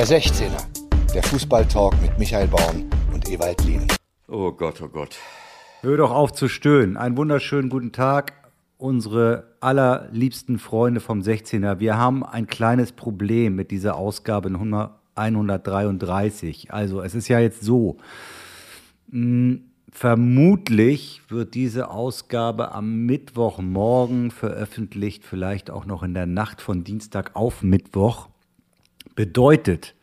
Der 0.00 0.08
16er, 0.08 1.12
der 1.12 1.22
Fußballtalk 1.22 2.00
mit 2.00 2.18
Michael 2.18 2.48
Baum 2.48 2.88
und 3.12 3.28
Ewald 3.28 3.62
Lien. 3.66 3.86
Oh 4.28 4.50
Gott, 4.50 4.80
oh 4.80 4.88
Gott. 4.88 5.18
Hör 5.82 5.98
doch 5.98 6.10
auf 6.10 6.32
zu 6.32 6.48
stöhnen. 6.48 6.96
Einen 6.96 7.18
wunderschönen 7.18 7.68
guten 7.68 7.92
Tag, 7.92 8.32
unsere 8.78 9.58
allerliebsten 9.60 10.58
Freunde 10.58 11.00
vom 11.00 11.20
16er. 11.20 11.80
Wir 11.80 11.98
haben 11.98 12.24
ein 12.24 12.46
kleines 12.46 12.92
Problem 12.92 13.54
mit 13.56 13.70
dieser 13.70 13.96
Ausgabe 13.96 14.48
133. 15.16 16.72
Also 16.72 17.02
es 17.02 17.14
ist 17.14 17.28
ja 17.28 17.38
jetzt 17.38 17.60
so, 17.60 17.98
mh, 19.08 19.58
vermutlich 19.92 21.20
wird 21.28 21.52
diese 21.52 21.90
Ausgabe 21.90 22.72
am 22.72 23.04
Mittwochmorgen 23.04 24.30
veröffentlicht, 24.30 25.26
vielleicht 25.26 25.70
auch 25.70 25.84
noch 25.84 26.02
in 26.02 26.14
der 26.14 26.24
Nacht 26.24 26.62
von 26.62 26.84
Dienstag 26.84 27.36
auf 27.36 27.62
Mittwoch. 27.62 28.29
Bedeutet, 29.14 29.94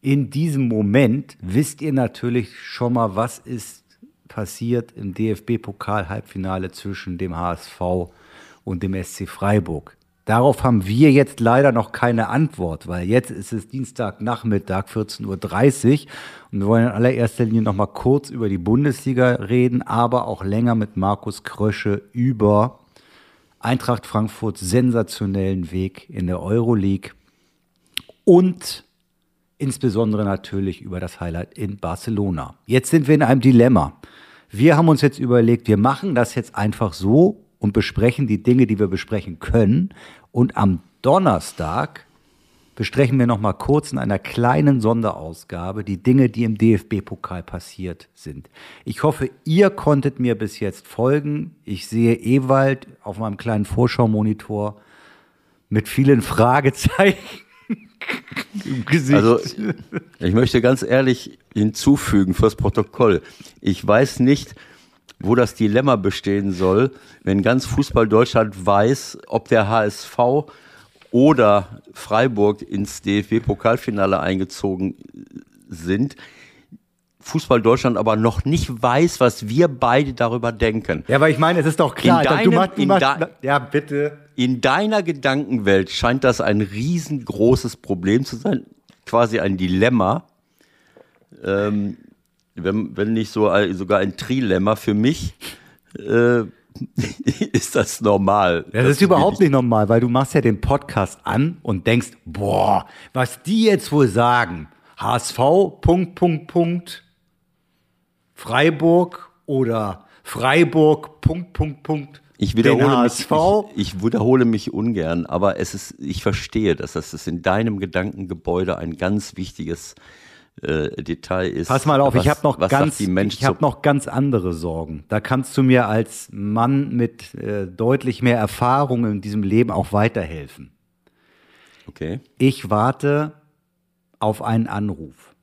in 0.00 0.30
diesem 0.30 0.68
Moment 0.68 1.36
wisst 1.40 1.80
ihr 1.80 1.92
natürlich 1.92 2.58
schon 2.58 2.94
mal, 2.94 3.16
was 3.16 3.38
ist 3.38 3.84
passiert 4.28 4.92
im 4.96 5.14
DFB-Pokal-Halbfinale 5.14 6.72
zwischen 6.72 7.18
dem 7.18 7.36
HSV 7.36 7.80
und 8.64 8.82
dem 8.82 9.00
SC 9.02 9.28
Freiburg. 9.28 9.96
Darauf 10.24 10.64
haben 10.64 10.86
wir 10.86 11.12
jetzt 11.12 11.38
leider 11.38 11.70
noch 11.70 11.92
keine 11.92 12.28
Antwort, 12.28 12.88
weil 12.88 13.06
jetzt 13.06 13.30
ist 13.30 13.52
es 13.52 13.68
Dienstagnachmittag 13.68 14.86
14.30 14.86 15.26
Uhr 15.26 16.10
und 16.50 16.60
wir 16.60 16.66
wollen 16.66 16.86
in 16.86 16.92
allererster 16.92 17.44
Linie 17.44 17.62
noch 17.62 17.74
mal 17.74 17.86
kurz 17.86 18.30
über 18.30 18.48
die 18.48 18.58
Bundesliga 18.58 19.34
reden, 19.34 19.82
aber 19.82 20.26
auch 20.26 20.42
länger 20.42 20.74
mit 20.74 20.96
Markus 20.96 21.42
Krösche 21.42 22.02
über 22.12 22.78
Eintracht 23.60 24.06
Frankfurts 24.06 24.60
sensationellen 24.60 25.70
Weg 25.70 26.08
in 26.08 26.26
der 26.26 26.42
Euroleague 26.42 27.10
und 28.24 28.84
insbesondere 29.58 30.24
natürlich 30.24 30.82
über 30.82 31.00
das 31.00 31.20
Highlight 31.20 31.56
in 31.56 31.76
Barcelona. 31.76 32.58
Jetzt 32.66 32.90
sind 32.90 33.08
wir 33.08 33.14
in 33.14 33.22
einem 33.22 33.40
Dilemma. 33.40 34.00
Wir 34.50 34.76
haben 34.76 34.88
uns 34.88 35.00
jetzt 35.00 35.18
überlegt, 35.18 35.68
wir 35.68 35.76
machen 35.76 36.14
das 36.14 36.34
jetzt 36.34 36.54
einfach 36.54 36.92
so, 36.92 37.44
und 37.64 37.72
besprechen 37.72 38.26
die 38.26 38.42
Dinge, 38.42 38.66
die 38.66 38.78
wir 38.78 38.88
besprechen 38.88 39.38
können. 39.38 39.94
Und 40.32 40.54
am 40.54 40.80
Donnerstag 41.00 42.06
besprechen 42.74 43.18
wir 43.18 43.26
noch 43.26 43.40
mal 43.40 43.54
kurz 43.54 43.90
in 43.90 43.96
einer 43.98 44.18
kleinen 44.18 44.82
Sonderausgabe 44.82 45.82
die 45.82 46.02
Dinge, 46.02 46.28
die 46.28 46.44
im 46.44 46.58
DFB-Pokal 46.58 47.42
passiert 47.42 48.10
sind. 48.12 48.50
Ich 48.84 49.02
hoffe, 49.02 49.30
ihr 49.44 49.70
konntet 49.70 50.20
mir 50.20 50.36
bis 50.36 50.60
jetzt 50.60 50.86
folgen. 50.86 51.56
Ich 51.64 51.86
sehe 51.86 52.16
Ewald 52.16 52.86
auf 53.02 53.16
meinem 53.16 53.38
kleinen 53.38 53.64
Vorschau-Monitor 53.64 54.78
mit 55.70 55.88
vielen 55.88 56.20
Fragezeichen. 56.34 57.16
Im 58.64 58.84
Gesicht. 58.86 59.14
Also, 59.14 59.40
ich 60.18 60.34
möchte 60.34 60.60
ganz 60.60 60.82
ehrlich 60.82 61.38
hinzufügen 61.52 62.34
fürs 62.34 62.56
Protokoll. 62.56 63.22
Ich 63.60 63.86
weiß 63.86 64.20
nicht, 64.20 64.54
wo 65.18 65.34
das 65.34 65.54
Dilemma 65.54 65.96
bestehen 65.96 66.52
soll, 66.52 66.90
wenn 67.22 67.42
ganz 67.42 67.66
Fußball 67.66 68.08
Deutschland 68.08 68.66
weiß, 68.66 69.18
ob 69.26 69.48
der 69.48 69.68
HSV 69.68 70.18
oder 71.10 71.80
Freiburg 71.92 72.62
ins 72.62 73.00
DFB-Pokalfinale 73.02 74.20
eingezogen 74.20 74.96
sind. 75.68 76.16
Fußball 77.24 77.62
Deutschland 77.62 77.96
aber 77.96 78.16
noch 78.16 78.44
nicht 78.44 78.82
weiß, 78.82 79.18
was 79.18 79.48
wir 79.48 79.68
beide 79.68 80.12
darüber 80.12 80.52
denken. 80.52 81.04
Ja, 81.08 81.16
aber 81.16 81.30
ich 81.30 81.38
meine, 81.38 81.58
es 81.58 81.66
ist 81.66 81.80
doch 81.80 81.94
klar. 81.94 82.22
In 82.22 82.28
deinem, 82.28 82.50
du 82.50 82.56
machst, 82.56 82.78
du 82.78 82.86
machst, 82.86 83.28
ja, 83.40 83.58
bitte. 83.58 84.18
In 84.36 84.60
deiner 84.60 85.02
Gedankenwelt 85.02 85.90
scheint 85.90 86.22
das 86.22 86.40
ein 86.40 86.60
riesengroßes 86.60 87.78
Problem 87.78 88.24
zu 88.26 88.36
sein, 88.36 88.66
quasi 89.06 89.40
ein 89.40 89.56
Dilemma. 89.56 90.26
Ähm, 91.42 91.96
wenn, 92.54 92.96
wenn 92.96 93.14
nicht 93.14 93.30
so 93.30 93.50
sogar 93.72 94.00
ein 94.00 94.16
Trilemma 94.16 94.76
für 94.76 94.94
mich, 94.94 95.34
äh, 95.98 96.42
ist 97.52 97.74
das 97.74 98.02
normal. 98.02 98.64
Das, 98.64 98.82
das 98.82 98.90
ist 98.96 99.02
überhaupt 99.02 99.40
nicht 99.40 99.50
normal, 99.50 99.88
weil 99.88 100.00
du 100.00 100.08
machst 100.08 100.34
ja 100.34 100.40
den 100.42 100.60
Podcast 100.60 101.20
an 101.24 101.56
und 101.62 101.86
denkst, 101.86 102.10
boah, 102.26 102.86
was 103.12 103.42
die 103.42 103.64
jetzt 103.64 103.92
wohl 103.92 104.08
sagen, 104.08 104.68
HSV, 104.98 105.38
Punkt, 105.80 106.14
Punkt, 106.16 106.48
Punkt, 106.48 107.03
Freiburg 108.34 109.30
oder 109.46 110.04
Freiburg, 110.22 111.20
Punkt, 111.20 111.52
Punkt, 111.52 111.82
Punkt. 111.82 112.22
Ich 112.36 112.56
wiederhole, 112.56 113.02
mich, 113.04 113.20
ich, 113.20 113.76
ich, 113.76 114.02
wiederhole 114.02 114.44
mich 114.44 114.72
ungern, 114.72 115.24
aber 115.24 115.60
es 115.60 115.72
ist, 115.72 115.94
ich 115.98 116.22
verstehe, 116.22 116.74
dass 116.74 116.94
das 116.94 117.26
in 117.26 117.42
deinem 117.42 117.78
Gedankengebäude 117.78 118.76
ein 118.76 118.96
ganz 118.96 119.36
wichtiges 119.36 119.94
äh, 120.62 121.02
Detail 121.02 121.48
ist. 121.48 121.68
Pass 121.68 121.86
mal 121.86 122.00
auf, 122.00 122.14
was, 122.14 122.24
ich 122.24 122.28
habe 122.28 122.40
noch, 122.42 122.58
ganz, 122.68 123.00
ich 123.00 123.44
hab 123.44 123.60
noch 123.60 123.82
ganz 123.82 124.08
andere 124.08 124.52
Sorgen. 124.52 125.04
Da 125.08 125.20
kannst 125.20 125.56
du 125.56 125.62
mir 125.62 125.86
als 125.86 126.28
Mann 126.32 126.94
mit 126.94 127.34
äh, 127.34 127.66
deutlich 127.66 128.20
mehr 128.20 128.38
Erfahrung 128.38 129.04
in 129.04 129.20
diesem 129.20 129.42
Leben 129.42 129.70
auch 129.70 129.92
weiterhelfen. 129.92 130.72
Okay. 131.86 132.20
Ich 132.38 132.68
warte 132.68 133.32
auf 134.18 134.42
einen 134.42 134.66
Anruf. 134.66 135.34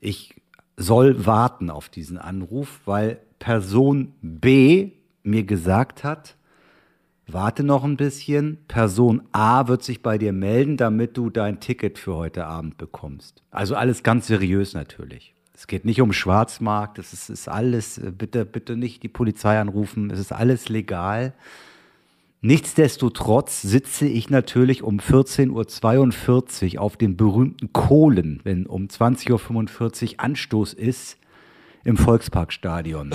Ich 0.00 0.35
soll 0.76 1.26
warten 1.26 1.70
auf 1.70 1.88
diesen 1.88 2.18
Anruf, 2.18 2.80
weil 2.84 3.20
Person 3.38 4.12
B 4.20 4.92
mir 5.22 5.44
gesagt 5.44 6.04
hat, 6.04 6.36
warte 7.26 7.64
noch 7.64 7.84
ein 7.84 7.96
bisschen, 7.96 8.58
Person 8.68 9.22
A 9.32 9.68
wird 9.68 9.82
sich 9.82 10.02
bei 10.02 10.18
dir 10.18 10.32
melden, 10.32 10.76
damit 10.76 11.16
du 11.16 11.30
dein 11.30 11.60
Ticket 11.60 11.98
für 11.98 12.14
heute 12.14 12.46
Abend 12.46 12.78
bekommst. 12.78 13.42
Also 13.50 13.74
alles 13.74 14.02
ganz 14.02 14.26
seriös 14.26 14.74
natürlich. 14.74 15.34
Es 15.54 15.66
geht 15.66 15.86
nicht 15.86 16.02
um 16.02 16.12
Schwarzmarkt, 16.12 16.98
es 16.98 17.12
ist, 17.14 17.30
ist 17.30 17.48
alles, 17.48 17.96
äh, 17.98 18.10
bitte, 18.10 18.44
bitte 18.44 18.76
nicht 18.76 19.02
die 19.02 19.08
Polizei 19.08 19.58
anrufen, 19.58 20.10
es 20.10 20.18
ist 20.18 20.32
alles 20.32 20.68
Nichtsdestotrotz 22.46 23.60
sitze 23.60 24.06
ich 24.06 24.30
natürlich 24.30 24.84
um 24.84 25.00
14.42 25.00 26.76
Uhr 26.76 26.80
auf 26.80 26.96
den 26.96 27.16
berühmten 27.16 27.72
Kohlen, 27.72 28.38
wenn 28.44 28.66
um 28.66 28.86
20.45 28.86 30.12
Uhr 30.12 30.20
Anstoß 30.20 30.72
ist 30.72 31.18
im 31.82 31.96
Volksparkstadion. 31.96 33.12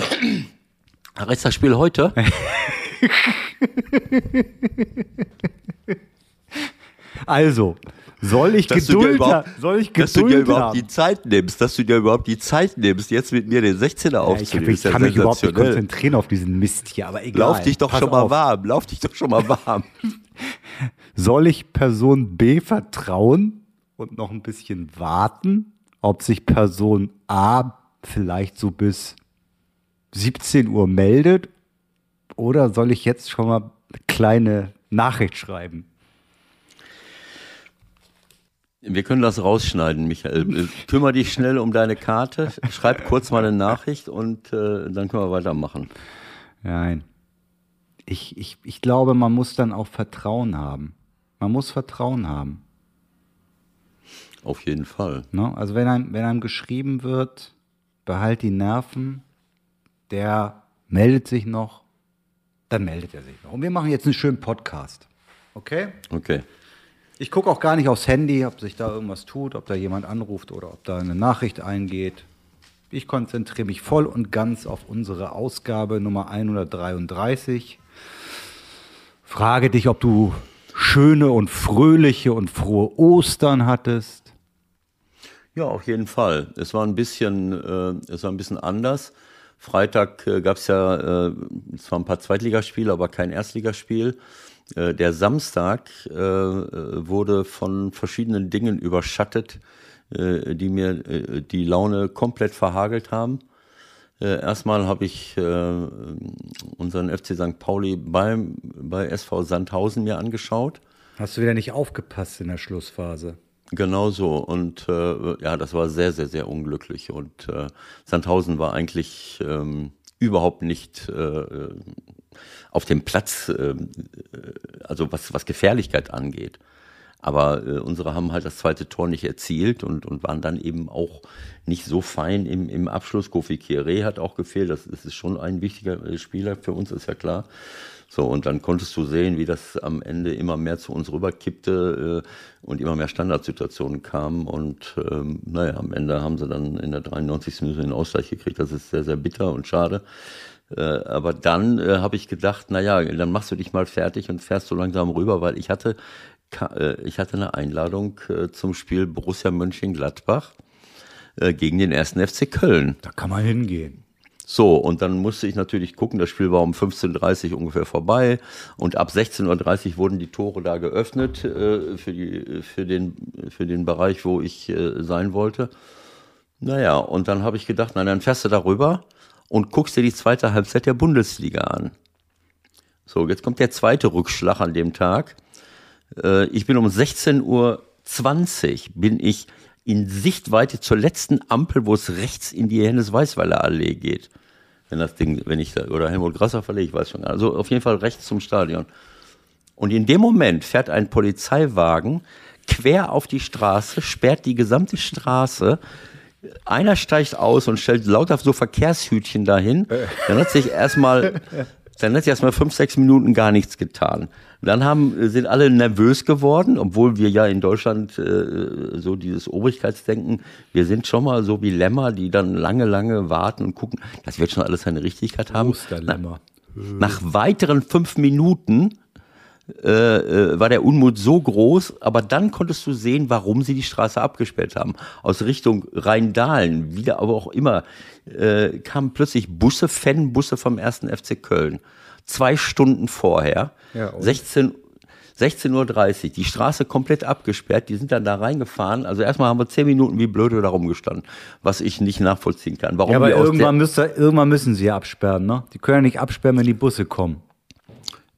Ist 1.30 1.46
das 1.46 1.54
Spiel 1.54 1.78
heute? 1.78 2.12
also, 7.24 7.76
soll 8.22 8.54
ich 8.54 8.68
dass 8.68 8.86
Geduld 8.86 9.20
haben? 9.20 9.50
Soll 9.60 9.80
ich 9.80 9.92
Geduld 9.92 10.04
dass 10.04 10.12
du 10.14 10.26
dir 10.26 10.38
überhaupt 10.38 10.62
haben? 10.62 10.78
die 10.78 10.86
Zeit 10.86 11.26
nimmst, 11.26 11.60
dass 11.60 11.76
du 11.76 11.84
dir 11.84 11.96
überhaupt 11.96 12.26
die 12.26 12.38
Zeit 12.38 12.78
nimmst, 12.78 13.10
jetzt 13.10 13.32
mit 13.32 13.48
mir 13.48 13.60
den 13.60 13.76
16er 13.76 14.18
aufzunehmen. 14.18 14.66
Ja, 14.66 14.72
ich, 14.72 14.84
ich 14.84 14.92
kann 14.92 15.02
mich 15.02 15.16
überhaupt 15.16 15.42
nicht 15.42 15.54
konzentrieren 15.54 16.14
auf 16.14 16.28
diesen 16.28 16.58
Mist 16.58 16.88
hier, 16.88 17.08
aber 17.08 17.24
egal. 17.24 17.40
Lauf 17.40 17.60
dich 17.60 17.76
doch 17.78 17.90
Pass 17.90 18.00
schon 18.00 18.10
mal 18.10 18.30
warm, 18.30 18.64
lauf 18.64 18.86
dich 18.86 19.00
doch 19.00 19.14
schon 19.14 19.30
mal 19.30 19.46
warm. 19.48 19.82
soll 21.14 21.46
ich 21.46 21.72
Person 21.72 22.36
B 22.36 22.60
vertrauen 22.60 23.66
und 23.96 24.16
noch 24.16 24.30
ein 24.30 24.42
bisschen 24.42 24.88
warten, 24.96 25.72
ob 26.00 26.22
sich 26.22 26.46
Person 26.46 27.10
A 27.26 27.78
vielleicht 28.04 28.58
so 28.58 28.70
bis 28.70 29.16
17 30.14 30.68
Uhr 30.68 30.86
meldet 30.86 31.48
oder 32.36 32.70
soll 32.70 32.90
ich 32.92 33.04
jetzt 33.04 33.30
schon 33.30 33.48
mal 33.48 33.56
eine 33.56 34.02
kleine 34.06 34.72
Nachricht 34.90 35.36
schreiben? 35.36 35.86
Wir 38.84 39.04
können 39.04 39.22
das 39.22 39.40
rausschneiden, 39.40 40.08
Michael. 40.08 40.64
Äh, 40.64 40.68
Kümmer 40.88 41.12
dich 41.12 41.32
schnell 41.32 41.58
um 41.58 41.72
deine 41.72 41.94
Karte, 41.94 42.52
schreib 42.70 43.04
kurz 43.06 43.30
mal 43.30 43.44
eine 43.44 43.56
Nachricht 43.56 44.08
und 44.08 44.52
äh, 44.52 44.90
dann 44.90 45.08
können 45.08 45.22
wir 45.22 45.30
weitermachen. 45.30 45.88
Nein. 46.64 47.04
Ich, 48.04 48.36
ich, 48.36 48.58
ich 48.64 48.80
glaube, 48.80 49.14
man 49.14 49.32
muss 49.32 49.54
dann 49.54 49.72
auch 49.72 49.86
Vertrauen 49.86 50.58
haben. 50.58 50.96
Man 51.38 51.52
muss 51.52 51.70
Vertrauen 51.70 52.28
haben. 52.28 52.64
Auf 54.42 54.66
jeden 54.66 54.84
Fall. 54.84 55.22
Ne? 55.30 55.56
Also 55.56 55.76
wenn 55.76 55.86
einem, 55.86 56.12
wenn 56.12 56.24
einem 56.24 56.40
geschrieben 56.40 57.04
wird, 57.04 57.54
behalt 58.04 58.42
die 58.42 58.50
Nerven, 58.50 59.22
der 60.10 60.64
meldet 60.88 61.28
sich 61.28 61.46
noch, 61.46 61.84
dann 62.68 62.84
meldet 62.84 63.14
er 63.14 63.22
sich 63.22 63.36
noch. 63.44 63.52
Und 63.52 63.62
wir 63.62 63.70
machen 63.70 63.90
jetzt 63.90 64.06
einen 64.06 64.14
schönen 64.14 64.40
Podcast. 64.40 65.08
Okay? 65.54 65.88
Okay. 66.10 66.42
Ich 67.18 67.30
gucke 67.30 67.50
auch 67.50 67.60
gar 67.60 67.76
nicht 67.76 67.88
aufs 67.88 68.08
Handy, 68.08 68.44
ob 68.46 68.60
sich 68.60 68.74
da 68.76 68.88
irgendwas 68.88 69.26
tut, 69.26 69.54
ob 69.54 69.66
da 69.66 69.74
jemand 69.74 70.06
anruft 70.06 70.50
oder 70.50 70.72
ob 70.72 70.82
da 70.84 70.98
eine 70.98 71.14
Nachricht 71.14 71.60
eingeht. 71.60 72.24
Ich 72.90 73.06
konzentriere 73.06 73.66
mich 73.66 73.80
voll 73.80 74.06
und 74.06 74.32
ganz 74.32 74.66
auf 74.66 74.80
unsere 74.88 75.32
Ausgabe 75.32 76.00
Nummer 76.00 76.30
133. 76.30 77.78
Frage 79.22 79.70
dich, 79.70 79.88
ob 79.88 80.00
du 80.00 80.34
schöne 80.74 81.30
und 81.30 81.48
fröhliche 81.48 82.32
und 82.32 82.50
frohe 82.50 82.98
Ostern 82.98 83.66
hattest. 83.66 84.32
Ja, 85.54 85.64
auf 85.64 85.86
jeden 85.86 86.06
Fall. 86.06 86.52
Es 86.56 86.74
war 86.74 86.84
ein 86.86 86.94
bisschen, 86.94 87.52
äh, 87.52 88.12
es 88.12 88.22
war 88.24 88.32
ein 88.32 88.36
bisschen 88.36 88.58
anders. 88.58 89.12
Freitag 89.58 90.26
äh, 90.26 90.40
gab 90.40 90.56
es 90.56 90.66
ja 90.66 91.28
äh, 91.28 91.32
zwar 91.78 91.98
ein 91.98 92.04
paar 92.04 92.20
Zweitligaspiele, 92.20 92.92
aber 92.92 93.08
kein 93.08 93.30
Erstligaspiel. 93.30 94.18
Äh, 94.74 94.94
der 94.94 95.12
Samstag 95.12 95.90
äh, 96.06 96.12
wurde 96.14 97.44
von 97.44 97.92
verschiedenen 97.92 98.50
Dingen 98.50 98.78
überschattet, 98.78 99.60
äh, 100.10 100.54
die 100.54 100.68
mir 100.68 101.06
äh, 101.06 101.42
die 101.42 101.64
Laune 101.64 102.08
komplett 102.08 102.52
verhagelt 102.52 103.10
haben. 103.10 103.40
Äh, 104.20 104.40
erstmal 104.40 104.86
habe 104.86 105.04
ich 105.04 105.36
äh, 105.36 105.88
unseren 106.76 107.10
FC 107.10 107.34
St. 107.34 107.58
Pauli 107.58 107.96
beim, 107.96 108.54
bei 108.62 109.06
SV 109.06 109.42
Sandhausen 109.42 110.04
mir 110.04 110.18
angeschaut. 110.18 110.80
Hast 111.18 111.36
du 111.36 111.42
wieder 111.42 111.54
nicht 111.54 111.72
aufgepasst 111.72 112.40
in 112.40 112.48
der 112.48 112.58
Schlussphase? 112.58 113.36
Genau 113.72 114.10
so. 114.10 114.36
Und 114.36 114.86
äh, 114.88 115.42
ja, 115.42 115.56
das 115.56 115.74
war 115.74 115.88
sehr, 115.88 116.12
sehr, 116.12 116.28
sehr 116.28 116.46
unglücklich. 116.46 117.10
Und 117.10 117.48
äh, 117.48 117.66
Sandhausen 118.04 118.58
war 118.58 118.74
eigentlich 118.74 119.40
ähm, 119.42 119.92
überhaupt 120.18 120.62
nicht 120.62 121.08
äh, 121.08 121.68
auf 122.72 122.84
dem 122.84 123.02
Platz, 123.02 123.48
äh, 123.48 123.74
also 124.82 125.12
was, 125.12 125.32
was 125.32 125.46
Gefährlichkeit 125.46 126.12
angeht. 126.12 126.58
Aber 127.20 127.64
äh, 127.64 127.78
unsere 127.78 128.14
haben 128.14 128.32
halt 128.32 128.44
das 128.44 128.56
zweite 128.56 128.88
Tor 128.88 129.06
nicht 129.06 129.22
erzielt 129.22 129.84
und, 129.84 130.04
und 130.06 130.24
waren 130.24 130.40
dann 130.40 130.58
eben 130.58 130.88
auch 130.88 131.22
nicht 131.66 131.84
so 131.84 132.00
fein 132.00 132.46
im, 132.46 132.68
im 132.68 132.88
Abschluss. 132.88 133.30
Kofi 133.30 133.54
Kieré 133.54 134.02
hat 134.02 134.18
auch 134.18 134.34
gefehlt. 134.34 134.70
Das, 134.70 134.84
das 134.90 135.04
ist 135.04 135.14
schon 135.14 135.38
ein 135.38 135.60
wichtiger 135.60 136.04
äh, 136.04 136.18
Spieler 136.18 136.56
für 136.56 136.72
uns, 136.72 136.90
ist 136.90 137.06
ja 137.06 137.14
klar. 137.14 137.44
So, 138.08 138.24
und 138.24 138.44
dann 138.44 138.60
konntest 138.60 138.94
du 138.96 139.04
sehen, 139.04 139.38
wie 139.38 139.44
das 139.44 139.76
am 139.76 140.02
Ende 140.02 140.34
immer 140.34 140.56
mehr 140.56 140.78
zu 140.78 140.92
uns 140.92 141.10
rüberkippte 141.12 142.22
äh, 142.24 142.28
und 142.66 142.80
immer 142.80 142.96
mehr 142.96 143.08
Standardsituationen 143.08 144.02
kamen. 144.02 144.46
Und 144.48 144.96
ähm, 145.10 145.40
naja, 145.46 145.76
am 145.76 145.92
Ende 145.92 146.20
haben 146.20 146.38
sie 146.38 146.48
dann 146.48 146.76
in 146.76 146.90
der 146.90 147.02
93. 147.02 147.62
Minute 147.62 147.82
den 147.82 147.92
Ausgleich 147.92 148.30
gekriegt. 148.30 148.58
Das 148.58 148.72
ist 148.72 148.90
sehr, 148.90 149.04
sehr 149.04 149.16
bitter 149.16 149.52
und 149.52 149.66
schade. 149.66 150.02
Äh, 150.76 150.80
aber 150.80 151.32
dann 151.32 151.78
äh, 151.78 151.98
habe 151.98 152.16
ich 152.16 152.28
gedacht, 152.28 152.70
naja, 152.70 153.02
dann 153.04 153.32
machst 153.32 153.50
du 153.50 153.56
dich 153.56 153.72
mal 153.72 153.86
fertig 153.86 154.30
und 154.30 154.40
fährst 154.40 154.68
so 154.68 154.74
langsam 154.74 155.10
rüber, 155.10 155.40
weil 155.40 155.58
ich 155.58 155.70
hatte, 155.70 155.96
äh, 156.60 157.00
ich 157.02 157.18
hatte 157.18 157.34
eine 157.34 157.54
Einladung 157.54 158.20
äh, 158.28 158.48
zum 158.48 158.74
Spiel 158.74 159.06
Borussia 159.06 159.50
Mönchengladbach 159.50 160.52
äh, 161.36 161.52
gegen 161.52 161.78
den 161.78 161.92
ersten 161.92 162.26
FC 162.26 162.50
Köln. 162.50 162.96
Da 163.02 163.10
kann 163.10 163.30
man 163.30 163.44
hingehen. 163.44 164.04
So, 164.44 164.76
und 164.76 165.02
dann 165.02 165.18
musste 165.18 165.46
ich 165.46 165.54
natürlich 165.54 165.96
gucken, 165.96 166.18
das 166.18 166.28
Spiel 166.28 166.50
war 166.50 166.62
um 166.62 166.72
15.30 166.72 167.52
Uhr 167.52 167.58
ungefähr 167.58 167.86
vorbei 167.86 168.38
und 168.76 168.96
ab 168.96 169.10
16.30 169.10 169.92
Uhr 169.92 169.96
wurden 169.98 170.18
die 170.18 170.26
Tore 170.26 170.62
da 170.62 170.76
geöffnet 170.78 171.38
für, 171.38 171.96
die, 172.06 172.60
für, 172.60 172.84
den, 172.84 173.14
für 173.48 173.66
den 173.66 173.86
Bereich, 173.86 174.24
wo 174.26 174.42
ich 174.42 174.70
sein 174.98 175.32
wollte. 175.32 175.70
Naja, 176.58 176.98
und 176.98 177.28
dann 177.28 177.44
habe 177.44 177.56
ich 177.56 177.66
gedacht, 177.66 177.94
nein, 177.94 178.06
dann 178.06 178.20
fährst 178.20 178.44
du 178.44 178.48
darüber 178.48 179.04
und 179.52 179.70
guckst 179.70 179.96
dir 179.96 180.02
die 180.02 180.14
zweite 180.14 180.54
Halbzeit 180.54 180.86
der 180.86 180.94
Bundesliga 180.94 181.60
an. 181.60 181.90
So, 183.04 183.28
jetzt 183.28 183.42
kommt 183.42 183.58
der 183.58 183.70
zweite 183.70 184.12
Rückschlag 184.12 184.60
an 184.60 184.72
dem 184.72 184.94
Tag. 184.94 185.36
Äh, 186.16 186.46
ich 186.46 186.64
bin 186.64 186.78
um 186.78 186.86
16.20 186.86 187.42
Uhr 187.42 187.82
bin 188.94 189.20
ich 189.20 189.46
in 189.84 190.08
Sichtweite 190.08 190.80
zur 190.80 190.96
letzten 190.96 191.40
Ampel, 191.48 191.84
wo 191.84 191.94
es 191.94 192.10
rechts 192.16 192.52
in 192.52 192.68
die 192.68 192.86
Hennes-Weißweiler 192.86 193.62
Allee 193.62 193.94
geht 193.94 194.30
wenn 194.92 194.98
das 194.98 195.14
Ding, 195.14 195.40
wenn 195.46 195.58
ich 195.58 195.72
da, 195.72 195.86
oder 195.86 196.10
Helmut 196.10 196.34
Grasser 196.34 196.62
verlege, 196.62 196.88
ich 196.88 196.92
weiß 196.92 197.08
schon. 197.08 197.24
Also 197.24 197.56
auf 197.56 197.70
jeden 197.70 197.80
Fall 197.80 197.96
rechts 197.96 198.26
zum 198.26 198.40
Stadion. 198.40 198.84
Und 199.74 199.90
in 199.90 200.04
dem 200.04 200.20
Moment 200.20 200.64
fährt 200.64 200.90
ein 200.90 201.08
Polizeiwagen 201.08 202.20
quer 202.68 203.10
auf 203.10 203.26
die 203.26 203.40
Straße, 203.40 204.02
sperrt 204.02 204.44
die 204.44 204.54
gesamte 204.54 204.98
Straße. 204.98 205.78
Einer 206.64 206.96
steigt 206.96 207.38
aus 207.38 207.68
und 207.68 207.78
stellt 207.78 208.06
lauter 208.06 208.36
so 208.38 208.52
Verkehrshütchen 208.52 209.44
dahin. 209.44 209.86
Dann 210.26 210.38
hat 210.38 210.50
sich 210.50 210.70
erstmal, 210.70 211.40
dann 212.00 212.16
hat 212.16 212.24
sich 212.24 212.30
erstmal 212.30 212.52
fünf, 212.52 212.74
sechs 212.74 212.96
Minuten 212.96 213.32
gar 213.32 213.52
nichts 213.52 213.78
getan. 213.78 214.28
Dann 214.60 214.84
haben, 214.84 215.28
sind 215.28 215.46
alle 215.46 215.70
nervös 215.70 216.24
geworden, 216.24 216.78
obwohl 216.78 217.16
wir 217.16 217.28
ja 217.28 217.46
in 217.46 217.60
Deutschland 217.60 218.16
äh, 218.18 218.98
so 218.98 219.16
dieses 219.16 219.48
Obrigkeitsdenken, 219.48 220.42
wir 220.72 220.86
sind 220.86 221.06
schon 221.06 221.24
mal 221.24 221.42
so 221.42 221.62
wie 221.62 221.70
Lämmer, 221.70 222.12
die 222.12 222.30
dann 222.30 222.54
lange, 222.54 222.84
lange 222.84 223.28
warten 223.28 223.64
und 223.64 223.74
gucken, 223.74 224.00
das 224.24 224.38
wird 224.38 224.52
schon 224.52 224.62
alles 224.62 224.82
seine 224.82 225.02
Richtigkeit 225.02 225.52
haben. 225.52 225.70
Osterlämmer. 225.70 226.40
Nach, 226.74 227.20
nach 227.20 227.20
weiteren 227.22 227.82
fünf 227.82 228.16
Minuten 228.16 228.90
äh, 229.82 229.88
äh, 229.88 230.60
war 230.60 230.68
der 230.68 230.84
Unmut 230.84 231.18
so 231.18 231.40
groß, 231.40 232.02
aber 232.02 232.22
dann 232.22 232.50
konntest 232.50 232.86
du 232.86 232.92
sehen, 232.92 233.30
warum 233.30 233.62
sie 233.62 233.74
die 233.74 233.82
Straße 233.82 234.20
abgesperrt 234.20 234.76
haben. 234.76 234.94
Aus 235.22 235.42
Richtung 235.42 235.86
Rheindahlen, 235.92 236.96
wieder 236.96 237.20
aber 237.20 237.34
auch 237.34 237.48
immer, 237.48 237.84
äh, 238.26 238.78
kamen 238.78 239.12
plötzlich 239.12 239.58
Busse, 239.58 239.88
Fanbusse 239.88 240.56
vom 240.56 240.78
ersten 240.78 241.08
FC 241.08 241.40
Köln 241.40 241.80
zwei 242.24 242.56
Stunden 242.56 243.08
vorher, 243.08 243.72
ja, 243.94 244.12
16 244.18 244.74
16.30 245.40 246.24
Uhr, 246.24 246.30
die 246.30 246.44
Straße 246.44 246.84
komplett 246.84 247.24
abgesperrt, 247.24 247.88
die 247.88 247.96
sind 247.96 248.12
dann 248.12 248.22
da 248.22 248.36
reingefahren. 248.36 249.06
Also 249.06 249.22
erstmal 249.22 249.48
haben 249.48 249.58
wir 249.58 249.68
zehn 249.68 249.86
Minuten 249.86 250.18
wie 250.18 250.26
blöde 250.26 250.60
da 250.60 250.68
rumgestanden, 250.68 251.24
was 251.62 251.80
ich 251.80 252.00
nicht 252.00 252.20
nachvollziehen 252.20 252.78
kann. 252.78 252.98
Warum 252.98 253.12
ja, 253.12 253.16
aber 253.16 253.30
irgendwann, 253.30 253.76
müsste, 253.76 254.12
irgendwann 254.14 254.50
müssen 254.50 254.74
sie 254.74 254.84
ja 254.84 254.94
absperren, 254.94 255.46
ne? 255.46 255.64
Die 255.72 255.78
können 255.78 255.96
ja 255.96 256.02
nicht 256.02 256.20
absperren, 256.20 256.58
wenn 256.58 256.66
die 256.66 256.74
Busse 256.74 257.06
kommen. 257.06 257.42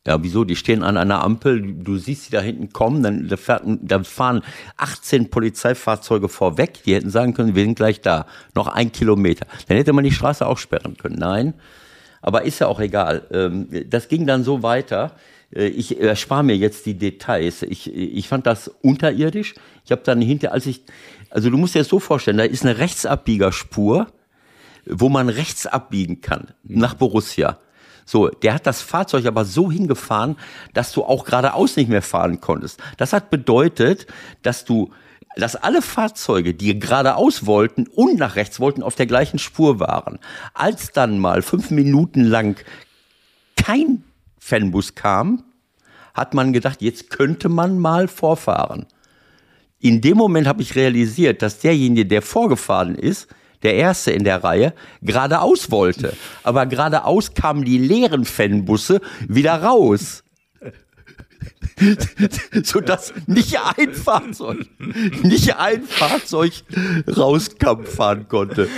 Ja, 0.07 0.23
wieso? 0.23 0.45
Die 0.45 0.57
stehen 0.57 0.83
an 0.83 0.99
einer 0.99 1.23
Ampel, 1.23 1.63
du 1.63 1.97
siehst 1.97 2.25
sie 2.25 2.31
da 2.31 2.43
hinten 2.43 2.71
kommen, 2.75 3.03
dann 3.03 3.27
da, 3.27 3.39
fährt, 3.39 3.63
da 3.65 4.05
fahren 4.05 4.43
18 4.77 5.31
Polizeifahrzeuge 5.31 6.29
vorweg, 6.29 6.83
die 6.85 6.95
hätten 6.95 7.09
sagen 7.09 7.33
können, 7.33 7.55
wir 7.55 7.65
sind 7.65 7.77
gleich 7.77 8.03
da, 8.03 8.27
noch 8.55 8.69
ein 8.69 8.93
Kilometer. 8.93 9.47
Dann 9.67 9.79
hätte 9.79 9.95
man 9.95 10.05
die 10.05 10.13
Straße 10.13 10.47
auch 10.47 10.59
sperren 10.59 10.99
können. 10.99 11.17
Nein, 11.19 11.55
aber 12.21 12.43
ist 12.43 12.59
ja 12.59 12.67
auch 12.67 12.81
egal. 12.81 13.23
Ähm, 13.33 13.69
das 13.89 14.09
ging 14.09 14.27
dann 14.27 14.45
so 14.45 14.63
weiter. 14.63 15.13
Äh, 15.55 15.69
ich 15.69 15.99
erspare 15.99 16.45
mir 16.45 16.57
jetzt 16.57 16.85
die 16.85 16.99
Details. 16.99 17.63
Ich, 17.63 17.95
ich 17.95 18.29
fand 18.29 18.47
das 18.47 18.69
unterirdisch. 18.69 19.55
Ich 19.87 19.91
habe 19.91 20.03
dann 20.05 20.21
hinter, 20.21 20.53
als 20.53 20.67
ich, 20.67 20.83
also 21.31 21.49
du 21.49 21.57
musst 21.57 21.75
dir 21.75 21.79
das 21.79 21.89
so 21.89 21.99
vorstellen, 21.99 22.37
da 22.37 22.45
ist 22.45 22.63
eine 22.63 22.77
Rechtsabbiegerspur, 22.77 24.09
wo 24.85 25.09
man 25.09 25.31
rechts 25.31 25.67
abbiegen 25.67 26.21
kann, 26.21 26.49
nach 26.63 26.93
Borussia. 26.93 27.59
So, 28.05 28.29
der 28.29 28.55
hat 28.55 28.67
das 28.67 28.83
Fahrzeug 28.83 29.27
aber 29.27 29.45
so 29.45 29.71
hingefahren, 29.71 30.37
dass 30.73 30.93
du 30.93 31.05
auch 31.05 31.25
geradeaus 31.25 31.77
nicht 31.77 31.89
mehr 31.89 32.03
fahren 32.03 32.41
konntest. 32.41 32.81
Das 32.97 33.13
hat 33.13 33.31
bedeutet, 33.31 34.07
dass 34.43 34.65
du 34.65 34.91
dass 35.37 35.57
alle 35.57 35.83
Fahrzeuge, 35.83 36.55
die 36.55 36.79
geradeaus 36.79 37.45
wollten 37.45 37.89
und 37.89 38.19
nach 38.19 38.37
rechts 38.37 38.61
wollten, 38.61 38.83
auf 38.85 38.95
der 38.95 39.07
gleichen 39.07 39.39
Spur 39.39 39.81
waren. 39.81 40.21
Als 40.53 40.93
dann 40.93 41.19
mal 41.19 41.43
fünf 41.43 41.71
Minuten 41.73 42.23
lang 42.23 42.65
kein 43.57 44.05
Fanbus 44.39 44.95
kam, 44.95 45.43
hat 46.15 46.35
man 46.35 46.53
gedacht, 46.53 46.83
jetzt 46.83 47.11
könnte 47.11 47.49
man 47.49 47.79
mal 47.79 48.07
vorfahren. 48.07 48.87
In 49.81 50.01
dem 50.01 50.17
Moment 50.17 50.47
habe 50.47 50.63
ich 50.63 50.77
realisiert, 50.77 51.43
dass 51.43 51.59
derjenige, 51.59 52.07
der 52.07 52.23
vorgefahren 52.23 52.95
ist, 52.95 53.29
der 53.65 53.75
Erste 53.75 54.13
in 54.13 54.25
der 54.25 54.45
Reihe, 54.45 54.75
geradeaus 55.03 55.71
wollte. 55.71 56.15
Aber 56.43 56.67
geradeaus 56.67 57.35
kamen 57.35 57.65
die 57.65 57.79
leeren 57.79 58.25
Fanbusse 58.25 59.01
wieder 59.29 59.63
raus. 59.63 60.23
sodass 62.63 63.13
nicht 63.27 63.59
ein 63.59 63.93
Fahrzeug, 63.93 64.67
nicht 65.23 65.57
ein 65.57 65.83
Fahrzeug 65.83 66.53
rauskam 67.09 67.85
fahren 67.85 68.29
konnte. 68.29 68.69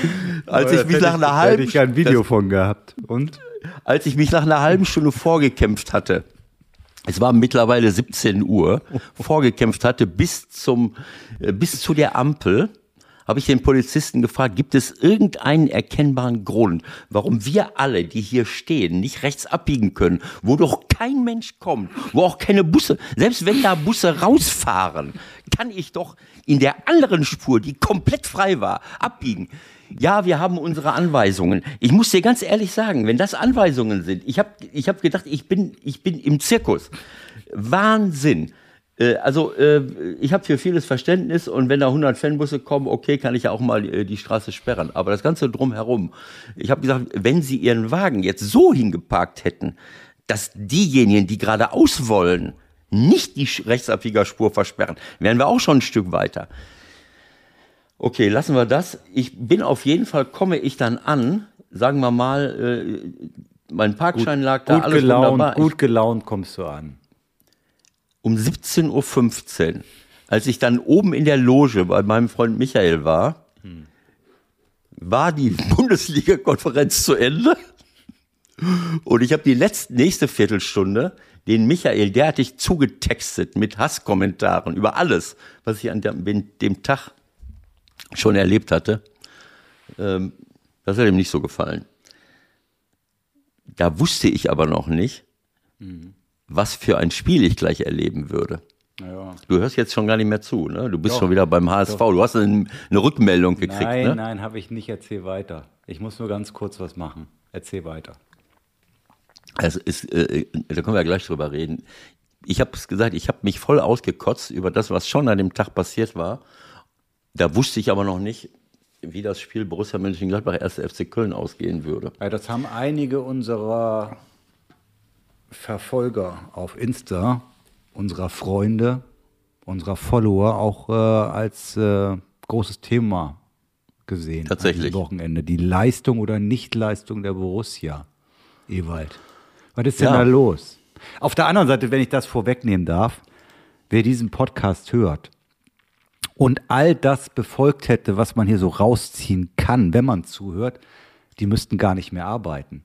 Als 0.47 0.73
ich 0.73 0.87
mich 0.87 1.00
nach 1.00 1.14
einer 1.14 1.35
halben 1.35 1.69
Stunde. 1.69 1.69
ich 1.69 1.78
ein 1.78 1.97
Video 1.97 2.21
das, 2.21 2.28
von 2.28 2.49
gehabt. 2.49 2.95
Und? 3.07 3.38
Als 3.85 4.07
ich 4.07 4.16
mich 4.16 4.31
nach 4.31 4.43
einer 4.43 4.61
halben 4.61 4.85
Stunde 4.85 5.12
vorgekämpft 5.12 5.93
hatte, 5.93 6.25
es 7.07 7.21
war 7.21 7.33
mittlerweile 7.33 7.90
17 7.90 8.43
Uhr, 8.43 8.83
vorgekämpft 9.14 9.85
hatte 9.85 10.07
bis 10.07 10.49
zum, 10.49 10.97
äh, 11.38 11.52
bis 11.52 11.81
zu 11.81 11.95
der 11.95 12.16
Ampel, 12.16 12.71
habe 13.26 13.38
ich 13.38 13.47
den 13.47 13.62
Polizisten 13.62 14.23
gefragt, 14.23 14.56
gibt 14.56 14.75
es 14.75 14.90
irgendeinen 14.90 15.68
erkennbaren 15.68 16.45
Grund, 16.45 16.83
warum 17.11 17.45
wir 17.45 17.78
alle, 17.78 18.04
die 18.04 18.21
hier 18.21 18.45
stehen, 18.45 19.00
nicht 19.00 19.23
rechts 19.23 19.47
abbiegen 19.47 19.95
können, 19.95 20.23
wo 20.42 20.56
doch 20.56 20.88
kein 20.88 21.25
Mensch 21.25 21.59
kommt, 21.59 21.90
wo 22.12 22.23
auch 22.23 22.38
keine 22.38 22.64
Busse, 22.64 22.99
selbst 23.16 23.45
wenn 23.45 23.62
da 23.62 23.75
Busse 23.75 24.21
rausfahren, 24.21 25.12
kann 25.56 25.71
ich 25.71 25.92
doch 25.92 26.16
in 26.47 26.59
der 26.59 26.88
anderen 26.88 27.25
Spur, 27.25 27.61
die 27.61 27.75
komplett 27.75 28.26
frei 28.26 28.61
war, 28.61 28.80
abbiegen. 29.00 29.49
Ja, 29.90 30.25
wir 30.25 30.40
haben 30.40 30.59
unsere 30.59 30.92
Anweisungen. 30.92 31.62
Ich 31.78 31.92
muss 31.92 32.11
dir 32.11 32.21
ganz 32.21 32.42
ehrlich 32.42 32.73
sagen, 32.73 33.06
wenn 33.06 33.18
das 33.18 33.35
Anweisungen 33.35 34.02
sind, 34.02 34.23
ich 34.26 34.38
habe 34.38 34.50
ich 34.73 34.88
hab 34.88 35.00
gedacht, 35.00 35.25
ich 35.26 35.49
bin, 35.49 35.76
ich 35.83 36.02
bin 36.02 36.18
im 36.18 36.40
Zirkus. 36.40 36.90
Wahnsinn. 37.52 38.52
Äh, 38.99 39.17
also 39.17 39.55
äh, 39.55 39.83
ich 40.21 40.33
habe 40.33 40.45
für 40.45 40.59
vieles 40.59 40.85
Verständnis 40.85 41.49
und 41.49 41.69
wenn 41.69 41.81
da 41.81 41.88
100 41.88 42.17
Fanbusse 42.17 42.59
kommen, 42.59 42.87
okay, 42.87 43.19
kann 43.19 43.35
ich 43.35 43.45
ja 43.45 43.50
auch 43.50 43.61
mal 43.61 43.83
die, 43.83 43.91
äh, 43.91 44.05
die 44.05 44.17
Straße 44.17 44.53
sperren. 44.53 44.91
Aber 44.95 45.11
das 45.11 45.23
Ganze 45.23 45.50
drumherum. 45.50 46.12
Ich 46.57 46.71
habe 46.71 46.81
gesagt, 46.81 47.07
wenn 47.15 47.43
Sie 47.43 47.57
Ihren 47.57 47.91
Wagen 47.91 48.23
jetzt 48.23 48.41
so 48.41 48.73
hingeparkt 48.73 49.45
hätten, 49.45 49.76
dass 50.26 50.50
diejenigen, 50.55 51.26
die 51.26 51.38
geradeaus 51.38 52.09
wollen, 52.09 52.55
nicht 52.91 53.37
die 53.37 53.49
Rechtsabbiegerspur 53.62 54.50
versperren, 54.50 54.97
wären 55.19 55.38
wir 55.38 55.47
auch 55.47 55.61
schon 55.61 55.79
ein 55.79 55.83
Stück 55.83 56.12
weiter. 56.12 56.49
Okay, 57.99 58.29
lassen 58.29 58.55
wir 58.55 58.67
das. 58.67 59.00
Ich 59.12 59.33
bin 59.38 59.62
auf 59.62 59.87
jeden 59.87 60.07
Fall, 60.07 60.25
komme 60.25 60.59
ich 60.59 60.76
dann 60.76 60.99
an, 60.99 61.47
sagen 61.71 62.00
wir 62.00 62.11
mal, 62.11 63.00
mein 63.73 63.97
Parkschein 63.97 64.41
gut, 64.41 64.45
lag 64.45 64.65
da, 64.65 64.75
gut 64.76 64.85
alles 64.85 65.00
gelaunt, 65.00 65.33
wunderbar. 65.33 65.55
Gut 65.55 65.79
gelaunt 65.79 66.26
kommst 66.26 66.59
du 66.59 66.65
an. 66.65 66.99
Um 68.26 68.35
17.15 68.35 69.76
Uhr, 69.76 69.85
als 70.26 70.49
ich 70.49 70.59
dann 70.59 70.80
oben 70.80 71.14
in 71.14 71.25
der 71.25 71.37
Loge 71.37 71.85
bei 71.85 72.02
meinem 72.02 72.28
Freund 72.28 72.59
Michael 72.59 73.04
war, 73.04 73.47
war 74.90 75.30
die 75.30 75.50
Bundesliga-Konferenz 75.76 77.04
zu 77.04 77.14
Ende. 77.14 77.56
Und 79.04 79.23
ich 79.23 79.33
habe 79.33 79.45
die 79.45 79.54
letzte, 79.54 79.95
nächste 79.95 80.26
Viertelstunde 80.26 81.14
den 81.47 81.68
Michael 81.68 82.11
derartig 82.11 82.56
zugetextet 82.56 83.54
mit 83.54 83.78
Hasskommentaren 83.78 84.75
über 84.75 84.97
alles, 84.97 85.37
was 85.62 85.85
ich 85.85 85.92
an 85.92 86.00
dem, 86.00 86.59
dem 86.59 86.83
Tag 86.83 87.12
schon 88.12 88.35
erlebt 88.35 88.73
hatte. 88.73 89.04
Ähm, 90.00 90.33
das 90.85 90.99
hat 90.99 91.06
ihm 91.06 91.14
nicht 91.14 91.30
so 91.30 91.40
gefallen. 91.40 91.85
Da 93.66 94.00
wusste 94.00 94.26
ich 94.26 94.50
aber 94.50 94.66
noch 94.66 94.88
nicht, 94.88 95.23
mhm. 95.78 96.15
Was 96.49 96.75
für 96.75 96.99
ein 96.99 97.11
Spiel 97.11 97.45
ich 97.45 97.57
gleich 97.57 97.81
erleben 97.81 98.31
würde. 98.31 98.61
Ja. 99.00 99.35
Du 99.49 99.59
hörst 99.59 99.76
jetzt 99.76 99.93
schon 99.93 100.07
gar 100.07 100.17
nicht 100.17 100.26
mehr 100.26 100.41
zu, 100.41 100.69
ne? 100.69 100.88
Du 100.88 100.99
bist 100.99 101.17
doch, 101.17 101.21
schon 101.21 101.31
wieder 101.31 101.47
beim 101.47 101.69
HSV. 101.69 101.99
Doch. 101.99 102.11
Du 102.12 102.23
hast 102.23 102.37
eine, 102.37 102.67
eine 102.88 102.99
Rückmeldung 103.03 103.57
gekriegt, 103.57 103.83
nein, 103.83 104.07
ne? 104.07 104.17
Nein, 104.17 104.41
habe 104.41 104.59
ich 104.59 104.71
nicht. 104.71 104.88
Erzähl 104.88 105.25
weiter. 105.25 105.67
Ich 105.87 106.00
muss 106.00 106.19
nur 106.19 106.29
ganz 106.29 106.53
kurz 106.53 106.81
was 106.81 106.97
machen. 106.97 107.29
Erzähl 107.53 107.85
weiter. 107.85 108.15
Also 109.57 109.81
ist, 109.85 110.11
äh, 110.12 110.47
da 110.69 110.83
können 110.83 110.95
wir 110.95 111.00
ja 111.00 111.03
gleich 111.03 111.26
drüber 111.26 111.53
reden. 111.53 111.83
Ich 112.45 112.61
habe 112.61 112.71
es 112.75 112.88
gesagt, 112.88 113.15
ich 113.15 113.29
habe 113.29 113.38
mich 113.43 113.59
voll 113.61 113.81
ausgekotzt 113.81 114.50
über 114.50 114.71
das, 114.71 114.91
was 114.91 115.09
schon 115.09 115.29
an 115.29 115.38
dem 115.38 115.53
Tag 115.53 115.75
passiert 115.75 116.15
war. 116.15 116.41
Da 117.35 117.55
wusste 117.55 117.81
ich 117.81 117.91
aber 117.91 118.05
noch 118.05 118.19
nicht, 118.19 118.50
wie 119.03 119.23
das 119.23 119.41
Spiel 119.41 119.65
Borussia 119.65 119.99
Mönchengladbach 119.99 120.61
1. 120.61 120.75
FC 120.75 121.11
Köln 121.11 121.33
ausgehen 121.33 121.85
würde. 121.85 122.12
Ja, 122.21 122.31
das 122.31 122.49
haben 122.49 122.67
einige 122.67 123.21
unserer 123.21 124.17
Verfolger 125.56 126.50
auf 126.52 126.78
Insta, 126.78 127.42
unserer 127.92 128.28
Freunde, 128.28 129.02
unserer 129.64 129.96
Follower 129.96 130.56
auch 130.56 130.88
äh, 130.88 130.92
als 130.92 131.76
äh, 131.76 132.16
großes 132.46 132.80
Thema 132.80 133.40
gesehen. 134.06 134.46
Tatsächlich. 134.46 134.94
Am 134.94 135.00
Wochenende. 135.00 135.42
Die 135.42 135.56
Leistung 135.56 136.20
oder 136.20 136.38
Nichtleistung 136.38 137.22
der 137.22 137.32
Borussia, 137.32 138.06
Ewald. 138.68 139.18
Was 139.75 139.86
ist 139.86 140.00
denn 140.00 140.08
ja. 140.08 140.18
da 140.18 140.22
los? 140.22 140.78
Auf 141.20 141.34
der 141.34 141.46
anderen 141.46 141.68
Seite, 141.68 141.90
wenn 141.90 142.00
ich 142.00 142.08
das 142.08 142.26
vorwegnehmen 142.26 142.86
darf, 142.86 143.20
wer 143.90 144.02
diesen 144.02 144.30
Podcast 144.30 144.92
hört 144.92 145.30
und 146.34 146.62
all 146.68 146.94
das 146.94 147.30
befolgt 147.30 147.88
hätte, 147.88 148.16
was 148.16 148.36
man 148.36 148.46
hier 148.46 148.58
so 148.58 148.68
rausziehen 148.68 149.50
kann, 149.56 149.92
wenn 149.92 150.04
man 150.04 150.25
zuhört, 150.25 150.80
die 151.38 151.46
müssten 151.46 151.76
gar 151.76 151.94
nicht 151.94 152.12
mehr 152.12 152.26
arbeiten. 152.26 152.82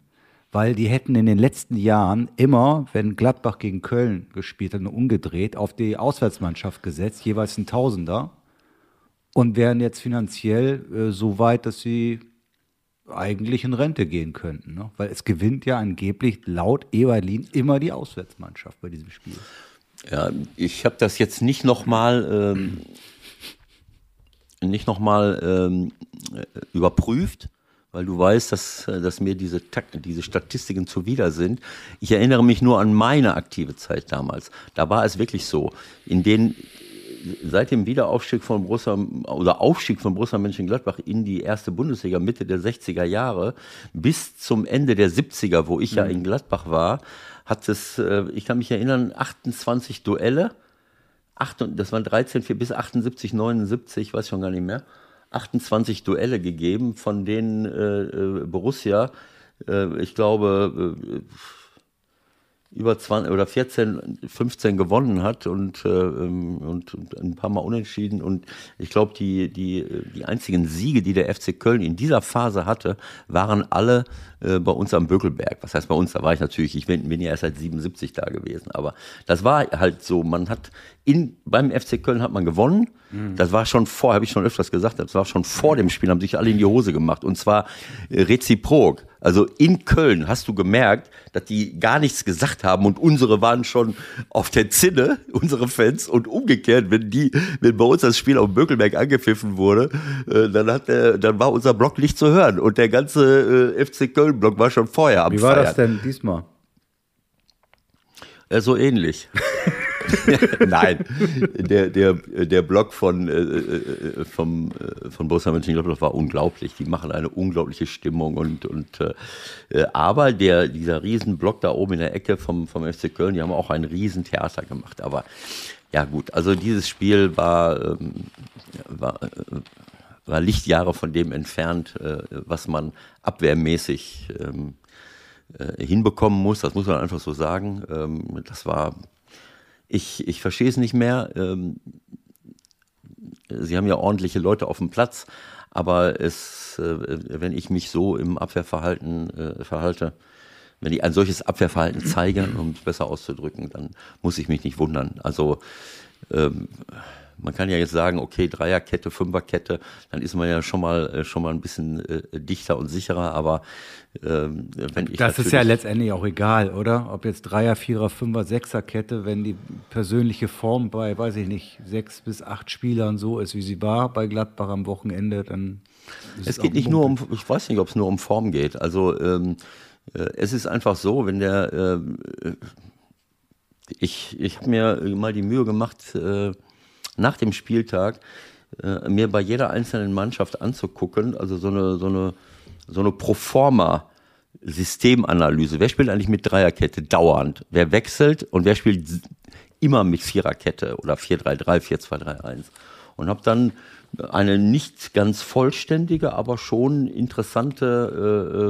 Weil 0.51 0.75
die 0.75 0.88
hätten 0.88 1.15
in 1.15 1.25
den 1.25 1.38
letzten 1.38 1.77
Jahren 1.77 2.29
immer, 2.36 2.86
wenn 2.91 3.15
Gladbach 3.15 3.58
gegen 3.58 3.81
Köln 3.81 4.27
gespielt 4.34 4.74
hat, 4.74 4.81
umgedreht, 4.81 5.55
auf 5.55 5.74
die 5.74 5.96
Auswärtsmannschaft 5.96 6.84
gesetzt, 6.84 7.24
jeweils 7.24 7.58
ein 7.58 7.65
Tausender, 7.65 8.31
und 9.34 9.55
wären 9.55 9.79
jetzt 9.79 10.01
finanziell 10.01 10.86
äh, 10.93 11.12
so 11.12 11.39
weit, 11.39 11.65
dass 11.65 11.79
sie 11.79 12.20
eigentlich 13.08 13.63
in 13.63 13.74
Rente 13.74 14.05
gehen 14.05 14.34
könnten. 14.34 14.74
Ne? 14.74 14.91
Weil 14.98 15.10
es 15.10 15.24
gewinnt 15.24 15.65
ja 15.65 15.77
angeblich 15.77 16.41
laut 16.46 16.86
Eberlin 16.91 17.48
immer 17.51 17.79
die 17.79 17.91
Auswärtsmannschaft 17.91 18.79
bei 18.81 18.89
diesem 18.89 19.10
Spiel. 19.10 19.38
Ja, 20.10 20.31
ich 20.55 20.86
habe 20.86 20.96
das 20.98 21.17
jetzt 21.17 21.41
nicht 21.41 21.63
nochmal 21.63 22.55
ähm, 22.60 22.81
nochmal 24.86 25.39
ähm, 25.43 25.91
überprüft, 26.74 27.50
weil 27.91 28.05
du 28.05 28.17
weißt, 28.17 28.51
dass, 28.51 28.86
dass 28.86 29.19
mir 29.19 29.36
diese, 29.36 29.62
diese 29.93 30.24
Statistiken 30.24 30.88
zuwider 30.88 31.31
sind. 31.31 31.60
Ich 32.00 32.12
erinnere 32.12 32.43
mich 32.43 32.62
nur 32.62 32.79
an 32.79 32.93
meine 32.93 33.36
aktive 33.36 33.75
Zeit 33.75 34.12
damals. 34.12 34.50
Da 34.74 34.89
war 34.89 35.03
es 35.03 35.17
wirklich 35.17 35.45
so, 35.45 35.71
in 36.05 36.24
den 36.24 36.55
seit 37.43 37.69
dem 37.69 37.86
Wiederaufstieg 37.86 38.43
von 38.43 38.63
Borussia 38.63 38.93
oder 38.93 39.62
Aufstieg 39.62 40.01
von 40.01 40.15
Borussia 40.15 40.39
Mönchengladbach 40.39 41.00
in 41.05 41.24
die 41.24 41.41
erste 41.41 41.71
Bundesliga 41.71 42.19
Mitte 42.19 42.45
der 42.45 42.60
60er 42.60 43.03
Jahre 43.03 43.53
bis 43.93 44.38
zum 44.38 44.65
Ende 44.65 44.95
der 44.95 45.12
70er, 45.12 45.67
wo 45.67 45.79
ich 45.79 45.91
mhm. 45.91 45.98
ja 45.98 46.05
in 46.05 46.24
Gladbach 46.24 46.69
war, 46.69 47.01
hat 47.45 47.67
es, 47.69 48.00
äh, 48.00 48.25
ich 48.33 48.45
kann 48.45 48.57
mich 48.57 48.71
erinnern, 48.71 49.13
28 49.15 50.03
Duelle 50.03 50.51
8, 51.36 51.65
das 51.75 51.91
waren 51.91 52.03
13 52.03 52.43
4 52.43 52.57
bis 52.57 52.71
78, 52.71 53.33
79, 53.33 54.13
weiß 54.13 54.27
schon 54.27 54.41
gar 54.41 54.51
nicht 54.51 54.62
mehr, 54.62 54.83
28 55.31 56.03
Duelle 56.03 56.39
gegeben, 56.39 56.95
von 56.95 57.25
denen 57.25 57.65
äh, 57.65 58.01
äh, 58.03 58.45
Borussia, 58.45 59.11
äh, 59.67 60.01
ich 60.01 60.13
glaube, 60.15 60.95
äh, 61.07 61.21
über 62.73 62.97
20 62.97 63.31
oder 63.31 63.45
14, 63.45 64.19
15 64.25 64.77
gewonnen 64.77 65.23
hat 65.23 65.45
und, 65.45 65.83
äh, 65.83 65.89
ähm, 65.89 66.57
und, 66.59 66.93
und 66.93 67.17
ein 67.19 67.35
paar 67.35 67.50
Mal 67.50 67.59
unentschieden. 67.59 68.21
Und 68.21 68.45
ich 68.77 68.89
glaube, 68.89 69.13
die, 69.13 69.51
die, 69.51 69.85
die 70.15 70.23
einzigen 70.23 70.67
Siege, 70.67 71.01
die 71.01 71.11
der 71.11 71.33
FC 71.33 71.59
Köln 71.59 71.81
in 71.81 71.97
dieser 71.97 72.21
Phase 72.21 72.65
hatte, 72.65 72.95
waren 73.27 73.69
alle 73.71 74.05
äh, 74.39 74.59
bei 74.59 74.71
uns 74.71 74.93
am 74.93 75.07
Bökelberg. 75.07 75.57
Was 75.61 75.73
heißt 75.73 75.89
bei 75.89 75.95
uns? 75.95 76.13
Da 76.13 76.21
war 76.21 76.33
ich 76.33 76.39
natürlich, 76.39 76.77
ich 76.77 76.85
bin, 76.85 77.09
bin 77.09 77.19
ja 77.19 77.31
erst 77.31 77.41
seit 77.41 77.57
77 77.57 78.13
da 78.13 78.25
gewesen. 78.27 78.71
Aber 78.71 78.93
das 79.25 79.43
war 79.43 79.69
halt 79.71 80.01
so, 80.01 80.23
man 80.23 80.47
hat 80.47 80.71
in, 81.03 81.38
beim 81.46 81.72
FC 81.72 82.01
Köln 82.01 82.22
hat 82.22 82.31
man 82.31 82.46
gewonnen. 82.46 82.89
Mhm. 83.12 83.36
Das 83.36 83.51
war 83.51 83.65
schon 83.65 83.88
vor, 83.88 84.13
habe 84.13 84.24
ich 84.24 84.31
schon 84.31 84.46
öfters 84.46 84.72
gesagt, 84.72 85.00
das 85.00 85.15
war 85.15 85.25
schon 85.25 85.43
vor 85.43 85.75
dem 85.75 85.89
Spiel, 85.89 86.10
haben 86.10 86.22
sich 86.22 86.38
alle 86.38 86.51
in 86.51 86.58
die 86.60 86.65
Hose 86.65 86.93
gemacht. 86.93 87.24
Und 87.24 87.38
zwar 87.38 87.65
äh, 88.10 88.22
reziprok. 88.22 89.03
Also 89.20 89.46
in 89.58 89.86
Köln 89.86 90.27
hast 90.27 90.48
du 90.48 90.53
gemerkt, 90.53 91.10
dass 91.34 91.46
die 91.46 91.79
gar 91.79 92.00
nichts 92.00 92.24
gesagt 92.25 92.63
haben 92.63 92.86
und 92.86 92.98
unsere 93.00 93.41
waren 93.41 93.63
schon 93.63 93.96
auf 94.29 94.50
der 94.50 94.70
Zinne, 94.70 95.20
unsere 95.31 95.67
Fans. 95.67 96.08
Und 96.08 96.27
umgekehrt, 96.27 96.91
wenn 96.91 97.10
die, 97.10 97.31
wenn 97.62 97.77
bei 97.77 97.86
uns 97.86 98.01
das 98.01 98.17
Spiel 98.17 98.38
auf 98.38 98.46
dem 98.46 98.53
Bökelberg 98.53 98.96
angepfiffen 98.96 99.58
wurde, 99.58 99.89
äh, 100.27 100.50
dann 100.50 100.70
hat 100.72 100.88
der, 100.88 101.17
dann 101.17 101.39
war 101.39 101.51
unser 101.51 101.74
Block 101.74 101.98
nicht 101.98 102.17
zu 102.17 102.27
hören. 102.27 102.60
Und 102.60 102.77
der 102.77 102.89
ganze 102.89 103.74
äh, 103.75 103.86
FC 103.86 104.13
Köln-Block 104.13 104.60
war 104.60 104.70
schon 104.70 104.88
vorher 104.88 105.25
am 105.25 105.34
Wie 105.34 105.41
war 105.41 105.53
Feiern. 105.53 105.65
das 105.65 105.75
denn 105.75 106.00
diesmal? 106.03 106.43
Ja, 108.51 108.62
so 108.62 108.75
ähnlich. 108.75 109.29
Nein, 110.68 111.06
der, 111.56 111.89
der, 111.89 112.13
der 112.13 112.62
Blog 112.62 112.94
von, 112.94 113.27
äh, 113.27 113.34
äh 113.34 114.25
vom, 114.25 114.72
äh, 114.72 115.10
von 115.10 115.27
Borussia 115.27 115.51
Mönchengladbach 115.51 116.01
war 116.01 116.13
unglaublich. 116.13 116.74
Die 116.77 116.86
machen 116.86 117.12
eine 117.12 117.30
unglaubliche 117.30 117.86
Stimmung 117.86 118.38
und, 118.38 118.65
und 118.65 119.00
äh, 119.00 119.13
äh 119.70 119.86
aber 119.94 120.32
der, 120.32 120.68
dieser 120.68 121.03
Riesenblock 121.03 121.62
da 121.62 121.72
oben 121.72 121.94
in 121.94 122.00
der 122.00 122.15
Ecke 122.15 122.38
vom, 122.38 122.68
vom 122.68 122.91
FC 122.91 123.13
Köln, 123.13 123.34
die 123.34 123.41
haben 123.41 123.51
auch 123.51 123.70
ein 123.70 123.84
Riesentheater 123.84 124.63
gemacht. 124.63 125.01
Aber 125.01 125.24
ja 125.94 126.06
gut, 126.06 126.34
also 126.34 126.56
dieses 126.56 126.88
Spiel 126.88 127.36
war, 127.36 128.00
ähm, 128.00 128.13
war, 128.88 129.22
äh, 129.24 129.27
war 130.25 130.41
Lichtjahre 130.41 130.94
von 130.94 131.13
dem 131.13 131.32
entfernt, 131.32 132.00
äh, 132.00 132.24
was 132.32 132.68
man 132.68 132.94
abwehrmäßig 133.22 134.30
ähm, 134.39 134.75
hinbekommen 135.77 136.41
muss. 136.41 136.62
Das 136.62 136.75
muss 136.75 136.88
man 136.88 137.00
einfach 137.00 137.20
so 137.20 137.34
sagen. 137.34 137.84
Ähm, 137.89 138.41
das 138.48 138.65
war 138.65 138.96
ich, 139.91 140.27
ich 140.27 140.41
verstehe 140.41 140.69
es 140.69 140.77
nicht 140.77 140.93
mehr. 140.93 141.31
Ähm, 141.36 141.77
Sie 143.50 143.75
haben 143.75 143.88
ja 143.88 143.98
ordentliche 143.98 144.39
Leute 144.39 144.67
auf 144.67 144.77
dem 144.77 144.89
Platz, 144.89 145.27
aber 145.69 146.21
es, 146.21 146.79
äh, 146.79 147.39
wenn 147.41 147.51
ich 147.51 147.69
mich 147.69 147.91
so 147.91 148.15
im 148.15 148.38
Abwehrverhalten 148.38 149.29
äh, 149.31 149.63
verhalte, 149.65 150.13
wenn 150.79 150.93
ich 150.93 151.03
ein 151.03 151.13
solches 151.13 151.41
Abwehrverhalten 151.41 152.03
zeige, 152.05 152.48
um 152.57 152.71
es 152.71 152.79
besser 152.79 153.05
auszudrücken, 153.05 153.69
dann 153.69 153.89
muss 154.21 154.38
ich 154.38 154.48
mich 154.48 154.63
nicht 154.63 154.79
wundern. 154.79 155.19
Also 155.24 155.60
ähm, 156.31 156.69
man 157.41 157.53
kann 157.53 157.69
ja 157.69 157.77
jetzt 157.77 157.91
sagen, 157.91 158.19
okay, 158.19 158.48
Dreierkette, 158.48 159.12
Fünferkette, 159.12 159.79
dann 160.10 160.21
ist 160.21 160.36
man 160.36 160.48
ja 160.48 160.62
schon 160.62 160.81
mal 160.81 161.07
äh, 161.07 161.24
schon 161.24 161.43
mal 161.43 161.53
ein 161.53 161.62
bisschen 161.62 162.03
äh, 162.05 162.39
dichter 162.39 162.77
und 162.77 162.88
sicherer. 162.88 163.33
Aber 163.33 163.62
ähm, 164.24 164.69
wenn 164.75 165.07
ich 165.07 165.17
das 165.17 165.39
ist 165.39 165.51
ja 165.51 165.62
letztendlich 165.62 166.12
auch 166.12 166.25
egal, 166.25 166.71
oder? 166.71 167.12
Ob 167.12 167.25
jetzt 167.25 167.43
Dreier, 167.43 167.75
Vierer, 167.75 168.10
Fünfer, 168.10 168.43
Sechserkette, 168.43 169.25
wenn 169.25 169.43
die 169.43 169.55
persönliche 169.89 170.48
Form 170.48 170.89
bei, 170.89 171.17
weiß 171.17 171.36
ich 171.38 171.48
nicht, 171.48 171.79
sechs 171.86 172.21
bis 172.21 172.41
acht 172.41 172.69
Spielern 172.69 173.17
so 173.17 173.39
ist, 173.39 173.55
wie 173.55 173.62
sie 173.62 173.81
war 173.81 174.12
bei 174.12 174.27
Gladbach 174.27 174.69
am 174.69 174.86
Wochenende, 174.86 175.43
dann. 175.43 175.81
es 176.45 176.60
geht 176.60 176.74
nicht 176.74 176.89
nur 176.89 177.05
um, 177.05 177.17
ich 177.31 177.48
weiß 177.48 177.69
nicht, 177.69 177.79
ob 177.79 177.88
es 177.88 177.95
nur 177.95 178.07
um 178.07 178.17
Form 178.17 178.51
geht. 178.51 178.81
Also 178.81 179.19
ähm, 179.19 179.57
äh, 180.13 180.29
es 180.36 180.53
ist 180.53 180.67
einfach 180.67 180.95
so, 180.95 181.25
wenn 181.25 181.39
der 181.39 182.01
äh, 182.43 182.51
ich, 184.00 184.39
ich 184.39 184.57
habe 184.57 184.69
mir 184.69 185.15
mal 185.15 185.33
die 185.33 185.41
Mühe 185.41 185.65
gemacht, 185.65 186.15
äh, 186.15 186.51
nach 187.18 187.38
dem 187.38 187.53
Spieltag 187.53 188.20
äh, 188.82 189.10
mir 189.10 189.30
bei 189.30 189.41
jeder 189.41 189.70
einzelnen 189.70 190.13
Mannschaft 190.13 190.62
anzugucken, 190.62 191.36
also 191.36 191.58
so 191.58 191.68
eine, 191.68 191.98
so 191.98 192.08
eine, 192.08 192.34
so 192.88 193.01
eine 193.01 193.12
Proforma. 193.12 194.08
Systemanalyse. 194.63 195.80
Wer 195.80 195.89
spielt 195.89 196.10
eigentlich 196.10 196.27
mit 196.27 196.50
Dreierkette 196.50 197.01
dauernd? 197.01 197.65
Wer 197.72 197.91
wechselt 197.91 198.44
und 198.44 198.65
wer 198.65 198.75
spielt 198.75 199.08
immer 199.80 200.03
mit 200.03 200.22
Viererkette 200.22 200.98
oder 200.98 201.15
4-3-3, 201.15 201.80
4-2-3-1? 201.80 202.65
Und 203.15 203.30
habe 203.30 203.41
dann 203.44 203.74
eine 204.30 204.58
nicht 204.58 205.13
ganz 205.13 205.41
vollständige, 205.41 206.34
aber 206.34 206.58
schon 206.58 207.08
interessante 207.08 208.68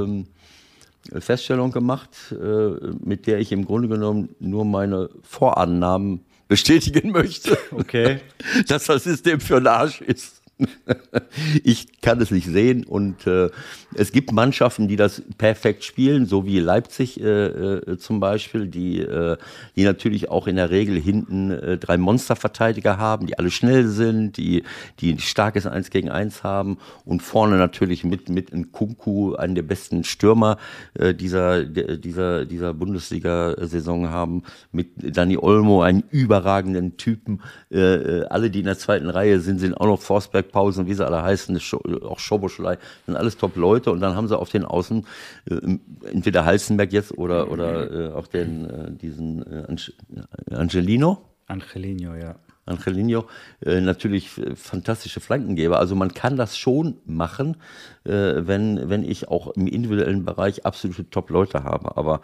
äh, 1.12 1.16
äh, 1.16 1.20
Feststellung 1.20 1.72
gemacht, 1.72 2.10
äh, 2.32 2.70
mit 3.04 3.26
der 3.26 3.40
ich 3.40 3.52
im 3.52 3.64
Grunde 3.64 3.88
genommen 3.88 4.30
nur 4.38 4.64
meine 4.64 5.10
Vorannahmen 5.22 6.24
bestätigen 6.48 7.10
möchte, 7.10 7.58
okay. 7.70 8.20
dass 8.68 8.84
das 8.84 9.04
System 9.04 9.40
für 9.40 9.54
den 9.54 9.66
Arsch 9.66 10.00
ist. 10.00 10.41
ich 11.64 12.00
kann 12.00 12.20
es 12.20 12.30
nicht 12.30 12.46
sehen 12.46 12.84
und 12.84 13.26
äh, 13.26 13.50
es 13.94 14.12
gibt 14.12 14.32
Mannschaften, 14.32 14.88
die 14.88 14.96
das 14.96 15.22
perfekt 15.38 15.84
spielen, 15.84 16.26
so 16.26 16.46
wie 16.46 16.58
Leipzig 16.58 17.20
äh, 17.20 17.46
äh, 17.46 17.98
zum 17.98 18.20
Beispiel, 18.20 18.66
die, 18.66 19.00
äh, 19.00 19.36
die 19.76 19.84
natürlich 19.84 20.30
auch 20.30 20.46
in 20.46 20.56
der 20.56 20.70
Regel 20.70 20.98
hinten 20.98 21.50
äh, 21.50 21.78
drei 21.78 21.96
Monsterverteidiger 21.96 22.98
haben, 22.98 23.26
die 23.26 23.38
alle 23.38 23.50
schnell 23.50 23.86
sind, 23.88 24.36
die, 24.36 24.62
die 25.00 25.12
ein 25.12 25.18
starkes 25.18 25.66
Eins 25.66 25.90
gegen 25.90 26.10
Eins 26.10 26.42
haben 26.42 26.78
und 27.04 27.22
vorne 27.22 27.56
natürlich 27.56 28.04
mit, 28.04 28.28
mit 28.28 28.50
in 28.50 28.72
Kunku 28.72 29.34
einen 29.34 29.54
der 29.54 29.62
besten 29.62 30.04
Stürmer 30.04 30.58
äh, 30.94 31.14
dieser, 31.14 31.64
dieser, 31.64 32.46
dieser 32.46 32.74
Bundesliga-Saison 32.74 34.10
haben, 34.10 34.42
mit 34.70 35.16
Dani 35.16 35.36
Olmo, 35.36 35.82
einen 35.82 36.04
überragenden 36.10 36.96
Typen. 36.96 37.40
Alle, 37.70 38.50
die 38.50 38.60
in 38.60 38.64
der 38.64 38.78
zweiten 38.78 39.08
Reihe 39.10 39.40
sind, 39.40 39.58
sind 39.58 39.74
auch 39.74 39.86
noch 39.86 40.00
Forsberg, 40.00 40.41
Pausen, 40.42 40.86
wie 40.86 40.94
sie 40.94 41.06
alle 41.06 41.22
heißen, 41.22 41.58
auch 42.02 42.18
Schoboschlei, 42.18 42.78
sind 43.06 43.16
alles 43.16 43.36
Top-Leute 43.36 43.90
und 43.90 44.00
dann 44.00 44.16
haben 44.16 44.28
sie 44.28 44.38
auf 44.38 44.50
den 44.50 44.64
Außen 44.64 45.06
äh, 45.48 45.78
entweder 46.10 46.44
Halzenberg 46.44 46.92
jetzt 46.92 47.16
oder, 47.16 47.50
oder 47.50 48.10
äh, 48.10 48.12
auch 48.12 48.26
den, 48.26 48.68
äh, 48.68 48.92
diesen 48.92 49.42
äh, 49.46 50.54
Angelino. 50.54 51.18
Angelino, 51.46 52.14
ja. 52.14 52.36
Angelino, 52.64 53.26
äh, 53.64 53.80
natürlich 53.80 54.38
äh, 54.38 54.54
fantastische 54.54 55.20
Flankengeber. 55.20 55.78
Also 55.78 55.96
man 55.96 56.14
kann 56.14 56.36
das 56.36 56.56
schon 56.56 56.98
machen, 57.04 57.56
wenn, 58.04 58.90
wenn 58.90 59.04
ich 59.04 59.28
auch 59.28 59.52
im 59.52 59.68
individuellen 59.68 60.24
Bereich 60.24 60.66
absolute 60.66 61.08
Top-Leute 61.08 61.62
habe. 61.62 61.96
Aber 61.96 62.20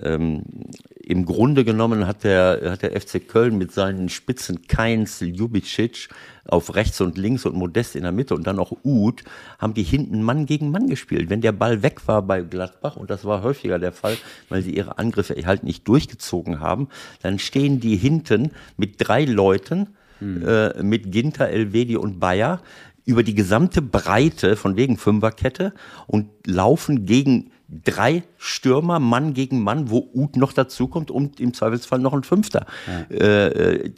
ähm, 0.00 0.42
Im 1.00 1.24
Grunde 1.24 1.64
genommen 1.64 2.06
hat 2.06 2.24
der, 2.24 2.60
hat 2.72 2.82
der 2.82 3.00
FC 3.00 3.26
Köln 3.26 3.56
mit 3.56 3.72
seinen 3.72 4.08
Spitzen 4.08 4.66
Keins, 4.66 5.20
Ljubicic 5.20 6.08
auf 6.46 6.74
rechts 6.74 7.00
und 7.00 7.16
links 7.16 7.46
und 7.46 7.56
Modest 7.56 7.96
in 7.96 8.02
der 8.02 8.12
Mitte 8.12 8.34
und 8.34 8.46
dann 8.46 8.58
auch 8.58 8.72
Uth, 8.84 9.24
haben 9.58 9.74
die 9.74 9.82
hinten 9.82 10.22
Mann 10.22 10.46
gegen 10.46 10.70
Mann 10.70 10.88
gespielt. 10.88 11.30
Wenn 11.30 11.40
der 11.40 11.52
Ball 11.52 11.82
weg 11.82 12.06
war 12.06 12.22
bei 12.22 12.42
Gladbach, 12.42 12.96
und 12.96 13.10
das 13.10 13.24
war 13.24 13.42
häufiger 13.42 13.78
der 13.78 13.92
Fall, 13.92 14.16
weil 14.48 14.62
sie 14.62 14.76
ihre 14.76 14.98
Angriffe 14.98 15.34
halt 15.46 15.62
nicht 15.64 15.88
durchgezogen 15.88 16.60
haben, 16.60 16.88
dann 17.22 17.38
stehen 17.38 17.80
die 17.80 17.96
hinten 17.96 18.50
mit 18.76 18.96
drei 18.98 19.24
Leuten, 19.24 19.94
mhm. 20.20 20.46
äh, 20.46 20.82
mit 20.82 21.10
Ginter, 21.10 21.48
Elvedi 21.48 21.96
und 21.96 22.20
Bayer, 22.20 22.60
über 23.04 23.22
die 23.22 23.34
gesamte 23.34 23.80
Breite 23.80 24.56
von 24.56 24.76
wegen 24.76 24.96
Fünferkette 24.96 25.72
und 26.08 26.28
laufen 26.44 27.06
gegen 27.06 27.52
drei 27.68 28.22
Stürmer, 28.38 29.00
Mann 29.00 29.34
gegen 29.34 29.62
Mann, 29.62 29.90
wo 29.90 30.08
Uth 30.14 30.36
noch 30.36 30.52
dazukommt 30.52 31.10
und 31.10 31.40
im 31.40 31.54
Zweifelsfall 31.54 31.98
noch 31.98 32.12
ein 32.12 32.22
Fünfter. 32.22 32.66
Ja. 32.86 33.16
Äh, 33.16 33.46
äh 33.48 33.90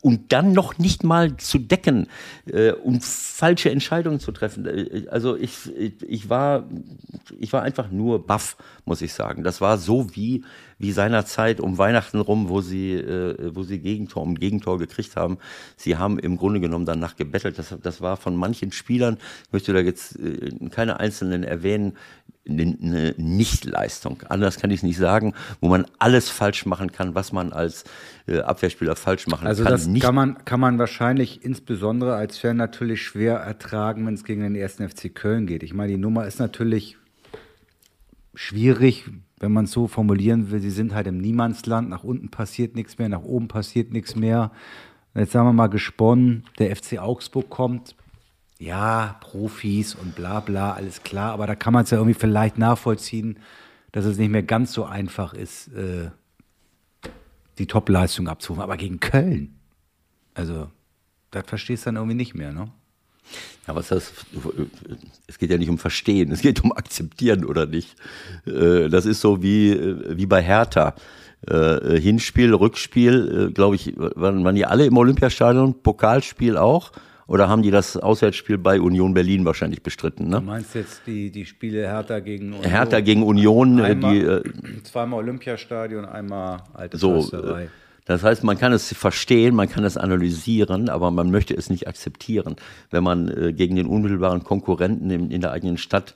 und 0.00 0.32
dann 0.32 0.52
noch 0.52 0.78
nicht 0.78 1.02
mal 1.02 1.36
zu 1.36 1.58
decken 1.58 2.06
äh, 2.46 2.72
und 2.72 3.04
falsche 3.04 3.70
Entscheidungen 3.70 4.20
zu 4.20 4.30
treffen. 4.32 4.66
Äh, 4.66 5.06
also 5.10 5.36
ich, 5.36 5.52
ich, 5.76 6.30
war, 6.30 6.64
ich 7.38 7.52
war 7.52 7.62
einfach 7.62 7.90
nur 7.90 8.24
baff, 8.24 8.56
muss 8.84 9.02
ich 9.02 9.12
sagen. 9.12 9.42
Das 9.42 9.60
war 9.60 9.76
so 9.76 10.14
wie, 10.14 10.44
wie 10.78 10.92
seinerzeit 10.92 11.60
um 11.60 11.78
Weihnachten 11.78 12.20
rum, 12.20 12.48
wo 12.48 12.60
sie, 12.60 12.92
äh, 12.94 13.50
wo 13.54 13.64
sie 13.64 13.80
Gegentor 13.80 14.22
um 14.22 14.36
Gegentor 14.36 14.78
gekriegt 14.78 15.16
haben. 15.16 15.38
Sie 15.76 15.96
haben 15.96 16.18
im 16.18 16.36
Grunde 16.36 16.60
genommen 16.60 16.86
danach 16.86 17.16
gebettelt. 17.16 17.58
Das, 17.58 17.74
das 17.82 18.00
war 18.00 18.16
von 18.16 18.36
manchen 18.36 18.70
Spielern, 18.70 19.18
ich 19.46 19.52
möchte 19.52 19.72
da 19.72 19.80
jetzt 19.80 20.16
äh, 20.20 20.68
keine 20.70 21.00
einzelnen 21.00 21.42
erwähnen, 21.42 21.96
eine 22.48 23.14
Nichtleistung. 23.16 24.22
Anders 24.28 24.58
kann 24.58 24.70
ich 24.70 24.78
es 24.78 24.82
nicht 24.82 24.96
sagen, 24.96 25.34
wo 25.60 25.68
man 25.68 25.86
alles 25.98 26.30
falsch 26.30 26.66
machen 26.66 26.92
kann, 26.92 27.14
was 27.14 27.32
man 27.32 27.52
als 27.52 27.84
äh, 28.26 28.40
Abwehrspieler 28.40 28.96
falsch 28.96 29.26
machen 29.26 29.46
also 29.46 29.64
kann. 29.64 29.72
Also 29.72 29.92
das 29.92 30.02
kann 30.02 30.14
man, 30.14 30.44
kann 30.44 30.60
man 30.60 30.78
wahrscheinlich 30.78 31.44
insbesondere 31.44 32.14
als 32.14 32.38
Fan 32.38 32.56
natürlich 32.56 33.02
schwer 33.02 33.36
ertragen, 33.36 34.06
wenn 34.06 34.14
es 34.14 34.24
gegen 34.24 34.42
den 34.42 34.54
ersten 34.54 34.88
FC 34.88 35.14
Köln 35.14 35.46
geht. 35.46 35.62
Ich 35.62 35.74
meine, 35.74 35.92
die 35.92 35.98
Nummer 35.98 36.26
ist 36.26 36.38
natürlich 36.38 36.96
schwierig, 38.34 39.04
wenn 39.40 39.52
man 39.52 39.64
es 39.64 39.72
so 39.72 39.86
formulieren 39.86 40.50
will. 40.50 40.60
Sie 40.60 40.70
sind 40.70 40.94
halt 40.94 41.06
im 41.06 41.18
Niemandsland. 41.18 41.88
Nach 41.88 42.04
unten 42.04 42.28
passiert 42.30 42.74
nichts 42.74 42.98
mehr, 42.98 43.08
nach 43.08 43.22
oben 43.22 43.48
passiert 43.48 43.92
nichts 43.92 44.16
mehr. 44.16 44.52
Jetzt 45.14 45.32
sagen 45.32 45.48
wir 45.48 45.52
mal 45.52 45.68
gesponnen, 45.68 46.44
der 46.58 46.74
FC 46.74 46.98
Augsburg 46.98 47.50
kommt, 47.50 47.96
ja, 48.58 49.16
Profis 49.20 49.94
und 49.94 50.14
bla 50.14 50.40
bla, 50.40 50.72
alles 50.72 51.02
klar, 51.02 51.32
aber 51.32 51.46
da 51.46 51.54
kann 51.54 51.72
man 51.72 51.84
es 51.84 51.90
ja 51.90 51.98
irgendwie 51.98 52.18
vielleicht 52.18 52.58
nachvollziehen, 52.58 53.38
dass 53.92 54.04
es 54.04 54.18
nicht 54.18 54.30
mehr 54.30 54.42
ganz 54.42 54.72
so 54.72 54.84
einfach 54.84 55.32
ist, 55.32 55.68
äh, 55.68 56.10
die 57.58 57.66
Top-Leistung 57.66 58.28
abzurufen. 58.28 58.62
Aber 58.62 58.76
gegen 58.76 59.00
Köln, 59.00 59.54
also, 60.34 60.68
das 61.30 61.44
verstehst 61.46 61.84
du 61.84 61.88
dann 61.88 61.96
irgendwie 61.96 62.16
nicht 62.16 62.34
mehr, 62.34 62.52
ne? 62.52 62.70
Ja, 63.66 63.74
was 63.74 63.88
das? 63.88 64.12
Es 65.26 65.38
geht 65.38 65.50
ja 65.50 65.58
nicht 65.58 65.68
um 65.68 65.78
Verstehen, 65.78 66.32
es 66.32 66.40
geht 66.40 66.64
um 66.64 66.72
Akzeptieren 66.72 67.44
oder 67.44 67.66
nicht. 67.66 67.96
Äh, 68.46 68.88
das 68.88 69.04
ist 69.04 69.20
so 69.20 69.42
wie, 69.42 69.70
äh, 69.70 70.16
wie 70.16 70.26
bei 70.26 70.42
Hertha. 70.42 70.94
Äh, 71.46 72.00
Hinspiel, 72.00 72.54
Rückspiel, 72.54 73.52
glaube 73.54 73.76
ich, 73.76 73.94
waren, 73.96 74.44
waren 74.44 74.54
die 74.54 74.66
alle 74.66 74.86
im 74.86 74.96
Olympiastadion, 74.96 75.82
Pokalspiel 75.82 76.56
auch. 76.56 76.92
Oder 77.28 77.46
haben 77.50 77.60
die 77.60 77.70
das 77.70 77.98
Auswärtsspiel 77.98 78.56
bei 78.56 78.80
Union 78.80 79.12
Berlin 79.12 79.44
wahrscheinlich 79.44 79.82
bestritten? 79.82 80.28
Ne? 80.28 80.36
Du 80.36 80.46
meinst 80.46 80.74
jetzt 80.74 81.02
die, 81.06 81.30
die 81.30 81.44
Spiele 81.44 81.86
Hertha 81.86 82.20
gegen 82.20 82.54
Union? 82.54 82.64
Hertha 82.64 83.00
gegen 83.00 83.22
Union. 83.22 83.78
Äh, 83.78 83.82
einmal, 83.82 84.14
die, 84.14 84.20
äh, 84.24 84.82
zweimal 84.82 85.18
Olympiastadion, 85.20 86.06
einmal 86.06 86.62
alte 86.72 86.96
so, 86.96 87.20
Försterei. 87.20 87.64
Äh, 87.64 87.68
das 88.06 88.22
heißt, 88.22 88.44
man 88.44 88.56
kann 88.56 88.72
es 88.72 88.94
verstehen, 88.94 89.54
man 89.54 89.68
kann 89.68 89.84
es 89.84 89.98
analysieren, 89.98 90.88
aber 90.88 91.10
man 91.10 91.30
möchte 91.30 91.54
es 91.54 91.68
nicht 91.68 91.86
akzeptieren, 91.86 92.56
wenn 92.90 93.04
man 93.04 93.28
äh, 93.28 93.52
gegen 93.52 93.76
den 93.76 93.86
unmittelbaren 93.86 94.42
Konkurrenten 94.42 95.10
in, 95.10 95.30
in 95.30 95.42
der 95.42 95.52
eigenen 95.52 95.76
Stadt 95.76 96.14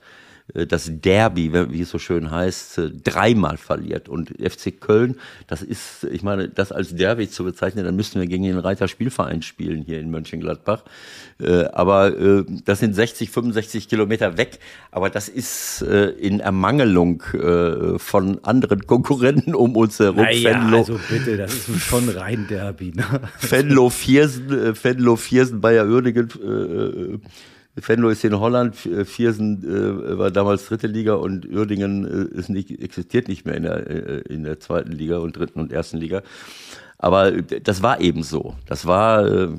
das 0.53 0.91
Derby, 0.91 1.53
wie 1.53 1.81
es 1.81 1.89
so 1.89 1.99
schön 1.99 2.29
heißt, 2.29 2.77
äh, 2.77 2.91
dreimal 2.91 3.57
verliert. 3.57 4.09
Und 4.09 4.29
FC 4.29 4.79
Köln, 4.79 5.15
das 5.47 5.61
ist, 5.61 6.03
ich 6.03 6.21
meine, 6.21 6.49
das 6.49 6.73
als 6.73 6.95
Derby 6.95 7.29
zu 7.29 7.45
bezeichnen, 7.45 7.85
dann 7.85 7.95
müssten 7.95 8.19
wir 8.19 8.27
gegen 8.27 8.43
den 8.43 8.59
Reiter 8.59 8.89
Spielverein 8.89 9.41
spielen 9.41 9.83
hier 9.83 9.99
in 9.99 10.11
Mönchengladbach. 10.11 10.83
Äh, 11.39 11.65
aber 11.73 12.11
das 12.65 12.79
sind 12.79 12.93
60, 12.93 13.31
65 13.31 13.87
Kilometer 13.87 14.37
weg. 14.37 14.59
Aber 14.91 15.09
das 15.09 15.29
ist 15.29 15.81
in 15.81 16.39
Ermangelung 16.39 17.23
von 17.97 18.39
anderen 18.43 18.85
Konkurrenten 18.87 19.55
um 19.55 19.75
uns 19.75 19.99
herum. 19.99 20.17
Naja, 20.17 20.51
Fenlo, 20.51 20.77
also 20.77 20.99
bitte, 21.09 21.37
das 21.37 21.67
ist 21.67 21.81
schon 21.81 22.09
rein 22.09 22.45
Derby. 22.47 22.91
Ne? 22.95 23.03
Fenlo 23.37 23.89
Viersen, 23.89 24.75
Fenlo 24.75 25.15
Viersen, 25.15 25.61
Bayer 25.61 25.85
Uerdingen, 25.85 26.29
Venlo 27.75 28.09
ist 28.09 28.23
in 28.23 28.39
Holland, 28.39 28.85
äh, 28.85 29.03
Viersen 29.03 29.63
äh, 29.63 30.17
war 30.17 30.29
damals 30.29 30.67
dritte 30.67 30.87
Liga 30.87 31.15
und 31.15 31.45
Uerdingen 31.51 32.05
äh, 32.05 32.37
ist 32.37 32.49
nicht, 32.49 32.69
existiert 32.69 33.27
nicht 33.27 33.45
mehr 33.45 33.55
in 33.55 33.63
der, 33.63 33.87
äh, 33.87 34.19
in 34.29 34.43
der 34.43 34.59
zweiten 34.59 34.91
Liga 34.91 35.17
und 35.17 35.35
dritten 35.35 35.59
und 35.59 35.71
ersten 35.71 35.97
Liga. 35.97 36.21
Aber 36.99 37.31
das 37.31 37.81
war 37.81 37.99
eben 37.99 38.23
so. 38.23 38.55
Das 38.67 38.85
war 38.85 39.27
äh, 39.27 39.49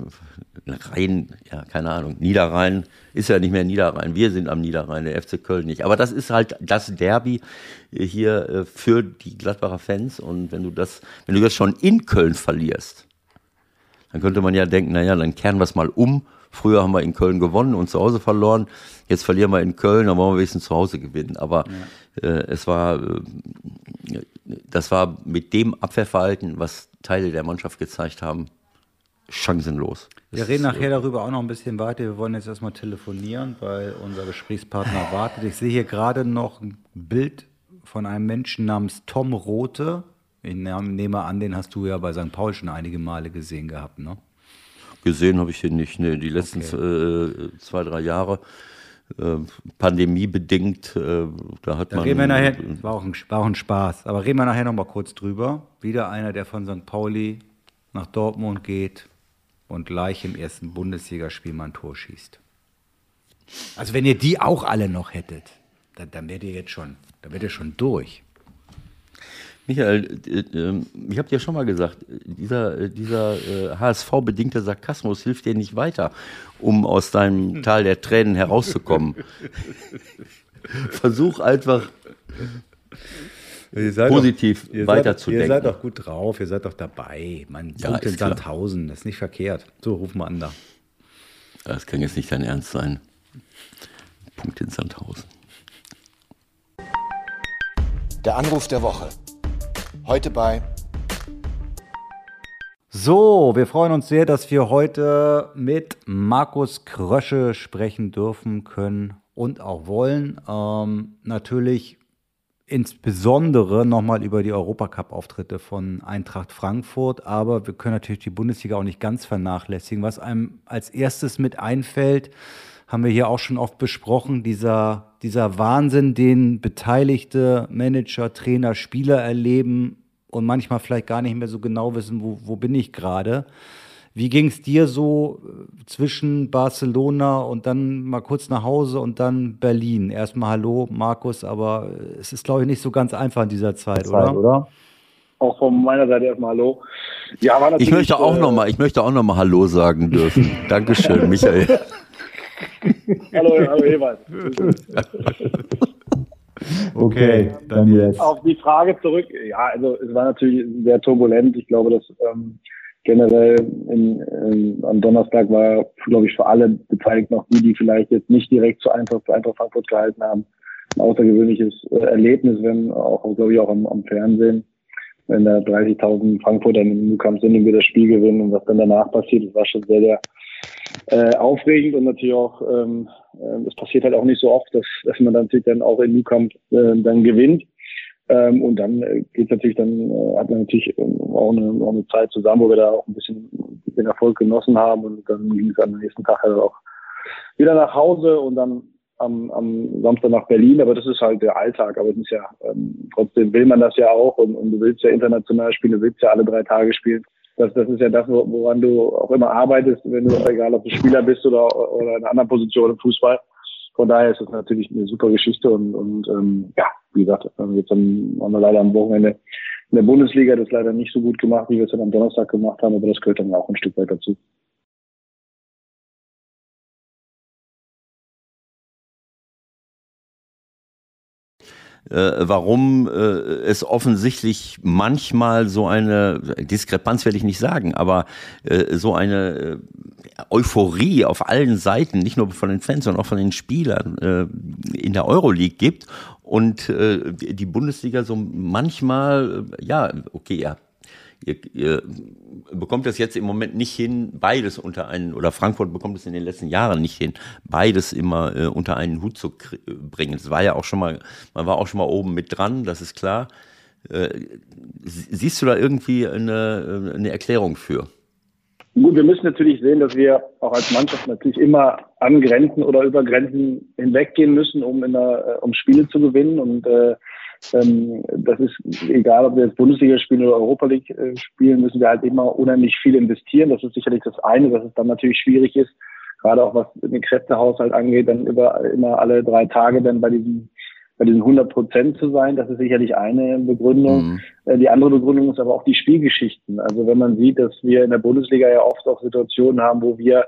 Rhein, 0.66 1.28
ja, 1.50 1.64
keine 1.64 1.90
Ahnung, 1.90 2.16
Niederrhein 2.18 2.84
ist 3.12 3.28
ja 3.28 3.38
nicht 3.38 3.50
mehr 3.50 3.64
Niederrhein. 3.64 4.14
Wir 4.14 4.30
sind 4.30 4.48
am 4.48 4.60
Niederrhein, 4.60 5.04
der 5.04 5.20
FC 5.20 5.42
Köln 5.42 5.66
nicht. 5.66 5.84
Aber 5.84 5.96
das 5.96 6.10
ist 6.10 6.30
halt 6.30 6.56
das 6.60 6.94
Derby 6.94 7.40
äh, 7.92 8.04
hier 8.04 8.48
äh, 8.48 8.64
für 8.64 9.02
die 9.02 9.36
Gladbacher 9.36 9.78
Fans. 9.78 10.20
Und 10.20 10.52
wenn 10.52 10.62
du 10.62 10.70
das, 10.70 11.00
wenn 11.26 11.34
du 11.34 11.40
das 11.40 11.52
schon 11.52 11.74
in 11.80 12.06
Köln 12.06 12.34
verlierst, 12.34 13.06
dann 14.12 14.20
könnte 14.20 14.40
man 14.40 14.54
ja 14.54 14.64
denken, 14.64 14.92
naja, 14.92 15.16
dann 15.16 15.34
kehren 15.34 15.58
wir 15.58 15.64
es 15.64 15.74
mal 15.74 15.88
um 15.88 16.22
Früher 16.54 16.82
haben 16.82 16.92
wir 16.92 17.02
in 17.02 17.12
Köln 17.12 17.40
gewonnen 17.40 17.74
und 17.74 17.90
zu 17.90 18.00
Hause 18.00 18.20
verloren. 18.20 18.66
Jetzt 19.08 19.24
verlieren 19.24 19.50
wir 19.50 19.60
in 19.60 19.76
Köln, 19.76 20.06
dann 20.06 20.16
wollen 20.16 20.34
wir 20.34 20.38
wenigstens 20.38 20.64
zu 20.64 20.74
Hause 20.74 20.98
gewinnen. 20.98 21.36
Aber 21.36 21.64
ja. 22.22 22.28
äh, 22.28 22.46
es 22.46 22.66
war, 22.66 23.02
äh, 23.02 23.20
das 24.70 24.90
war 24.90 25.18
mit 25.24 25.52
dem 25.52 25.74
Abwehrverhalten, 25.74 26.58
was 26.58 26.88
Teile 27.02 27.30
der 27.30 27.42
Mannschaft 27.42 27.78
gezeigt 27.78 28.22
haben, 28.22 28.46
chancenlos. 29.28 30.08
Wir 30.30 30.48
reden 30.48 30.62
nachher 30.62 30.90
darüber 30.90 31.24
auch 31.24 31.30
noch 31.30 31.40
ein 31.40 31.46
bisschen 31.46 31.78
weiter. 31.78 32.04
Wir 32.04 32.16
wollen 32.16 32.34
jetzt 32.34 32.46
erstmal 32.46 32.72
telefonieren, 32.72 33.56
weil 33.60 33.94
unser 34.04 34.24
Gesprächspartner 34.24 35.08
wartet. 35.12 35.44
Ich 35.44 35.56
sehe 35.56 35.70
hier 35.70 35.84
gerade 35.84 36.24
noch 36.24 36.60
ein 36.60 36.78
Bild 36.94 37.46
von 37.84 38.06
einem 38.06 38.26
Menschen 38.26 38.64
namens 38.64 39.02
Tom 39.06 39.32
Rote. 39.32 40.04
Ich 40.42 40.54
nehme 40.54 41.20
an, 41.22 41.40
den 41.40 41.56
hast 41.56 41.74
du 41.74 41.86
ja 41.86 41.96
bei 41.98 42.12
St. 42.12 42.32
Paul 42.32 42.52
schon 42.52 42.68
einige 42.68 42.98
Male 42.98 43.30
gesehen 43.30 43.68
gehabt, 43.68 43.98
ne? 43.98 44.18
Gesehen 45.04 45.38
habe 45.38 45.50
ich 45.50 45.62
ihn 45.62 45.76
nicht. 45.76 46.00
Nee, 46.00 46.16
die 46.16 46.30
letzten 46.30 46.60
okay. 46.62 47.52
äh, 47.54 47.58
zwei, 47.58 47.84
drei 47.84 48.00
Jahre. 48.00 48.40
Äh, 49.18 49.36
pandemiebedingt, 49.78 50.96
äh, 50.96 51.26
da 51.62 51.76
hat 51.78 51.92
da 51.92 51.96
man. 51.96 52.04
Reden 52.04 52.18
wir 52.18 52.26
nachher, 52.26 52.56
war, 52.82 52.94
auch 52.94 53.04
ein, 53.04 53.14
war 53.28 53.40
auch 53.40 53.46
ein 53.46 53.54
Spaß, 53.54 54.06
aber 54.06 54.24
reden 54.24 54.38
wir 54.38 54.46
nachher 54.46 54.64
noch 54.64 54.72
mal 54.72 54.86
kurz 54.86 55.14
drüber. 55.14 55.66
Wieder 55.80 56.08
einer, 56.08 56.32
der 56.32 56.46
von 56.46 56.66
St. 56.66 56.86
Pauli 56.86 57.40
nach 57.92 58.06
Dortmund 58.06 58.64
geht 58.64 59.08
und 59.68 59.86
gleich 59.86 60.24
im 60.24 60.34
ersten 60.34 60.72
Bundesligaspiel 60.72 61.52
mal 61.52 61.66
ein 61.66 61.72
Tor 61.74 61.94
schießt. 61.94 62.40
Also 63.76 63.92
wenn 63.92 64.06
ihr 64.06 64.16
die 64.16 64.40
auch 64.40 64.64
alle 64.64 64.88
noch 64.88 65.14
hättet, 65.14 65.52
dann, 65.96 66.10
dann 66.10 66.28
wärt 66.28 66.42
ihr 66.42 66.52
jetzt 66.52 66.70
schon, 66.70 66.96
dann 67.22 67.32
wärt 67.32 67.42
ihr 67.42 67.50
schon 67.50 67.76
durch. 67.76 68.23
Michael, 69.66 70.20
äh, 70.26 70.40
äh, 70.40 70.82
ich 71.08 71.18
habe 71.18 71.28
dir 71.28 71.38
schon 71.38 71.54
mal 71.54 71.64
gesagt, 71.64 71.96
dieser, 72.08 72.78
äh, 72.78 72.90
dieser 72.90 73.36
HSV-bedingte 73.78 74.60
Sarkasmus 74.60 75.22
hilft 75.22 75.46
dir 75.46 75.54
nicht 75.54 75.74
weiter, 75.74 76.12
um 76.58 76.84
aus 76.84 77.10
deinem 77.10 77.62
Tal 77.62 77.84
der 77.84 78.00
Tränen 78.00 78.34
herauszukommen. 78.34 79.14
Versuch 80.90 81.40
einfach 81.40 81.90
positiv 83.72 84.68
doch, 84.68 84.86
weiterzudenken. 84.86 85.48
Ihr 85.48 85.54
seid 85.54 85.64
doch 85.64 85.80
gut 85.80 86.06
drauf, 86.06 86.40
ihr 86.40 86.46
seid 86.46 86.64
doch 86.64 86.74
dabei. 86.74 87.46
Man 87.48 87.74
ja, 87.76 87.90
Punkt 87.90 88.04
in 88.04 88.16
Sandhausen, 88.16 88.88
das 88.88 88.98
ist 88.98 89.04
nicht 89.04 89.18
verkehrt. 89.18 89.64
So, 89.82 89.94
ruf 89.94 90.14
mal 90.14 90.26
an 90.26 90.40
da. 90.40 90.52
Das 91.64 91.86
kann 91.86 92.00
jetzt 92.00 92.16
nicht 92.16 92.30
dein 92.30 92.42
Ernst 92.42 92.70
sein. 92.70 93.00
Punkt 94.36 94.60
in 94.60 94.68
Sandhausen. 94.68 95.24
Der 98.24 98.36
Anruf 98.36 98.68
der 98.68 98.82
Woche. 98.82 99.08
Heute 100.06 100.30
bei. 100.30 100.60
So, 102.90 103.52
wir 103.56 103.66
freuen 103.66 103.92
uns 103.92 104.06
sehr, 104.08 104.26
dass 104.26 104.50
wir 104.50 104.68
heute 104.68 105.50
mit 105.54 105.96
Markus 106.04 106.84
Krösche 106.84 107.54
sprechen 107.54 108.12
dürfen 108.12 108.64
können 108.64 109.14
und 109.34 109.62
auch 109.62 109.86
wollen. 109.86 110.38
Ähm, 110.46 111.16
natürlich 111.22 111.96
insbesondere 112.66 113.86
nochmal 113.86 114.22
über 114.22 114.42
die 114.42 114.52
Europacup-Auftritte 114.52 115.58
von 115.58 116.02
Eintracht 116.02 116.52
Frankfurt, 116.52 117.26
aber 117.26 117.66
wir 117.66 117.72
können 117.72 117.94
natürlich 117.94 118.22
die 118.22 118.30
Bundesliga 118.30 118.76
auch 118.76 118.82
nicht 118.82 119.00
ganz 119.00 119.24
vernachlässigen. 119.24 120.04
Was 120.04 120.18
einem 120.18 120.60
als 120.66 120.90
erstes 120.90 121.38
mit 121.38 121.58
einfällt, 121.58 122.30
haben 122.94 123.02
wir 123.02 123.10
hier 123.10 123.28
auch 123.28 123.40
schon 123.40 123.58
oft 123.58 123.76
besprochen, 123.76 124.44
dieser, 124.44 125.14
dieser 125.20 125.58
Wahnsinn, 125.58 126.14
den 126.14 126.60
beteiligte 126.60 127.66
Manager, 127.68 128.32
Trainer, 128.32 128.76
Spieler 128.76 129.20
erleben 129.20 129.96
und 130.30 130.44
manchmal 130.44 130.78
vielleicht 130.78 131.08
gar 131.08 131.20
nicht 131.20 131.34
mehr 131.34 131.48
so 131.48 131.58
genau 131.58 131.96
wissen, 131.96 132.22
wo, 132.22 132.38
wo 132.44 132.54
bin 132.54 132.72
ich 132.72 132.92
gerade. 132.92 133.46
Wie 134.14 134.28
ging 134.28 134.46
es 134.46 134.62
dir 134.62 134.86
so 134.86 135.40
äh, 135.42 135.86
zwischen 135.86 136.52
Barcelona 136.52 137.40
und 137.40 137.66
dann 137.66 138.04
mal 138.04 138.20
kurz 138.20 138.48
nach 138.48 138.62
Hause 138.62 139.00
und 139.00 139.18
dann 139.18 139.56
Berlin? 139.58 140.10
Erstmal 140.10 140.50
Hallo, 140.50 140.86
Markus, 140.88 141.42
aber 141.42 141.88
es 142.20 142.32
ist, 142.32 142.44
glaube 142.44 142.60
ich, 142.60 142.68
nicht 142.68 142.80
so 142.80 142.92
ganz 142.92 143.12
einfach 143.12 143.42
in 143.42 143.48
dieser 143.48 143.74
Zeit, 143.74 144.06
Zeit 144.06 144.28
oder? 144.28 144.38
oder? 144.38 144.68
Auch 145.40 145.58
von 145.58 145.82
meiner 145.82 146.06
Seite 146.06 146.26
erstmal 146.26 146.50
Hallo. 146.50 146.80
Ja, 147.40 147.60
war 147.60 147.80
ich 147.80 147.90
möchte 147.90 148.16
auch 148.16 148.36
äh, 148.36 148.38
noch 148.38 148.52
mal, 148.52 148.68
ich 148.68 148.78
möchte 148.78 149.02
auch 149.02 149.10
noch 149.10 149.24
mal 149.24 149.36
Hallo 149.36 149.66
sagen 149.66 150.12
dürfen. 150.12 150.48
Dankeschön, 150.68 151.28
Michael. 151.28 151.80
Hallo, 153.34 153.66
hallo 153.66 153.84
Ewald. 153.84 154.18
okay, 156.94 157.54
dann 157.68 157.94
jetzt. 157.94 158.20
Auf 158.20 158.42
die 158.42 158.56
Frage 158.56 158.96
zurück. 159.00 159.26
Ja, 159.48 159.70
also 159.72 159.98
es 160.00 160.12
war 160.14 160.24
natürlich 160.24 160.66
sehr 160.84 161.00
turbulent. 161.00 161.56
Ich 161.56 161.66
glaube, 161.66 161.90
dass 161.90 162.04
ähm, 162.30 162.58
generell 163.04 163.56
in, 163.88 164.20
in, 164.20 164.84
am 164.84 165.00
Donnerstag 165.00 165.50
war, 165.50 165.86
glaube 166.06 166.26
ich, 166.26 166.34
für 166.34 166.46
alle 166.46 166.68
beteiligt 166.88 167.30
noch 167.30 167.46
die, 167.50 167.62
die 167.62 167.74
vielleicht 167.74 168.10
jetzt 168.10 168.30
nicht 168.30 168.50
direkt 168.50 168.80
zu 168.80 168.90
Eintracht, 168.90 169.24
zu 169.26 169.32
Eintracht 169.32 169.56
Frankfurt 169.56 169.86
gehalten 169.88 170.22
haben, 170.22 170.46
ein 170.96 171.00
außergewöhnliches 171.02 171.86
äh, 171.90 171.98
Erlebnis, 171.98 172.58
wenn 172.62 172.90
auch, 172.90 173.22
glaube 173.36 173.52
ich, 173.52 173.60
auch 173.60 173.68
am, 173.68 173.86
am 173.86 174.04
Fernsehen, 174.04 174.64
wenn 175.26 175.44
da 175.44 175.58
30.000 175.58 176.42
Frankfurter 176.42 176.80
in 176.80 177.10
New 177.10 177.16
Camp 177.18 177.40
sind 177.40 177.54
und 177.54 177.64
wir 177.64 177.74
das 177.74 177.84
Spiel 177.84 178.08
gewinnen 178.08 178.40
und 178.40 178.52
was 178.52 178.64
dann 178.64 178.78
danach 178.78 179.10
passiert, 179.10 179.46
das 179.46 179.54
war 179.54 179.66
schon 179.66 179.82
sehr, 179.84 180.00
sehr 180.00 180.20
äh, 181.06 181.36
aufregend 181.36 181.94
und 181.94 182.04
natürlich 182.04 182.34
auch, 182.34 182.62
ähm, 182.62 183.08
äh, 183.34 183.66
es 183.66 183.74
passiert 183.74 184.04
halt 184.04 184.14
auch 184.14 184.24
nicht 184.24 184.40
so 184.40 184.50
oft, 184.50 184.72
dass, 184.74 184.86
dass 185.04 185.18
man 185.20 185.34
dann 185.34 185.44
natürlich 185.44 185.66
dann 185.66 185.82
auch 185.82 186.00
in 186.00 186.12
New 186.12 186.22
Camp 186.22 186.52
äh, 186.70 186.96
dann 186.96 187.24
gewinnt. 187.24 187.64
Ähm, 188.28 188.62
und 188.62 188.76
dann 188.76 189.02
äh, 189.02 189.22
geht 189.34 189.50
natürlich 189.50 189.76
dann, 189.76 190.10
äh, 190.10 190.36
hat 190.38 190.48
man 190.48 190.60
natürlich 190.60 190.96
ähm, 190.96 191.20
auch, 191.20 191.52
eine, 191.52 191.84
auch 191.84 191.92
eine 191.92 192.06
Zeit 192.06 192.32
zusammen, 192.32 192.62
wo 192.62 192.70
wir 192.70 192.76
da 192.76 192.90
auch 192.90 193.06
ein 193.06 193.14
bisschen 193.14 193.50
den 193.96 194.06
Erfolg 194.06 194.38
genossen 194.38 194.78
haben 194.78 195.04
und 195.04 195.28
dann 195.28 195.50
ging 195.50 195.70
es 195.70 195.78
am 195.78 195.98
nächsten 195.98 196.24
Tag 196.24 196.42
halt 196.42 196.56
auch 196.56 196.74
wieder 197.58 197.74
nach 197.74 197.94
Hause 197.94 198.40
und 198.40 198.56
dann 198.56 198.82
am, 199.18 199.50
am 199.50 200.02
Samstag 200.02 200.30
nach 200.30 200.46
Berlin, 200.46 200.80
aber 200.80 200.94
das 200.94 201.06
ist 201.06 201.20
halt 201.20 201.42
der 201.42 201.56
Alltag, 201.56 201.98
aber 201.98 202.08
es 202.08 202.16
ist 202.16 202.30
ja, 202.30 202.48
ähm, 202.62 203.08
trotzdem 203.14 203.52
will 203.52 203.66
man 203.66 203.80
das 203.80 203.96
ja 203.96 204.10
auch 204.10 204.38
und, 204.38 204.54
und 204.54 204.72
du 204.72 204.80
willst 204.80 205.02
ja 205.02 205.10
international 205.10 205.72
spielen, 205.72 205.92
du 205.92 206.00
willst 206.00 206.22
ja 206.22 206.30
alle 206.30 206.44
drei 206.44 206.62
Tage 206.62 206.92
spielen. 206.94 207.22
Das, 207.56 207.72
das 207.74 207.88
ist 207.88 208.00
ja 208.00 208.08
das, 208.08 208.26
woran 208.28 208.80
du 208.80 209.16
auch 209.16 209.30
immer 209.30 209.50
arbeitest, 209.50 210.02
wenn 210.04 210.26
du, 210.26 210.34
egal 210.48 210.74
ob 210.74 210.84
du 210.84 210.90
Spieler 210.90 211.22
bist 211.22 211.46
oder, 211.46 211.66
oder 211.92 212.16
in 212.16 212.16
einer 212.16 212.30
anderen 212.30 212.48
Position 212.48 212.90
im 212.90 212.98
Fußball. 212.98 213.38
Von 213.94 214.08
daher 214.08 214.32
ist 214.32 214.40
es 214.40 214.48
natürlich 214.48 214.90
eine 214.90 215.06
super 215.06 215.30
Geschichte 215.30 215.70
und, 215.70 215.94
und 215.94 216.28
ähm, 216.28 216.72
ja, 216.76 216.86
wie 217.12 217.24
gesagt, 217.24 217.44
jetzt 217.44 217.58
haben 217.58 217.76
wir 217.76 218.60
leider 218.60 218.80
am 218.80 218.92
Wochenende 218.92 219.38
in 219.90 219.96
der 219.96 220.02
Bundesliga 220.02 220.56
das 220.56 220.70
leider 220.72 220.92
nicht 220.92 221.12
so 221.12 221.20
gut 221.20 221.38
gemacht, 221.38 221.70
wie 221.70 221.76
wir 221.76 221.84
es 221.84 221.92
dann 221.92 222.00
am 222.00 222.10
Donnerstag 222.10 222.48
gemacht 222.48 222.82
haben, 222.82 222.96
aber 222.96 223.06
das 223.06 223.20
gehört 223.20 223.38
dann 223.38 223.54
auch 223.54 223.68
ein 223.68 223.76
Stück 223.76 223.96
weit 223.96 224.10
dazu. 224.10 224.36
Äh, 232.10 232.32
warum 232.38 233.08
äh, 233.08 233.10
es 233.10 233.84
offensichtlich 233.84 234.78
manchmal 234.82 235.68
so 235.68 235.86
eine 235.86 236.40
Diskrepanz 236.58 237.24
werde 237.24 237.38
ich 237.38 237.44
nicht 237.44 237.58
sagen, 237.58 237.94
aber 237.94 238.26
äh, 238.64 238.96
so 238.96 239.14
eine 239.14 239.48
äh, 239.48 239.76
Euphorie 240.50 241.24
auf 241.24 241.48
allen 241.48 241.76
Seiten, 241.76 242.18
nicht 242.18 242.36
nur 242.36 242.50
von 242.50 242.68
den 242.68 242.80
Fans, 242.80 243.04
sondern 243.04 243.20
auch 243.20 243.26
von 243.26 243.38
den 243.38 243.52
Spielern 243.52 244.18
äh, 244.18 244.96
in 244.96 245.12
der 245.12 245.26
Euroleague 245.26 245.76
gibt 245.76 246.06
und 246.42 246.88
äh, 246.88 247.32
die 247.32 247.66
Bundesliga 247.66 248.22
so 248.22 248.36
manchmal, 248.36 249.64
äh, 249.78 249.84
ja, 249.84 250.12
okay, 250.32 250.56
ja, 250.60 250.76
ihr, 251.44 251.56
ihr 251.72 252.02
bekommt 252.72 253.06
das 253.06 253.18
jetzt 253.18 253.36
im 253.36 253.44
Moment 253.44 253.74
nicht 253.74 253.94
hin, 253.94 254.30
beides 254.32 254.78
unter 254.78 255.08
einen, 255.08 255.34
oder 255.34 255.52
Frankfurt 255.52 255.92
bekommt 255.92 256.16
es 256.16 256.26
in 256.26 256.32
den 256.32 256.42
letzten 256.42 256.68
Jahren 256.68 257.00
nicht 257.02 257.16
hin, 257.16 257.34
beides 257.64 258.12
immer 258.12 258.56
äh, 258.56 258.66
unter 258.66 258.96
einen 258.96 259.22
Hut 259.22 259.38
zu 259.38 259.52
bringen. 260.10 260.34
Es 260.34 260.50
war 260.50 260.62
ja 260.62 260.74
auch 260.74 260.84
schon 260.84 260.98
mal, 260.98 261.18
man 261.54 261.66
war 261.66 261.78
auch 261.78 261.86
schon 261.86 261.98
mal 261.98 262.04
oben 262.04 262.34
mit 262.34 262.56
dran, 262.56 262.84
das 262.84 263.00
ist 263.00 263.14
klar. 263.14 263.48
Äh, 264.10 264.28
siehst 265.02 265.62
du 265.62 265.66
da 265.66 265.76
irgendwie 265.76 266.26
eine, 266.26 267.10
äh, 267.12 267.14
eine 267.14 267.30
Erklärung 267.30 267.76
für? 267.76 268.08
Gut, 268.94 269.16
wir 269.16 269.24
müssen 269.24 269.44
natürlich 269.44 269.80
sehen, 269.80 270.00
dass 270.00 270.14
wir 270.14 270.40
auch 270.60 270.72
als 270.72 270.92
Mannschaft 270.92 271.26
natürlich 271.26 271.58
immer 271.58 271.98
an 272.20 272.40
Grenzen 272.40 272.82
oder 272.82 273.02
über 273.02 273.24
Grenzen 273.24 273.92
hinweggehen 273.96 274.54
müssen, 274.54 274.84
um, 274.84 275.02
in 275.02 275.12
der, 275.12 275.58
äh, 275.58 275.64
um 275.64 275.74
Spiele 275.74 276.06
zu 276.08 276.20
gewinnen. 276.20 276.60
Und 276.60 276.86
äh, 276.86 277.16
das 277.72 278.60
ist 278.60 279.08
egal, 279.08 279.46
ob 279.46 279.56
wir 279.56 279.66
jetzt 279.66 279.76
Bundesliga 279.76 280.18
spielen 280.18 280.42
oder 280.42 280.56
Europa 280.56 280.86
League 280.86 281.10
äh, 281.10 281.36
spielen, 281.36 281.80
müssen 281.80 282.00
wir 282.00 282.08
halt 282.08 282.24
immer 282.24 282.58
unheimlich 282.58 282.96
viel 283.02 283.14
investieren. 283.14 283.70
Das 283.70 283.82
ist 283.82 283.94
sicherlich 283.94 284.22
das 284.24 284.38
eine, 284.40 284.70
dass 284.70 284.84
es 284.84 284.94
dann 284.94 285.06
natürlich 285.06 285.38
schwierig 285.38 285.74
ist, 285.76 285.90
gerade 286.40 286.62
auch 286.62 286.74
was 286.74 286.86
den 286.96 287.22
Kräftehaushalt 287.22 287.92
angeht, 287.92 288.28
dann 288.28 288.46
über 288.46 288.84
immer 288.92 289.18
alle 289.18 289.42
drei 289.42 289.66
Tage 289.66 290.02
dann 290.02 290.20
bei 290.20 290.30
diesen 290.30 290.70
bei 291.16 291.24
diesen 291.24 291.42
100 291.42 291.72
Prozent 291.72 292.18
zu 292.18 292.30
sein. 292.30 292.56
Das 292.56 292.68
ist 292.68 292.78
sicherlich 292.78 293.16
eine 293.16 293.58
Begründung. 293.58 294.24
Mhm. 294.24 294.40
Äh, 294.64 294.78
die 294.78 294.88
andere 294.88 295.10
Begründung 295.10 295.52
ist 295.52 295.60
aber 295.60 295.74
auch 295.74 295.84
die 295.84 295.94
Spielgeschichten. 295.94 296.80
Also 296.80 297.06
wenn 297.06 297.18
man 297.18 297.36
sieht, 297.36 297.58
dass 297.58 297.72
wir 297.82 298.04
in 298.04 298.10
der 298.10 298.18
Bundesliga 298.18 298.68
ja 298.68 298.82
oft 298.82 299.06
auch 299.06 299.22
Situationen 299.22 299.80
haben, 299.80 300.02
wo 300.02 300.18
wir 300.18 300.46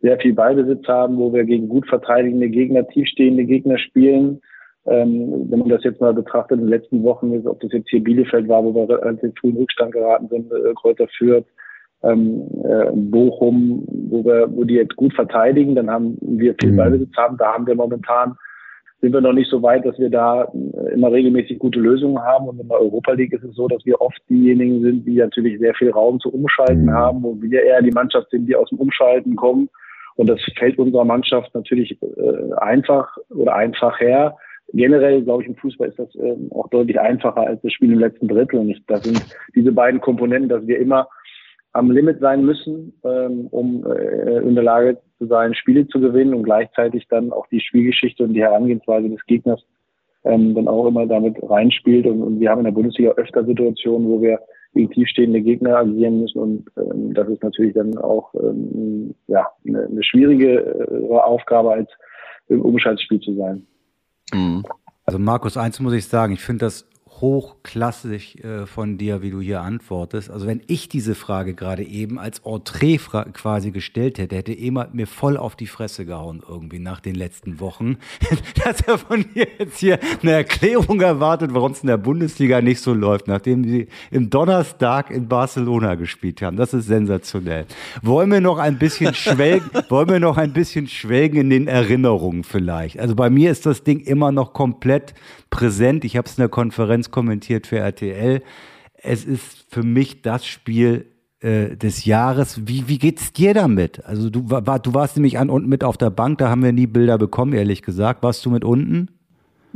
sehr 0.00 0.18
viel 0.18 0.34
Ballbesitz 0.34 0.86
haben, 0.88 1.18
wo 1.18 1.32
wir 1.32 1.44
gegen 1.44 1.68
gut 1.68 1.86
verteidigende 1.86 2.48
Gegner, 2.48 2.86
tiefstehende 2.86 3.44
Gegner 3.44 3.78
spielen, 3.78 4.40
ähm, 4.88 5.46
wenn 5.50 5.58
man 5.60 5.68
das 5.68 5.84
jetzt 5.84 6.00
mal 6.00 6.14
betrachtet, 6.14 6.58
in 6.58 6.64
den 6.64 6.70
letzten 6.70 7.02
Wochen, 7.02 7.46
ob 7.46 7.60
das 7.60 7.72
jetzt 7.72 7.88
hier 7.88 8.02
Bielefeld 8.02 8.48
war, 8.48 8.64
wo 8.64 8.74
wir 8.74 8.88
relativ 8.88 9.32
früh 9.40 9.50
in 9.50 9.56
Rückstand 9.56 9.92
geraten 9.92 10.28
sind, 10.28 10.52
äh, 10.52 10.74
Kräuter 10.74 11.08
führt, 11.16 11.46
ähm, 12.02 12.46
äh, 12.64 12.90
Bochum, 12.92 13.84
wo 14.10 14.24
wir, 14.24 14.48
wo 14.50 14.64
die 14.64 14.74
jetzt 14.74 14.96
gut 14.96 15.14
verteidigen, 15.14 15.74
dann 15.74 15.90
haben 15.90 16.16
wir 16.20 16.54
viel 16.60 16.72
mhm. 16.72 16.76
Ballbesitz 16.76 17.16
haben. 17.16 17.36
Da 17.36 17.52
haben 17.52 17.66
wir 17.66 17.74
momentan 17.74 18.36
sind 19.00 19.12
wir 19.12 19.20
noch 19.20 19.34
nicht 19.34 19.50
so 19.50 19.62
weit, 19.62 19.84
dass 19.84 19.98
wir 19.98 20.08
da 20.08 20.44
äh, 20.44 20.94
immer 20.94 21.12
regelmäßig 21.12 21.58
gute 21.58 21.80
Lösungen 21.80 22.22
haben. 22.22 22.48
Und 22.48 22.60
in 22.60 22.68
der 22.68 22.80
Europa 22.80 23.12
League 23.12 23.32
ist 23.32 23.44
es 23.44 23.54
so, 23.54 23.68
dass 23.68 23.84
wir 23.84 24.00
oft 24.00 24.18
diejenigen 24.28 24.82
sind, 24.82 25.06
die 25.06 25.16
natürlich 25.16 25.58
sehr 25.58 25.74
viel 25.74 25.90
Raum 25.90 26.18
zu 26.20 26.32
umschalten 26.32 26.86
mhm. 26.86 26.92
haben, 26.92 27.22
wo 27.22 27.36
wir 27.40 27.62
eher 27.62 27.82
die 27.82 27.90
Mannschaft 27.90 28.30
sind, 28.30 28.46
die 28.46 28.56
aus 28.56 28.68
dem 28.70 28.78
Umschalten 28.78 29.36
kommen. 29.36 29.68
Und 30.14 30.28
das 30.30 30.40
fällt 30.56 30.78
unserer 30.78 31.04
Mannschaft 31.04 31.54
natürlich 31.54 32.00
äh, 32.00 32.54
einfach 32.56 33.16
oder 33.28 33.54
einfach 33.54 34.00
her 34.00 34.36
generell, 34.72 35.22
glaube 35.22 35.42
ich, 35.42 35.48
im 35.48 35.56
Fußball 35.56 35.88
ist 35.88 35.98
das 35.98 36.14
ähm, 36.16 36.50
auch 36.52 36.68
deutlich 36.68 36.98
einfacher 36.98 37.46
als 37.46 37.60
das 37.62 37.72
Spiel 37.72 37.92
im 37.92 37.98
letzten 37.98 38.28
Drittel. 38.28 38.60
Und 38.60 38.70
ich, 38.70 38.82
das 38.86 39.02
sind 39.02 39.22
diese 39.54 39.72
beiden 39.72 40.00
Komponenten, 40.00 40.48
dass 40.48 40.66
wir 40.66 40.78
immer 40.78 41.08
am 41.72 41.90
Limit 41.90 42.20
sein 42.20 42.44
müssen, 42.44 42.94
ähm, 43.04 43.48
um 43.50 43.84
äh, 43.86 44.38
in 44.38 44.54
der 44.54 44.64
Lage 44.64 44.98
zu 45.18 45.26
sein, 45.26 45.54
Spiele 45.54 45.86
zu 45.88 46.00
gewinnen 46.00 46.34
und 46.34 46.42
gleichzeitig 46.42 47.06
dann 47.08 47.32
auch 47.32 47.46
die 47.48 47.60
Spielgeschichte 47.60 48.24
und 48.24 48.34
die 48.34 48.42
Herangehensweise 48.42 49.08
des 49.08 49.24
Gegners 49.26 49.62
ähm, 50.24 50.54
dann 50.54 50.68
auch 50.68 50.86
immer 50.86 51.06
damit 51.06 51.36
reinspielt. 51.42 52.06
Und, 52.06 52.22
und 52.22 52.40
wir 52.40 52.50
haben 52.50 52.60
in 52.60 52.64
der 52.64 52.72
Bundesliga 52.72 53.10
öfter 53.12 53.44
Situationen, 53.44 54.08
wo 54.08 54.22
wir 54.22 54.40
gegen 54.74 54.90
tiefstehende 54.90 55.40
Gegner 55.40 55.78
agieren 55.78 56.20
müssen. 56.20 56.38
Und 56.38 56.64
ähm, 56.76 57.14
das 57.14 57.28
ist 57.28 57.42
natürlich 57.42 57.74
dann 57.74 57.96
auch 57.98 58.34
ähm, 58.34 59.14
ja, 59.26 59.46
eine, 59.66 59.84
eine 59.84 60.02
schwierige 60.02 60.60
äh, 60.90 61.14
Aufgabe, 61.14 61.72
als 61.72 61.90
im 62.48 62.62
Umschaltspiel 62.62 63.20
zu 63.20 63.34
sein. 63.34 63.66
Mhm. 64.32 64.64
Also 65.04 65.18
Markus, 65.18 65.56
eins 65.56 65.78
muss 65.80 65.92
ich 65.92 66.06
sagen, 66.06 66.32
ich 66.32 66.42
finde 66.42 66.66
das 66.66 66.86
hochklassig 67.20 68.44
äh, 68.44 68.66
von 68.66 68.98
dir, 68.98 69.22
wie 69.22 69.30
du 69.30 69.40
hier 69.40 69.60
antwortest. 69.60 70.30
Also 70.30 70.46
wenn 70.46 70.62
ich 70.66 70.88
diese 70.88 71.14
Frage 71.14 71.54
gerade 71.54 71.82
eben 71.82 72.18
als 72.18 72.40
Entree 72.40 72.98
quasi 72.98 73.70
gestellt 73.70 74.18
hätte, 74.18 74.36
hätte 74.36 74.56
Emma 74.56 74.88
mir 74.92 75.06
voll 75.06 75.36
auf 75.36 75.56
die 75.56 75.66
Fresse 75.66 76.04
gehauen 76.04 76.42
irgendwie 76.46 76.78
nach 76.78 77.00
den 77.00 77.14
letzten 77.14 77.60
Wochen, 77.60 77.96
dass 78.64 78.80
er 78.82 78.98
von 78.98 79.24
mir 79.34 79.46
jetzt 79.58 79.78
hier 79.78 79.98
eine 80.22 80.32
Erklärung 80.32 81.00
erwartet, 81.00 81.54
warum 81.54 81.72
es 81.72 81.80
in 81.80 81.88
der 81.88 81.96
Bundesliga 81.96 82.60
nicht 82.60 82.80
so 82.80 82.92
läuft, 82.92 83.28
nachdem 83.28 83.64
sie 83.64 83.88
im 84.10 84.30
Donnerstag 84.30 85.10
in 85.10 85.28
Barcelona 85.28 85.94
gespielt 85.94 86.42
haben. 86.42 86.56
Das 86.56 86.74
ist 86.74 86.86
sensationell. 86.86 87.66
Wollen 88.02 88.30
wir 88.30 88.40
noch 88.40 88.58
ein 88.58 88.78
bisschen 88.78 89.14
schwelgen, 89.14 89.70
wollen 89.88 90.08
wir 90.08 90.20
noch 90.20 90.36
ein 90.36 90.52
bisschen 90.52 90.86
schwelgen 90.86 91.40
in 91.40 91.50
den 91.50 91.68
Erinnerungen 91.68 92.44
vielleicht? 92.44 92.98
Also 92.98 93.14
bei 93.14 93.30
mir 93.30 93.50
ist 93.50 93.66
das 93.66 93.84
Ding 93.84 94.00
immer 94.00 94.32
noch 94.32 94.52
komplett 94.52 95.14
präsent. 95.56 96.04
Ich 96.04 96.16
habe 96.16 96.26
es 96.26 96.36
in 96.36 96.42
der 96.42 96.48
Konferenz 96.48 97.10
kommentiert 97.10 97.66
für 97.66 97.78
RTL. 97.78 98.42
Es 98.94 99.24
ist 99.24 99.66
für 99.70 99.82
mich 99.82 100.20
das 100.20 100.44
Spiel 100.44 101.06
äh, 101.40 101.76
des 101.76 102.04
Jahres. 102.04 102.66
Wie, 102.66 102.88
wie 102.88 102.98
geht's 102.98 103.32
dir 103.32 103.54
damit? 103.54 104.04
Also 104.04 104.28
du, 104.28 104.50
war, 104.50 104.78
du 104.78 104.92
warst 104.92 105.16
nämlich 105.16 105.38
an 105.38 105.48
unten 105.48 105.68
mit 105.68 105.82
auf 105.82 105.96
der 105.96 106.10
Bank, 106.10 106.38
da 106.38 106.50
haben 106.50 106.62
wir 106.62 106.72
nie 106.72 106.86
Bilder 106.86 107.16
bekommen, 107.16 107.54
ehrlich 107.54 107.82
gesagt. 107.82 108.22
Warst 108.22 108.44
du 108.44 108.50
mit 108.50 108.64
unten? 108.64 109.08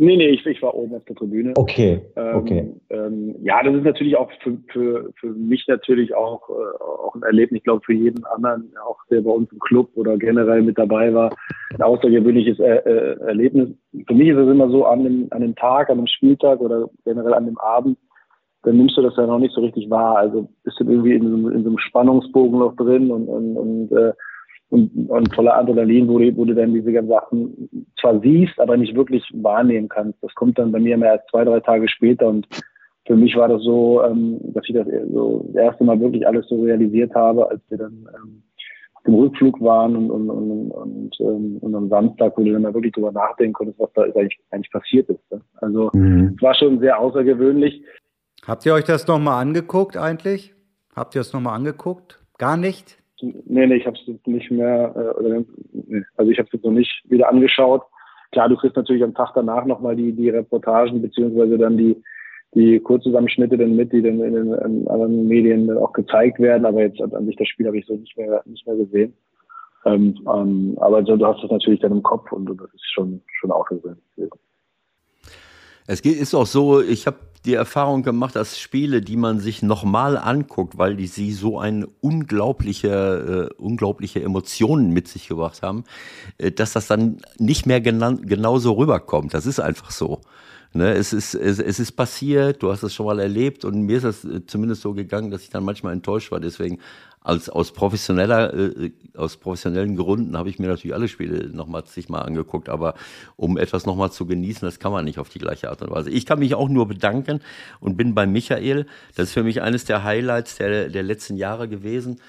Nee, 0.02 0.16
nee, 0.16 0.28
ich, 0.28 0.46
ich 0.46 0.62
war 0.62 0.74
oben 0.74 0.94
auf 0.94 1.04
der 1.04 1.14
Tribüne. 1.14 1.52
Okay, 1.56 2.00
ähm, 2.16 2.34
okay. 2.34 2.74
Ähm, 2.88 3.36
ja, 3.42 3.62
das 3.62 3.74
ist 3.74 3.84
natürlich 3.84 4.16
auch 4.16 4.30
für, 4.42 4.56
für, 4.72 5.12
für 5.20 5.26
mich 5.26 5.66
natürlich 5.68 6.14
auch, 6.14 6.48
äh, 6.48 6.82
auch 6.82 7.14
ein 7.14 7.22
Erlebnis, 7.22 7.58
ich 7.58 7.64
glaube 7.64 7.82
für 7.84 7.92
jeden 7.92 8.24
anderen, 8.24 8.72
auch 8.82 8.96
der 9.10 9.20
bei 9.20 9.30
uns 9.30 9.52
im 9.52 9.58
Club 9.58 9.90
oder 9.96 10.16
generell 10.16 10.62
mit 10.62 10.78
dabei 10.78 11.12
war, 11.12 11.36
ein 11.74 11.82
außergewöhnliches 11.82 12.60
er 12.60 12.86
äh, 12.86 13.20
Erlebnis. 13.26 13.68
Für 14.06 14.14
mich 14.14 14.28
ist 14.28 14.38
es 14.38 14.48
immer 14.48 14.70
so, 14.70 14.86
an 14.86 15.04
dem, 15.04 15.26
an 15.32 15.42
dem 15.42 15.54
Tag, 15.54 15.90
an 15.90 15.98
dem 15.98 16.06
Spieltag 16.06 16.60
oder 16.60 16.88
generell 17.04 17.34
an 17.34 17.44
dem 17.44 17.58
Abend, 17.58 17.98
dann 18.62 18.78
nimmst 18.78 18.96
du 18.96 19.02
das 19.02 19.16
ja 19.18 19.26
noch 19.26 19.38
nicht 19.38 19.54
so 19.54 19.60
richtig 19.60 19.90
wahr. 19.90 20.16
Also 20.16 20.48
bist 20.64 20.80
du 20.80 20.84
irgendwie 20.84 21.12
in 21.12 21.28
so, 21.28 21.48
in 21.50 21.62
so 21.62 21.68
einem 21.68 21.78
Spannungsbogen 21.78 22.58
noch 22.58 22.74
drin 22.76 23.10
und, 23.10 23.28
und, 23.28 23.56
und 23.58 23.92
äh, 23.92 24.14
und, 24.70 25.08
und 25.08 25.34
voller 25.34 25.56
Adrenalin, 25.56 26.08
wo 26.08 26.18
du, 26.18 26.36
wo 26.36 26.44
du 26.44 26.54
dann 26.54 26.72
diese 26.72 26.92
ganzen 26.92 27.10
Sachen 27.10 27.70
zwar 28.00 28.20
siehst, 28.20 28.58
aber 28.58 28.76
nicht 28.76 28.94
wirklich 28.94 29.24
wahrnehmen 29.34 29.88
kannst. 29.88 30.22
Das 30.22 30.34
kommt 30.34 30.58
dann 30.58 30.72
bei 30.72 30.78
mir 30.78 30.96
mehr 30.96 31.12
als 31.12 31.26
zwei, 31.30 31.44
drei 31.44 31.60
Tage 31.60 31.88
später 31.88 32.26
und 32.28 32.46
für 33.06 33.16
mich 33.16 33.34
war 33.36 33.48
das 33.48 33.62
so, 33.62 34.02
ähm, 34.04 34.38
dass 34.54 34.64
ich 34.68 34.74
das 34.74 34.86
so 35.12 35.44
das 35.48 35.56
erste 35.56 35.84
Mal 35.84 35.98
wirklich 36.00 36.26
alles 36.26 36.46
so 36.48 36.62
realisiert 36.62 37.14
habe, 37.14 37.50
als 37.50 37.60
wir 37.68 37.78
dann 37.78 38.08
ähm, 38.14 38.42
auf 38.94 39.02
dem 39.02 39.14
Rückflug 39.14 39.60
waren 39.60 39.96
und, 39.96 40.10
und, 40.10 40.30
und, 40.30 40.70
und, 40.70 41.20
ähm, 41.20 41.56
und 41.60 41.74
am 41.74 41.88
Samstag, 41.88 42.34
wo 42.36 42.44
du 42.44 42.52
dann 42.52 42.62
mal 42.62 42.74
wirklich 42.74 42.92
drüber 42.92 43.10
nachdenken 43.10 43.54
konntest, 43.54 43.80
was 43.80 43.92
da 43.94 44.02
eigentlich, 44.02 44.38
eigentlich 44.50 44.70
passiert 44.70 45.08
ist. 45.08 45.32
Ne? 45.32 45.40
Also 45.60 45.90
mhm. 45.92 46.34
es 46.36 46.42
war 46.42 46.54
schon 46.54 46.78
sehr 46.78 47.00
außergewöhnlich. 47.00 47.82
Habt 48.46 48.64
ihr 48.64 48.74
euch 48.74 48.84
das 48.84 49.08
nochmal 49.08 49.42
angeguckt 49.42 49.96
eigentlich? 49.96 50.54
Habt 50.94 51.14
ihr 51.14 51.22
es 51.22 51.32
nochmal 51.32 51.56
angeguckt? 51.56 52.20
Gar 52.38 52.56
nicht? 52.56 52.99
Nee, 53.22 53.66
nee, 53.66 53.76
ich 53.76 53.86
habe 53.86 53.96
es 53.96 54.26
nicht 54.26 54.50
mehr, 54.50 55.14
äh, 55.20 55.44
nee, 55.72 56.02
also 56.16 56.30
ich 56.30 56.38
habe 56.38 56.48
es 56.52 56.62
noch 56.62 56.70
nicht 56.70 57.02
wieder 57.08 57.28
angeschaut. 57.28 57.82
Klar, 58.32 58.48
du 58.48 58.56
kriegst 58.56 58.76
natürlich 58.76 59.02
am 59.02 59.14
Tag 59.14 59.32
danach 59.34 59.64
nochmal 59.64 59.96
die, 59.96 60.12
die 60.12 60.30
Reportagen 60.30 61.02
beziehungsweise 61.02 61.58
dann 61.58 61.76
die, 61.76 62.00
die 62.54 62.78
Kurzzusammenschnitte 62.80 63.58
dann 63.58 63.76
mit, 63.76 63.92
die 63.92 64.02
dann 64.02 64.20
in 64.20 64.34
den 64.34 64.52
in 64.52 64.88
anderen 64.88 65.26
Medien 65.28 65.66
dann 65.66 65.78
auch 65.78 65.92
gezeigt 65.92 66.38
werden, 66.38 66.64
aber 66.64 66.82
jetzt 66.82 67.00
an 67.00 67.26
sich 67.26 67.36
das 67.36 67.48
Spiel 67.48 67.66
habe 67.66 67.78
ich 67.78 67.86
so 67.86 67.96
nicht 67.96 68.16
mehr, 68.16 68.42
nicht 68.46 68.66
mehr 68.66 68.76
gesehen. 68.76 69.14
Ähm, 69.84 70.14
ähm, 70.32 70.76
aber 70.80 71.04
so, 71.04 71.16
du 71.16 71.26
hast 71.26 71.42
das 71.42 71.50
natürlich 71.50 71.80
dann 71.80 71.92
im 71.92 72.02
Kopf 72.02 72.30
und, 72.32 72.50
und 72.50 72.60
das 72.60 72.72
ist 72.74 72.92
schon, 72.92 73.20
schon 73.40 73.50
auch 73.50 73.66
so. 73.70 74.28
Es 75.90 76.02
ist 76.02 76.36
auch 76.36 76.46
so, 76.46 76.80
ich 76.80 77.08
habe 77.08 77.16
die 77.44 77.54
Erfahrung 77.54 78.04
gemacht, 78.04 78.36
dass 78.36 78.60
Spiele, 78.60 79.00
die 79.00 79.16
man 79.16 79.40
sich 79.40 79.60
nochmal 79.60 80.16
anguckt, 80.16 80.78
weil 80.78 80.94
die 80.94 81.08
sie 81.08 81.32
so 81.32 81.58
eine 81.58 81.88
unglaubliche, 82.00 83.50
äh, 83.50 83.54
unglaubliche 83.60 84.22
Emotionen 84.22 84.92
mit 84.92 85.08
sich 85.08 85.26
gebracht 85.26 85.62
haben, 85.62 85.82
äh, 86.38 86.52
dass 86.52 86.74
das 86.74 86.86
dann 86.86 87.18
nicht 87.38 87.66
mehr 87.66 87.80
genauso 87.80 88.74
rüberkommt. 88.74 89.34
Das 89.34 89.46
ist 89.46 89.58
einfach 89.58 89.90
so. 89.90 90.20
Ne, 90.72 90.92
es, 90.92 91.12
ist, 91.12 91.34
es, 91.34 91.58
es 91.58 91.80
ist 91.80 91.92
passiert, 91.92 92.62
du 92.62 92.70
hast 92.70 92.84
es 92.84 92.94
schon 92.94 93.06
mal 93.06 93.18
erlebt 93.18 93.64
und 93.64 93.82
mir 93.82 93.96
ist 93.96 94.04
das 94.04 94.24
äh, 94.24 94.46
zumindest 94.46 94.82
so 94.82 94.94
gegangen, 94.94 95.32
dass 95.32 95.42
ich 95.42 95.50
dann 95.50 95.64
manchmal 95.64 95.92
enttäuscht 95.92 96.30
war. 96.30 96.38
Deswegen 96.38 96.78
als 97.22 97.50
aus 97.50 97.72
professioneller, 97.72 98.54
äh, 98.54 98.92
aus 99.14 99.36
professionellen 99.36 99.96
Gründen 99.96 100.36
habe 100.38 100.48
ich 100.48 100.58
mir 100.58 100.68
natürlich 100.68 100.94
alle 100.94 101.08
Spiele 101.08 101.48
nochmal 101.48 101.84
zigmal 101.84 102.22
angeguckt, 102.22 102.68
aber 102.68 102.94
um 103.36 103.58
etwas 103.58 103.84
nochmal 103.84 104.10
zu 104.10 104.26
genießen, 104.26 104.66
das 104.66 104.78
kann 104.78 104.92
man 104.92 105.04
nicht 105.04 105.18
auf 105.18 105.28
die 105.28 105.38
gleiche 105.38 105.68
Art 105.68 105.82
und 105.82 105.90
Weise. 105.90 106.10
Ich 106.10 106.24
kann 106.24 106.38
mich 106.38 106.54
auch 106.54 106.68
nur 106.68 106.88
bedanken 106.88 107.40
und 107.80 107.96
bin 107.96 108.14
bei 108.14 108.26
Michael. 108.26 108.86
Das 109.16 109.28
ist 109.28 109.34
für 109.34 109.42
mich 109.42 109.60
eines 109.60 109.84
der 109.84 110.02
Highlights 110.02 110.56
der, 110.56 110.88
der 110.88 111.02
letzten 111.02 111.36
Jahre 111.36 111.68
gewesen. 111.68 112.20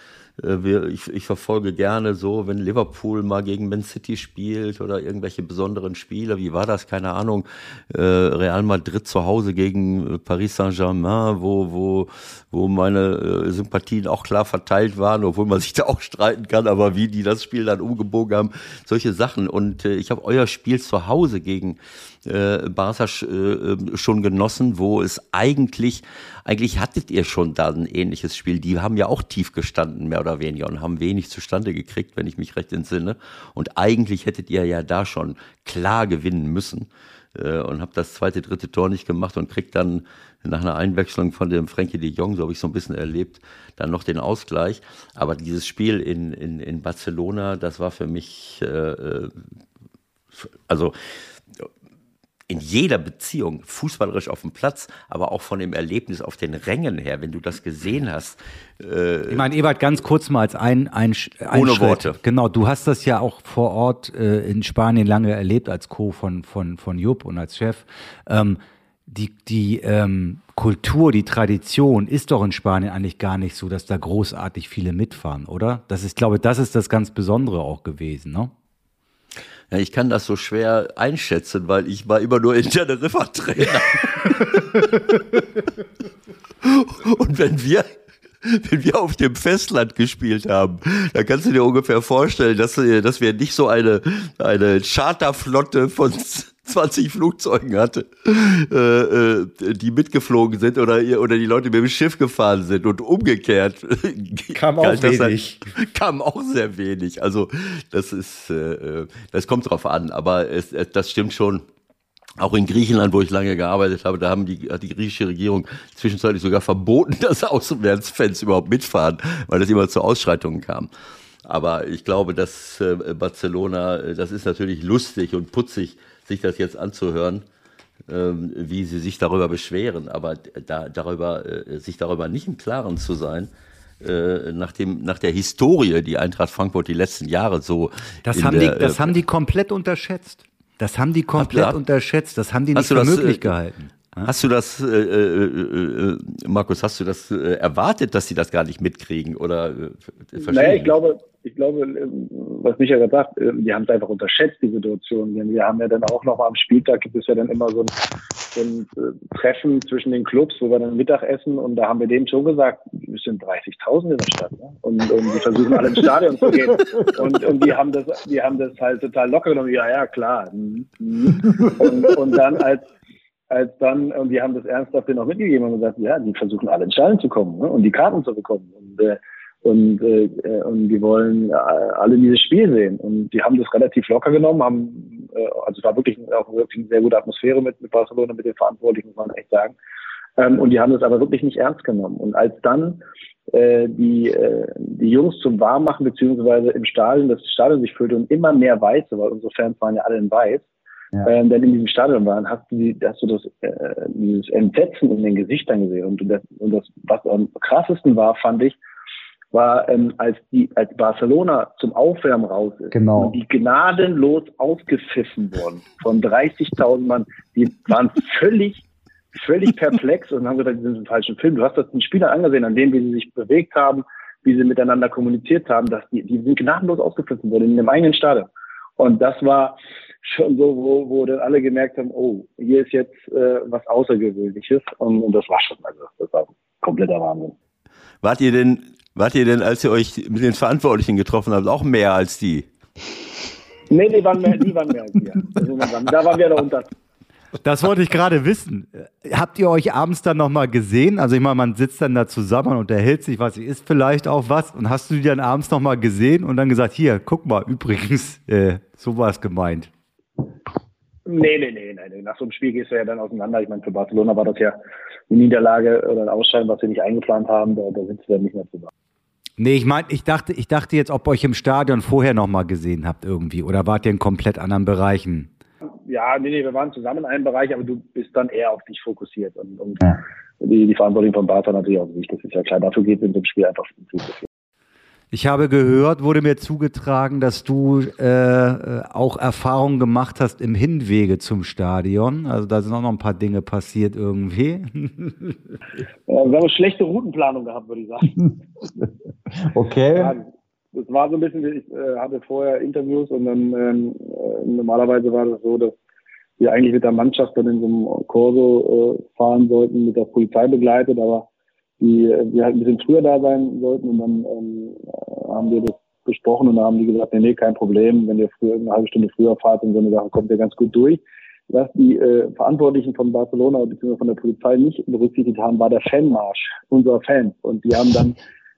Äh, 0.44 0.88
ich, 0.88 1.08
ich 1.08 1.26
verfolge 1.26 1.74
gerne 1.74 2.14
so, 2.16 2.48
wenn 2.48 2.58
Liverpool 2.58 3.24
mal 3.24 3.44
gegen 3.44 3.70
Man 3.70 3.84
City 3.84 4.18
spielt 4.18 4.82
oder 4.82 5.02
irgendwelche 5.02 5.42
besonderen 5.44 5.96
Spiele. 5.96 6.38
Wie 6.38 6.54
war 6.54 6.66
das? 6.66 6.88
Keine 6.88 7.14
Ahnung. 7.14 7.46
Äh, 7.94 8.02
Real 8.02 8.64
Madrid 8.64 9.08
zu 9.08 9.26
Hause 9.26 9.54
gegen 9.54 10.16
äh, 10.16 10.18
Paris 10.20 10.56
Saint-Germain, 10.56 11.42
wo, 11.42 11.72
wo, 11.72 12.08
wo 12.52 12.68
meine 12.68 13.52
Sympathien 13.52 14.08
auch 14.08 14.24
klar 14.24 14.46
verteilt 14.46 14.98
waren, 14.98 15.24
obwohl 15.24 15.46
man 15.46 15.60
sich 15.60 15.74
da 15.74 15.84
auch 15.84 16.02
streiten 16.02 16.48
kann, 16.48 16.68
aber 16.68 16.96
wie 16.96 17.08
die 17.08 17.24
das 17.24 17.44
Spiel 17.44 17.66
dann 17.66 17.82
umgebogen 17.82 18.38
haben, 18.38 18.52
solche 18.86 19.14
Sachen. 19.14 19.48
Und 19.48 19.86
ich 19.86 20.12
habe 20.12 20.24
euer 20.24 20.48
Spiel 20.48 20.82
zu 20.82 21.08
Hause 21.08 21.42
gegen 21.42 21.78
äh, 22.26 22.70
Barca 22.70 23.06
äh, 23.06 23.98
schon 23.98 24.22
genossen, 24.22 24.78
wo 24.78 25.02
es 25.02 25.22
eigentlich, 25.32 26.04
eigentlich 26.44 26.80
hattet 26.80 27.12
ihr 27.12 27.24
schon 27.24 27.54
da 27.54 27.70
ein 27.70 27.86
ähnliches 27.86 28.36
Spiel. 28.36 28.60
Die 28.60 28.80
haben 28.80 28.98
ja 28.98 29.08
auch 29.08 29.22
tief 29.22 29.52
gestanden, 29.52 30.08
mehr 30.08 30.22
oder 30.22 30.40
weniger, 30.40 30.68
und 30.68 30.82
haben 30.82 31.00
wenig 31.00 31.30
zustande 31.30 31.74
gekriegt, 31.74 32.16
wenn 32.16 32.28
ich 32.28 32.38
mich 32.38 32.56
recht 32.56 32.74
entsinne. 32.74 33.18
Und 33.54 33.78
eigentlich 33.78 34.26
hättet 34.26 34.50
ihr 34.50 34.66
ja 34.66 34.84
da 34.84 35.06
schon 35.06 35.36
klar 35.66 36.08
gewinnen 36.08 36.48
müssen. 36.48 36.88
Äh, 37.38 37.60
und 37.60 37.82
habt 37.82 37.96
das 37.98 38.14
zweite, 38.14 38.42
dritte 38.42 38.72
Tor 38.72 38.90
nicht 38.90 39.08
gemacht 39.08 39.38
und 39.38 39.50
kriegt 39.50 39.76
dann 39.76 40.08
nach 40.44 40.62
einer 40.62 40.76
Einwechslung 40.76 41.32
von 41.32 41.50
dem 41.50 41.68
Frankie 41.68 42.00
de 42.00 42.10
Jong, 42.10 42.36
so 42.36 42.44
habe 42.44 42.52
ich 42.52 42.60
so 42.60 42.68
ein 42.68 42.74
bisschen 42.74 42.96
erlebt, 42.96 43.40
dann 43.76 43.92
noch 43.92 44.04
den 44.04 44.18
Ausgleich. 44.18 44.82
Aber 45.14 45.36
dieses 45.36 45.68
Spiel 45.68 46.00
in, 46.00 46.34
in, 46.34 46.60
in 46.60 46.82
Barcelona, 46.82 47.56
das 47.56 47.80
war 47.80 47.92
für 47.92 48.08
mich, 48.08 48.60
äh, 48.62 48.66
äh 48.66 49.30
also 50.68 50.94
in 52.52 52.60
jeder 52.60 52.98
Beziehung, 52.98 53.64
fußballerisch 53.66 54.28
auf 54.28 54.42
dem 54.42 54.52
Platz, 54.52 54.88
aber 55.08 55.32
auch 55.32 55.42
von 55.42 55.60
dem 55.60 55.72
Erlebnis 55.72 56.22
auf 56.22 56.36
den 56.36 56.54
Rängen 56.54 56.98
her, 56.98 57.22
wenn 57.22 57.32
du 57.32 57.40
das 57.40 57.64
gesehen 57.64 58.12
hast. 58.12 58.38
Äh 58.84 59.30
ich 59.30 59.38
meine, 59.38 59.56
Ebert, 59.56 59.80
ganz 59.80 60.04
kurz 60.04 60.30
mal 60.30 60.42
als 60.42 60.54
ein, 60.54 60.90
ein, 60.90 61.16
ein 61.40 61.62
Ohne 61.62 61.72
Schritt. 61.72 61.88
Worte. 61.88 62.16
Genau, 62.24 62.50
du 62.50 62.68
hast 62.68 62.88
das 62.88 63.06
ja 63.06 63.20
auch 63.20 63.42
vor 63.44 63.72
Ort 63.72 64.14
äh, 64.14 64.42
in 64.42 64.64
Spanien 64.64 65.08
lange 65.08 65.32
erlebt 65.32 65.70
als 65.70 65.88
Co. 65.88 66.12
von, 66.12 66.44
von, 66.44 66.78
von 66.78 67.00
Jupp 67.00 67.24
und 67.24 67.38
als 67.38 67.56
Chef. 67.56 67.86
Ähm, 68.28 68.58
die, 69.06 69.34
die 69.48 69.80
ähm, 69.80 70.42
Kultur, 70.56 71.12
die 71.12 71.24
Tradition 71.24 72.08
ist 72.08 72.32
doch 72.32 72.44
in 72.44 72.52
Spanien 72.52 72.92
eigentlich 72.92 73.18
gar 73.18 73.38
nicht 73.38 73.56
so, 73.56 73.70
dass 73.70 73.86
da 73.86 73.98
großartig 73.98 74.68
viele 74.70 74.94
mitfahren, 74.94 75.46
oder? 75.46 75.84
Das 75.88 76.04
ist, 76.04 76.18
glaube 76.18 76.40
das 76.40 76.60
ist 76.60 76.76
das 76.76 76.90
ganz 76.90 77.12
Besondere 77.12 77.60
auch 77.62 77.84
gewesen, 77.84 78.32
ne? 78.32 78.52
Ja, 79.72 79.78
ich 79.78 79.92
kann 79.92 80.10
das 80.10 80.26
so 80.26 80.36
schwer 80.36 80.90
einschätzen, 80.96 81.68
weil 81.68 81.88
ich 81.88 82.08
war 82.08 82.20
immer 82.20 82.40
nur 82.40 82.56
in 82.56 82.70
Teneriffa 82.70 83.26
Trainer. 83.26 83.82
Und 87.18 87.38
wenn 87.40 87.64
wir 87.64 87.86
wenn 88.44 88.84
wir 88.84 89.00
auf 89.00 89.16
dem 89.16 89.36
Festland 89.36 89.94
gespielt 89.96 90.48
haben, 90.50 90.80
dann 91.14 91.26
kannst 91.28 91.46
du 91.46 91.52
dir 91.52 91.64
ungefähr 91.64 92.02
vorstellen, 92.02 92.58
dass, 92.58 92.74
dass 92.74 93.22
wir 93.22 93.34
nicht 93.34 93.54
so 93.54 93.68
eine, 93.68 94.02
eine 94.40 94.82
Charterflotte 94.82 95.90
von 95.90 96.12
20 96.72 97.12
Flugzeugen 97.12 97.78
hatte, 97.78 98.08
äh, 98.72 98.76
äh, 98.76 99.74
die 99.74 99.92
mitgeflogen 99.92 100.60
sind 100.60 100.78
oder, 100.78 100.98
oder 101.20 101.38
die 101.38 101.46
Leute 101.46 101.70
mit 101.70 101.76
dem 101.76 101.88
Schiff 101.88 102.18
gefahren 102.18 102.64
sind 102.64 102.86
und 102.86 103.02
umgekehrt. 103.02 103.86
Kam 104.54 104.80
auch 104.80 105.02
wenig. 105.02 105.60
Halt, 105.76 105.94
kam 105.94 106.22
auch 106.22 106.42
sehr 106.42 106.78
wenig. 106.78 107.22
Also 107.22 107.50
das 107.92 108.14
ist, 108.14 108.50
äh, 108.50 109.08
das 109.32 109.48
kommt 109.48 109.70
drauf 109.70 109.86
an, 109.86 110.12
aber 110.12 110.50
es, 110.50 110.74
das 110.94 111.12
stimmt 111.12 111.34
schon. 111.34 111.62
Auch 112.38 112.54
in 112.54 112.66
Griechenland, 112.66 113.12
wo 113.14 113.20
ich 113.22 113.30
lange 113.30 113.58
gearbeitet 113.58 114.06
habe, 114.06 114.18
da 114.18 114.30
haben 114.30 114.46
die, 114.46 114.70
hat 114.70 114.84
die 114.84 114.90
griechische 114.90 115.28
Regierung 115.28 115.68
zwischenzeitlich 115.96 116.42
sogar 116.42 116.62
verboten, 116.62 117.18
dass 117.22 117.44
Außenwärtsfans 117.44 118.42
überhaupt 118.42 118.70
mitfahren, 118.70 119.18
weil 119.48 119.62
es 119.62 119.70
immer 119.70 119.90
zu 119.90 120.00
Ausschreitungen 120.00 120.62
kam. 120.62 120.90
Aber 121.44 121.88
ich 121.88 122.06
glaube, 122.06 122.34
dass 122.34 122.80
äh, 122.80 123.14
Barcelona, 123.14 124.14
das 124.14 124.32
ist 124.32 124.46
natürlich 124.46 124.84
lustig 124.84 125.34
und 125.34 125.52
putzig, 125.52 125.98
sich 126.32 126.42
das 126.42 126.58
jetzt 126.58 126.78
anzuhören, 126.78 127.44
ähm, 128.10 128.52
wie 128.56 128.86
sie 128.86 129.00
sich 129.00 129.18
darüber 129.18 129.48
beschweren, 129.48 130.08
aber 130.08 130.36
da, 130.36 130.90
darüber, 130.90 131.46
äh, 131.46 131.80
sich 131.80 131.98
darüber 131.98 132.28
nicht 132.28 132.48
im 132.48 132.58
Klaren 132.58 132.98
zu 132.98 133.14
sein, 133.14 133.50
äh, 134.04 134.52
nach, 134.54 134.72
dem, 134.72 135.04
nach 135.04 135.20
der 135.20 135.32
Historie, 135.32 136.02
die 136.02 136.18
Eintracht 136.18 136.50
Frankfurt 136.50 136.88
die 136.88 136.94
letzten 136.94 137.28
Jahre 137.28 137.62
so. 137.62 137.92
Das, 138.24 138.44
haben, 138.44 138.60
der, 138.60 138.74
die, 138.74 138.80
das 138.80 138.96
äh, 138.96 139.00
haben 139.00 139.14
die 139.14 139.24
komplett 139.24 139.72
unterschätzt. 139.72 140.44
Das 140.78 140.98
haben 140.98 141.14
die 141.14 141.24
komplett 141.24 141.66
Hab, 141.66 141.76
unterschätzt. 141.76 142.38
Das 142.38 142.54
haben 142.54 142.66
die 142.66 142.74
nicht 142.74 142.88
für 142.88 143.04
möglich 143.04 143.40
gehalten. 143.40 143.92
Hast 144.16 144.44
du 144.44 144.50
das, 144.50 144.82
äh, 144.82 144.86
äh, 144.88 145.46
äh, 145.46 146.18
Markus, 146.46 146.84
hast 146.84 147.00
du 147.00 147.06
das 147.06 147.32
äh, 147.32 147.54
erwartet, 147.54 148.14
dass 148.14 148.28
sie 148.28 148.36
das 148.36 148.52
gar 148.52 148.66
nicht 148.66 148.82
mitkriegen? 148.82 149.38
Oder 149.38 149.70
äh, 149.70 150.52
Naja, 150.52 150.74
ich 150.74 150.84
glaube, 150.84 151.18
ich 151.44 151.56
glaube, 151.56 151.82
ähm, 151.82 152.28
was 152.30 152.78
Michael 152.78 153.10
sagt, 153.10 153.40
die 153.40 153.74
haben 153.74 153.84
es 153.84 153.90
einfach 153.90 154.10
unterschätzt, 154.10 154.58
die 154.62 154.70
Situation. 154.70 155.34
Denn 155.36 155.54
wir 155.54 155.64
haben 155.64 155.80
ja 155.80 155.88
dann 155.88 156.04
auch 156.04 156.26
noch 156.26 156.38
mal 156.38 156.48
am 156.48 156.56
Spieltag 156.56 157.00
gibt 157.02 157.16
es 157.16 157.26
ja 157.28 157.36
dann 157.36 157.48
immer 157.48 157.70
so 157.70 157.82
ein, 157.82 157.86
so 158.52 158.62
ein 158.62 158.88
äh, 158.98 159.38
Treffen 159.38 159.82
zwischen 159.84 160.12
den 160.12 160.26
Clubs, 160.26 160.56
wo 160.60 160.70
wir 160.70 160.80
dann 160.80 160.98
Mittag 160.98 161.24
essen 161.24 161.58
und 161.58 161.78
da 161.78 161.88
haben 161.88 162.02
wir 162.02 162.08
denen 162.08 162.28
schon 162.28 162.44
gesagt, 162.44 162.82
es 162.92 163.24
sind 163.24 163.42
30.000 163.42 164.12
in 164.12 164.18
der 164.18 164.26
Stadt. 164.36 164.52
Ne? 164.52 164.76
Und, 164.82 165.10
und 165.10 165.24
die 165.34 165.40
versuchen 165.40 165.74
alle 165.74 165.88
ins 165.88 166.00
Stadion 166.00 166.38
zu 166.38 166.52
gehen. 166.52 166.70
Und, 167.18 167.46
und 167.46 167.64
die 167.64 167.74
haben 167.74 167.94
das, 167.94 168.26
die 168.26 168.42
haben 168.42 168.60
das 168.60 168.74
halt 168.82 169.00
total 169.00 169.30
locker 169.30 169.52
genommen. 169.52 169.74
Ja, 169.74 169.90
ja, 169.90 170.06
klar. 170.06 170.52
Mhm. 170.52 170.86
Und, 171.80 172.18
und 172.18 172.32
dann 172.34 172.58
als 172.58 172.82
als 173.52 173.78
dann, 173.80 174.12
und 174.14 174.30
die 174.30 174.42
haben 174.42 174.56
das 174.56 174.66
ernsthaft 174.66 175.10
noch 175.10 175.26
mitgegeben 175.26 175.68
und 175.68 175.80
gesagt, 175.80 176.00
ja, 176.00 176.18
die 176.20 176.34
versuchen 176.34 176.70
alle 176.70 176.86
in 176.86 176.92
Stadion 176.92 177.20
zu 177.20 177.28
kommen 177.28 177.60
ne, 177.60 177.68
und 177.68 177.84
die 177.84 177.92
Karten 177.92 178.24
zu 178.24 178.34
bekommen. 178.34 178.74
Und, 178.78 179.06
äh, 179.06 179.18
und, 179.64 180.02
äh, 180.02 180.62
und 180.64 180.88
die 180.88 181.02
wollen 181.02 181.50
äh, 181.50 181.54
alle 181.54 182.18
dieses 182.18 182.40
Spiel 182.40 182.72
sehen. 182.72 182.98
Und 182.98 183.30
die 183.32 183.42
haben 183.42 183.58
das 183.58 183.72
relativ 183.74 184.08
locker 184.08 184.32
genommen, 184.32 184.64
haben, 184.64 185.28
äh, 185.36 185.48
also 185.66 185.80
es 185.80 185.84
war 185.84 185.96
wirklich 185.96 186.18
auch 186.34 186.52
wirklich 186.54 186.80
eine 186.80 186.88
sehr 186.88 187.02
gute 187.02 187.18
Atmosphäre 187.18 187.62
mit, 187.62 187.80
mit 187.82 187.92
Barcelona, 187.92 188.34
mit 188.34 188.46
den 188.46 188.56
Verantwortlichen, 188.56 189.10
muss 189.10 189.28
man 189.28 189.36
echt 189.36 189.50
sagen. 189.50 189.76
Ähm, 190.38 190.60
und 190.60 190.70
die 190.70 190.80
haben 190.80 190.94
das 190.94 191.04
aber 191.04 191.20
wirklich 191.20 191.44
nicht 191.44 191.58
ernst 191.58 191.84
genommen. 191.84 192.18
Und 192.18 192.36
als 192.36 192.54
dann 192.64 193.04
äh, 193.52 193.88
die, 193.90 194.30
äh, 194.30 194.66
die 194.78 195.10
Jungs 195.10 195.38
zum 195.40 195.60
Warmmachen 195.60 196.06
beziehungsweise 196.06 196.72
im 196.72 196.86
Stadion, 196.86 197.28
das 197.28 197.46
Stadion 197.52 197.82
sich 197.82 197.94
füllte 197.94 198.16
und 198.16 198.32
immer 198.32 198.54
mehr 198.54 198.80
Weiße, 198.80 199.18
weil 199.18 199.30
unsere 199.30 199.52
Fans 199.54 199.80
waren 199.82 199.96
ja 199.96 200.04
alle 200.04 200.18
in 200.18 200.32
Weiß, 200.32 200.62
ja. 201.12 201.28
ähm, 201.28 201.50
dann 201.50 201.64
in 201.64 201.74
diesem 201.74 201.88
Stadion 201.88 202.26
waren, 202.26 202.50
hast 202.50 202.72
du, 202.72 202.96
hast 203.06 203.22
du 203.22 203.28
das, 203.28 203.46
äh, 203.62 204.06
dieses 204.08 204.50
Entsetzen 204.50 205.12
in 205.12 205.24
den 205.24 205.36
Gesichtern 205.36 205.88
gesehen. 205.88 206.06
Und 206.06 206.28
das, 206.28 206.42
und 206.60 206.72
das, 206.72 206.88
was 207.04 207.26
am 207.26 207.50
krassesten 207.60 208.16
war, 208.16 208.36
fand 208.36 208.64
ich, 208.64 208.78
war, 209.52 209.90
ähm, 209.90 210.14
als 210.18 210.38
die, 210.52 210.70
als 210.76 210.96
Barcelona 210.96 211.72
zum 211.80 211.94
Aufwärmen 211.94 212.46
raus 212.46 212.74
ist 212.80 212.92
genau. 212.92 213.26
und 213.26 213.34
die 213.34 213.48
gnadenlos 213.48 214.44
ausgepfiffen 214.58 215.52
wurden 215.54 215.82
von 216.02 216.22
30.000 216.22 217.06
Mann, 217.06 217.26
die 217.56 217.70
waren 217.88 218.10
völlig, 218.40 218.82
völlig 219.46 219.76
perplex 219.76 220.32
und 220.32 220.48
haben 220.48 220.58
gesagt, 220.58 220.80
die 220.80 220.84
sind 220.84 220.96
im 220.96 221.06
falschen 221.06 221.36
Film. 221.36 221.56
Du 221.56 221.64
hast 221.64 221.78
das 221.78 221.92
den 221.92 222.02
Spielern 222.02 222.30
angesehen, 222.30 222.64
an 222.64 222.76
denen, 222.76 222.94
wie 222.94 223.02
sie 223.02 223.12
sich 223.12 223.34
bewegt 223.34 223.76
haben, 223.76 224.06
wie 224.44 224.56
sie 224.56 224.64
miteinander 224.64 225.10
kommuniziert 225.10 225.70
haben, 225.70 225.88
dass 225.88 226.04
die, 226.12 226.24
die 226.24 226.40
sind 226.40 226.58
gnadenlos 226.58 227.00
ausgepfiffen 227.00 227.52
worden 227.52 227.72
in 227.72 227.78
dem 227.78 227.90
eigenen 227.90 228.14
Stadion. 228.14 228.48
Und 228.96 229.20
das 229.20 229.36
war, 229.42 229.78
schon 230.22 230.58
so, 230.58 230.76
wo, 230.76 231.10
wo 231.10 231.26
dann 231.26 231.40
alle 231.40 231.62
gemerkt 231.62 231.98
haben, 231.98 232.12
oh, 232.12 232.46
hier 232.58 232.86
ist 232.86 232.92
jetzt 232.92 233.16
äh, 233.30 233.60
was 233.66 233.86
Außergewöhnliches 233.88 234.82
und, 234.98 235.22
und 235.22 235.32
das 235.34 235.48
war 235.50 235.60
schon, 235.62 235.78
also 235.84 236.00
das 236.20 236.32
war 236.34 236.48
kompletter 236.82 237.20
Wahnsinn. 237.20 237.54
Wart 238.22 238.42
ihr 238.42 238.52
denn, 238.52 238.84
wart 239.16 239.36
ihr 239.36 239.46
denn, 239.46 239.62
als 239.62 239.84
ihr 239.84 239.92
euch 239.92 240.30
mit 240.30 240.44
den 240.44 240.54
Verantwortlichen 240.54 241.18
getroffen 241.18 241.54
habt, 241.54 241.68
auch 241.68 241.84
mehr 241.84 242.14
als 242.14 242.38
die? 242.38 242.66
Nee, 243.90 244.08
die 244.08 244.24
waren 244.24 244.42
mehr, 244.42 244.58
die 244.58 244.74
waren 244.74 244.88
mehr 244.88 245.02
als 245.02 245.14
wir. 245.14 245.34
Also, 245.56 245.76
da 245.78 246.24
waren 246.26 246.40
wir 246.40 246.50
da 246.50 246.56
unter. 246.56 246.84
Das 247.64 247.84
wollte 247.84 248.02
ich 248.02 248.10
gerade 248.10 248.46
wissen. 248.46 248.88
Habt 249.32 249.60
ihr 249.60 249.70
euch 249.70 249.94
abends 249.94 250.22
dann 250.22 250.38
nochmal 250.38 250.68
gesehen? 250.68 251.20
Also 251.20 251.36
ich 251.36 251.42
meine, 251.42 251.56
man 251.56 251.76
sitzt 251.76 252.02
dann 252.02 252.16
da 252.16 252.28
zusammen 252.28 252.70
und 252.70 252.78
unterhält 252.78 253.24
sich, 253.24 253.40
was 253.40 253.58
ist 253.58 253.86
vielleicht 253.86 254.28
auch 254.28 254.50
was. 254.50 254.72
Und 254.74 254.90
hast 254.90 255.12
du 255.12 255.16
die 255.16 255.22
dann 255.22 255.40
abends 255.40 255.70
nochmal 255.70 255.98
gesehen 255.98 256.44
und 256.44 256.58
dann 256.58 256.70
gesagt, 256.70 256.94
hier, 256.94 257.20
guck 257.20 257.46
mal, 257.46 257.64
übrigens, 257.68 258.42
äh, 258.48 258.80
so 258.96 259.18
war 259.18 259.30
es 259.30 259.42
gemeint. 259.42 259.92
Nee, 261.26 261.58
nee, 261.60 261.72
nee, 261.72 261.94
nee. 261.94 262.22
Nach 262.22 262.38
so 262.38 262.46
einem 262.46 262.52
Spiel 262.52 262.72
gehst 262.72 262.92
du 262.92 262.96
ja 262.96 263.06
dann 263.06 263.20
auseinander. 263.20 263.62
Ich 263.62 263.70
meine, 263.70 263.84
für 263.84 263.92
Barcelona 263.92 264.36
war 264.36 264.46
das 264.46 264.58
ja 264.60 264.74
eine 265.30 265.40
Niederlage 265.40 266.02
oder 266.10 266.24
ein 266.24 266.30
Ausscheiden, 266.30 266.68
was 266.68 266.82
wir 266.82 266.90
nicht 266.90 267.02
eingeplant 267.02 267.48
haben. 267.48 267.76
Da, 267.76 267.84
da 267.94 268.06
sitzt 268.06 268.28
du 268.28 268.34
dann 268.34 268.44
nicht 268.44 268.56
mehr 268.56 268.66
zusammen. 268.72 268.92
Nee, 269.58 269.76
ich 269.76 269.86
meine, 269.86 270.08
ich 270.10 270.24
dachte, 270.24 270.54
ich 270.54 270.68
dachte 270.68 270.96
jetzt, 270.96 271.12
ob 271.12 271.28
ihr 271.28 271.32
euch 271.32 271.44
im 271.44 271.54
Stadion 271.54 272.02
vorher 272.02 272.34
nochmal 272.34 272.66
gesehen 272.66 273.08
habt 273.08 273.26
irgendwie 273.26 273.64
oder 273.64 273.86
wart 273.86 274.06
ihr 274.06 274.12
in 274.12 274.20
komplett 274.20 274.58
anderen 274.58 274.86
Bereichen? 274.86 275.50
Ja, 276.12 276.38
nee, 276.38 276.50
nee, 276.50 276.62
wir 276.62 276.74
waren 276.74 276.92
zusammen 276.92 277.20
in 277.20 277.26
einem 277.26 277.46
Bereich, 277.46 277.74
aber 277.74 277.86
du 277.86 277.96
bist 278.14 278.32
dann 278.34 278.50
eher 278.50 278.74
auf 278.74 278.84
dich 278.84 279.00
fokussiert 279.02 279.56
und, 279.56 279.80
und 279.80 279.98
ja. 280.04 280.20
die, 280.60 280.86
die 280.86 280.96
Verantwortung 280.96 281.34
von 281.34 281.48
Barca 281.48 281.72
natürlich 281.72 282.02
auf 282.02 282.10
sich, 282.12 282.28
das 282.28 282.44
ist 282.44 282.54
ja 282.54 282.64
klar. 282.64 282.82
Dafür 282.82 283.04
geht 283.04 283.20
es 283.20 283.26
in 283.26 283.32
dem 283.32 283.46
Spiel 283.46 283.66
einfach 283.66 283.86
viel 283.96 284.06
zu 284.08 284.18
viel. 284.34 284.48
Ich 285.34 285.48
habe 285.48 285.70
gehört, 285.70 286.22
wurde 286.22 286.42
mir 286.42 286.58
zugetragen, 286.58 287.40
dass 287.40 287.64
du 287.64 288.02
äh, 288.02 289.04
auch 289.10 289.38
Erfahrungen 289.38 290.00
gemacht 290.00 290.42
hast 290.42 290.60
im 290.60 290.76
Hinwege 290.76 291.38
zum 291.38 291.64
Stadion. 291.64 292.46
Also 292.46 292.68
da 292.68 292.82
sind 292.82 292.94
auch 292.94 293.02
noch 293.02 293.14
ein 293.14 293.18
paar 293.18 293.34
Dinge 293.34 293.62
passiert 293.62 294.18
irgendwie. 294.18 294.82
Ja, 296.28 296.36
wir 296.36 296.44
haben 296.44 296.56
eine 296.56 296.70
schlechte 296.70 297.04
Routenplanung 297.04 297.66
gehabt, 297.66 297.88
würde 297.88 298.02
ich 298.02 298.08
sagen. 298.08 298.62
okay. 299.76 300.18
Ja, 300.18 300.34
das 300.94 301.06
war 301.10 301.30
so 301.30 301.36
ein 301.36 301.40
bisschen, 301.40 301.66
ich 301.78 301.92
äh, 301.92 302.18
hatte 302.18 302.42
vorher 302.42 302.82
Interviews 302.82 303.30
und 303.32 303.46
dann 303.46 303.74
ähm, 303.74 304.16
äh, 304.20 304.66
normalerweise 304.66 305.32
war 305.32 305.46
das 305.46 305.62
so, 305.62 305.78
dass 305.78 305.94
wir 306.62 306.72
eigentlich 306.72 306.94
mit 306.94 307.04
der 307.04 307.12
Mannschaft 307.12 307.58
dann 307.58 307.68
in 307.68 307.80
so 307.82 307.88
einem 307.88 308.28
Corso 308.28 309.18
äh, 309.18 309.36
fahren 309.36 309.68
sollten, 309.68 310.06
mit 310.06 310.16
der 310.16 310.26
Polizei 310.26 310.68
begleitet, 310.68 311.20
aber 311.20 311.48
die 312.00 312.28
wir 312.28 312.64
halt 312.64 312.76
ein 312.76 312.80
bisschen 312.80 313.00
früher 313.00 313.22
da 313.22 313.40
sein 313.40 313.80
sollten 313.82 314.10
und 314.10 314.18
dann 314.20 314.46
ähm, 314.46 314.96
haben 315.48 315.72
wir 315.72 315.82
das 315.82 315.96
besprochen 316.24 316.68
und 316.68 316.76
da 316.76 316.84
haben 316.84 317.00
die 317.00 317.08
gesagt, 317.08 317.34
nee, 317.34 317.40
nee, 317.40 317.56
kein 317.56 317.74
Problem, 317.74 318.28
wenn 318.28 318.38
ihr 318.38 318.50
früher 318.60 318.76
eine 318.76 318.92
halbe 318.92 319.08
Stunde 319.08 319.30
früher 319.36 319.56
fahrt 319.58 319.82
und 319.82 319.94
so 319.94 320.00
eine 320.00 320.12
Sache 320.12 320.30
kommt 320.30 320.52
ihr 320.52 320.58
ganz 320.58 320.76
gut 320.76 320.96
durch. 320.96 321.20
Was 321.70 321.90
die 321.94 322.18
äh, 322.18 322.52
Verantwortlichen 322.52 323.16
von 323.16 323.32
Barcelona 323.32 323.86
bzw. 323.86 324.18
von 324.18 324.28
der 324.28 324.36
Polizei 324.36 324.78
nicht 324.78 325.04
berücksichtigt 325.08 325.58
haben, 325.58 325.80
war 325.80 325.90
der 325.90 326.02
Fanmarsch 326.02 326.60
unserer 326.90 327.22
Fans. 327.22 327.56
Und 327.62 327.84
die 327.86 327.96
haben 327.96 328.14
dann 328.14 328.36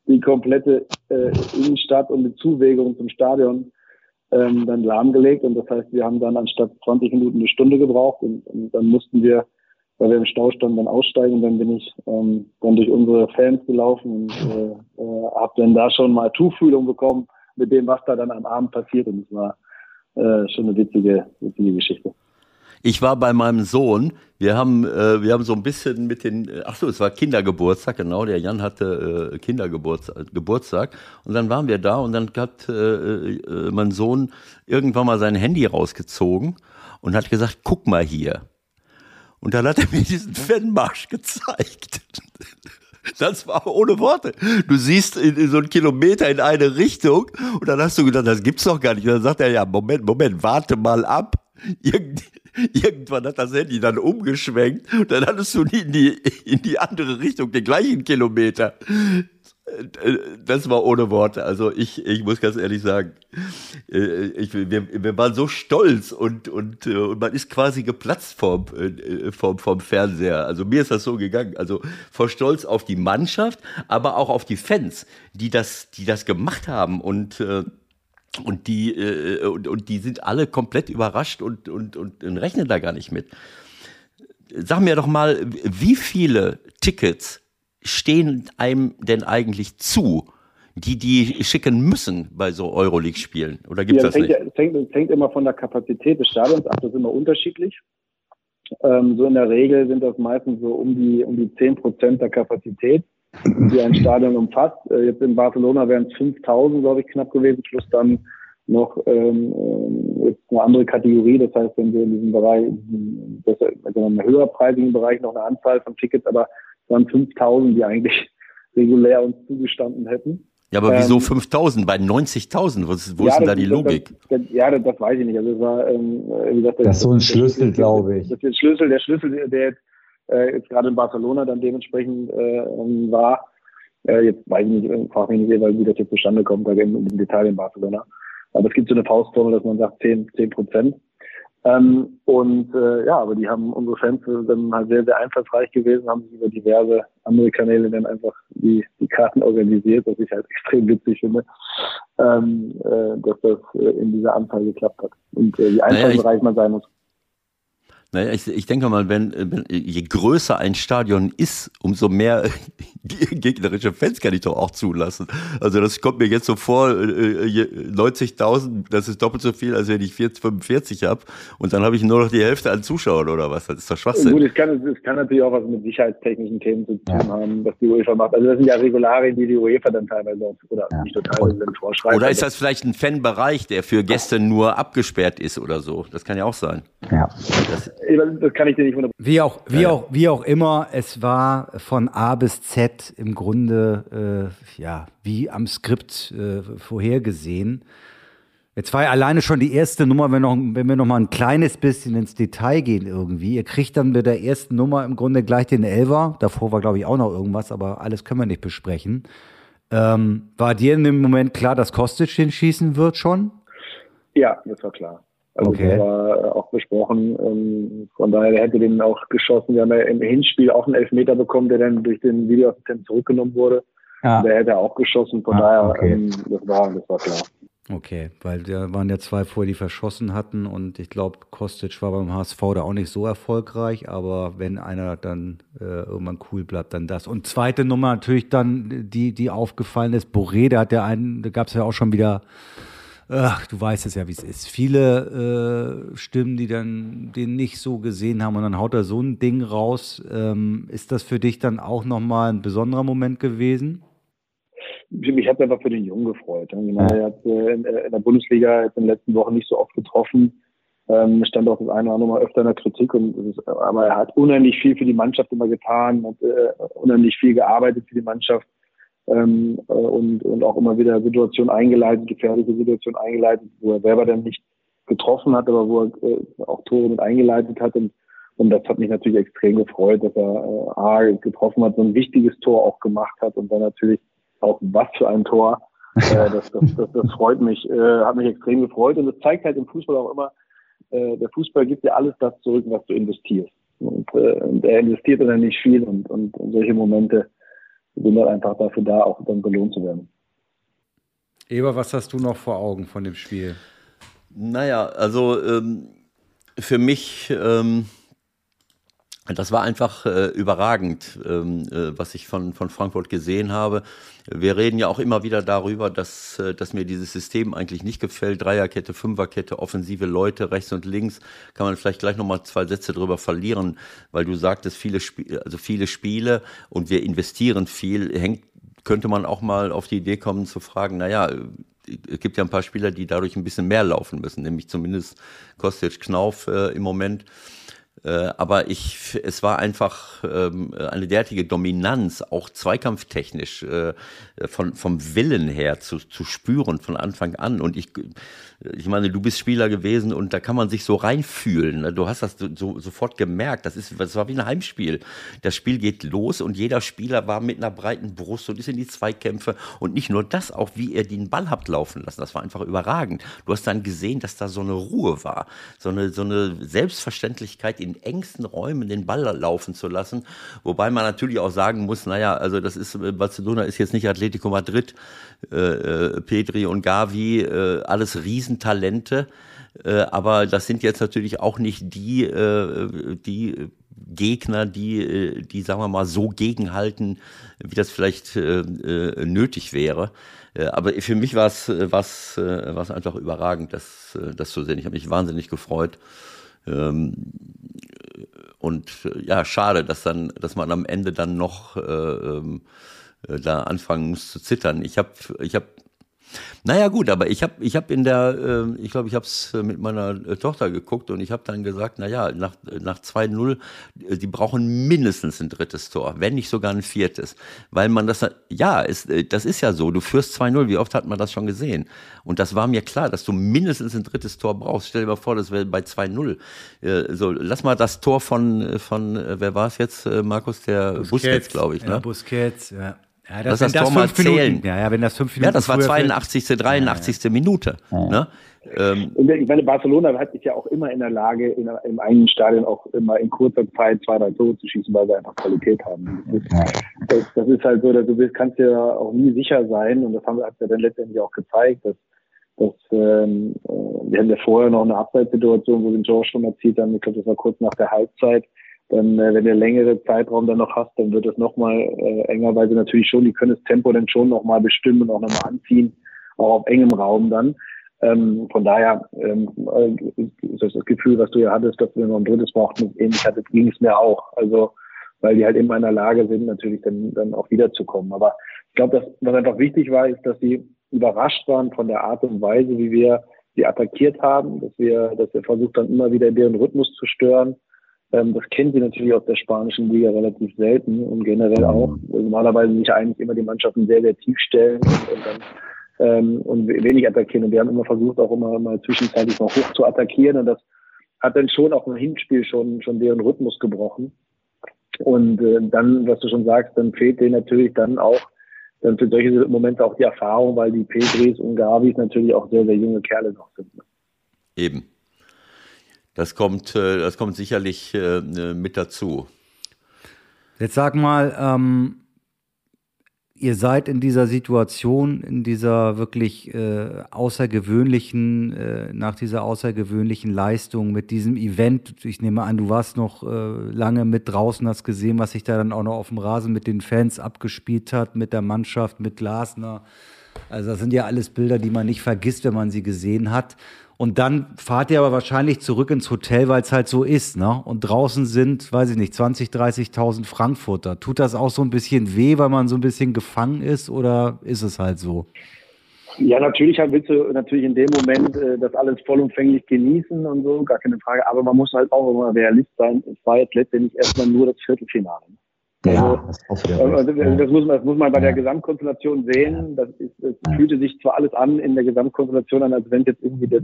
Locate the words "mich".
135.33-135.47, 255.09-255.47, 278.99-279.09, 287.59-287.89, 288.35-288.47, 306.97-307.49, 391.35-391.53, 395.15-395.29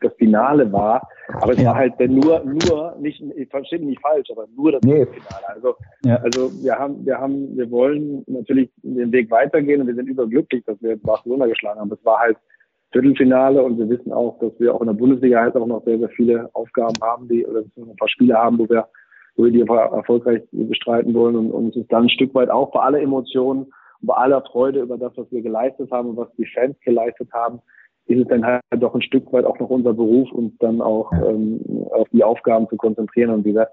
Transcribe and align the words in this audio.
das 0.00 0.14
Finale 0.14 0.72
war, 0.72 1.06
aber 1.40 1.52
es 1.52 1.60
ja. 1.60 1.70
war 1.70 1.74
halt 1.76 1.98
nur, 2.00 2.42
nur, 2.44 2.96
nicht, 3.00 3.22
ich 3.36 3.48
verstehe 3.50 3.80
mich 3.80 3.88
nicht 3.88 4.00
falsch, 4.00 4.28
aber 4.30 4.46
nur 4.56 4.72
das 4.72 4.82
nee. 4.82 5.04
Finale. 5.04 5.48
Also, 5.48 5.74
ja. 6.04 6.16
also 6.16 6.50
wir 6.62 6.78
haben, 6.78 7.04
wir 7.04 7.18
haben, 7.18 7.56
wir 7.56 7.70
wollen 7.70 8.24
natürlich 8.26 8.70
den 8.82 9.12
Weg 9.12 9.30
weitergehen 9.30 9.80
und 9.80 9.88
wir 9.88 9.94
sind 9.94 10.08
überglücklich, 10.08 10.64
dass 10.64 10.80
wir 10.80 10.96
Barcelona 10.96 11.46
geschlagen 11.46 11.80
haben. 11.80 11.92
Es 11.92 12.04
war 12.04 12.18
halt 12.20 12.38
Viertelfinale 12.92 13.62
und 13.62 13.78
wir 13.78 13.88
wissen 13.90 14.12
auch, 14.12 14.38
dass 14.38 14.52
wir 14.58 14.74
auch 14.74 14.80
in 14.80 14.86
der 14.86 14.94
Bundesliga 14.94 15.40
halt 15.40 15.56
auch 15.56 15.66
noch 15.66 15.84
sehr, 15.84 15.98
sehr 15.98 16.08
viele 16.10 16.48
Aufgaben 16.54 16.94
haben, 17.02 17.28
die, 17.28 17.44
oder 17.46 17.60
ein 17.60 17.96
paar 17.96 18.08
Spiele 18.08 18.34
haben, 18.34 18.58
wo 18.58 18.68
wir 18.68 18.88
wo 19.38 19.44
wir 19.44 19.52
die 19.52 19.60
erfolgreich 19.60 20.42
bestreiten 20.50 21.14
wollen 21.14 21.36
und, 21.36 21.52
und 21.52 21.68
es 21.68 21.76
ist 21.76 21.92
dann 21.92 22.04
ein 22.04 22.10
Stück 22.10 22.34
weit 22.34 22.50
auch 22.50 22.72
bei 22.72 22.80
aller 22.80 23.00
Emotionen 23.00 23.66
und 24.00 24.06
bei 24.06 24.14
aller 24.14 24.42
Freude 24.42 24.80
über 24.80 24.98
das, 24.98 25.12
was 25.16 25.30
wir 25.30 25.42
geleistet 25.42 25.90
haben 25.92 26.10
und 26.10 26.16
was 26.16 26.28
die 26.36 26.46
Fans 26.46 26.76
geleistet 26.80 27.32
haben, 27.32 27.60
ist 28.06 28.20
es 28.20 28.28
dann 28.28 28.44
halt 28.44 28.62
doch 28.78 28.94
ein 28.94 29.02
Stück 29.02 29.32
weit 29.32 29.44
auch 29.44 29.58
noch 29.60 29.70
unser 29.70 29.94
Beruf, 29.94 30.30
uns 30.32 30.52
dann 30.58 30.80
auch 30.80 31.12
ähm, 31.12 31.60
auf 31.90 32.08
die 32.10 32.24
Aufgaben 32.24 32.68
zu 32.68 32.76
konzentrieren. 32.76 33.30
Und 33.30 33.44
wie 33.44 33.52
gesagt, 33.52 33.72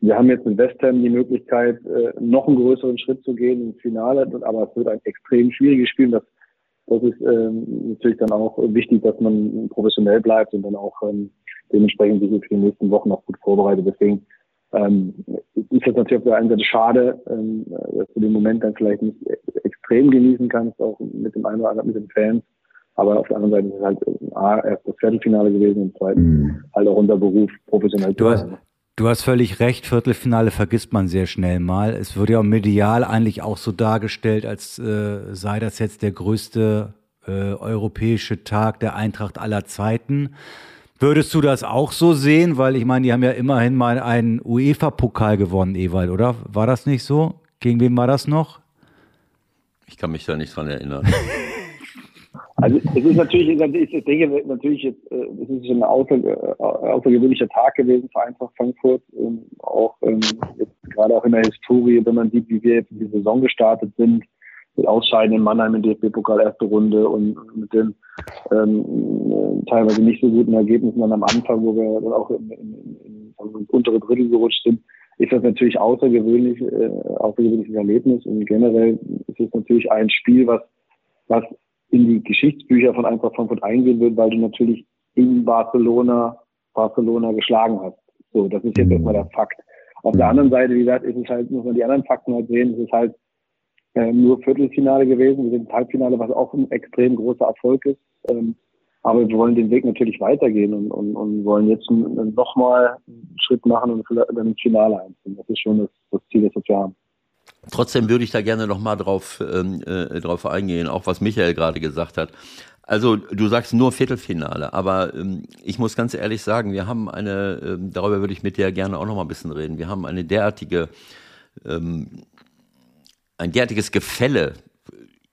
wir 0.00 0.16
haben 0.16 0.28
jetzt 0.28 0.44
mit 0.44 0.58
West 0.58 0.82
Ham 0.82 1.00
die 1.00 1.08
Möglichkeit, 1.08 1.78
äh, 1.86 2.12
noch 2.20 2.46
einen 2.46 2.56
größeren 2.56 2.98
Schritt 2.98 3.22
zu 3.24 3.34
gehen 3.34 3.62
ins 3.62 3.80
Finale, 3.80 4.28
aber 4.42 4.68
es 4.68 4.76
wird 4.76 4.88
ein 4.88 5.00
extrem 5.04 5.52
schwieriges 5.52 5.88
Spiel. 5.88 6.10
Das, 6.10 6.24
das 6.86 7.02
ist 7.04 7.20
ähm, 7.22 7.90
natürlich 7.92 8.18
dann 8.18 8.32
auch 8.32 8.58
wichtig, 8.58 9.02
dass 9.02 9.18
man 9.20 9.68
professionell 9.70 10.20
bleibt 10.20 10.52
und 10.52 10.62
dann 10.62 10.74
auch 10.76 11.00
ähm, 11.08 11.30
dementsprechend 11.72 12.20
sich 12.20 12.30
für 12.30 12.54
die 12.54 12.56
nächsten 12.56 12.90
Wochen 12.90 13.08
noch 13.08 13.24
gut 13.24 13.38
vorbereitet. 13.42 13.86
Deswegen 13.86 14.26
ähm, 14.72 15.14
ist 15.54 15.86
das 15.86 15.94
natürlich 15.94 16.18
auf 16.18 16.24
der 16.24 16.36
einen 16.36 16.48
Seite 16.48 16.64
schade, 16.64 17.22
ähm, 17.28 17.64
dass 17.68 18.08
du 18.14 18.20
den 18.20 18.32
Moment 18.32 18.64
dann 18.64 18.74
vielleicht 18.74 19.02
nicht 19.02 19.16
extrem 19.64 20.10
genießen 20.10 20.48
kannst, 20.48 20.80
auch 20.80 20.98
mit 21.00 21.34
dem 21.34 21.44
einen 21.46 21.60
oder 21.60 21.70
anderen, 21.70 21.88
mit 21.88 21.96
den 21.96 22.08
Fans. 22.10 22.42
Aber 22.94 23.18
auf 23.18 23.28
der 23.28 23.36
anderen 23.36 23.52
Seite 23.52 23.68
ist 23.68 23.74
es 23.74 23.82
halt 23.82 24.36
A, 24.36 24.60
erst 24.60 24.86
das 24.86 24.96
Viertelfinale 24.98 25.50
gewesen 25.50 25.82
und 25.82 25.94
zweitens 25.96 26.24
mhm. 26.24 26.64
halt 26.74 26.88
auch 26.88 26.96
unser 26.96 27.16
Beruf 27.16 27.50
professionell 27.66 28.12
du 28.14 28.28
hast, 28.28 28.46
du 28.96 29.08
hast 29.08 29.22
völlig 29.22 29.60
recht, 29.60 29.86
Viertelfinale 29.86 30.50
vergisst 30.50 30.92
man 30.92 31.08
sehr 31.08 31.26
schnell 31.26 31.58
mal. 31.58 31.94
Es 31.94 32.16
wird 32.18 32.30
ja 32.30 32.42
medial 32.42 33.04
eigentlich 33.04 33.42
auch 33.42 33.56
so 33.56 33.72
dargestellt, 33.72 34.44
als 34.44 34.78
äh, 34.78 35.34
sei 35.34 35.58
das 35.58 35.78
jetzt 35.78 36.02
der 36.02 36.12
größte 36.12 36.94
äh, 37.26 37.54
europäische 37.54 38.44
Tag 38.44 38.80
der 38.80 38.94
Eintracht 38.94 39.38
aller 39.38 39.64
Zeiten. 39.64 40.34
Würdest 41.02 41.34
du 41.34 41.40
das 41.40 41.64
auch 41.64 41.90
so 41.90 42.12
sehen? 42.12 42.58
Weil 42.58 42.76
ich 42.76 42.84
meine, 42.84 43.04
die 43.04 43.12
haben 43.12 43.24
ja 43.24 43.32
immerhin 43.32 43.74
mal 43.74 43.98
einen 43.98 44.40
UEFA-Pokal 44.44 45.36
gewonnen, 45.36 45.74
Ewald, 45.74 46.10
oder? 46.10 46.36
War 46.48 46.68
das 46.68 46.86
nicht 46.86 47.02
so? 47.02 47.34
Gegen 47.58 47.80
wen 47.80 47.96
war 47.96 48.06
das 48.06 48.28
noch? 48.28 48.60
Ich 49.88 49.96
kann 49.96 50.12
mich 50.12 50.24
da 50.26 50.36
nicht 50.36 50.56
dran 50.56 50.68
erinnern. 50.68 51.04
Also 52.56 52.76
es 52.76 53.04
ist 53.04 53.16
natürlich, 53.16 53.60
ich 53.74 54.04
denke 54.04 54.46
natürlich 54.46 54.82
jetzt, 54.84 55.10
äh, 55.10 55.24
es 55.42 55.48
ist 55.48 55.68
ein 55.68 55.82
außer, 55.82 56.14
äh, 56.14 56.62
außergewöhnlicher 56.62 57.48
Tag 57.48 57.74
gewesen 57.74 58.08
für 58.12 58.22
Eintracht 58.22 58.52
Frankfurt, 58.56 59.02
auch 59.58 59.96
ähm, 60.02 60.20
jetzt 60.56 60.72
gerade 60.94 61.16
auch 61.16 61.24
in 61.24 61.32
der 61.32 61.40
Historie, 61.40 62.00
wenn 62.04 62.14
man 62.14 62.30
sieht, 62.30 62.48
wie 62.48 62.62
wir 62.62 62.74
jetzt 62.76 62.92
in 62.92 63.00
die 63.00 63.06
Saison 63.06 63.40
gestartet 63.40 63.92
sind, 63.96 64.22
mit 64.76 64.86
Ausscheiden 64.86 65.36
in 65.36 65.42
Mannheim 65.42 65.74
im 65.74 65.82
DFB-Pokal 65.82 66.40
erste 66.40 66.64
Runde 66.64 67.08
und 67.08 67.36
mit 67.54 67.72
den 67.72 67.94
ähm, 68.50 69.64
teilweise 69.68 70.02
nicht 70.02 70.20
so 70.20 70.30
guten 70.30 70.54
Ergebnissen 70.54 71.00
dann 71.00 71.12
am 71.12 71.22
Anfang, 71.22 71.62
wo 71.62 71.74
wir 71.74 72.00
dann 72.00 72.12
auch 72.12 72.30
in, 72.30 72.50
in, 72.50 72.96
in, 73.04 73.34
in 73.38 73.66
untere 73.68 74.00
Drittel 74.00 74.28
gerutscht 74.28 74.62
sind, 74.64 74.80
ist 75.18 75.32
das 75.32 75.42
natürlich 75.42 75.78
außergewöhnlich, 75.78 76.60
äh, 76.60 76.90
außergewöhnliches 77.18 77.74
Erlebnis 77.74 78.24
und 78.26 78.44
generell 78.46 78.98
ist 79.26 79.40
es 79.40 79.52
natürlich 79.52 79.90
ein 79.90 80.08
Spiel, 80.10 80.46
was, 80.46 80.62
was 81.28 81.44
in 81.90 82.08
die 82.08 82.22
Geschichtsbücher 82.22 82.94
von 82.94 83.04
Eintracht 83.04 83.36
Frankfurt 83.36 83.62
eingehen 83.62 84.00
wird, 84.00 84.16
weil 84.16 84.30
du 84.30 84.38
natürlich 84.38 84.86
in 85.14 85.44
Barcelona 85.44 86.38
Barcelona 86.74 87.32
geschlagen 87.32 87.80
hast. 87.82 87.98
So, 88.32 88.48
das 88.48 88.64
ist 88.64 88.76
jetzt 88.78 88.90
erstmal 88.90 89.12
der 89.12 89.26
Fakt. 89.26 89.60
Auf 90.02 90.16
der 90.16 90.28
anderen 90.28 90.50
Seite, 90.50 90.74
wie 90.74 90.80
gesagt, 90.80 91.04
ist 91.04 91.16
es 91.16 91.28
halt, 91.28 91.50
muss 91.50 91.64
man 91.64 91.74
die 91.74 91.84
anderen 91.84 92.04
Fakten 92.04 92.34
halt 92.34 92.48
sehen, 92.48 92.72
es 92.72 92.78
ist 92.80 92.92
halt 92.92 93.14
äh, 93.94 94.12
nur 94.12 94.38
Viertelfinale 94.42 95.06
gewesen. 95.06 95.50
Wir 95.50 95.58
sind 95.58 95.72
Halbfinale, 95.72 96.18
was 96.18 96.30
auch 96.30 96.52
ein 96.54 96.70
extrem 96.70 97.16
großer 97.16 97.44
Erfolg 97.44 97.84
ist. 97.86 98.00
Ähm, 98.28 98.54
aber 99.02 99.26
wir 99.26 99.36
wollen 99.36 99.56
den 99.56 99.70
Weg 99.70 99.84
natürlich 99.84 100.20
weitergehen 100.20 100.72
und, 100.72 100.90
und, 100.90 101.16
und 101.16 101.44
wollen 101.44 101.68
jetzt 101.68 101.90
nochmal 101.90 102.96
einen 103.06 103.36
Schritt 103.40 103.66
machen 103.66 103.90
und 103.90 104.06
dann 104.34 104.46
ins 104.46 104.60
Finale 104.60 105.02
einziehen. 105.02 105.36
Das 105.36 105.48
ist 105.48 105.60
schon 105.60 105.78
das, 105.78 105.88
das 106.12 106.20
Ziel, 106.30 106.48
das 106.48 106.62
wir 106.64 106.76
haben. 106.76 106.94
Trotzdem 107.70 108.08
würde 108.08 108.24
ich 108.24 108.30
da 108.30 108.42
gerne 108.42 108.66
nochmal 108.66 108.96
drauf, 108.96 109.40
ähm, 109.40 109.82
äh, 109.86 110.20
drauf 110.20 110.46
eingehen, 110.46 110.86
auch 110.86 111.06
was 111.06 111.20
Michael 111.20 111.54
gerade 111.54 111.80
gesagt 111.80 112.16
hat. 112.16 112.32
Also 112.82 113.16
du 113.16 113.46
sagst 113.46 113.72
nur 113.72 113.92
Viertelfinale, 113.92 114.72
aber 114.72 115.14
ähm, 115.14 115.44
ich 115.62 115.78
muss 115.78 115.94
ganz 115.94 116.14
ehrlich 116.14 116.42
sagen, 116.42 116.72
wir 116.72 116.86
haben 116.86 117.08
eine, 117.08 117.60
ähm, 117.64 117.92
darüber 117.92 118.20
würde 118.20 118.32
ich 118.32 118.42
mit 118.42 118.56
dir 118.56 118.72
gerne 118.72 118.98
auch 118.98 119.06
nochmal 119.06 119.24
ein 119.24 119.28
bisschen 119.28 119.52
reden, 119.52 119.78
wir 119.78 119.88
haben 119.88 120.04
eine 120.04 120.24
derartige, 120.24 120.88
ähm, 121.64 122.22
ein 123.38 123.52
derartiges 123.52 123.90
Gefälle 123.92 124.54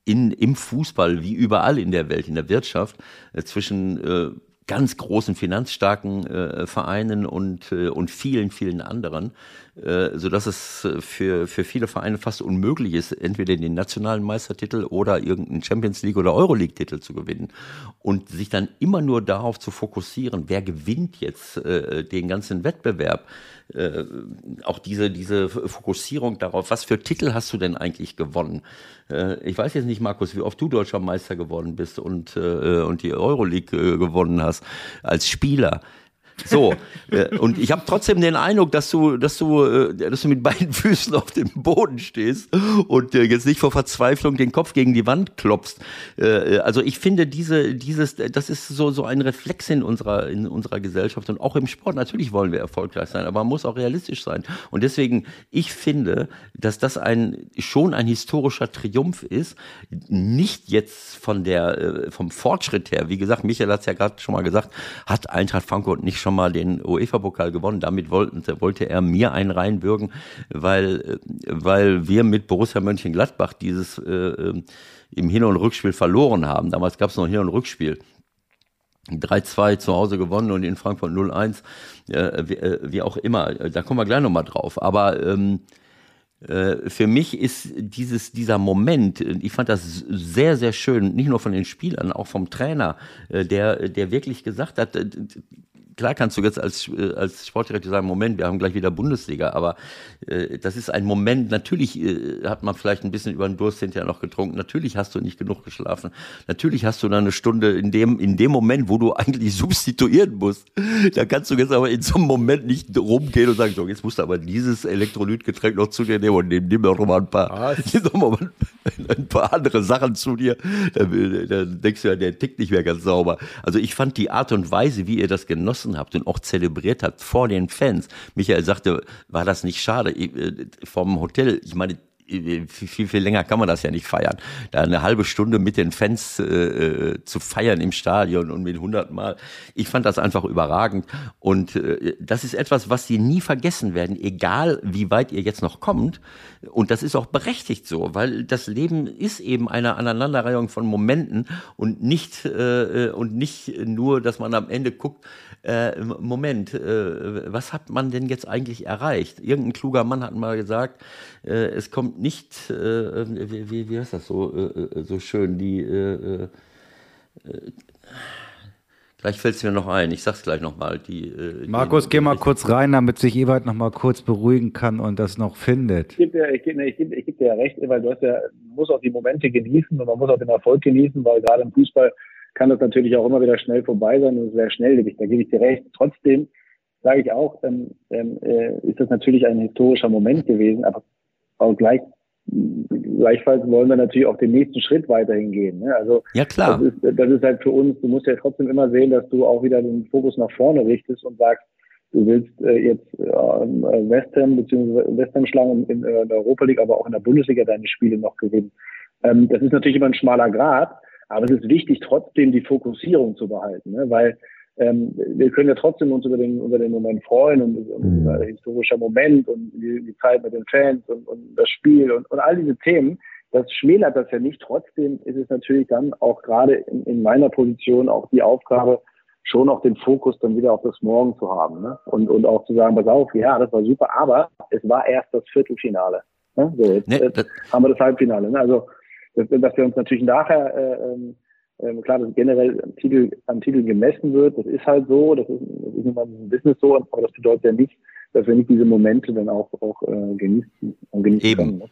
in, 0.06 0.32
im 0.32 0.56
Fußball 0.56 1.22
wie 1.22 1.34
überall 1.34 1.78
in 1.78 1.92
der 1.92 2.10
Welt, 2.10 2.28
in 2.28 2.36
der 2.36 2.50
Wirtschaft, 2.50 2.98
äh, 3.34 3.44
zwischen 3.44 4.04
äh, 4.04 4.32
ganz 4.66 4.98
großen 4.98 5.36
finanzstarken 5.36 6.28
äh, 6.28 6.68
Vereinen 6.68 7.26
und, 7.26 7.72
äh, 7.72 7.90
und 7.90 8.12
vielen, 8.12 8.52
vielen 8.52 8.82
anderen, 8.82 9.32
äh, 9.84 10.18
so 10.18 10.30
dass 10.30 10.46
es 10.46 10.88
für, 11.00 11.48
für 11.48 11.64
viele 11.64 11.88
Vereine 11.88 12.18
fast 12.18 12.42
unmöglich 12.42 12.94
ist, 12.94 13.12
entweder 13.12 13.56
den 13.56 13.74
nationalen 13.74 14.24
Meistertitel 14.24 14.86
oder 14.86 15.24
irgendeinen 15.24 15.64
Champions 15.64 16.02
League 16.04 16.18
oder 16.18 16.34
Euroleague-Titel 16.34 17.00
zu 17.00 17.14
gewinnen. 17.14 17.50
Und 18.02 18.30
sich 18.30 18.50
dann 18.50 18.70
immer 18.80 19.02
nur 19.02 19.22
darauf 19.22 19.60
zu 19.60 19.72
fokussieren, 19.72 20.46
wer 20.48 20.62
gewinnt 20.62 21.18
jetzt 21.20 21.58
äh, 21.58 22.04
den 22.04 22.28
ganzen 22.28 22.64
Wettbewerb, 22.64 23.26
äh, 23.74 24.04
auch 24.64 24.80
diese, 24.80 25.12
diese 25.12 25.50
Fokussierung 25.50 26.40
darauf, 26.40 26.72
was 26.72 26.84
für 26.84 27.00
Titel 27.00 27.34
hast 27.34 27.54
du 27.54 27.58
denn 27.58 27.78
eigentlich 27.78 28.16
gewonnen? 28.16 28.64
Äh, 29.10 29.44
ich 29.44 29.58
weiß 29.58 29.74
jetzt 29.76 29.86
nicht, 29.86 30.02
Markus, 30.02 30.36
wie 30.36 30.42
oft 30.42 30.60
du 30.60 30.70
deutscher 30.70 31.00
Meister 31.00 31.36
geworden 31.36 31.76
bist 31.76 32.00
und, 32.00 32.36
äh, 32.36 32.82
und 32.82 33.04
die 33.04 33.14
Euroleague 33.14 33.78
äh, 33.78 33.98
gewonnen 33.98 34.42
hast 34.42 34.64
als 35.04 35.28
Spieler. 35.28 35.82
So, 36.46 36.74
äh, 37.12 37.36
und 37.38 37.58
ich 37.58 37.72
habe 37.72 37.84
trotzdem 37.86 38.22
den 38.22 38.36
Eindruck, 38.36 38.72
dass 38.72 38.90
du, 38.90 39.18
dass 39.18 39.38
du, 39.38 39.64
äh, 39.64 39.96
dass 39.96 40.22
du 40.22 40.28
mit 40.28 40.44
beiden 40.44 40.74
Füßen 40.80 41.14
auf 41.16 41.32
dem 41.32 41.50
Boden 41.56 42.00
stehst 42.00 42.50
und 42.88 43.16
äh, 43.16 43.24
jetzt 43.24 43.46
nicht 43.46 43.60
vor 43.60 43.72
Verzweiflung 43.72 44.38
den 44.38 44.52
Kopf 44.52 44.74
gegen 44.74 44.94
die 44.94 45.06
Wand 45.06 45.38
klopfst. 45.38 45.80
Also 46.18 46.82
ich 46.82 47.00
finde 47.00 47.28
diese, 47.28 47.74
dieses, 47.76 48.16
das 48.16 48.50
ist 48.50 48.68
so 48.68 48.92
so 48.92 49.06
ein 49.06 49.22
Reflex 49.22 49.70
in 49.70 49.84
unserer 49.84 50.28
in 50.28 50.48
unserer 50.48 50.80
Gesellschaft 50.80 51.30
und 51.30 51.40
auch 51.40 51.56
im 51.56 51.68
Sport. 51.68 51.96
Natürlich 51.96 52.32
wollen 52.32 52.52
wir 52.52 52.60
erfolgreich 52.60 53.10
sein, 53.10 53.26
aber 53.26 53.42
man 53.42 53.48
muss 53.48 53.66
auch 53.66 53.76
realistisch 53.76 54.24
sein. 54.24 54.44
Und 54.72 54.84
deswegen, 54.84 55.26
ich 55.50 55.74
finde, 55.74 56.30
dass 56.56 56.78
das 56.78 56.98
ein 56.98 57.50
schon 57.58 57.94
ein 57.94 58.08
historischer 58.08 58.72
Triumph 58.72 59.24
ist, 59.24 59.56
nicht 59.90 60.70
jetzt 60.70 61.16
von 61.18 61.44
der 61.44 62.08
vom 62.10 62.32
Fortschritt 62.32 62.92
her. 62.92 63.10
Wie 63.10 63.18
gesagt, 63.18 63.44
Michael 63.44 63.72
hat 63.72 63.82
es 63.82 63.86
ja 63.86 63.94
gerade 63.94 64.20
schon 64.20 64.34
mal 64.34 64.42
gesagt, 64.42 64.74
hat 65.06 65.30
Eintracht 65.30 65.66
Frankfurt 65.66 66.04
nicht 66.04 66.20
schon 66.20 66.29
schon 66.30 66.36
mal 66.36 66.52
den 66.52 66.86
UEFA-Pokal 66.86 67.52
gewonnen. 67.52 67.80
Damit 67.80 68.12
wollten, 68.12 68.44
wollte 68.62 68.88
er 68.88 69.02
mir 69.02 69.32
einen 69.32 69.50
reinbürgen, 69.50 70.12
weil, 70.50 71.20
weil 71.48 72.08
wir 72.08 72.24
mit 72.24 72.46
Borussia 72.46 72.82
Mönchengladbach 72.82 73.54
dieses 73.54 73.98
äh, 73.98 74.12
ähm, 74.12 74.66
im 75.10 75.30
Hin- 75.30 75.44
und 75.44 75.56
Rückspiel 75.56 75.92
verloren 75.92 76.46
haben. 76.46 76.70
Damals 76.70 77.00
gab 77.00 77.10
es 77.10 77.18
noch 77.18 77.28
Hin- 77.28 77.40
und 77.40 77.50
Rückspiel. 77.50 77.98
3-2 79.10 79.80
zu 79.80 79.94
Hause 79.94 80.20
gewonnen 80.20 80.52
und 80.52 80.62
in 80.62 80.76
Frankfurt 80.76 81.12
0-1, 81.12 81.64
äh, 82.10 82.44
wie, 82.48 82.58
äh, 82.58 82.80
wie, 82.84 83.02
auch 83.02 83.18
immer. 83.18 83.56
Da 83.56 83.82
kommen 83.82 84.00
wir 84.00 84.06
gleich 84.06 84.22
nochmal 84.22 84.44
drauf. 84.44 84.80
Aber 84.80 85.20
ähm, 85.26 85.62
äh, 86.48 86.90
für 86.90 87.08
mich 87.08 87.38
ist 87.38 87.70
dieses, 87.76 88.32
dieser 88.32 88.58
Moment, 88.58 89.20
ich 89.20 89.52
fand 89.52 89.68
das 89.68 90.06
sehr, 90.08 90.56
sehr 90.56 90.72
schön, 90.72 91.16
nicht 91.16 91.28
nur 91.28 91.40
von 91.40 91.52
den 91.52 91.66
Spielern, 91.66 92.14
auch 92.14 92.28
vom 92.28 92.50
Trainer, 92.50 92.96
äh, 93.28 93.46
der, 93.46 93.90
der 93.90 94.12
wirklich 94.12 94.44
gesagt 94.44 94.78
hat, 94.78 94.98
klar 96.00 96.16
kannst 96.16 96.38
du 96.38 96.42
jetzt 96.42 96.58
als, 96.58 96.88
äh, 96.88 97.14
als 97.14 97.46
Sportdirektor 97.46 97.92
sagen, 97.92 98.08
Moment, 98.08 98.38
wir 98.38 98.48
haben 98.48 98.58
gleich 98.58 98.74
wieder 98.74 98.90
Bundesliga, 98.90 99.50
aber 99.50 99.76
äh, 100.28 100.58
das 100.58 100.78
ist 100.78 100.90
ein 100.90 101.04
Moment, 101.04 101.52
natürlich 101.52 102.00
äh, 102.00 102.46
hat 102.46 102.64
man 102.64 102.74
vielleicht 102.74 103.04
ein 103.04 103.12
bisschen 103.12 103.34
über 103.34 103.46
den 103.46 103.58
Durst 103.58 103.82
hinterher 103.82 104.08
noch 104.08 104.22
getrunken, 104.22 104.56
natürlich 104.56 104.96
hast 104.96 105.14
du 105.14 105.20
nicht 105.20 105.38
genug 105.38 105.66
geschlafen, 105.66 106.12
natürlich 106.48 106.86
hast 106.86 107.04
du 107.04 107.10
dann 107.10 107.26
eine 107.26 107.34
Stunde 107.34 107.78
in 107.78 107.92
dem, 107.92 108.18
in 108.18 108.38
dem 108.38 108.50
Moment, 108.50 108.88
wo 108.88 108.98
du 108.98 109.14
eigentlich 109.14 109.54
substituieren 109.58 110.36
musst, 110.36 110.72
da 111.16 111.26
kannst 111.26 111.52
du 111.52 111.56
jetzt 111.56 111.74
aber 111.74 111.90
in 111.90 112.02
so 112.02 112.16
einem 112.16 112.28
Moment 112.28 112.66
nicht 112.66 112.98
rumgehen 112.98 113.50
und 113.50 113.58
sagen, 113.58 113.74
so, 113.76 113.86
jetzt 113.90 114.06
musst 114.06 114.20
du 114.20 114.24
aber 114.24 114.38
dieses 114.38 114.86
Elektrolytgetränk 114.86 115.76
noch 115.76 115.88
zu 115.88 116.06
dir 116.06 116.18
nehmen 116.18 116.38
und 116.38 116.48
nimm, 116.48 116.66
nimm 116.70 116.82
doch 116.82 116.98
mal 117.06 117.18
ein 117.20 117.30
paar, 117.30 117.76
mal 118.14 118.52
ein 119.10 119.28
paar 119.28 119.52
andere 119.52 119.84
Sachen 119.84 120.16
zu 120.16 120.38
dir, 120.38 120.56
dann, 120.94 121.46
dann 121.50 121.82
denkst 121.82 122.04
du 122.04 122.08
ja, 122.08 122.16
der 122.16 122.40
tickt 122.40 122.58
nicht 122.58 122.72
mehr 122.72 122.84
ganz 122.84 123.04
sauber. 123.04 123.38
Also 123.64 123.80
ich 123.80 123.96
fand 123.96 124.16
die 124.16 124.32
Art 124.32 124.54
und 124.54 124.72
Weise, 124.72 125.06
wie 125.06 125.20
ihr 125.20 125.28
das 125.28 125.46
genossen 125.46 125.89
genossen 125.90 125.98
habt 125.98 126.16
und 126.16 126.28
auch 126.28 126.40
zelebriert 126.40 127.04
habt 127.04 127.22
vor 127.22 127.48
den 127.48 127.70
Fans. 127.70 128.08
Michael 128.36 128.64
sagte, 128.64 129.04
war 129.28 129.46
das 129.46 129.64
nicht 129.64 129.82
schade 129.82 130.12
äh, 130.12 130.68
vom 130.84 131.20
Hotel? 131.20 131.62
Ich 131.64 131.76
meine, 131.76 131.98
viel, 132.68 133.08
viel 133.08 133.24
länger 133.24 133.44
kann 133.44 133.60
man 133.60 133.68
das 133.68 133.84
ja 133.84 133.92
nicht 133.92 134.06
feiern. 134.06 134.38
Da 134.72 134.82
eine 134.82 135.02
halbe 135.02 135.26
Stunde 135.26 135.60
mit 135.60 135.78
den 135.78 135.92
Fans 135.92 136.40
äh, 136.40 136.44
äh 136.44 137.24
zu 137.24 137.40
feiern 137.40 137.82
im 137.82 137.92
Stadion 137.92 138.52
und 138.52 138.64
mit 138.64 138.80
hundertmal. 138.80 139.36
Ich 139.74 139.88
fand 139.88 140.06
das 140.06 140.20
einfach 140.20 140.46
überragend. 140.46 141.06
Und 141.40 141.76
äh, 141.76 142.16
das 142.20 142.44
ist 142.44 142.54
etwas, 142.54 142.90
was 142.90 143.08
sie 143.08 143.18
nie 143.18 143.42
vergessen 143.42 143.94
werden, 143.94 144.16
egal 144.16 144.80
wie 144.84 145.10
weit 145.10 145.32
ihr 145.32 145.42
jetzt 145.42 145.62
noch 145.62 145.80
kommt. 145.80 146.22
Und 146.70 146.92
das 146.92 147.04
ist 147.04 147.16
auch 147.16 147.26
berechtigt 147.26 147.88
so, 147.88 148.14
weil 148.14 148.44
das 148.44 148.68
Leben 148.68 149.08
ist 149.08 149.40
eben 149.40 149.70
eine 149.70 149.96
Aneinanderreihung 149.96 150.70
von 150.70 150.86
Momenten 150.86 151.48
und 151.78 152.04
nicht, 152.04 152.46
äh, 152.46 153.10
und 153.10 153.36
nicht 153.36 153.74
nur, 153.86 154.22
dass 154.22 154.40
man 154.40 154.54
am 154.54 154.70
Ende 154.70 154.92
guckt, 154.92 155.26
äh, 155.64 156.00
Moment, 156.00 156.74
äh, 156.74 157.52
was 157.52 157.74
hat 157.74 157.90
man 157.90 158.12
denn 158.12 158.28
jetzt 158.28 158.48
eigentlich 158.48 158.86
erreicht? 158.86 159.40
Irgendein 159.40 159.74
kluger 159.74 160.04
Mann 160.04 160.24
hat 160.24 160.36
mal 160.36 160.56
gesagt, 160.58 161.04
äh, 161.44 161.52
es 161.52 161.92
kommt 161.92 162.20
nicht, 162.20 162.70
äh, 162.70 163.52
wie, 163.52 163.70
wie, 163.70 163.90
wie 163.90 164.00
heißt 164.00 164.14
das 164.14 164.28
so, 164.28 164.56
äh, 164.56 165.00
äh, 165.00 165.04
so 165.04 165.20
schön, 165.20 165.58
die, 165.58 165.82
Gleich 169.22 169.38
fällt 169.38 169.56
es 169.56 169.64
mir 169.64 169.72
noch 169.72 169.88
ein. 169.88 170.12
Ich 170.12 170.24
sag's 170.24 170.44
gleich 170.44 170.62
nochmal. 170.62 171.02
Äh, 171.10 171.68
Markus, 171.68 172.08
geh 172.08 172.22
mal 172.22 172.38
kurz 172.38 172.70
rein, 172.70 172.94
damit 172.94 173.20
sich 173.20 173.36
Ewald 173.36 173.66
noch 173.66 173.74
mal 173.74 173.92
kurz 173.92 174.22
beruhigen 174.22 174.72
kann 174.72 175.02
und 175.02 175.20
das 175.20 175.38
noch 175.38 175.58
findet. 175.58 176.14
Ich 176.14 176.18
gebe 176.18 176.38
dir, 176.38 176.54
ich 176.54 176.64
gebe, 176.64 176.86
ich 176.86 176.96
gebe, 176.96 177.16
ich 177.16 177.26
gebe 177.26 177.38
dir 177.38 177.48
ja 177.48 177.54
recht, 177.56 177.78
weil 177.82 178.02
du 178.02 178.12
hast 178.12 178.22
ja, 178.22 178.40
muss 178.76 178.90
auch 178.90 179.02
die 179.02 179.10
Momente 179.10 179.52
genießen 179.52 180.00
und 180.00 180.06
man 180.06 180.18
muss 180.18 180.30
auch 180.30 180.40
den 180.40 180.48
Erfolg 180.48 180.82
genießen, 180.84 181.24
weil 181.26 181.42
gerade 181.42 181.64
im 181.64 181.72
Fußball 181.74 182.14
kann 182.54 182.70
das 182.70 182.80
natürlich 182.80 183.16
auch 183.16 183.26
immer 183.26 183.42
wieder 183.42 183.58
schnell 183.58 183.84
vorbei 183.84 184.20
sein 184.20 184.38
und 184.38 184.54
sehr 184.54 184.70
schnelllebig. 184.70 185.18
Da 185.18 185.26
gebe 185.26 185.44
ich 185.44 185.50
dir 185.50 185.62
recht. 185.62 185.84
Trotzdem 185.96 186.48
sage 187.02 187.22
ich 187.22 187.32
auch, 187.32 187.62
ähm, 187.64 187.92
äh, 188.10 188.78
ist 188.88 189.00
das 189.00 189.10
natürlich 189.10 189.46
ein 189.48 189.60
historischer 189.60 190.10
Moment 190.10 190.46
gewesen, 190.46 190.84
aber 190.84 191.04
auch 191.58 191.76
gleich, 191.76 192.02
gleichfalls 192.48 193.66
wollen 193.68 193.90
wir 193.90 193.96
natürlich 193.96 194.28
auch 194.28 194.38
den 194.38 194.52
nächsten 194.52 194.82
Schritt 194.82 195.08
weiterhin 195.08 195.52
gehen. 195.52 195.80
Ne? 195.80 195.96
Also 195.96 196.24
ja 196.34 196.46
klar. 196.46 196.80
Das 196.80 196.94
ist, 196.94 197.20
das 197.20 197.30
ist 197.30 197.44
halt 197.44 197.64
für 197.64 197.72
uns, 197.72 198.00
du 198.02 198.08
musst 198.08 198.28
ja 198.28 198.36
trotzdem 198.36 198.70
immer 198.70 198.90
sehen, 198.90 199.12
dass 199.12 199.28
du 199.30 199.46
auch 199.46 199.64
wieder 199.64 199.82
den 199.82 200.08
Fokus 200.08 200.38
nach 200.38 200.52
vorne 200.52 200.86
richtest 200.86 201.24
und 201.24 201.38
sagst, 201.38 201.64
du 202.12 202.26
willst 202.26 202.62
äh, 202.62 202.80
jetzt 202.80 203.14
äh, 203.20 203.26
West 203.30 204.36
Ham 204.36 204.56
bzw. 204.56 205.18
West 205.18 205.36
Ham 205.36 205.46
schlagen 205.46 205.86
in, 205.88 206.04
in, 206.04 206.28
der 206.28 206.38
Europa 206.38 206.66
League, 206.66 206.80
aber 206.80 206.98
auch 206.98 207.06
in 207.06 207.12
der 207.12 207.20
Bundesliga 207.20 207.64
deine 207.64 207.88
Spiele 207.88 208.18
noch 208.18 208.36
gewinnen. 208.38 208.72
Ähm, 209.24 209.48
das 209.48 209.62
ist 209.62 209.72
natürlich 209.72 209.98
immer 209.98 210.08
ein 210.08 210.14
schmaler 210.14 210.50
Grad, 210.50 210.92
aber 211.30 211.46
es 211.46 211.52
ist 211.52 211.70
wichtig, 211.70 212.00
trotzdem 212.02 212.52
die 212.52 212.62
Fokussierung 212.62 213.36
zu 213.38 213.48
behalten, 213.48 213.92
ne? 213.92 214.10
weil 214.10 214.38
ähm, 214.78 215.14
wir 215.16 215.52
können 215.52 215.70
ja 215.70 215.76
trotzdem 215.76 216.12
uns 216.12 216.26
über 216.26 216.38
den, 216.38 216.60
über 216.60 216.80
den 216.80 216.92
Moment 216.92 217.24
freuen 217.26 217.62
und, 217.62 217.78
und 217.90 218.04
mhm. 218.04 218.20
dieser 218.20 218.44
historischer 218.46 218.98
Moment 218.98 219.48
und 219.48 219.72
die, 219.74 220.02
die, 220.04 220.16
Zeit 220.18 220.42
mit 220.44 220.54
den 220.54 220.64
Fans 220.70 221.04
und, 221.08 221.28
und 221.28 221.56
das 221.56 221.70
Spiel 221.70 222.12
und, 222.12 222.30
und 222.32 222.40
all 222.40 222.56
diese 222.56 222.78
Themen. 222.78 223.20
Das 223.52 223.72
schmälert 223.74 224.16
das 224.16 224.30
ja 224.32 224.40
nicht. 224.40 224.62
Trotzdem 224.62 225.20
ist 225.26 225.36
es 225.36 225.50
natürlich 225.50 225.88
dann 225.88 226.14
auch 226.20 226.42
gerade 226.44 226.76
in, 226.76 227.04
in 227.04 227.22
meiner 227.22 227.50
Position 227.50 228.08
auch 228.08 228.30
die 228.30 228.42
Aufgabe, 228.42 229.02
schon 229.44 229.70
auch 229.70 229.82
den 229.82 229.96
Fokus 229.98 230.38
dann 230.40 230.56
wieder 230.56 230.72
auf 230.72 230.82
das 230.84 231.02
Morgen 231.02 231.38
zu 231.40 231.52
haben 231.52 231.82
ne? 231.82 232.00
und, 232.06 232.30
und 232.30 232.46
auch 232.46 232.66
zu 232.66 232.74
sagen, 232.74 232.96
pass 232.96 233.08
auf, 233.08 233.34
ja, 233.34 233.58
das 233.60 233.72
war 233.74 233.84
super, 233.84 234.08
aber 234.18 234.50
es 234.70 234.88
war 234.88 235.08
erst 235.08 235.34
das 235.34 235.44
Viertelfinale. 235.52 236.22
Ne? 236.56 236.74
So, 236.78 236.94
jetzt, 236.94 237.08
nee, 237.08 237.18
jetzt 237.18 237.46
haben 237.74 237.84
wir 237.84 237.90
das 237.90 238.00
Halbfinale. 238.00 238.50
Ne? 238.50 238.60
Also 238.60 238.88
dass, 239.48 239.78
wir 239.78 239.86
uns 239.86 239.96
natürlich 239.96 240.24
nachher, 240.24 240.74
äh, 240.76 241.88
äh, 241.88 242.02
klar, 242.02 242.20
dass 242.20 242.34
generell 242.36 242.82
am 242.82 242.96
Titel, 242.96 243.30
am 243.48 243.62
Titel 243.62 243.84
gemessen 243.84 244.34
wird, 244.34 244.58
das 244.58 244.66
ist 244.66 244.86
halt 244.86 245.08
so, 245.08 245.36
das 245.36 245.48
ist, 245.48 245.62
das 245.62 245.94
ist 245.96 246.06
immer 246.06 246.24
ein 246.24 246.50
Business 246.50 246.78
so, 246.80 246.96
aber 246.96 247.22
das 247.22 247.32
bedeutet 247.32 247.64
ja 247.64 247.72
nicht, 247.72 247.98
dass 248.34 248.46
wir 248.48 248.56
nicht 248.56 248.70
diese 248.70 248.86
Momente 248.86 249.34
dann 249.34 249.50
auch, 249.50 249.70
auch 249.82 250.02
äh, 250.04 250.36
genießen, 250.36 250.98
genießen 251.14 251.50
Eben. 251.50 251.58
können. 251.58 251.78
Ne? 251.80 251.86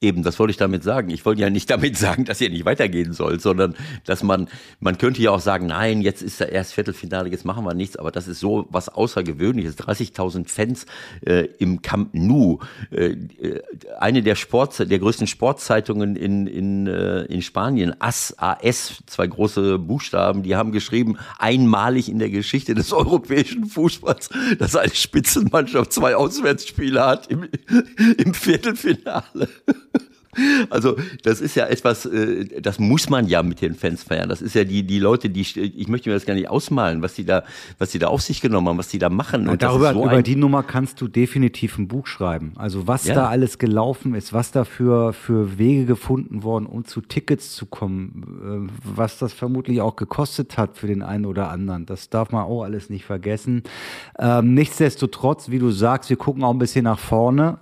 Eben, 0.00 0.22
das 0.22 0.38
wollte 0.38 0.52
ich 0.52 0.56
damit 0.56 0.84
sagen. 0.84 1.10
Ich 1.10 1.26
wollte 1.26 1.42
ja 1.42 1.50
nicht 1.50 1.68
damit 1.70 1.96
sagen, 1.96 2.24
dass 2.24 2.40
ihr 2.40 2.50
nicht 2.50 2.64
weitergehen 2.64 3.12
sollt, 3.12 3.42
sondern 3.42 3.74
dass 4.04 4.22
man, 4.22 4.48
man 4.78 4.96
könnte 4.96 5.20
ja 5.20 5.32
auch 5.32 5.40
sagen, 5.40 5.66
nein, 5.66 6.02
jetzt 6.02 6.22
ist 6.22 6.40
da 6.40 6.44
erst 6.44 6.74
Viertelfinale, 6.74 7.28
jetzt 7.30 7.44
machen 7.44 7.64
wir 7.64 7.74
nichts, 7.74 7.96
aber 7.96 8.12
das 8.12 8.28
ist 8.28 8.38
so 8.38 8.68
was 8.70 8.88
Außergewöhnliches. 8.88 9.76
30.000 9.76 10.48
Fans 10.48 10.86
äh, 11.26 11.48
im 11.58 11.82
Camp 11.82 12.14
Nou, 12.14 12.60
äh, 12.92 13.16
eine 13.98 14.22
der 14.22 14.36
Sport, 14.36 14.88
der 14.88 14.98
größten 15.00 15.26
Sportzeitungen 15.26 16.14
in, 16.14 16.46
in, 16.46 16.86
äh, 16.86 17.22
in 17.22 17.42
Spanien, 17.42 18.00
AS, 18.00 18.34
AS, 18.38 19.02
zwei 19.06 19.26
große 19.26 19.80
Buchstaben, 19.80 20.44
die 20.44 20.54
haben 20.54 20.70
geschrieben, 20.70 21.18
einmalig 21.38 22.08
in 22.08 22.20
der 22.20 22.30
Geschichte 22.30 22.76
des 22.76 22.92
europäischen 22.92 23.66
Fußballs, 23.66 24.30
dass 24.60 24.76
eine 24.76 24.94
Spitzenmannschaft 24.94 25.92
zwei 25.92 26.14
Auswärtsspiele 26.14 27.04
hat 27.04 27.26
im, 27.26 27.48
im 28.16 28.32
Viertelfinale. 28.32 29.48
Also 30.70 30.96
das 31.22 31.40
ist 31.40 31.54
ja 31.54 31.66
etwas, 31.66 32.06
äh, 32.06 32.60
das 32.60 32.78
muss 32.78 33.08
man 33.08 33.26
ja 33.26 33.42
mit 33.42 33.60
den 33.60 33.74
Fans 33.74 34.02
feiern. 34.02 34.28
Das 34.28 34.42
ist 34.42 34.54
ja 34.54 34.64
die 34.64 34.82
die 34.82 34.98
Leute, 34.98 35.30
die 35.30 35.40
ich 35.40 35.88
möchte 35.88 36.08
mir 36.08 36.14
das 36.14 36.26
gar 36.26 36.34
nicht 36.34 36.48
ausmalen, 36.48 37.02
was 37.02 37.14
die 37.14 37.24
da 37.24 37.44
was 37.78 37.90
die 37.90 37.98
da 37.98 38.08
auf 38.08 38.22
sich 38.22 38.40
genommen 38.40 38.68
haben, 38.68 38.78
was 38.78 38.88
die 38.88 38.98
da 38.98 39.08
machen. 39.08 39.48
Und 39.48 39.62
darüber 39.62 39.92
so 39.92 40.04
über 40.04 40.22
die 40.22 40.36
Nummer 40.36 40.62
kannst 40.62 41.00
du 41.00 41.08
definitiv 41.08 41.78
ein 41.78 41.88
Buch 41.88 42.06
schreiben. 42.06 42.52
Also 42.56 42.86
was 42.86 43.06
ja. 43.06 43.14
da 43.14 43.28
alles 43.28 43.58
gelaufen 43.58 44.14
ist, 44.14 44.32
was 44.32 44.50
da 44.50 44.64
für 44.64 45.12
für 45.12 45.58
Wege 45.58 45.84
gefunden 45.86 46.42
worden, 46.42 46.66
um 46.66 46.84
zu 46.84 47.00
Tickets 47.00 47.54
zu 47.54 47.66
kommen, 47.66 48.68
äh, 48.68 48.94
was 48.96 49.18
das 49.18 49.32
vermutlich 49.32 49.80
auch 49.80 49.96
gekostet 49.96 50.58
hat 50.58 50.76
für 50.76 50.86
den 50.86 51.02
einen 51.02 51.26
oder 51.26 51.50
anderen. 51.50 51.86
Das 51.86 52.10
darf 52.10 52.30
man 52.30 52.44
auch 52.44 52.62
alles 52.62 52.90
nicht 52.90 53.04
vergessen. 53.04 53.62
Ähm, 54.18 54.54
nichtsdestotrotz, 54.54 55.50
wie 55.50 55.58
du 55.58 55.70
sagst, 55.70 56.10
wir 56.10 56.16
gucken 56.16 56.44
auch 56.44 56.52
ein 56.52 56.58
bisschen 56.58 56.84
nach 56.84 56.98
vorne 56.98 57.58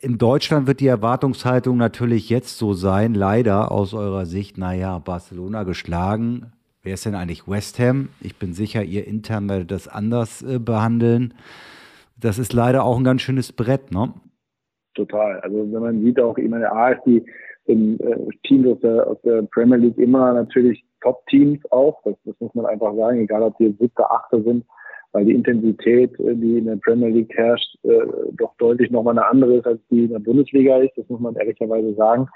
in 0.00 0.18
Deutschland 0.18 0.66
wird 0.66 0.80
die 0.80 0.86
Erwartungshaltung 0.86 1.76
natürlich 1.76 2.28
jetzt 2.28 2.58
so 2.58 2.74
sein, 2.74 3.14
leider 3.14 3.72
aus 3.72 3.94
eurer 3.94 4.26
Sicht, 4.26 4.58
naja, 4.58 4.98
Barcelona 4.98 5.62
geschlagen. 5.64 6.52
Wer 6.82 6.94
ist 6.94 7.06
denn 7.06 7.14
eigentlich 7.14 7.48
West 7.48 7.78
Ham? 7.78 8.10
Ich 8.20 8.38
bin 8.38 8.52
sicher, 8.52 8.82
ihr 8.82 9.06
intern 9.06 9.48
werdet 9.48 9.70
das 9.70 9.88
anders 9.88 10.42
äh, 10.42 10.58
behandeln. 10.58 11.34
Das 12.20 12.38
ist 12.38 12.52
leider 12.52 12.84
auch 12.84 12.98
ein 12.98 13.04
ganz 13.04 13.22
schönes 13.22 13.52
Brett, 13.52 13.90
ne? 13.90 14.12
Total. 14.94 15.40
Also 15.40 15.72
wenn 15.72 15.82
man 15.82 16.02
sieht 16.02 16.20
auch, 16.20 16.36
ich 16.36 16.48
meine, 16.48 16.70
A 16.70 16.90
ist 16.90 17.02
die 17.06 17.24
in, 17.66 17.98
äh, 18.00 18.16
Teams 18.46 18.66
aus 18.66 18.80
der, 18.80 19.06
aus 19.06 19.20
der 19.22 19.42
Premier 19.42 19.76
League 19.76 19.98
immer 19.98 20.32
natürlich 20.34 20.84
Top-Teams 21.00 21.60
auch. 21.70 22.02
Das, 22.04 22.14
das 22.24 22.34
muss 22.40 22.54
man 22.54 22.66
einfach 22.66 22.94
sagen, 22.94 23.20
egal 23.20 23.42
ob 23.42 23.56
die 23.58 23.74
siebte, 23.78 24.10
achte 24.10 24.42
sind 24.42 24.64
weil 25.12 25.24
die 25.24 25.34
Intensität, 25.34 26.18
äh, 26.20 26.34
die 26.34 26.58
in 26.58 26.66
der 26.66 26.76
Premier 26.76 27.08
League 27.08 27.34
herrscht, 27.36 27.76
äh, 27.84 28.06
doch 28.36 28.54
deutlich 28.58 28.90
nochmal 28.90 29.18
eine 29.18 29.26
andere 29.26 29.56
ist, 29.56 29.66
als 29.66 29.80
die 29.90 30.04
in 30.04 30.10
der 30.10 30.18
Bundesliga 30.18 30.78
ist. 30.78 30.96
Das 30.96 31.08
muss 31.08 31.20
man 31.20 31.36
ehrlicherweise 31.36 31.94
sagen. 31.94 32.28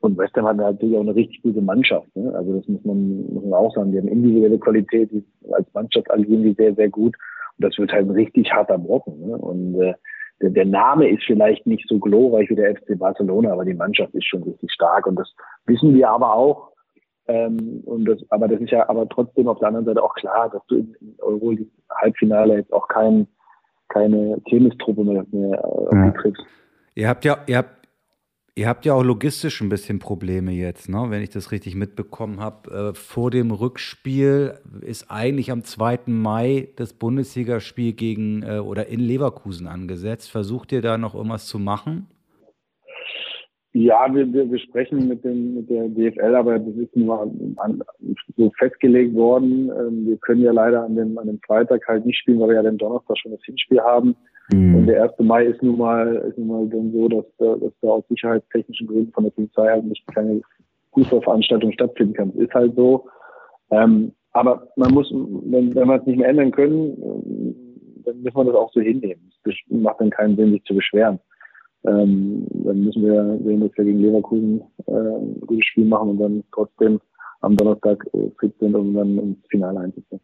Und 0.00 0.16
West 0.16 0.34
Ham 0.36 0.46
hat 0.46 0.56
natürlich 0.56 0.96
auch 0.96 1.02
eine 1.02 1.14
richtig 1.14 1.42
gute 1.42 1.60
Mannschaft. 1.60 2.08
Ne? 2.16 2.32
Also 2.34 2.56
das 2.56 2.66
muss 2.68 2.84
man, 2.84 3.32
muss 3.32 3.44
man 3.44 3.54
auch 3.54 3.74
sagen. 3.74 3.92
Die 3.92 3.98
haben 3.98 4.08
individuelle 4.08 4.58
Qualität, 4.58 5.10
die 5.12 5.24
als 5.52 5.66
Mannschaft 5.74 6.10
agieren 6.10 6.42
die 6.42 6.54
sehr, 6.54 6.74
sehr 6.74 6.88
gut. 6.88 7.14
Und 7.58 7.64
das 7.64 7.76
wird 7.76 7.92
halt 7.92 8.06
ein 8.06 8.12
richtig 8.12 8.50
harter 8.50 8.78
Brocken. 8.78 9.20
Ne? 9.20 9.36
Und 9.36 9.80
äh, 9.80 9.94
der, 10.40 10.50
der 10.50 10.64
Name 10.64 11.10
ist 11.10 11.24
vielleicht 11.24 11.66
nicht 11.66 11.86
so 11.86 11.98
glorreich 11.98 12.48
wie 12.48 12.56
der 12.56 12.74
FC 12.74 12.98
Barcelona, 12.98 13.52
aber 13.52 13.66
die 13.66 13.74
Mannschaft 13.74 14.14
ist 14.14 14.26
schon 14.26 14.42
richtig 14.42 14.72
stark. 14.72 15.06
Und 15.06 15.16
das 15.16 15.30
wissen 15.66 15.94
wir 15.94 16.08
aber 16.08 16.34
auch. 16.34 16.69
Ähm, 17.30 17.82
und 17.84 18.06
das, 18.06 18.18
aber 18.30 18.48
das 18.48 18.60
ist 18.60 18.70
ja 18.70 18.88
aber 18.88 19.08
trotzdem 19.08 19.46
auf 19.46 19.60
der 19.60 19.68
anderen 19.68 19.86
Seite 19.86 20.02
auch 20.02 20.14
klar, 20.14 20.50
dass 20.50 20.62
du 20.66 20.78
in, 20.78 20.96
in 21.00 21.14
Euroleague 21.20 21.66
Halbfinale 21.94 22.56
jetzt 22.56 22.72
auch 22.72 22.88
kein, 22.88 23.28
keine 23.88 24.42
Tennistruppe 24.48 25.04
mehr, 25.04 25.24
mehr 25.30 25.62
äh, 25.92 25.96
ja. 25.96 26.10
triffst. 26.10 26.42
Ihr 26.96 27.08
habt 27.08 27.24
ja, 27.24 27.38
ihr 27.46 27.58
habt 27.58 27.80
Ihr 28.56 28.68
habt 28.68 28.84
ja 28.84 28.94
auch 28.94 29.04
logistisch 29.04 29.62
ein 29.62 29.68
bisschen 29.68 30.00
Probleme 30.00 30.50
jetzt, 30.52 30.88
ne? 30.88 31.06
wenn 31.08 31.22
ich 31.22 31.30
das 31.30 31.50
richtig 31.50 31.76
mitbekommen 31.76 32.40
habe. 32.40 32.90
Äh, 32.90 32.94
vor 32.94 33.30
dem 33.30 33.52
Rückspiel 33.52 34.58
ist 34.82 35.10
eigentlich 35.10 35.50
am 35.50 35.62
2. 35.64 36.00
Mai 36.08 36.68
das 36.76 36.92
Bundesligaspiel 36.92 37.92
gegen 37.92 38.42
äh, 38.42 38.58
oder 38.58 38.88
in 38.88 39.00
Leverkusen 39.00 39.66
angesetzt. 39.66 40.30
Versucht 40.30 40.72
ihr 40.72 40.82
da 40.82 40.98
noch 40.98 41.14
irgendwas 41.14 41.46
zu 41.46 41.58
machen? 41.58 42.08
Ja, 43.72 44.12
wir, 44.12 44.32
wir, 44.32 44.50
wir 44.50 44.58
sprechen 44.58 45.06
mit, 45.06 45.24
dem, 45.24 45.54
mit 45.54 45.70
der 45.70 45.88
DFL, 45.88 46.34
aber 46.34 46.58
das 46.58 46.74
ist 46.74 46.96
nur 46.96 47.22
an, 47.22 47.82
so 48.36 48.50
festgelegt 48.58 49.14
worden. 49.14 49.70
Ähm, 49.70 50.06
wir 50.08 50.16
können 50.16 50.42
ja 50.42 50.50
leider 50.50 50.82
an 50.82 50.96
dem, 50.96 51.16
an 51.16 51.28
dem 51.28 51.38
Freitag 51.46 51.86
halt 51.86 52.04
nicht 52.04 52.18
spielen, 52.18 52.40
weil 52.40 52.48
wir 52.48 52.56
ja 52.56 52.62
den 52.62 52.78
Donnerstag 52.78 53.16
schon 53.18 53.30
das 53.30 53.44
Hinspiel 53.44 53.80
haben. 53.80 54.16
Mhm. 54.52 54.74
Und 54.74 54.86
der 54.86 55.04
1. 55.04 55.12
Mai 55.20 55.44
ist 55.44 55.62
nun 55.62 55.78
mal, 55.78 56.16
ist 56.28 56.36
nun 56.36 56.48
mal 56.48 56.68
dann 56.68 56.90
so, 56.92 57.08
dass, 57.08 57.24
dass 57.38 57.72
da 57.80 57.88
aus 57.88 58.04
sicherheitstechnischen 58.08 58.88
Gründen 58.88 59.12
von 59.12 59.24
der 59.24 59.30
Polizei 59.30 59.68
halt 59.68 59.84
nicht 59.84 60.04
keine 60.12 60.40
Fußballveranstaltung 60.94 61.70
stattfinden 61.70 62.14
kann. 62.14 62.32
Das 62.34 62.48
ist 62.48 62.54
halt 62.54 62.74
so. 62.74 63.06
Ähm, 63.70 64.10
aber 64.32 64.66
man 64.74 64.92
muss, 64.92 65.12
wenn, 65.12 65.72
wenn 65.76 65.88
wir 65.88 66.00
es 66.00 66.06
nicht 66.06 66.18
mehr 66.18 66.28
ändern 66.28 66.50
können, 66.50 66.96
ähm, 67.00 67.54
dann 68.04 68.20
müssen 68.20 68.36
wir 68.36 68.44
das 68.46 68.56
auch 68.56 68.72
so 68.72 68.80
hinnehmen. 68.80 69.30
Es 69.44 69.54
macht 69.68 70.00
dann 70.00 70.10
keinen 70.10 70.34
Sinn, 70.34 70.50
sich 70.50 70.64
zu 70.64 70.74
beschweren 70.74 71.20
ähm, 71.84 72.46
dann 72.50 72.80
müssen 72.84 73.02
wir 73.02 73.38
sehen, 73.44 73.60
dass 73.60 73.76
wir 73.76 73.84
gegen 73.84 74.00
Leverkusen 74.00 74.62
äh, 74.86 74.92
ein 74.92 75.40
gutes 75.40 75.66
Spiel 75.66 75.86
machen 75.86 76.10
und 76.10 76.18
dann 76.18 76.44
trotzdem 76.52 77.00
am 77.40 77.56
Donnerstag 77.56 78.06
äh, 78.12 78.30
fit 78.38 78.54
sind, 78.60 78.74
um 78.74 78.94
dann 78.94 79.18
ins 79.18 79.38
Finale 79.48 79.80
einzuziehen. 79.80 80.20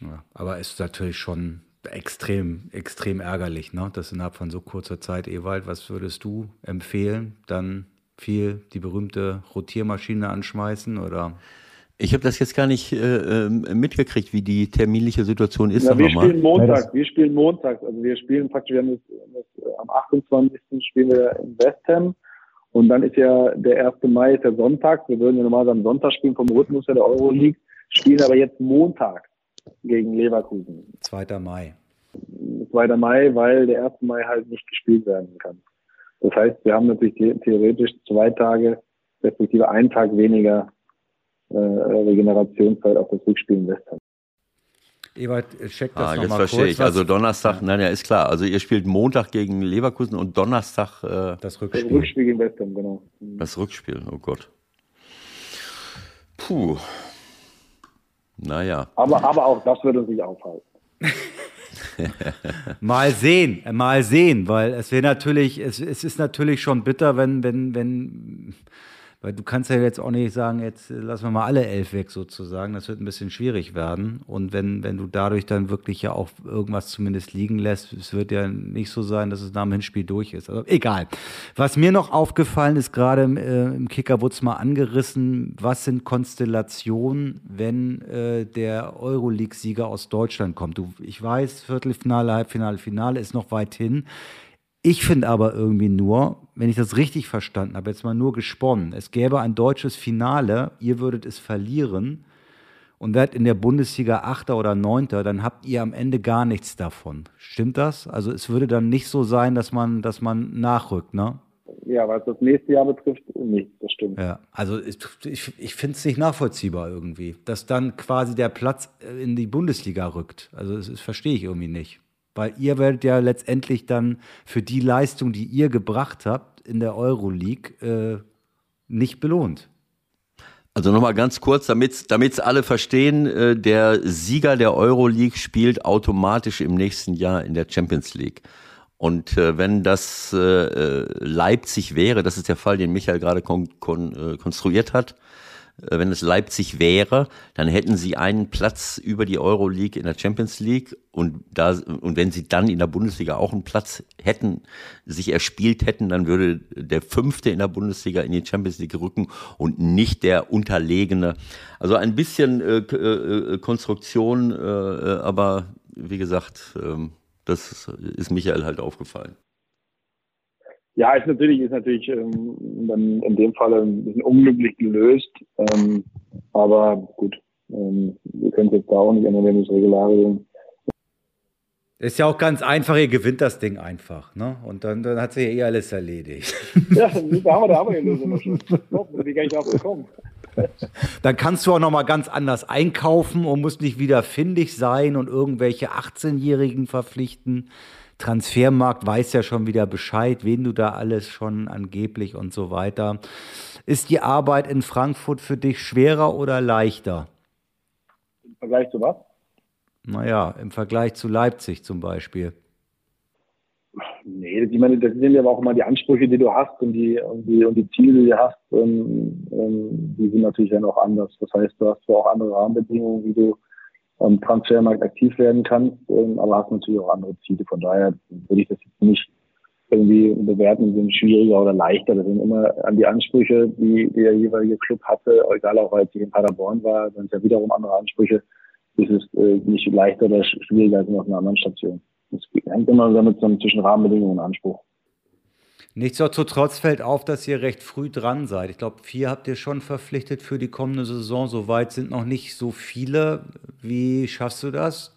Ja, 0.00 0.24
aber 0.32 0.58
es 0.58 0.72
ist 0.72 0.80
natürlich 0.80 1.18
schon 1.18 1.60
extrem, 1.88 2.68
extrem 2.72 3.20
ärgerlich, 3.20 3.72
ne? 3.72 3.90
Das 3.92 4.12
innerhalb 4.12 4.34
von 4.34 4.50
so 4.50 4.60
kurzer 4.60 5.00
Zeit, 5.00 5.28
Ewald, 5.28 5.66
was 5.66 5.88
würdest 5.90 6.24
du 6.24 6.48
empfehlen? 6.62 7.36
Dann 7.46 7.86
viel 8.16 8.62
die 8.72 8.80
berühmte 8.80 9.42
Rotiermaschine 9.54 10.28
anschmeißen 10.28 10.98
oder? 10.98 11.38
Ich 12.02 12.14
habe 12.14 12.22
das 12.22 12.38
jetzt 12.38 12.56
gar 12.56 12.66
nicht 12.66 12.92
äh, 12.92 12.96
ähm, 12.96 13.66
mitgekriegt, 13.74 14.32
wie 14.32 14.40
die 14.40 14.70
terminliche 14.70 15.24
Situation 15.24 15.70
ist. 15.70 15.86
Ja, 15.86 15.98
wir 15.98 16.08
spielen 16.08 16.40
Montag. 16.40 16.94
Wir 16.94 17.04
spielen 17.04 17.34
Montag. 17.34 17.82
Also 17.82 18.02
wir 18.02 18.16
spielen 18.16 18.48
praktisch, 18.48 18.72
wir 18.72 18.78
haben 18.80 18.90
das, 18.92 19.44
das, 19.56 19.64
äh, 19.66 19.76
am 19.78 19.90
28. 19.90 20.60
spielen 20.88 21.10
wir 21.10 21.38
in 21.40 21.58
West 21.58 21.86
Ham. 21.88 22.14
Und 22.72 22.88
dann 22.88 23.02
ist 23.02 23.16
ja 23.16 23.54
der 23.54 23.86
1. 23.86 23.96
Mai 24.04 24.34
ist 24.34 24.44
der 24.44 24.54
Sonntag. 24.54 25.06
Wir 25.08 25.18
würden 25.20 25.36
ja 25.36 25.42
normalerweise 25.42 25.72
am 25.72 25.82
Sonntag 25.82 26.14
spielen 26.14 26.34
vom 26.34 26.48
Rhythmus 26.48 26.86
der 26.86 26.96
Euroleague. 26.96 27.60
Spielen 27.90 28.22
aber 28.22 28.36
jetzt 28.36 28.58
Montag 28.60 29.28
gegen 29.84 30.14
Leverkusen. 30.14 30.86
2. 31.00 31.38
Mai. 31.38 31.74
2. 32.70 32.96
Mai, 32.96 33.34
weil 33.34 33.66
der 33.66 33.84
1. 33.84 33.94
Mai 34.00 34.22
halt 34.22 34.48
nicht 34.48 34.66
gespielt 34.68 35.04
werden 35.04 35.36
kann. 35.38 35.60
Das 36.20 36.32
heißt, 36.34 36.64
wir 36.64 36.74
haben 36.74 36.86
natürlich 36.86 37.14
theoretisch 37.42 37.90
zwei 38.06 38.30
Tage, 38.30 38.80
respektive 39.22 39.68
einen 39.68 39.90
Tag 39.90 40.16
weniger 40.16 40.68
äh, 41.50 41.58
Regenerationszeit 41.58 42.96
auf 42.96 43.08
das 43.10 43.20
Rückspiel 43.26 43.56
in 43.56 43.68
West 43.68 43.86
Ham. 43.90 43.98
Ewald, 45.16 45.46
check 45.68 45.92
das 45.94 46.06
ah, 46.06 46.14
jetzt 46.14 46.32
verstehe 46.32 46.60
kurz, 46.60 46.70
ich. 46.72 46.80
Also 46.80 47.02
Donnerstag, 47.04 47.56
ja. 47.56 47.66
nein, 47.66 47.80
ja, 47.80 47.88
ist 47.88 48.04
klar. 48.04 48.28
Also 48.28 48.44
ihr 48.44 48.60
spielt 48.60 48.86
Montag 48.86 49.32
gegen 49.32 49.60
Leverkusen 49.60 50.16
und 50.16 50.36
Donnerstag 50.36 51.02
äh, 51.02 51.36
das 51.40 51.60
Rückspiel. 51.60 51.84
Das 51.84 51.92
Rückspiel 51.92 52.24
gegen 52.24 52.38
West 52.38 52.60
Ham, 52.60 52.74
genau. 52.74 53.02
Das 53.18 53.58
Rückspiel, 53.58 54.00
oh 54.10 54.18
Gott. 54.18 54.48
Puh. 56.36 56.76
Naja. 58.38 58.86
Aber, 58.94 59.22
aber 59.22 59.44
auch 59.44 59.64
das 59.64 59.82
würde 59.84 60.06
sich 60.06 60.22
aufhalten. 60.22 60.62
mal 62.80 63.10
sehen, 63.10 63.64
mal 63.72 64.02
sehen, 64.02 64.48
weil 64.48 64.72
es 64.72 64.92
wäre 64.92 65.02
natürlich, 65.02 65.58
es, 65.58 65.80
es 65.80 66.04
ist 66.04 66.18
natürlich 66.18 66.62
schon 66.62 66.84
bitter, 66.84 67.16
wenn, 67.16 67.42
wenn, 67.42 67.74
wenn 67.74 68.54
weil 69.22 69.34
du 69.34 69.42
kannst 69.42 69.68
ja 69.68 69.76
jetzt 69.76 70.00
auch 70.00 70.10
nicht 70.10 70.32
sagen, 70.32 70.60
jetzt 70.60 70.88
lassen 70.88 71.24
wir 71.24 71.30
mal 71.30 71.44
alle 71.44 71.66
elf 71.66 71.92
weg 71.92 72.10
sozusagen. 72.10 72.72
Das 72.72 72.88
wird 72.88 73.02
ein 73.02 73.04
bisschen 73.04 73.28
schwierig 73.28 73.74
werden. 73.74 74.22
Und 74.26 74.54
wenn, 74.54 74.82
wenn 74.82 74.96
du 74.96 75.06
dadurch 75.06 75.44
dann 75.44 75.68
wirklich 75.68 76.00
ja 76.00 76.12
auch 76.12 76.30
irgendwas 76.42 76.88
zumindest 76.88 77.34
liegen 77.34 77.58
lässt, 77.58 77.92
es 77.92 78.14
wird 78.14 78.32
ja 78.32 78.48
nicht 78.48 78.88
so 78.90 79.02
sein, 79.02 79.28
dass 79.28 79.42
es 79.42 79.52
nach 79.52 79.64
dem 79.64 79.72
Hinspiel 79.72 80.04
durch 80.04 80.32
ist. 80.32 80.48
Also 80.48 80.64
egal. 80.66 81.06
Was 81.54 81.76
mir 81.76 81.92
noch 81.92 82.10
aufgefallen 82.12 82.76
ist, 82.76 82.92
gerade 82.92 83.24
im, 83.24 83.36
äh, 83.36 83.66
im 83.66 83.88
Kicker 83.88 84.22
wurde 84.22 84.32
es 84.32 84.40
mal 84.40 84.54
angerissen, 84.54 85.54
was 85.60 85.84
sind 85.84 86.04
Konstellationen, 86.04 87.42
wenn 87.44 88.00
äh, 88.02 88.46
der 88.46 88.98
Euroleague-Sieger 88.98 89.86
aus 89.86 90.08
Deutschland 90.08 90.56
kommt. 90.56 90.78
Du, 90.78 90.94
ich 90.98 91.22
weiß, 91.22 91.64
Viertelfinale, 91.64 92.32
Halbfinale, 92.32 92.78
Finale 92.78 93.20
ist 93.20 93.34
noch 93.34 93.50
weit 93.50 93.74
hin. 93.74 94.04
Ich 94.82 95.04
finde 95.04 95.28
aber 95.28 95.52
irgendwie 95.52 95.90
nur, 95.90 96.38
wenn 96.60 96.68
ich 96.68 96.76
das 96.76 96.98
richtig 96.98 97.26
verstanden 97.26 97.74
habe, 97.74 97.88
jetzt 97.88 98.04
mal 98.04 98.12
nur 98.12 98.32
gesponnen, 98.32 98.92
es 98.92 99.10
gäbe 99.10 99.40
ein 99.40 99.54
deutsches 99.54 99.96
Finale, 99.96 100.72
ihr 100.78 100.98
würdet 100.98 101.24
es 101.24 101.38
verlieren 101.38 102.24
und 102.98 103.14
werdet 103.14 103.34
in 103.34 103.44
der 103.44 103.54
Bundesliga 103.54 104.18
Achter 104.18 104.58
oder 104.58 104.74
Neunter, 104.74 105.22
dann 105.22 105.42
habt 105.42 105.64
ihr 105.64 105.80
am 105.80 105.94
Ende 105.94 106.20
gar 106.20 106.44
nichts 106.44 106.76
davon. 106.76 107.24
Stimmt 107.38 107.78
das? 107.78 108.06
Also 108.06 108.30
es 108.30 108.50
würde 108.50 108.66
dann 108.66 108.90
nicht 108.90 109.08
so 109.08 109.22
sein, 109.22 109.54
dass 109.54 109.72
man, 109.72 110.02
dass 110.02 110.20
man 110.20 110.60
nachrückt, 110.60 111.14
ne? 111.14 111.38
Ja, 111.86 112.06
was 112.06 112.24
das 112.26 112.36
nächste 112.40 112.74
Jahr 112.74 112.84
betrifft, 112.84 113.22
nicht, 113.34 113.70
das 113.80 113.92
stimmt. 113.92 114.18
Ja, 114.18 114.40
also 114.52 114.78
ich, 114.78 114.98
ich, 115.24 115.52
ich 115.58 115.74
finde 115.74 115.96
es 115.96 116.04
nicht 116.04 116.18
nachvollziehbar 116.18 116.90
irgendwie, 116.90 117.36
dass 117.46 117.64
dann 117.64 117.96
quasi 117.96 118.34
der 118.34 118.50
Platz 118.50 118.92
in 119.18 119.34
die 119.34 119.46
Bundesliga 119.46 120.08
rückt. 120.08 120.50
Also 120.52 120.76
das, 120.76 120.90
das 120.90 121.00
verstehe 121.00 121.34
ich 121.34 121.44
irgendwie 121.44 121.68
nicht. 121.68 122.00
Weil 122.34 122.54
ihr 122.58 122.78
werdet 122.78 123.02
ja 123.02 123.18
letztendlich 123.18 123.86
dann 123.86 124.18
für 124.46 124.62
die 124.62 124.80
Leistung, 124.80 125.32
die 125.32 125.44
ihr 125.44 125.68
gebracht 125.68 126.26
habt 126.26 126.49
in 126.64 126.80
der 126.80 126.96
Euroleague, 126.96 127.74
äh, 127.80 128.18
nicht 128.88 129.20
belohnt. 129.20 129.68
Also 130.72 130.92
nochmal 130.92 131.14
ganz 131.14 131.40
kurz, 131.40 131.66
damit 131.66 132.08
es 132.32 132.40
alle 132.40 132.62
verstehen, 132.62 133.26
äh, 133.26 133.56
der 133.56 134.00
Sieger 134.02 134.56
der 134.56 134.74
Euroleague 134.74 135.36
spielt 135.36 135.84
automatisch 135.84 136.60
im 136.60 136.74
nächsten 136.74 137.14
Jahr 137.14 137.44
in 137.44 137.54
der 137.54 137.66
Champions 137.68 138.14
League. 138.14 138.42
Und 138.96 139.36
äh, 139.36 139.56
wenn 139.58 139.82
das 139.82 140.32
äh, 140.32 140.38
äh 140.38 141.06
Leipzig 141.18 141.94
wäre, 141.94 142.22
das 142.22 142.36
ist 142.36 142.48
der 142.48 142.56
Fall, 142.56 142.76
den 142.76 142.92
Michael 142.92 143.18
gerade 143.18 143.42
kon 143.42 143.68
kon 143.80 144.14
äh, 144.14 144.36
konstruiert 144.36 144.92
hat, 144.92 145.16
wenn 145.90 146.10
es 146.10 146.20
Leipzig 146.20 146.78
wäre, 146.78 147.28
dann 147.54 147.68
hätten 147.68 147.96
sie 147.96 148.16
einen 148.16 148.50
Platz 148.50 148.98
über 148.98 149.24
die 149.24 149.38
Euroleague 149.38 149.98
in 149.98 150.06
der 150.06 150.18
Champions 150.18 150.60
League 150.60 150.96
und 151.12 151.44
da 151.52 151.70
und 151.70 152.16
wenn 152.16 152.30
sie 152.30 152.48
dann 152.48 152.68
in 152.68 152.78
der 152.78 152.86
Bundesliga 152.86 153.36
auch 153.36 153.52
einen 153.52 153.64
Platz 153.64 154.02
hätten, 154.22 154.62
sich 155.06 155.32
erspielt 155.32 155.86
hätten, 155.86 156.08
dann 156.08 156.26
würde 156.26 156.60
der 156.74 157.02
Fünfte 157.02 157.50
in 157.50 157.58
der 157.58 157.68
Bundesliga 157.68 158.22
in 158.22 158.32
die 158.32 158.44
Champions 158.44 158.78
League 158.78 158.94
rücken 158.94 159.28
und 159.58 159.78
nicht 159.78 160.22
der 160.22 160.52
Unterlegene. 160.52 161.34
Also 161.78 161.96
ein 161.96 162.14
bisschen 162.14 162.60
äh, 162.60 162.78
äh, 162.78 163.58
Konstruktion, 163.58 164.52
äh, 164.52 164.54
aber 164.54 165.74
wie 165.94 166.18
gesagt, 166.18 166.76
äh, 166.76 167.08
das 167.44 167.88
ist 168.16 168.30
Michael 168.30 168.64
halt 168.64 168.80
aufgefallen. 168.80 169.36
Ja, 171.00 171.14
ist 171.14 171.26
natürlich, 171.26 171.60
ist 171.60 171.70
natürlich 171.70 172.06
ähm, 172.10 172.58
dann 172.86 173.22
in 173.22 173.34
dem 173.34 173.54
Fall 173.54 173.72
ein 173.72 174.04
bisschen 174.04 174.20
unglücklich 174.20 174.76
gelöst. 174.76 175.30
Ähm, 175.56 176.04
aber 176.52 176.94
gut, 177.16 177.40
ähm, 177.70 178.18
wir 178.24 178.50
können 178.50 178.68
es 178.68 178.74
jetzt 178.74 178.90
da 178.90 178.96
auch 178.96 179.14
nicht 179.14 179.24
ändern, 179.24 179.46
wenn 179.46 179.62
es 179.62 179.70
Regularien. 179.70 180.46
Ist 182.00 182.18
ja 182.18 182.26
auch 182.26 182.36
ganz 182.36 182.60
einfach, 182.60 182.98
ihr 182.98 183.08
gewinnt 183.08 183.40
das 183.40 183.58
Ding 183.58 183.78
einfach, 183.78 184.36
ne? 184.36 184.56
Und 184.66 184.84
dann, 184.84 185.02
dann 185.02 185.18
hat 185.18 185.32
sich 185.32 185.46
ja 185.46 185.50
eh 185.50 185.62
alles 185.62 185.90
erledigt. 185.90 186.54
Ja, 186.94 187.08
da 187.08 187.14
haben 187.14 187.30
wir, 187.30 187.68
da 187.68 187.76
haben 187.76 187.94
wir 187.94 188.02
die 188.02 188.06
Lösung 188.06 188.38
schon. 188.38 188.58
Wie 189.24 189.32
kann 189.32 189.46
ich 189.46 189.56
auch 189.56 189.72
bekommen? 189.72 190.04
Dann 191.22 191.36
kannst 191.36 191.66
du 191.66 191.72
auch 191.72 191.78
noch 191.78 191.90
mal 191.90 192.02
ganz 192.02 192.28
anders 192.28 192.68
einkaufen 192.68 193.46
und 193.46 193.62
musst 193.62 193.80
nicht 193.80 193.98
wieder 193.98 194.22
findig 194.22 194.76
sein 194.76 195.16
und 195.16 195.28
irgendwelche 195.28 195.92
18-Jährigen 195.92 196.86
verpflichten. 196.86 197.70
Transfermarkt 198.20 199.06
weiß 199.06 199.32
ja 199.32 199.42
schon 199.42 199.66
wieder 199.66 199.86
Bescheid, 199.86 200.44
wen 200.44 200.62
du 200.62 200.72
da 200.72 200.90
alles 200.90 201.28
schon 201.28 201.68
angeblich 201.68 202.36
und 202.36 202.52
so 202.52 202.70
weiter. 202.70 203.18
Ist 203.86 204.10
die 204.10 204.20
Arbeit 204.20 204.70
in 204.70 204.82
Frankfurt 204.82 205.40
für 205.40 205.56
dich 205.56 205.80
schwerer 205.80 206.34
oder 206.34 206.60
leichter? 206.60 207.28
Im 208.44 208.54
Vergleich 208.56 208.90
zu 208.90 209.00
was? 209.00 209.16
Naja, 210.06 210.54
im 210.60 210.70
Vergleich 210.70 211.14
zu 211.14 211.28
Leipzig 211.28 211.82
zum 211.82 212.00
Beispiel. 212.00 212.52
Nee, 214.24 214.64
ich 214.64 214.78
meine, 214.78 214.98
das 214.98 215.12
sind 215.14 215.32
ja 215.32 215.42
auch 215.42 215.60
immer 215.60 215.74
die 215.74 215.82
Ansprüche, 215.82 216.28
die 216.28 216.38
du 216.38 216.52
hast 216.52 216.80
und 216.80 216.92
die, 216.92 217.18
und 217.20 217.44
die, 217.46 217.64
und 217.64 217.74
die 217.74 217.88
Ziele, 217.90 218.20
die 218.20 218.28
du 218.28 218.38
hast, 218.38 218.58
ähm, 218.70 219.46
ähm, 219.50 220.14
die 220.18 220.28
sind 220.28 220.42
natürlich 220.42 220.70
dann 220.70 220.84
auch 220.84 220.98
anders. 220.98 221.34
Das 221.40 221.50
heißt, 221.54 221.74
du 221.78 221.88
hast 221.88 222.02
zwar 222.04 222.16
auch 222.16 222.26
andere 222.26 222.52
Rahmenbedingungen, 222.52 223.24
wie 223.24 223.32
du 223.32 223.56
am 224.20 224.40
Transfermarkt 224.40 225.02
aktiv 225.02 225.36
werden 225.38 225.62
kannst, 225.62 225.96
ähm, 226.08 226.38
aber 226.38 226.58
hast 226.58 226.70
natürlich 226.70 227.00
auch 227.00 227.14
andere 227.14 227.36
Ziele. 227.46 227.64
Von 227.68 227.80
daher 227.80 228.12
würde 228.28 228.62
ich 228.62 228.68
das 228.68 228.78
jetzt 228.84 229.02
nicht 229.02 229.30
irgendwie 229.90 230.34
bewerten, 230.34 230.94
sind 230.94 231.14
schwieriger 231.14 231.62
oder 231.62 231.72
leichter. 231.72 232.14
Das 232.14 232.24
sind 232.24 232.40
immer 232.40 232.72
an 232.84 232.96
die 232.96 233.06
Ansprüche, 233.06 233.68
die, 233.76 234.08
der 234.14 234.34
jeweilige 234.34 234.78
Club 234.78 235.02
hatte, 235.02 235.42
egal 235.54 235.78
auch 235.78 235.92
als 235.92 236.14
ich 236.14 236.22
in 236.22 236.30
Paderborn 236.30 236.82
war, 236.84 237.10
sind 237.10 237.26
es 237.26 237.32
ja 237.32 237.42
wiederum 237.42 237.72
andere 237.72 237.96
Ansprüche. 237.96 238.42
ist 238.96 239.10
es 239.10 239.34
äh, 239.34 239.60
nicht 239.64 239.86
leichter 239.92 240.26
oder 240.26 240.44
schwieriger 240.44 240.98
als 240.98 241.08
auf 241.08 241.26
einer 241.26 241.38
anderen 241.38 241.56
Station. 241.56 242.00
Das 242.30 242.40
hängt 242.66 242.88
immer 242.88 243.12
damit 243.12 243.40
so 243.40 243.56
zwischen 243.56 243.80
Rahmenbedingungen 243.80 244.38
und 244.38 244.44
Anspruch. 244.44 244.80
Nichtsdestotrotz 245.94 246.78
fällt 246.78 247.02
auf, 247.02 247.24
dass 247.24 247.48
ihr 247.48 247.62
recht 247.62 247.82
früh 247.82 248.10
dran 248.10 248.46
seid. 248.46 248.70
Ich 248.70 248.78
glaube, 248.78 248.98
vier 249.02 249.28
habt 249.28 249.48
ihr 249.48 249.56
schon 249.56 249.80
verpflichtet 249.80 250.40
für 250.40 250.58
die 250.58 250.70
kommende 250.70 251.04
Saison. 251.04 251.48
Soweit 251.48 251.90
sind 251.90 252.10
noch 252.10 252.24
nicht 252.24 252.56
so 252.56 252.70
viele. 252.70 253.44
Wie 253.82 254.28
schaffst 254.28 254.62
du 254.62 254.70
das? 254.70 255.16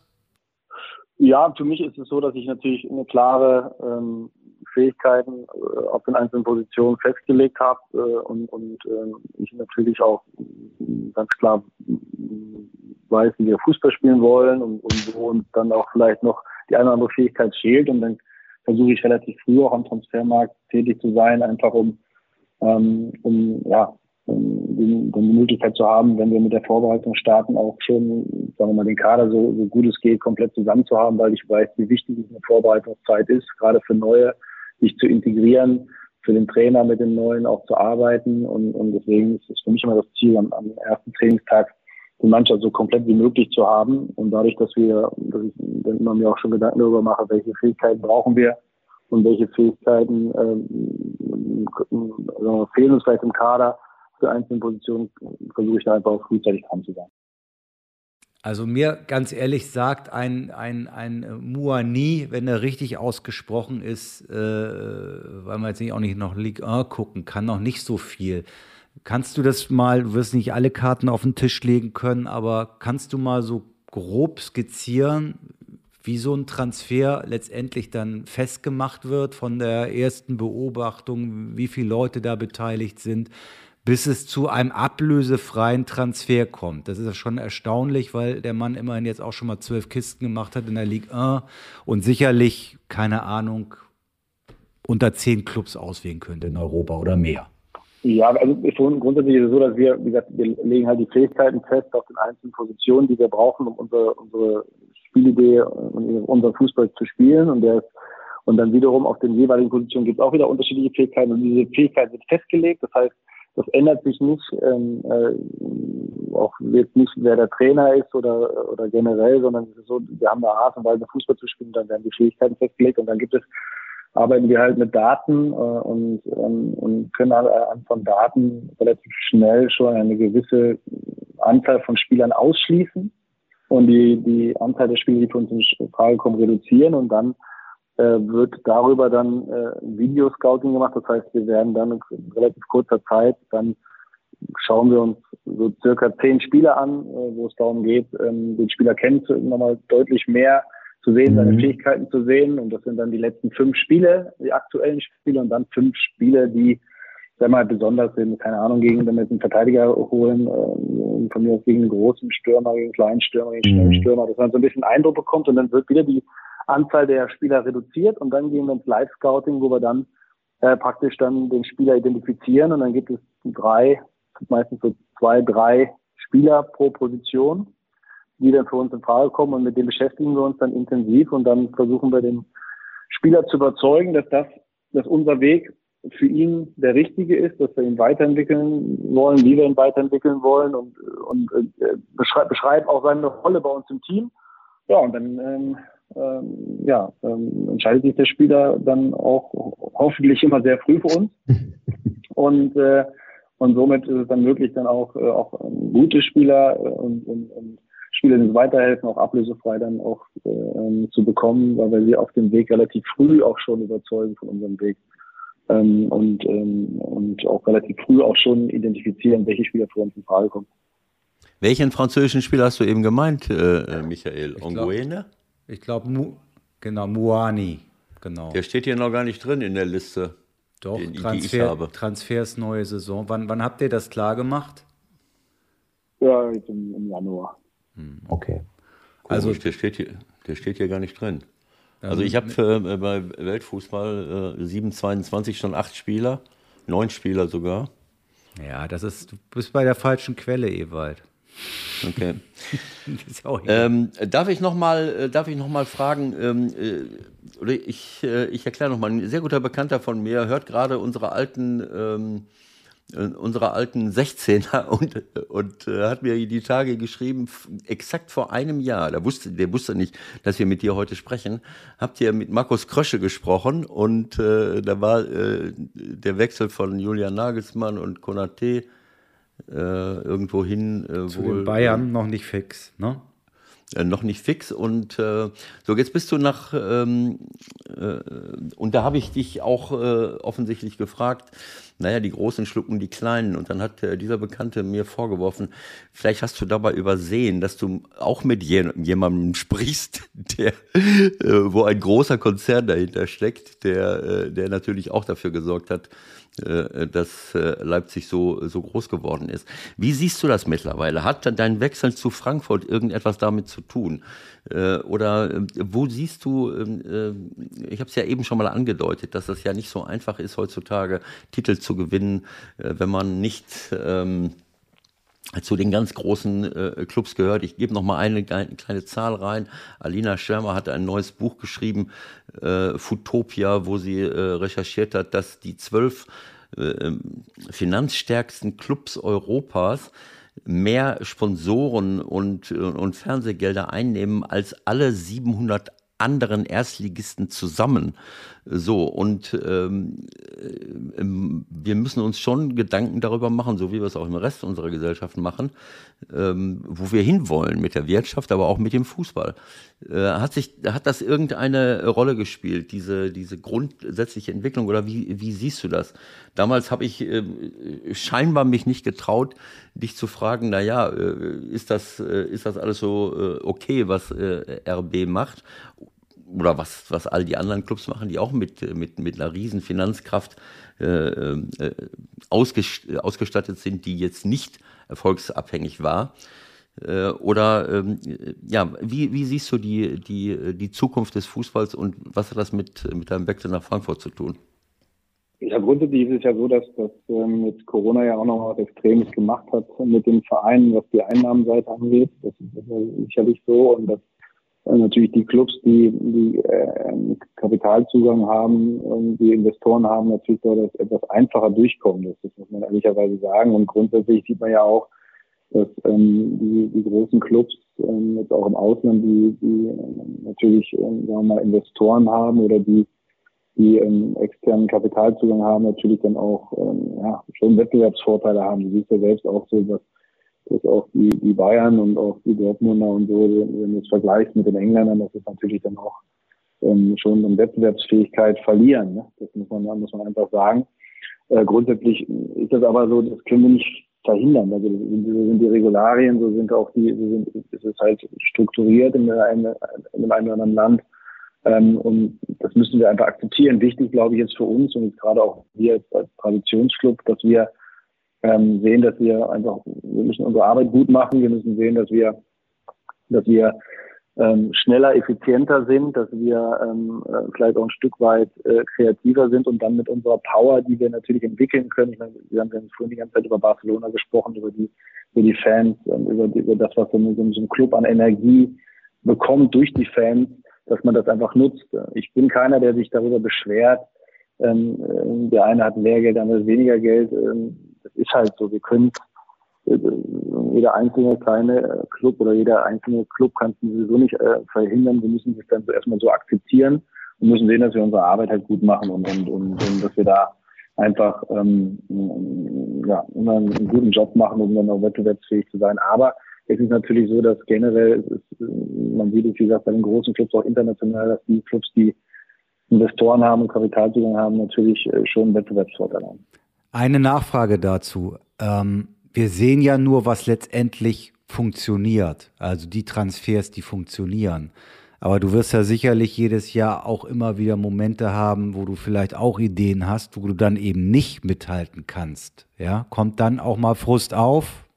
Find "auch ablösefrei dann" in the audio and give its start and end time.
209.09-209.99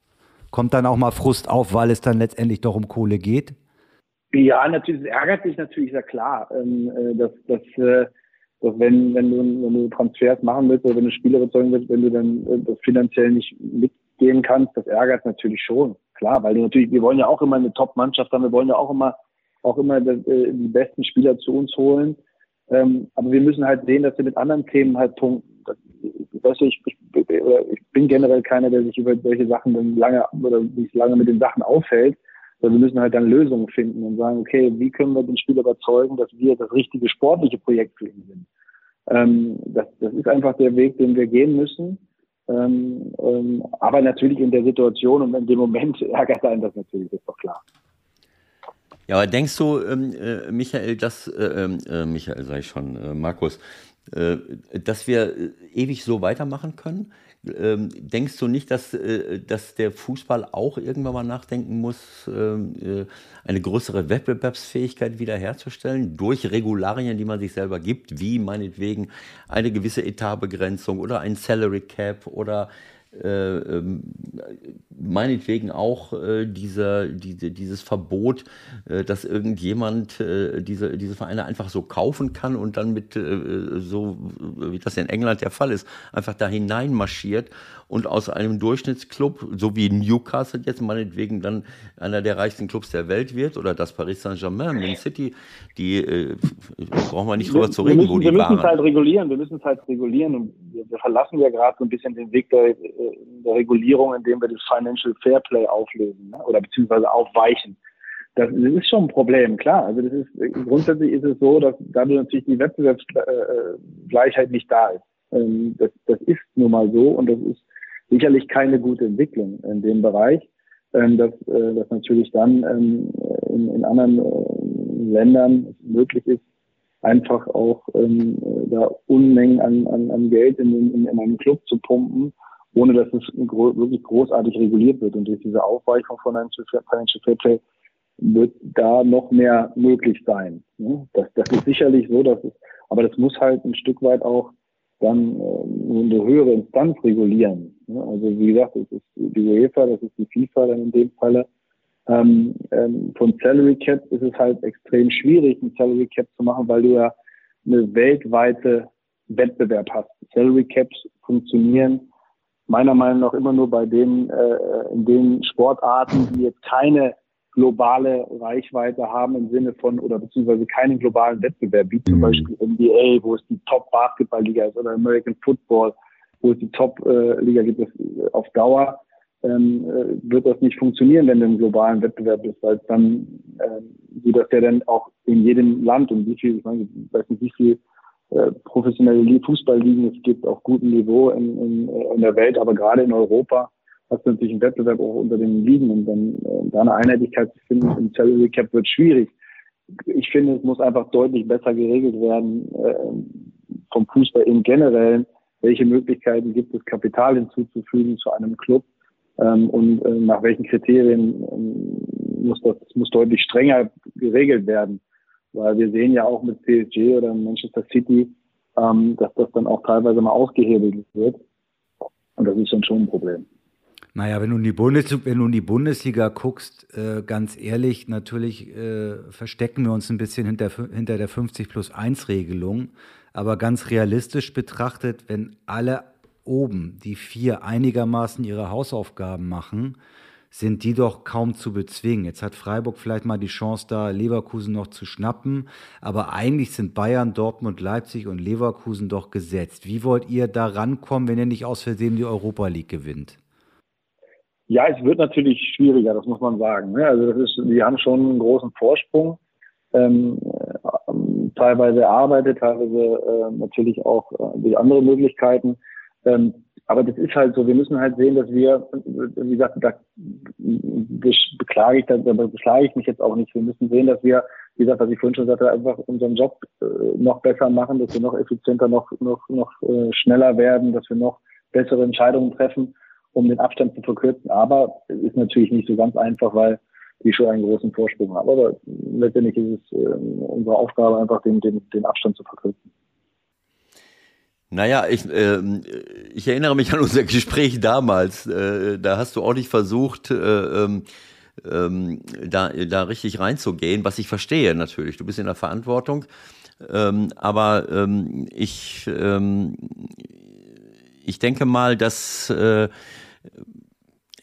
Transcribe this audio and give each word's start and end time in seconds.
Kommt 0.51 0.74
dann 0.74 0.84
auch 0.84 0.97
mal 0.97 1.12
Frust 1.12 1.49
auf, 1.49 1.72
weil 1.72 1.90
es 1.90 2.03
dann 2.03 2.18
letztendlich 2.18 2.61
doch 2.61 2.74
um 2.74 2.88
Kohle 2.88 3.18
geht? 3.18 3.55
Ja, 4.34 4.68
natürlich, 4.68 5.01
es 5.01 5.07
ärgert 5.07 5.47
dich 5.47 5.57
natürlich, 5.57 5.92
sehr 5.92 6.03
klar, 6.03 6.51
ähm, 6.51 6.92
äh, 6.94 7.14
dass, 7.14 7.30
dass, 7.47 7.62
äh, 7.78 8.05
dass 8.61 8.78
wenn, 8.78 9.14
wenn, 9.14 9.30
du, 9.30 9.38
wenn 9.38 9.74
du 9.74 9.88
Transfers 9.88 10.42
machen 10.42 10.68
willst 10.68 10.84
oder 10.84 10.96
wenn 10.96 11.04
du 11.04 11.11
Spieler 11.11 11.38
überzeugen 11.38 11.72
willst, 11.72 11.88
wenn 11.88 12.02
du 12.02 12.11
dann 12.11 12.46
äh, 12.46 12.59
das 12.64 12.78
finanziell 12.82 13.30
nicht 13.30 13.54
mit 13.61 13.92
gehen 14.18 14.42
kannst, 14.42 14.76
das 14.76 14.86
ärgert 14.86 15.26
natürlich 15.26 15.61
schon. 15.62 15.96
Klar, 16.14 16.42
weil 16.42 16.54
du 16.54 16.62
natürlich, 16.62 16.90
wir 16.90 17.02
wollen 17.02 17.18
ja 17.18 17.26
auch 17.26 17.42
immer 17.42 17.57
eine 17.57 17.72
Top-Mannschaft 17.74 18.32
haben, 18.32 18.42
wir 18.42 18.52
wollen 18.52 18.68
ja 18.68 18.76
auch 18.76 18.90
immer, 18.90 19.16
auch 19.62 19.76
immer 19.78 20.00
die, 20.00 20.22
die 20.24 20.68
besten 20.68 21.04
Spieler 21.04 21.36
zu 21.38 21.54
uns 21.54 21.76
holen. 21.76 22.16
Ähm, 22.68 23.09
aber 23.14 23.30
wir 23.30 23.40
müssen 23.40 23.64
halt 23.64 23.84
sehen, 23.86 24.02
dass 24.02 24.16
wir 24.16 24.24
mit 24.24 24.36
anderen 24.36 24.66
Themen 24.66 24.96
halt 24.96 25.16
punkten. 25.16 25.64
Weißt 26.32 26.61
du, 26.61 26.64
ich, 26.66 26.82
ich 26.86 27.82
bin 27.92 28.09
generell 28.09 28.42
keiner, 28.42 28.70
der 28.70 28.84
sich 28.84 28.96
über 28.96 29.16
solche 29.16 29.46
Sachen 29.46 29.74
dann 29.74 29.96
lange 29.96 30.24
oder 30.42 30.62
sich 30.62 30.92
lange 30.94 31.16
mit 31.16 31.28
den 31.28 31.38
Sachen 31.38 31.62
aufhält. 31.62 32.16
Wir 32.61 32.70
müssen 32.70 32.98
halt 32.98 33.14
dann 33.14 33.28
Lösungen 33.28 33.68
finden 33.68 34.02
und 34.02 34.16
sagen, 34.16 34.40
okay, 34.40 34.72
wie 34.76 34.90
können 34.90 35.14
wir 35.14 35.22
den 35.22 35.36
Spieler 35.36 35.61
überzeugen, 35.61 36.16
dass 36.16 36.28
wir 36.32 36.57
das 36.57 36.72
richtige 36.72 37.09
sportliche 37.09 37.59
Projekt 37.59 37.98
für 37.98 38.07
ihn 38.07 38.24
sind. 38.26 38.46
Ähm, 39.09 39.57
das, 39.66 39.86
das 40.00 40.12
ist 40.14 40.26
einfach 40.26 40.57
der 40.57 40.74
Weg, 40.74 40.98
den 40.98 41.14
wir 41.14 41.26
gehen 41.26 41.57
müssen. 41.57 41.98
Ähm, 42.48 43.12
ähm, 43.18 43.64
aber 43.80 44.00
natürlich 44.00 44.38
in 44.38 44.50
der 44.50 44.62
Situation 44.62 45.22
und 45.22 45.34
in 45.34 45.46
dem 45.46 45.59
Moment 45.59 46.00
ärgert 46.12 46.44
einen 46.44 46.62
das 46.62 46.74
natürlich, 46.74 47.12
ist 47.12 47.26
doch 47.26 47.36
klar. 47.38 47.62
Ja, 49.09 49.16
aber 49.16 49.26
denkst 49.26 49.57
du, 49.57 49.80
ähm, 49.82 50.12
äh, 50.12 50.50
Michael, 50.50 50.96
dass, 50.96 51.28
äh, 51.28 51.44
ähm, 51.44 51.78
äh, 51.88 52.07
Michael 52.07 52.44
sage 52.44 52.61
ich 52.61 52.66
schon, 52.66 52.96
äh, 52.96 53.14
Markus, 53.14 53.61
äh, 54.12 54.36
dass 54.72 55.07
wir 55.07 55.36
äh, 55.36 55.50
ewig 55.74 56.04
so 56.04 56.22
weitermachen 56.22 56.74
können? 56.76 57.12
Ähm, 57.59 57.88
denkst 57.94 58.36
du 58.38 58.49
nicht, 58.49 58.70
dass, 58.70 58.92
äh, 58.94 59.40
dass 59.40 59.74
der 59.74 59.92
Fußball 59.92 60.49
auch 60.51 60.78
irgendwann 60.78 61.14
mal 61.14 61.22
nachdenken 61.22 61.80
muss, 61.80 61.99
ähm, 62.26 62.74
äh, 62.82 63.07
eine 63.44 63.61
größere 63.61 64.09
Wettbewerbsfähigkeit 64.09 65.18
wiederherzustellen 65.18 66.16
durch 66.16 66.51
Regularien, 66.51 67.18
die 67.18 67.24
man 67.24 67.38
sich 67.38 67.53
selber 67.53 67.78
gibt, 67.78 68.18
wie 68.18 68.38
meinetwegen 68.38 69.09
eine 69.49 69.70
gewisse 69.70 70.05
Etatbegrenzung 70.05 70.99
oder 70.99 71.20
ein 71.20 71.36
Salary 71.36 71.82
Cap 71.82 72.26
oder 72.26 72.68
äh, 73.23 73.57
ähm, 73.59 74.03
meinetwegen 74.99 75.71
auch 75.71 76.12
äh, 76.12 76.47
dieser, 76.47 77.09
diese, 77.09 77.51
dieses 77.51 77.83
Verbot, 77.83 78.45
äh, 78.87 79.05
dass 79.05 79.25
irgendjemand 79.25 80.21
äh, 80.21 80.62
diese, 80.62 80.97
diese 80.97 81.14
Vereine 81.14 81.45
einfach 81.45 81.69
so 81.69 81.83
kaufen 81.83 82.33
kann 82.33 82.57
und 82.57 82.77
dann 82.77 82.93
mit, 82.93 83.17
äh, 83.17 83.79
so 83.79 84.19
wie 84.57 84.79
das 84.79 84.97
in 84.97 85.09
England 85.09 85.43
der 85.43 85.51
Fall 85.51 85.71
ist, 85.71 85.87
einfach 86.12 86.35
da 86.35 86.49
hineinmarschiert 86.49 87.51
und 87.89 88.07
aus 88.07 88.29
einem 88.29 88.59
Durchschnittsclub, 88.59 89.47
so 89.57 89.77
wie 89.77 89.89
Newcastle 89.91 90.61
jetzt 90.64 90.81
meinetwegen 90.81 91.41
dann 91.41 91.64
einer 91.97 92.23
der 92.23 92.37
reichsten 92.37 92.67
Clubs 92.67 92.91
der 92.91 93.09
Welt 93.09 93.37
wird 93.37 93.57
oder 93.57 93.75
das 93.75 93.93
Paris 93.93 94.23
Saint-Germain, 94.23 94.77
Man 94.81 94.97
City, 94.97 95.35
die 95.79 95.99
äh, 95.99 96.37
brauchen 97.11 97.29
wir 97.29 97.37
nicht 97.37 97.53
drüber 97.53 97.71
zu 97.71 97.83
reden, 97.83 97.99
müssen, 97.99 98.11
wo 98.11 98.19
die 98.19 98.25
Wir 98.27 98.33
müssen 98.33 98.59
es 98.59 98.62
halt 98.62 98.81
regulieren, 98.81 99.31
wir 99.31 99.37
müssen 99.37 99.57
es 99.57 99.64
halt 99.64 99.87
regulieren 99.89 100.35
und 100.35 100.55
wir, 100.89 100.99
verlassen 100.99 101.39
ja 101.39 101.49
gerade 101.49 101.77
so 101.79 101.85
ein 101.85 101.89
bisschen 101.89 102.14
den 102.14 102.31
Weg 102.33 102.51
der, 102.51 102.74
der 102.74 103.55
Regulierung, 103.55 104.14
indem 104.14 104.41
wir 104.41 104.49
das 104.49 104.62
Financial 104.68 105.14
Fairplay 105.22 105.66
auflösen 105.66 106.31
ne? 106.31 106.39
oder 106.47 106.61
beziehungsweise 106.61 107.11
aufweichen. 107.11 107.77
Das, 108.35 108.51
das, 108.51 108.72
ist 108.72 108.89
schon 108.89 109.05
ein 109.05 109.09
Problem, 109.09 109.57
klar. 109.57 109.87
Also 109.87 110.03
das 110.03 110.12
ist 110.12 110.29
grundsätzlich 110.66 111.12
ist 111.12 111.24
es 111.24 111.39
so, 111.39 111.59
dass 111.59 111.74
dadurch 111.79 112.18
natürlich 112.18 112.45
die 112.45 112.59
Wettbewerbsgleichheit 112.59 114.51
nicht 114.51 114.70
da 114.70 114.89
ist. 114.89 115.05
Ähm, 115.33 115.74
das, 115.79 115.91
das 116.07 116.20
ist 116.22 116.41
nun 116.55 116.70
mal 116.70 116.91
so 116.93 117.11
und 117.11 117.31
das 117.31 117.39
ist 117.39 117.62
sicherlich 118.11 118.47
keine 118.49 118.79
gute 118.79 119.07
Entwicklung 119.07 119.59
in 119.64 119.83
dem 119.83 120.03
Bereich, 120.03 120.47
ähm, 120.93 121.16
dass, 121.16 121.33
äh, 121.49 121.74
dass 121.74 121.91
natürlich 121.91 122.31
dann 122.33 122.64
ähm, 122.64 123.11
in, 123.49 123.74
in 123.74 123.85
anderen 123.85 124.18
äh, 124.18 125.12
Ländern 125.12 125.74
möglich 125.81 126.27
ist, 126.27 126.43
einfach 127.03 127.47
auch 127.49 127.82
ähm, 127.94 128.38
da 128.70 128.90
Unmengen 129.07 129.61
an, 129.61 129.86
an, 129.86 130.11
an 130.11 130.30
Geld 130.30 130.59
in, 130.59 130.92
in, 130.92 131.07
in 131.07 131.18
einen 131.18 131.38
Club 131.38 131.61
zu 131.66 131.78
pumpen, 131.78 132.32
ohne 132.74 132.94
dass 132.94 133.09
es 133.12 133.22
gro 133.47 133.76
wirklich 133.76 134.03
großartig 134.03 134.57
reguliert 134.59 135.01
wird. 135.01 135.14
Und 135.14 135.26
durch 135.26 135.40
diese 135.40 135.62
Aufweichung 135.62 136.18
von 136.22 136.34
Financial 136.34 137.20
Fairplay 137.24 137.61
wird 138.18 138.55
da 138.62 139.05
noch 139.05 139.30
mehr 139.30 139.72
möglich 139.76 140.22
sein. 140.26 140.62
Ne? 140.78 141.07
Das, 141.12 141.26
das 141.34 141.51
ist 141.51 141.64
sicherlich 141.64 142.09
so, 142.09 142.22
dass 142.22 142.42
es, 142.44 142.53
aber 142.88 143.03
das 143.03 143.16
muss 143.18 143.38
halt 143.38 143.64
ein 143.64 143.74
Stück 143.74 144.03
weit 144.03 144.22
auch 144.22 144.53
dann 145.01 145.38
äh, 145.38 145.90
eine 145.90 146.24
höhere 146.24 146.53
Instanz 146.53 146.97
regulieren. 147.05 147.78
Ne? 147.86 148.03
Also 148.03 148.38
wie 148.38 148.53
gesagt, 148.53 148.76
das 148.76 148.90
ist 148.90 149.05
die 149.14 149.47
UEFA, 149.47 149.86
das 149.86 150.03
ist 150.03 150.16
die 150.16 150.26
FIFA 150.26 150.66
dann 150.66 150.82
in 150.82 150.92
dem 150.92 151.11
Falle. 151.18 151.47
Ähm, 152.09 152.54
ähm, 152.70 153.12
von 153.16 153.36
Salary 153.42 153.76
Cap 153.76 154.04
ist 154.12 154.22
es 154.22 154.32
halt 154.34 154.62
extrem 154.62 155.11
schwierig, 155.11 155.61
ein 155.62 155.74
Salary 155.76 156.07
Cap 156.07 156.26
zu 156.36 156.44
machen, 156.44 156.68
weil 156.68 156.82
du 156.82 156.88
ja 156.94 157.12
eine 157.66 157.92
weltweite 157.94 158.88
Wettbewerb 159.28 159.88
hast. 159.90 160.09
Salary 160.32 160.64
Caps 160.64 160.96
funktionieren 161.24 162.00
meiner 162.68 162.94
Meinung 162.94 163.20
nach 163.20 163.34
immer 163.34 163.52
nur 163.52 163.68
bei 163.70 163.86
den, 163.86 164.30
äh, 164.30 164.92
in 164.92 165.04
den 165.04 165.44
Sportarten, 165.44 166.28
die 166.34 166.42
jetzt 166.42 166.62
keine 166.62 167.14
globale 167.52 168.26
Reichweite 168.40 169.02
haben 169.02 169.34
im 169.34 169.50
Sinne 169.50 169.72
von 169.74 169.98
oder 169.98 170.18
beziehungsweise 170.18 170.66
keinen 170.66 170.99
globalen 170.99 171.41
Wettbewerb, 171.42 171.91
wie 171.91 172.03
zum 172.04 172.18
mhm. 172.18 172.22
Beispiel 172.22 172.57
NBA, 172.61 173.22
wo 173.22 173.34
es 173.34 173.42
die 173.49 173.58
Top-Basketball-Liga 173.66 174.66
ist 174.66 174.76
oder 174.76 174.91
American 174.91 175.34
Football, 175.42 175.95
wo 176.41 176.53
es 176.53 176.58
die 176.58 176.70
Top-Liga 176.72 177.62
gibt, 177.62 177.80
das 177.80 178.33
auf 178.33 178.46
Dauer 178.50 179.00
ähm, 179.47 179.85
äh, 179.89 180.31
wird 180.31 180.47
das 180.47 180.61
nicht 180.61 180.79
funktionieren, 180.79 181.27
wenn 181.27 181.41
du 181.41 181.47
im 181.47 181.59
globalen 181.59 182.03
Wettbewerb 182.03 182.43
bist, 182.43 182.63
weil 182.63 182.81
dann 182.89 183.27
ähm, 183.61 183.95
du 184.11 184.33
das 184.33 184.47
ja 184.53 184.61
dann 184.61 184.83
auch 184.87 185.11
in 185.25 185.43
jedem 185.43 185.85
Land 185.85 186.11
und 186.11 186.27
wie 186.27 186.37
viel, 186.37 186.59
ich 186.59 186.64
meine, 186.64 186.83
ich 186.83 187.13
weiß 187.13 187.29
nicht, 187.29 187.43
wie 187.43 187.53
viel 187.57 187.79
äh, 188.31 188.51
professionelle 188.64 189.41
Fußballligen 189.41 190.14
es 190.14 190.23
gibt 190.23 190.47
auf 190.47 190.63
gutem 190.63 190.91
Niveau 190.91 191.31
in, 191.31 191.59
in, 191.59 191.89
in 191.89 192.21
der 192.21 192.35
Welt, 192.37 192.59
aber 192.59 192.75
gerade 192.75 193.03
in 193.03 193.13
Europa 193.13 193.71
hast 194.11 194.25
du 194.25 194.31
natürlich 194.31 194.53
einen 194.53 194.63
Wettbewerb 194.63 195.01
auch 195.01 195.14
unter 195.14 195.39
den 195.39 195.64
Ligen 195.64 195.91
und 195.91 196.07
dann 196.07 196.35
äh, 196.35 196.71
da 196.71 196.81
eine 196.81 196.95
Einheitlichkeit 196.95 197.53
zu 197.53 197.59
finden 197.67 197.91
im 197.99 198.13
Salary 198.17 198.49
Cap 198.51 198.73
wird 198.73 198.89
schwierig. 198.89 199.31
Ich 200.07 200.29
finde, 200.31 200.55
es 200.55 200.64
muss 200.64 200.81
einfach 200.81 201.11
deutlich 201.11 201.47
besser 201.47 201.73
geregelt 201.73 202.21
werden 202.21 202.68
äh, 202.75 203.75
vom 203.93 204.07
Fußball 204.07 204.43
im 204.43 204.63
Generellen. 204.63 205.27
Welche 205.61 205.85
Möglichkeiten 205.85 206.53
gibt 206.55 206.75
es, 206.75 206.85
Kapital 206.85 207.37
hinzuzufügen 207.37 208.18
zu 208.18 208.31
einem 208.33 208.57
Club 208.57 208.85
ähm, 209.38 209.71
und 209.71 210.04
äh, 210.04 210.11
nach 210.11 210.42
welchen 210.42 210.64
Kriterien 210.64 211.45
ähm, 211.53 212.46
muss 212.46 212.61
das, 212.63 212.76
muss 212.95 213.11
deutlich 213.11 213.42
strenger 213.42 213.91
geregelt 214.14 214.67
werden, 214.67 215.00
weil 215.53 215.76
wir 215.79 215.91
sehen 215.91 216.13
ja 216.13 216.25
auch 216.25 216.42
mit 216.42 216.63
PSG 216.63 217.17
oder 217.17 217.34
Manchester 217.34 217.84
City, 217.92 218.29
ähm, 218.76 219.17
dass 219.17 219.33
das 219.34 219.50
dann 219.53 219.67
auch 219.67 219.83
teilweise 219.83 220.21
mal 220.21 220.30
ausgehebelt 220.30 221.04
wird 221.14 221.37
und 222.37 222.45
das 222.46 222.57
ist 222.57 222.72
dann 222.72 222.84
schon 222.84 223.03
ein 223.03 223.08
Problem. 223.08 223.46
Naja, 224.14 224.41
wenn 224.41 224.49
du 224.49 224.57
in 224.57 224.63
die, 224.63 224.72
Bundes 224.72 225.26
wenn 225.26 225.38
du 225.38 225.46
in 225.46 225.53
die 225.53 225.61
Bundesliga 225.61 226.29
guckst, 226.29 226.87
äh, 226.96 227.22
ganz 227.22 227.61
ehrlich, 227.61 228.08
natürlich 228.08 228.75
äh, 228.75 229.18
verstecken 229.30 229.84
wir 229.84 229.92
uns 229.92 230.08
ein 230.08 230.17
bisschen 230.17 230.46
hinter, 230.46 230.71
hinter 230.71 231.18
der 231.18 231.29
50 231.29 231.68
plus 231.68 231.91
1 231.91 232.29
Regelung. 232.29 232.88
Aber 233.34 233.58
ganz 233.58 233.91
realistisch 233.91 234.54
betrachtet, 234.54 235.25
wenn 235.29 235.57
alle 235.67 236.04
oben, 236.47 236.99
die 237.03 237.14
vier, 237.14 237.64
einigermaßen 237.64 238.45
ihre 238.45 238.71
Hausaufgaben 238.71 239.49
machen, 239.49 239.97
sind 240.51 240.85
die 240.85 240.95
doch 240.95 241.25
kaum 241.25 241.55
zu 241.55 241.73
bezwingen. 241.73 242.25
Jetzt 242.25 242.43
hat 242.43 242.55
Freiburg 242.55 242.97
vielleicht 242.97 243.27
mal 243.27 243.39
die 243.39 243.47
Chance, 243.47 243.87
da 243.89 244.11
Leverkusen 244.11 244.73
noch 244.73 244.87
zu 244.87 245.05
schnappen, 245.05 245.68
aber 246.01 246.33
eigentlich 246.33 246.71
sind 246.71 246.95
Bayern, 246.95 247.35
Dortmund, 247.35 247.81
Leipzig 247.81 248.27
und 248.27 248.41
Leverkusen 248.41 249.09
doch 249.09 249.31
gesetzt. 249.31 249.87
Wie 249.87 250.03
wollt 250.03 250.31
ihr 250.31 250.49
da 250.49 250.67
rankommen, 250.67 251.29
wenn 251.29 251.39
ihr 251.39 251.47
nicht 251.47 251.67
aus 251.67 251.83
Versehen 251.83 252.17
die 252.17 252.25
Europa 252.25 252.68
League 252.68 252.89
gewinnt? 252.89 253.39
Ja, 254.68 254.87
es 254.89 255.05
wird 255.05 255.18
natürlich 255.18 255.61
schwieriger, 255.77 256.14
das 256.14 256.27
muss 256.27 256.41
man 256.41 256.59
sagen. 256.59 256.93
Ne? 256.93 257.07
Also 257.07 257.33
das 257.33 257.43
ist, 257.43 257.61
die 257.64 257.83
haben 257.83 257.99
schon 257.99 258.21
einen 258.21 258.39
großen 258.39 258.73
Vorsprung, 258.79 259.39
ähm, 259.93 260.39
äh, 260.43 261.51
teilweise 261.55 262.01
erarbeitet, 262.01 262.59
teilweise 262.59 262.99
äh, 262.99 263.53
natürlich 263.59 264.05
auch 264.05 264.33
äh, 264.33 264.59
durch 264.59 264.77
andere 264.77 265.03
Möglichkeiten. 265.03 265.77
Ähm, 266.26 266.54
aber 266.88 267.03
das 267.03 267.16
ist 267.18 267.34
halt 267.34 267.54
so, 267.54 267.66
wir 267.66 267.74
müssen 267.74 267.98
halt 267.98 268.16
sehen, 268.16 268.36
dass 268.36 268.48
wir, 268.48 268.86
wie 269.04 269.57
gesagt, 269.57 269.76
da 269.80 269.92
beklage 270.58 271.98
ich, 271.98 272.07
da 272.07 272.16
beklage 272.16 272.86
ich 272.86 272.94
mich 272.94 273.07
jetzt 273.07 273.20
auch 273.20 273.34
nicht. 273.34 273.53
Wir 273.54 273.62
müssen 273.62 273.88
sehen, 273.88 274.07
dass 274.07 274.22
wir, 274.22 274.44
wie 274.76 274.84
gesagt, 274.84 275.00
was 275.00 275.11
ich 275.11 275.18
vorhin 275.18 275.34
schon 275.34 275.48
sagte, 275.48 275.70
einfach 275.70 275.98
unseren 275.98 276.36
Job 276.36 276.61
äh, 276.80 276.86
noch 277.16 277.40
besser 277.40 277.70
machen, 277.70 277.98
dass 277.98 278.14
wir 278.14 278.20
noch 278.20 278.38
effizienter, 278.38 278.86
noch, 278.86 279.11
noch, 279.18 279.48
noch 279.48 279.72
äh, 279.82 280.12
schneller 280.12 280.57
werden, 280.57 280.92
dass 280.92 281.08
wir 281.11 281.16
noch 281.16 281.40
bessere 281.72 282.04
Entscheidungen 282.04 282.53
treffen 282.53 282.94
um 283.36 283.48
den 283.48 283.61
Abstand 283.61 283.94
zu 283.94 284.00
verkürzen. 284.00 284.50
Aber 284.50 285.03
es 285.08 285.18
ist 285.18 285.36
natürlich 285.36 285.70
nicht 285.70 285.86
so 285.86 285.94
ganz 285.94 286.16
einfach, 286.16 286.54
weil 286.54 286.80
die 287.22 287.34
schon 287.34 287.48
einen 287.48 287.64
großen 287.64 287.92
Vorsprung 287.92 288.34
haben. 288.34 288.48
Aber 288.48 288.76
letztendlich 288.86 289.57
ist 289.58 289.80
es 289.84 289.92
äh, 289.92 290.07
unsere 290.07 290.74
Aufgabe, 290.74 291.18
einfach 291.18 291.42
den, 291.42 291.61
den, 291.61 291.86
den 291.90 292.07
Abstand 292.07 292.36
zu 292.36 292.42
verkürzen. 292.44 292.90
Naja, 294.76 295.07
ich, 295.08 295.24
äh, 295.24 295.58
ich 296.34 296.46
erinnere 296.46 296.76
mich 296.76 296.92
an 296.92 297.00
unser 297.00 297.24
Gespräch 297.24 297.80
damals. 297.80 298.46
Äh, 298.46 298.98
da 298.98 299.16
hast 299.16 299.34
du 299.34 299.42
auch 299.42 299.54
nicht 299.54 299.70
versucht, 299.70 300.30
äh, 300.30 300.34
ähm, 300.34 301.04
ähm, 301.64 302.20
da, 302.44 302.68
da 302.68 303.04
richtig 303.04 303.38
reinzugehen, 303.38 304.04
was 304.04 304.18
ich 304.18 304.28
verstehe 304.28 304.74
natürlich. 304.74 305.16
Du 305.16 305.24
bist 305.24 305.38
in 305.38 305.46
der 305.46 305.54
Verantwortung. 305.54 306.26
Ähm, 306.90 307.28
aber 307.36 307.88
ähm, 307.90 308.48
ich, 308.54 309.07
ähm, 309.07 309.78
ich 311.24 311.38
denke 311.38 311.64
mal, 311.64 311.96
dass 311.96 312.50
äh, 312.50 312.90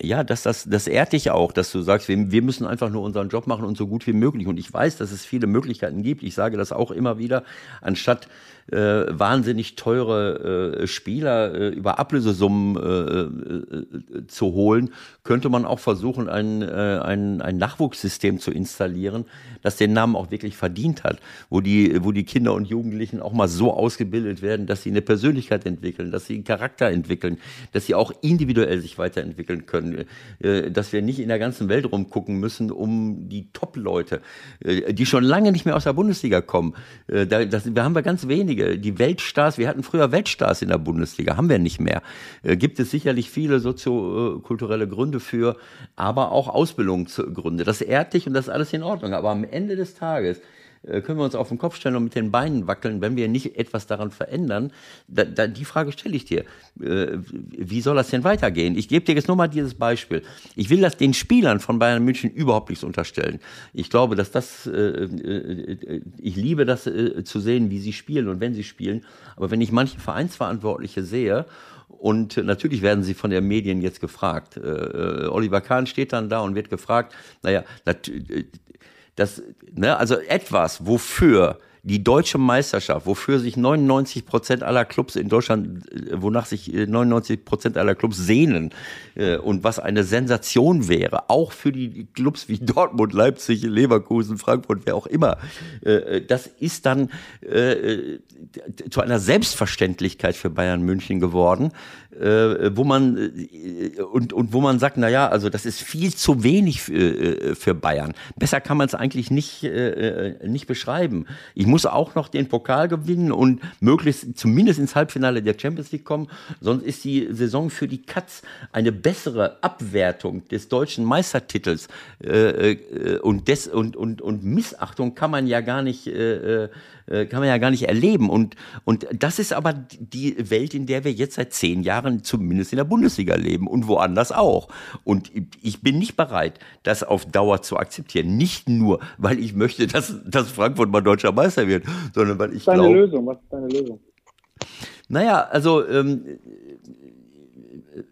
ja, 0.01 0.23
dass 0.23 0.43
das, 0.43 0.65
das 0.65 0.87
ehrt 0.87 1.13
dich 1.13 1.29
auch, 1.31 1.51
dass 1.51 1.71
du 1.71 1.81
sagst, 1.81 2.07
wir, 2.07 2.31
wir 2.31 2.41
müssen 2.41 2.65
einfach 2.65 2.89
nur 2.89 3.03
unseren 3.03 3.29
Job 3.29 3.47
machen 3.47 3.63
und 3.63 3.77
so 3.77 3.87
gut 3.87 4.05
wie 4.05 4.13
möglich. 4.13 4.47
Und 4.47 4.57
ich 4.57 4.71
weiß, 4.71 4.97
dass 4.97 5.11
es 5.11 5.25
viele 5.25 5.47
Möglichkeiten 5.47 6.03
gibt. 6.03 6.23
Ich 6.23 6.33
sage 6.33 6.57
das 6.57 6.71
auch 6.71 6.91
immer 6.91 7.19
wieder, 7.19 7.43
anstatt 7.81 8.27
äh, 8.71 9.05
wahnsinnig 9.09 9.75
teure 9.75 10.81
äh, 10.81 10.87
Spieler 10.87 11.53
äh, 11.53 11.69
über 11.69 11.99
Ablösesummen 11.99 12.77
äh, 12.77 14.17
äh, 14.17 14.27
zu 14.27 14.53
holen, 14.53 14.91
könnte 15.23 15.49
man 15.49 15.65
auch 15.65 15.79
versuchen, 15.79 16.29
ein, 16.29 16.61
äh, 16.61 16.99
ein, 17.03 17.41
ein 17.41 17.57
Nachwuchssystem 17.57 18.39
zu 18.39 18.51
installieren, 18.51 19.25
das 19.61 19.77
den 19.77 19.93
Namen 19.93 20.15
auch 20.15 20.31
wirklich 20.31 20.55
verdient 20.55 21.03
hat, 21.03 21.19
wo 21.49 21.61
die, 21.61 22.03
wo 22.03 22.11
die 22.11 22.23
Kinder 22.23 22.53
und 22.53 22.65
Jugendlichen 22.65 23.21
auch 23.21 23.33
mal 23.33 23.47
so 23.47 23.73
ausgebildet 23.73 24.41
werden, 24.41 24.65
dass 24.65 24.83
sie 24.83 24.89
eine 24.89 25.01
Persönlichkeit 25.01 25.65
entwickeln, 25.65 26.11
dass 26.11 26.25
sie 26.27 26.35
einen 26.35 26.43
Charakter 26.43 26.89
entwickeln, 26.89 27.37
dass 27.71 27.85
sie 27.85 27.95
auch 27.95 28.11
individuell 28.21 28.79
sich 28.81 28.97
weiterentwickeln 28.97 29.65
können, 29.65 30.05
äh, 30.39 30.71
dass 30.71 30.93
wir 30.93 31.01
nicht 31.01 31.19
in 31.19 31.27
der 31.27 31.39
ganzen 31.39 31.69
Welt 31.69 31.91
rumgucken 31.91 32.39
müssen, 32.39 32.71
um 32.71 33.29
die 33.29 33.49
Top-Leute, 33.53 34.21
äh, 34.59 34.93
die 34.93 35.05
schon 35.05 35.23
lange 35.23 35.51
nicht 35.51 35.65
mehr 35.65 35.75
aus 35.75 35.83
der 35.83 35.93
Bundesliga 35.93 36.41
kommen. 36.41 36.75
Äh, 37.07 37.27
da, 37.27 37.45
das, 37.45 37.73
wir 37.73 37.83
haben 37.83 37.95
wir 37.95 38.01
ganz 38.01 38.27
wenige. 38.53 38.77
Die 38.77 38.99
Weltstars, 38.99 39.57
wir 39.57 39.67
hatten 39.67 39.83
früher 39.83 40.11
Weltstars 40.11 40.61
in 40.61 40.69
der 40.69 40.77
Bundesliga, 40.77 41.37
haben 41.37 41.49
wir 41.49 41.59
nicht 41.59 41.79
mehr. 41.79 42.01
Äh, 42.43 42.57
gibt 42.57 42.79
es 42.79 42.91
sicherlich 42.91 43.29
viele 43.29 43.59
soziokulturelle 43.59 44.87
Gründe 44.87 45.19
für, 45.19 45.57
aber 45.95 46.31
auch 46.31 46.47
Ausbildungsgründe. 46.47 47.63
Das 47.63 47.81
ehrt 47.81 48.13
dich 48.13 48.27
und 48.27 48.33
das 48.33 48.47
ist 48.47 48.53
alles 48.53 48.73
in 48.73 48.83
Ordnung. 48.83 49.13
Aber 49.13 49.29
am 49.29 49.43
Ende 49.43 49.75
des 49.75 49.95
Tages 49.95 50.41
können 50.83 51.17
wir 51.17 51.23
uns 51.23 51.35
auf 51.35 51.49
den 51.49 51.57
Kopf 51.57 51.75
stellen 51.75 51.95
und 51.95 52.03
mit 52.03 52.15
den 52.15 52.31
Beinen 52.31 52.67
wackeln, 52.67 53.01
wenn 53.01 53.15
wir 53.15 53.27
nicht 53.27 53.57
etwas 53.57 53.87
daran 53.87 54.11
verändern? 54.11 54.71
Da, 55.07 55.23
da, 55.23 55.47
die 55.47 55.65
Frage 55.65 55.91
stelle 55.91 56.15
ich 56.15 56.25
dir. 56.25 56.41
Äh, 56.81 57.19
wie 57.29 57.81
soll 57.81 57.95
das 57.95 58.09
denn 58.09 58.23
weitergehen? 58.23 58.77
Ich 58.77 58.89
gebe 58.89 59.05
dir 59.05 59.15
jetzt 59.15 59.27
nur 59.27 59.37
mal 59.37 59.47
dieses 59.47 59.75
Beispiel. 59.75 60.23
Ich 60.55 60.69
will 60.69 60.81
das 60.81 60.97
den 60.97 61.13
Spielern 61.13 61.59
von 61.59 61.79
Bayern 61.79 62.03
München 62.03 62.31
überhaupt 62.31 62.69
nichts 62.69 62.83
unterstellen. 62.83 63.39
Ich 63.73 63.89
glaube, 63.89 64.15
dass 64.15 64.31
das, 64.31 64.67
äh, 64.67 64.71
äh, 64.71 66.01
ich 66.17 66.35
liebe 66.35 66.65
das 66.65 66.85
äh, 66.85 67.23
zu 67.23 67.39
sehen, 67.39 67.69
wie 67.69 67.79
sie 67.79 67.93
spielen 67.93 68.27
und 68.27 68.39
wenn 68.41 68.53
sie 68.53 68.63
spielen. 68.63 69.05
Aber 69.35 69.51
wenn 69.51 69.61
ich 69.61 69.71
manche 69.71 69.99
Vereinsverantwortliche 69.99 71.03
sehe, 71.03 71.45
und 71.87 72.35
natürlich 72.35 72.81
werden 72.81 73.03
sie 73.03 73.13
von 73.13 73.29
den 73.29 73.47
Medien 73.47 73.81
jetzt 73.81 74.01
gefragt. 74.01 74.57
Äh, 74.57 75.27
Oliver 75.27 75.61
Kahn 75.61 75.87
steht 75.87 76.11
dann 76.11 76.27
da 76.27 76.41
und 76.41 76.53
wird 76.53 76.69
gefragt, 76.69 77.13
naja, 77.43 77.63
das, 79.15 79.41
ne, 79.71 79.97
also 79.97 80.15
etwas, 80.15 80.85
wofür 80.85 81.59
die 81.85 82.01
deutsche 82.01 82.37
Meisterschaft, 82.37 83.05
wofür 83.05 83.39
sich 83.39 83.57
99 83.57 84.25
Prozent 84.25 84.63
aller 84.63 84.85
Clubs 84.85 85.17
in 85.17 85.27
Deutschland, 85.27 85.91
äh, 85.91 86.21
wonach 86.21 86.45
sich 86.45 86.71
99 86.71 87.39
äh, 87.39 87.43
Prozent 87.43 87.77
aller 87.77 87.93
Clubs 87.93 88.17
sehnen 88.17 88.69
äh, 89.15 89.35
und 89.35 89.65
was 89.65 89.79
eine 89.79 90.05
Sensation 90.05 90.87
wäre, 90.87 91.29
auch 91.29 91.51
für 91.51 91.73
die 91.73 92.07
Clubs 92.13 92.47
wie 92.47 92.57
Dortmund, 92.61 93.11
Leipzig, 93.11 93.63
Leverkusen, 93.63 94.37
Frankfurt, 94.37 94.83
wer 94.85 94.95
auch 94.95 95.07
immer, 95.07 95.37
das 96.27 96.47
ist 96.47 96.85
dann 96.85 97.09
zu 98.89 99.01
einer 99.01 99.19
Selbstverständlichkeit 99.19 100.35
für 100.35 100.49
Bayern 100.49 100.81
München 100.83 101.19
geworden, 101.19 101.71
wo 102.19 102.83
man 102.83 103.31
und, 104.11 104.33
und 104.33 104.53
wo 104.53 104.61
man 104.61 104.79
sagt, 104.79 104.97
na 104.97 105.09
ja, 105.09 105.27
also 105.27 105.49
das 105.49 105.65
ist 105.65 105.81
viel 105.81 106.13
zu 106.13 106.43
wenig 106.43 106.81
für, 106.81 107.55
für 107.55 107.73
Bayern. 107.73 108.13
Besser 108.37 108.61
kann 108.61 108.77
man 108.77 108.87
es 108.87 108.95
eigentlich 108.95 109.31
nicht, 109.31 109.63
nicht 110.43 110.67
beschreiben. 110.67 111.25
Ich 111.55 111.65
muss 111.65 111.85
auch 111.85 112.15
noch 112.15 112.27
den 112.27 112.47
Pokal 112.47 112.87
gewinnen 112.87 113.31
und 113.31 113.61
möglichst 113.79 114.37
zumindest 114.37 114.79
ins 114.79 114.95
Halbfinale 114.95 115.41
der 115.41 115.55
Champions 115.57 115.91
League 115.91 116.05
kommen. 116.05 116.27
Sonst 116.61 116.83
ist 116.83 117.03
die 117.03 117.27
Saison 117.31 117.69
für 117.69 117.87
die 117.87 118.01
Katz 118.03 118.41
eine 118.71 118.91
bessere 118.91 119.57
Abwertung 119.63 120.47
des 120.47 120.69
deutschen 120.69 121.05
Meistertitels 121.05 121.87
äh, 122.23 122.73
äh, 122.73 123.19
und, 123.19 123.47
des, 123.47 123.67
und, 123.67 123.95
und, 123.95 124.21
und 124.21 124.43
Missachtung 124.43 125.15
kann 125.15 125.31
man 125.31 125.47
ja 125.47 125.61
gar 125.61 125.81
nicht 125.81 126.07
äh, 127.07 127.25
kann 127.25 127.39
man 127.39 127.49
ja 127.49 127.57
gar 127.57 127.71
nicht 127.71 127.83
erleben. 127.83 128.29
Und, 128.29 128.55
und 128.85 129.07
das 129.13 129.39
ist 129.39 129.53
aber 129.53 129.73
die 129.73 130.49
Welt, 130.49 130.73
in 130.73 130.85
der 130.85 131.03
wir 131.03 131.11
jetzt 131.11 131.35
seit 131.35 131.53
zehn 131.53 131.83
Jahren 131.83 132.23
zumindest 132.23 132.73
in 132.73 132.77
der 132.77 132.83
Bundesliga 132.83 133.35
leben 133.35 133.67
und 133.67 133.87
woanders 133.87 134.31
auch. 134.31 134.69
Und 135.03 135.31
ich 135.61 135.81
bin 135.81 135.99
nicht 135.99 136.15
bereit, 136.15 136.59
das 136.83 137.03
auf 137.03 137.25
Dauer 137.25 137.61
zu 137.61 137.77
akzeptieren. 137.77 138.37
Nicht 138.37 138.69
nur, 138.69 138.99
weil 139.17 139.39
ich 139.39 139.53
möchte, 139.53 139.87
dass, 139.87 140.15
dass 140.25 140.49
Frankfurt 140.49 140.89
mal 140.89 141.01
deutscher 141.01 141.31
Meister 141.31 141.67
wird, 141.67 141.85
sondern 142.13 142.39
weil 142.39 142.53
ich 142.53 142.63
glaube... 142.63 142.93
Lösung? 142.93 143.25
Was 143.25 143.37
ist 143.37 143.51
deine 143.51 143.67
Lösung? 143.67 143.99
Naja, 145.09 145.41
also 145.41 145.85
ähm, 145.87 146.23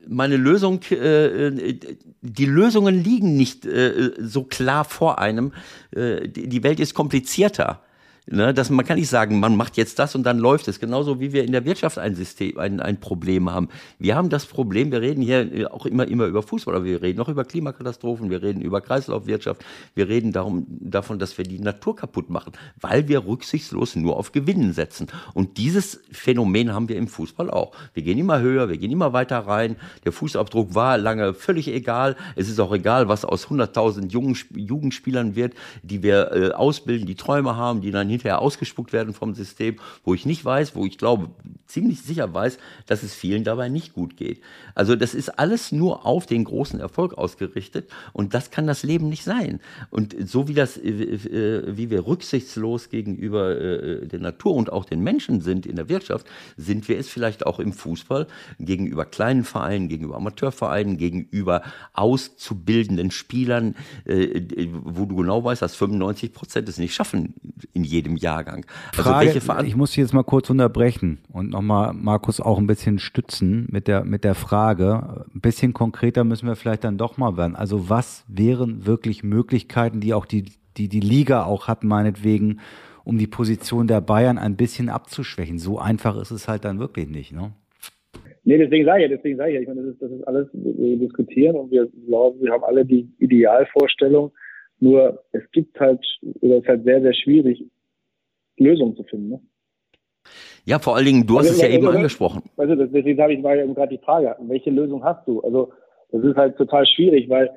meine 0.08 0.38
Lösung, 0.38 0.82
äh, 0.92 1.76
die 2.22 2.46
Lösungen 2.46 3.04
liegen 3.04 3.36
nicht 3.36 3.66
äh, 3.66 4.12
so 4.20 4.44
klar 4.44 4.86
vor 4.86 5.20
einem. 5.20 5.54
Äh, 5.92 6.28
die 6.28 6.64
Welt 6.64 6.80
ist 6.80 6.94
komplizierter. 6.94 7.82
Ne, 8.28 8.54
dass 8.54 8.70
man 8.70 8.86
kann 8.86 9.00
nicht 9.00 9.10
sagen, 9.10 9.40
man 9.40 9.58
macht 9.58 9.78
jetzt 9.78 9.98
das 9.98 10.14
und 10.14 10.24
dann 10.24 10.38
läuft 10.38 10.68
es. 10.68 10.80
Genauso 10.80 11.20
wie 11.20 11.34
wir 11.34 11.44
in 11.44 11.52
der 11.52 11.66
Wirtschaft 11.66 11.98
ein 11.98 12.14
System, 12.14 12.60
ein, 12.60 12.80
ein 12.80 13.00
Problem 13.00 13.50
haben. 13.50 13.68
Wir 13.98 14.16
haben 14.16 14.30
das 14.30 14.46
Problem, 14.46 14.92
wir 14.92 15.02
reden 15.02 15.24
hier 15.24 15.70
auch 15.74 15.88
immer, 15.88 16.08
immer 16.08 16.26
über 16.28 16.44
Fußball, 16.44 16.76
aber 16.76 16.86
wir 16.86 17.02
reden 17.02 17.20
auch 17.20 17.30
über 17.30 17.46
Klimakatastrophen, 17.46 18.30
wir 18.30 18.44
reden 18.44 18.62
über 18.62 18.80
Kreislaufwirtschaft, 18.80 19.66
wir 19.96 20.08
reden 20.08 20.34
darum, 20.34 20.68
davon, 20.70 21.18
dass 21.18 21.36
wir 21.40 21.46
die 21.46 21.60
Natur 21.60 21.96
kaputt 21.96 22.30
machen, 22.30 22.54
weil 22.80 23.08
wir 23.08 23.26
rücksichtslos 23.26 23.96
nur 23.96 24.18
auf 24.18 24.32
Gewinnen 24.32 24.72
setzen. 24.74 25.08
Und 25.34 25.58
dieses 25.58 26.00
Phänomen 26.12 26.76
haben 26.76 26.90
wir 26.90 26.98
im 26.98 27.08
Fußball 27.08 27.50
auch. 27.50 27.72
Wir 27.96 28.04
gehen 28.04 28.20
immer 28.20 28.40
höher, 28.40 28.70
wir 28.70 28.78
gehen 28.78 28.92
immer 28.92 29.14
weiter 29.14 29.40
rein. 29.40 29.78
Der 30.06 30.12
Fußabdruck 30.12 30.76
war 30.76 31.00
lange 31.00 31.34
völlig 31.34 31.68
egal. 31.70 32.16
Es 32.36 32.50
ist 32.50 32.60
auch 32.60 32.72
egal, 32.72 33.08
was 33.08 33.26
aus 33.26 33.48
100.000 33.48 34.12
Jugendspielern 34.12 35.36
wird, 35.36 35.56
die 35.82 36.04
wir 36.04 36.32
äh, 36.32 36.52
ausbilden, 36.52 37.08
die 37.08 37.16
Träume 37.16 37.56
haben, 37.56 37.82
die 37.82 37.90
dann 37.90 38.12
hinterher 38.22 38.40
ausgespuckt 38.40 38.94
werden 38.94 39.14
vom 39.14 39.34
System, 39.34 39.78
wo 40.04 40.14
ich 40.14 40.26
nicht 40.26 40.46
weiß, 40.46 40.76
wo 40.76 40.86
ich 40.86 40.98
glaube, 40.98 41.30
ziemlich 41.66 42.02
sicher 42.02 42.34
weiß, 42.34 42.58
dass 42.86 43.04
es 43.04 43.14
vielen 43.14 43.44
dabei 43.44 43.70
nicht 43.70 43.94
gut 43.94 44.18
geht. 44.18 44.42
Also 44.76 44.96
das 44.96 45.14
ist 45.14 45.40
alles 45.40 45.72
nur 45.72 46.06
auf 46.06 46.26
den 46.26 46.44
großen 46.44 46.80
Erfolg 46.80 47.18
ausgerichtet 47.18 47.90
und 48.14 48.34
das 48.34 48.52
kann 48.52 48.68
das 48.68 48.84
Leben 48.84 49.10
nicht 49.10 49.24
sein. 49.24 49.60
Und 49.90 50.16
so 50.28 50.48
wie 50.48 50.54
das, 50.54 50.78
äh, 50.78 50.90
äh, 50.90 51.78
wie 51.78 51.90
wir 51.90 52.06
rücksichtslos 52.06 52.90
gegenüber 52.90 53.60
äh, 53.60 54.08
der 54.08 54.20
Natur 54.20 54.54
und 54.56 54.72
auch 54.72 54.86
den 54.86 55.02
Menschen 55.02 55.42
sind 55.42 55.66
in 55.66 55.76
der 55.76 55.90
Wirtschaft, 55.90 56.28
sind 56.58 56.88
wir 56.88 56.98
es 56.98 57.10
vielleicht 57.10 57.46
auch 57.46 57.60
im 57.60 57.74
Fußball 57.74 58.28
gegenüber 58.60 59.06
kleinen 59.06 59.44
Vereinen, 59.44 59.88
gegenüber 59.88 60.18
Amateurvereinen, 60.18 60.98
gegenüber 60.98 61.64
auszubildenden 61.94 63.12
Spielern, 63.12 63.76
wo 64.06 65.06
du 65.06 65.16
genau 65.16 65.44
weißt, 65.44 65.62
dass 65.62 65.76
95 65.76 66.34
Prozent 66.34 66.70
es 66.70 66.78
nicht 66.78 66.94
schaffen 66.94 67.34
in 67.74 67.84
jedem 67.84 68.01
Jahrgang. 68.10 68.66
Also 68.92 69.10
Frage, 69.10 69.34
welche 69.34 69.68
ich 69.68 69.76
muss 69.76 69.96
jetzt 69.96 70.14
mal 70.14 70.24
kurz 70.24 70.50
unterbrechen 70.50 71.20
und 71.32 71.50
nochmal 71.50 71.94
Markus 71.94 72.42
auch 72.42 72.58
ein 72.58 72.68
bisschen 72.68 73.00
stützen 73.00 73.68
mit 73.72 73.88
der, 73.88 74.04
mit 74.04 74.24
der 74.24 74.36
Frage. 74.36 75.26
Ein 75.34 75.42
bisschen 75.42 75.74
konkreter 75.74 76.24
müssen 76.24 76.48
wir 76.48 76.56
vielleicht 76.56 76.84
dann 76.84 76.98
doch 76.98 77.18
mal 77.18 77.38
werden. 77.38 77.56
Also 77.56 77.90
was 77.90 78.26
wären 78.28 78.86
wirklich 78.86 79.24
Möglichkeiten, 79.24 80.00
die 80.00 80.14
auch 80.14 80.26
die, 80.26 80.46
die, 80.78 80.88
die 80.88 81.00
Liga 81.00 81.44
auch 81.44 81.68
hat, 81.68 81.84
meinetwegen, 81.84 82.60
um 83.04 83.18
die 83.18 83.28
Position 83.28 83.88
der 83.88 84.02
Bayern 84.02 84.38
ein 84.38 84.56
bisschen 84.56 84.90
abzuschwächen? 84.90 85.60
So 85.60 85.80
einfach 85.80 86.20
ist 86.20 86.32
es 86.32 86.48
halt 86.48 86.66
dann 86.66 86.80
wirklich 86.80 87.08
nicht, 87.08 87.32
ne? 87.32 87.52
Nee, 88.44 88.58
deswegen 88.58 88.86
sage 88.86 89.04
ich 89.04 89.10
ja, 89.10 89.16
deswegen 89.16 89.38
sage 89.38 89.52
ich 89.52 89.56
ja, 89.56 89.62
ich 89.62 89.68
meine, 89.68 89.82
das 89.82 89.94
ist, 89.94 90.02
das 90.02 90.12
ist 90.12 90.28
alles, 90.28 90.48
wir 90.54 90.98
diskutieren 90.98 91.56
und 91.56 91.70
wir 91.70 91.88
glauben, 92.08 92.42
wir 92.42 92.52
haben 92.52 92.64
alle 92.64 92.84
die 92.84 93.08
Idealvorstellung. 93.20 94.32
Nur 94.80 95.24
es 95.32 95.44
gibt 95.52 95.80
halt, 95.80 96.04
oder 96.42 96.56
es 96.56 96.64
ist 96.64 96.70
halt 96.70 96.84
sehr, 96.84 97.02
sehr 97.02 97.14
schwierig, 97.14 97.64
Lösungen 98.64 98.96
zu 98.96 99.04
finden. 99.04 99.30
Ne? 99.30 99.42
Ja, 100.66 100.80
vor 100.80 100.96
allen 100.96 101.06
Dingen, 101.06 101.26
du 101.26 101.40
hast 101.40 101.50
also, 101.50 101.62
es 101.62 101.68
ja 101.68 101.76
eben 101.76 101.88
angesprochen. 101.88 102.44
Also 102.58 102.76
deswegen 102.76 103.22
habe 103.22 103.34
ich 103.34 103.42
mal 103.42 103.58
gerade 103.74 103.98
die 103.98 104.04
Frage, 104.04 104.36
welche 104.42 104.70
Lösung 104.70 105.04
hast 105.04 105.28
du? 105.28 105.42
Also 105.42 105.72
das 106.12 106.24
ist 106.24 106.36
halt 106.36 106.58
total 106.58 106.86
schwierig, 106.86 107.30
weil 107.30 107.50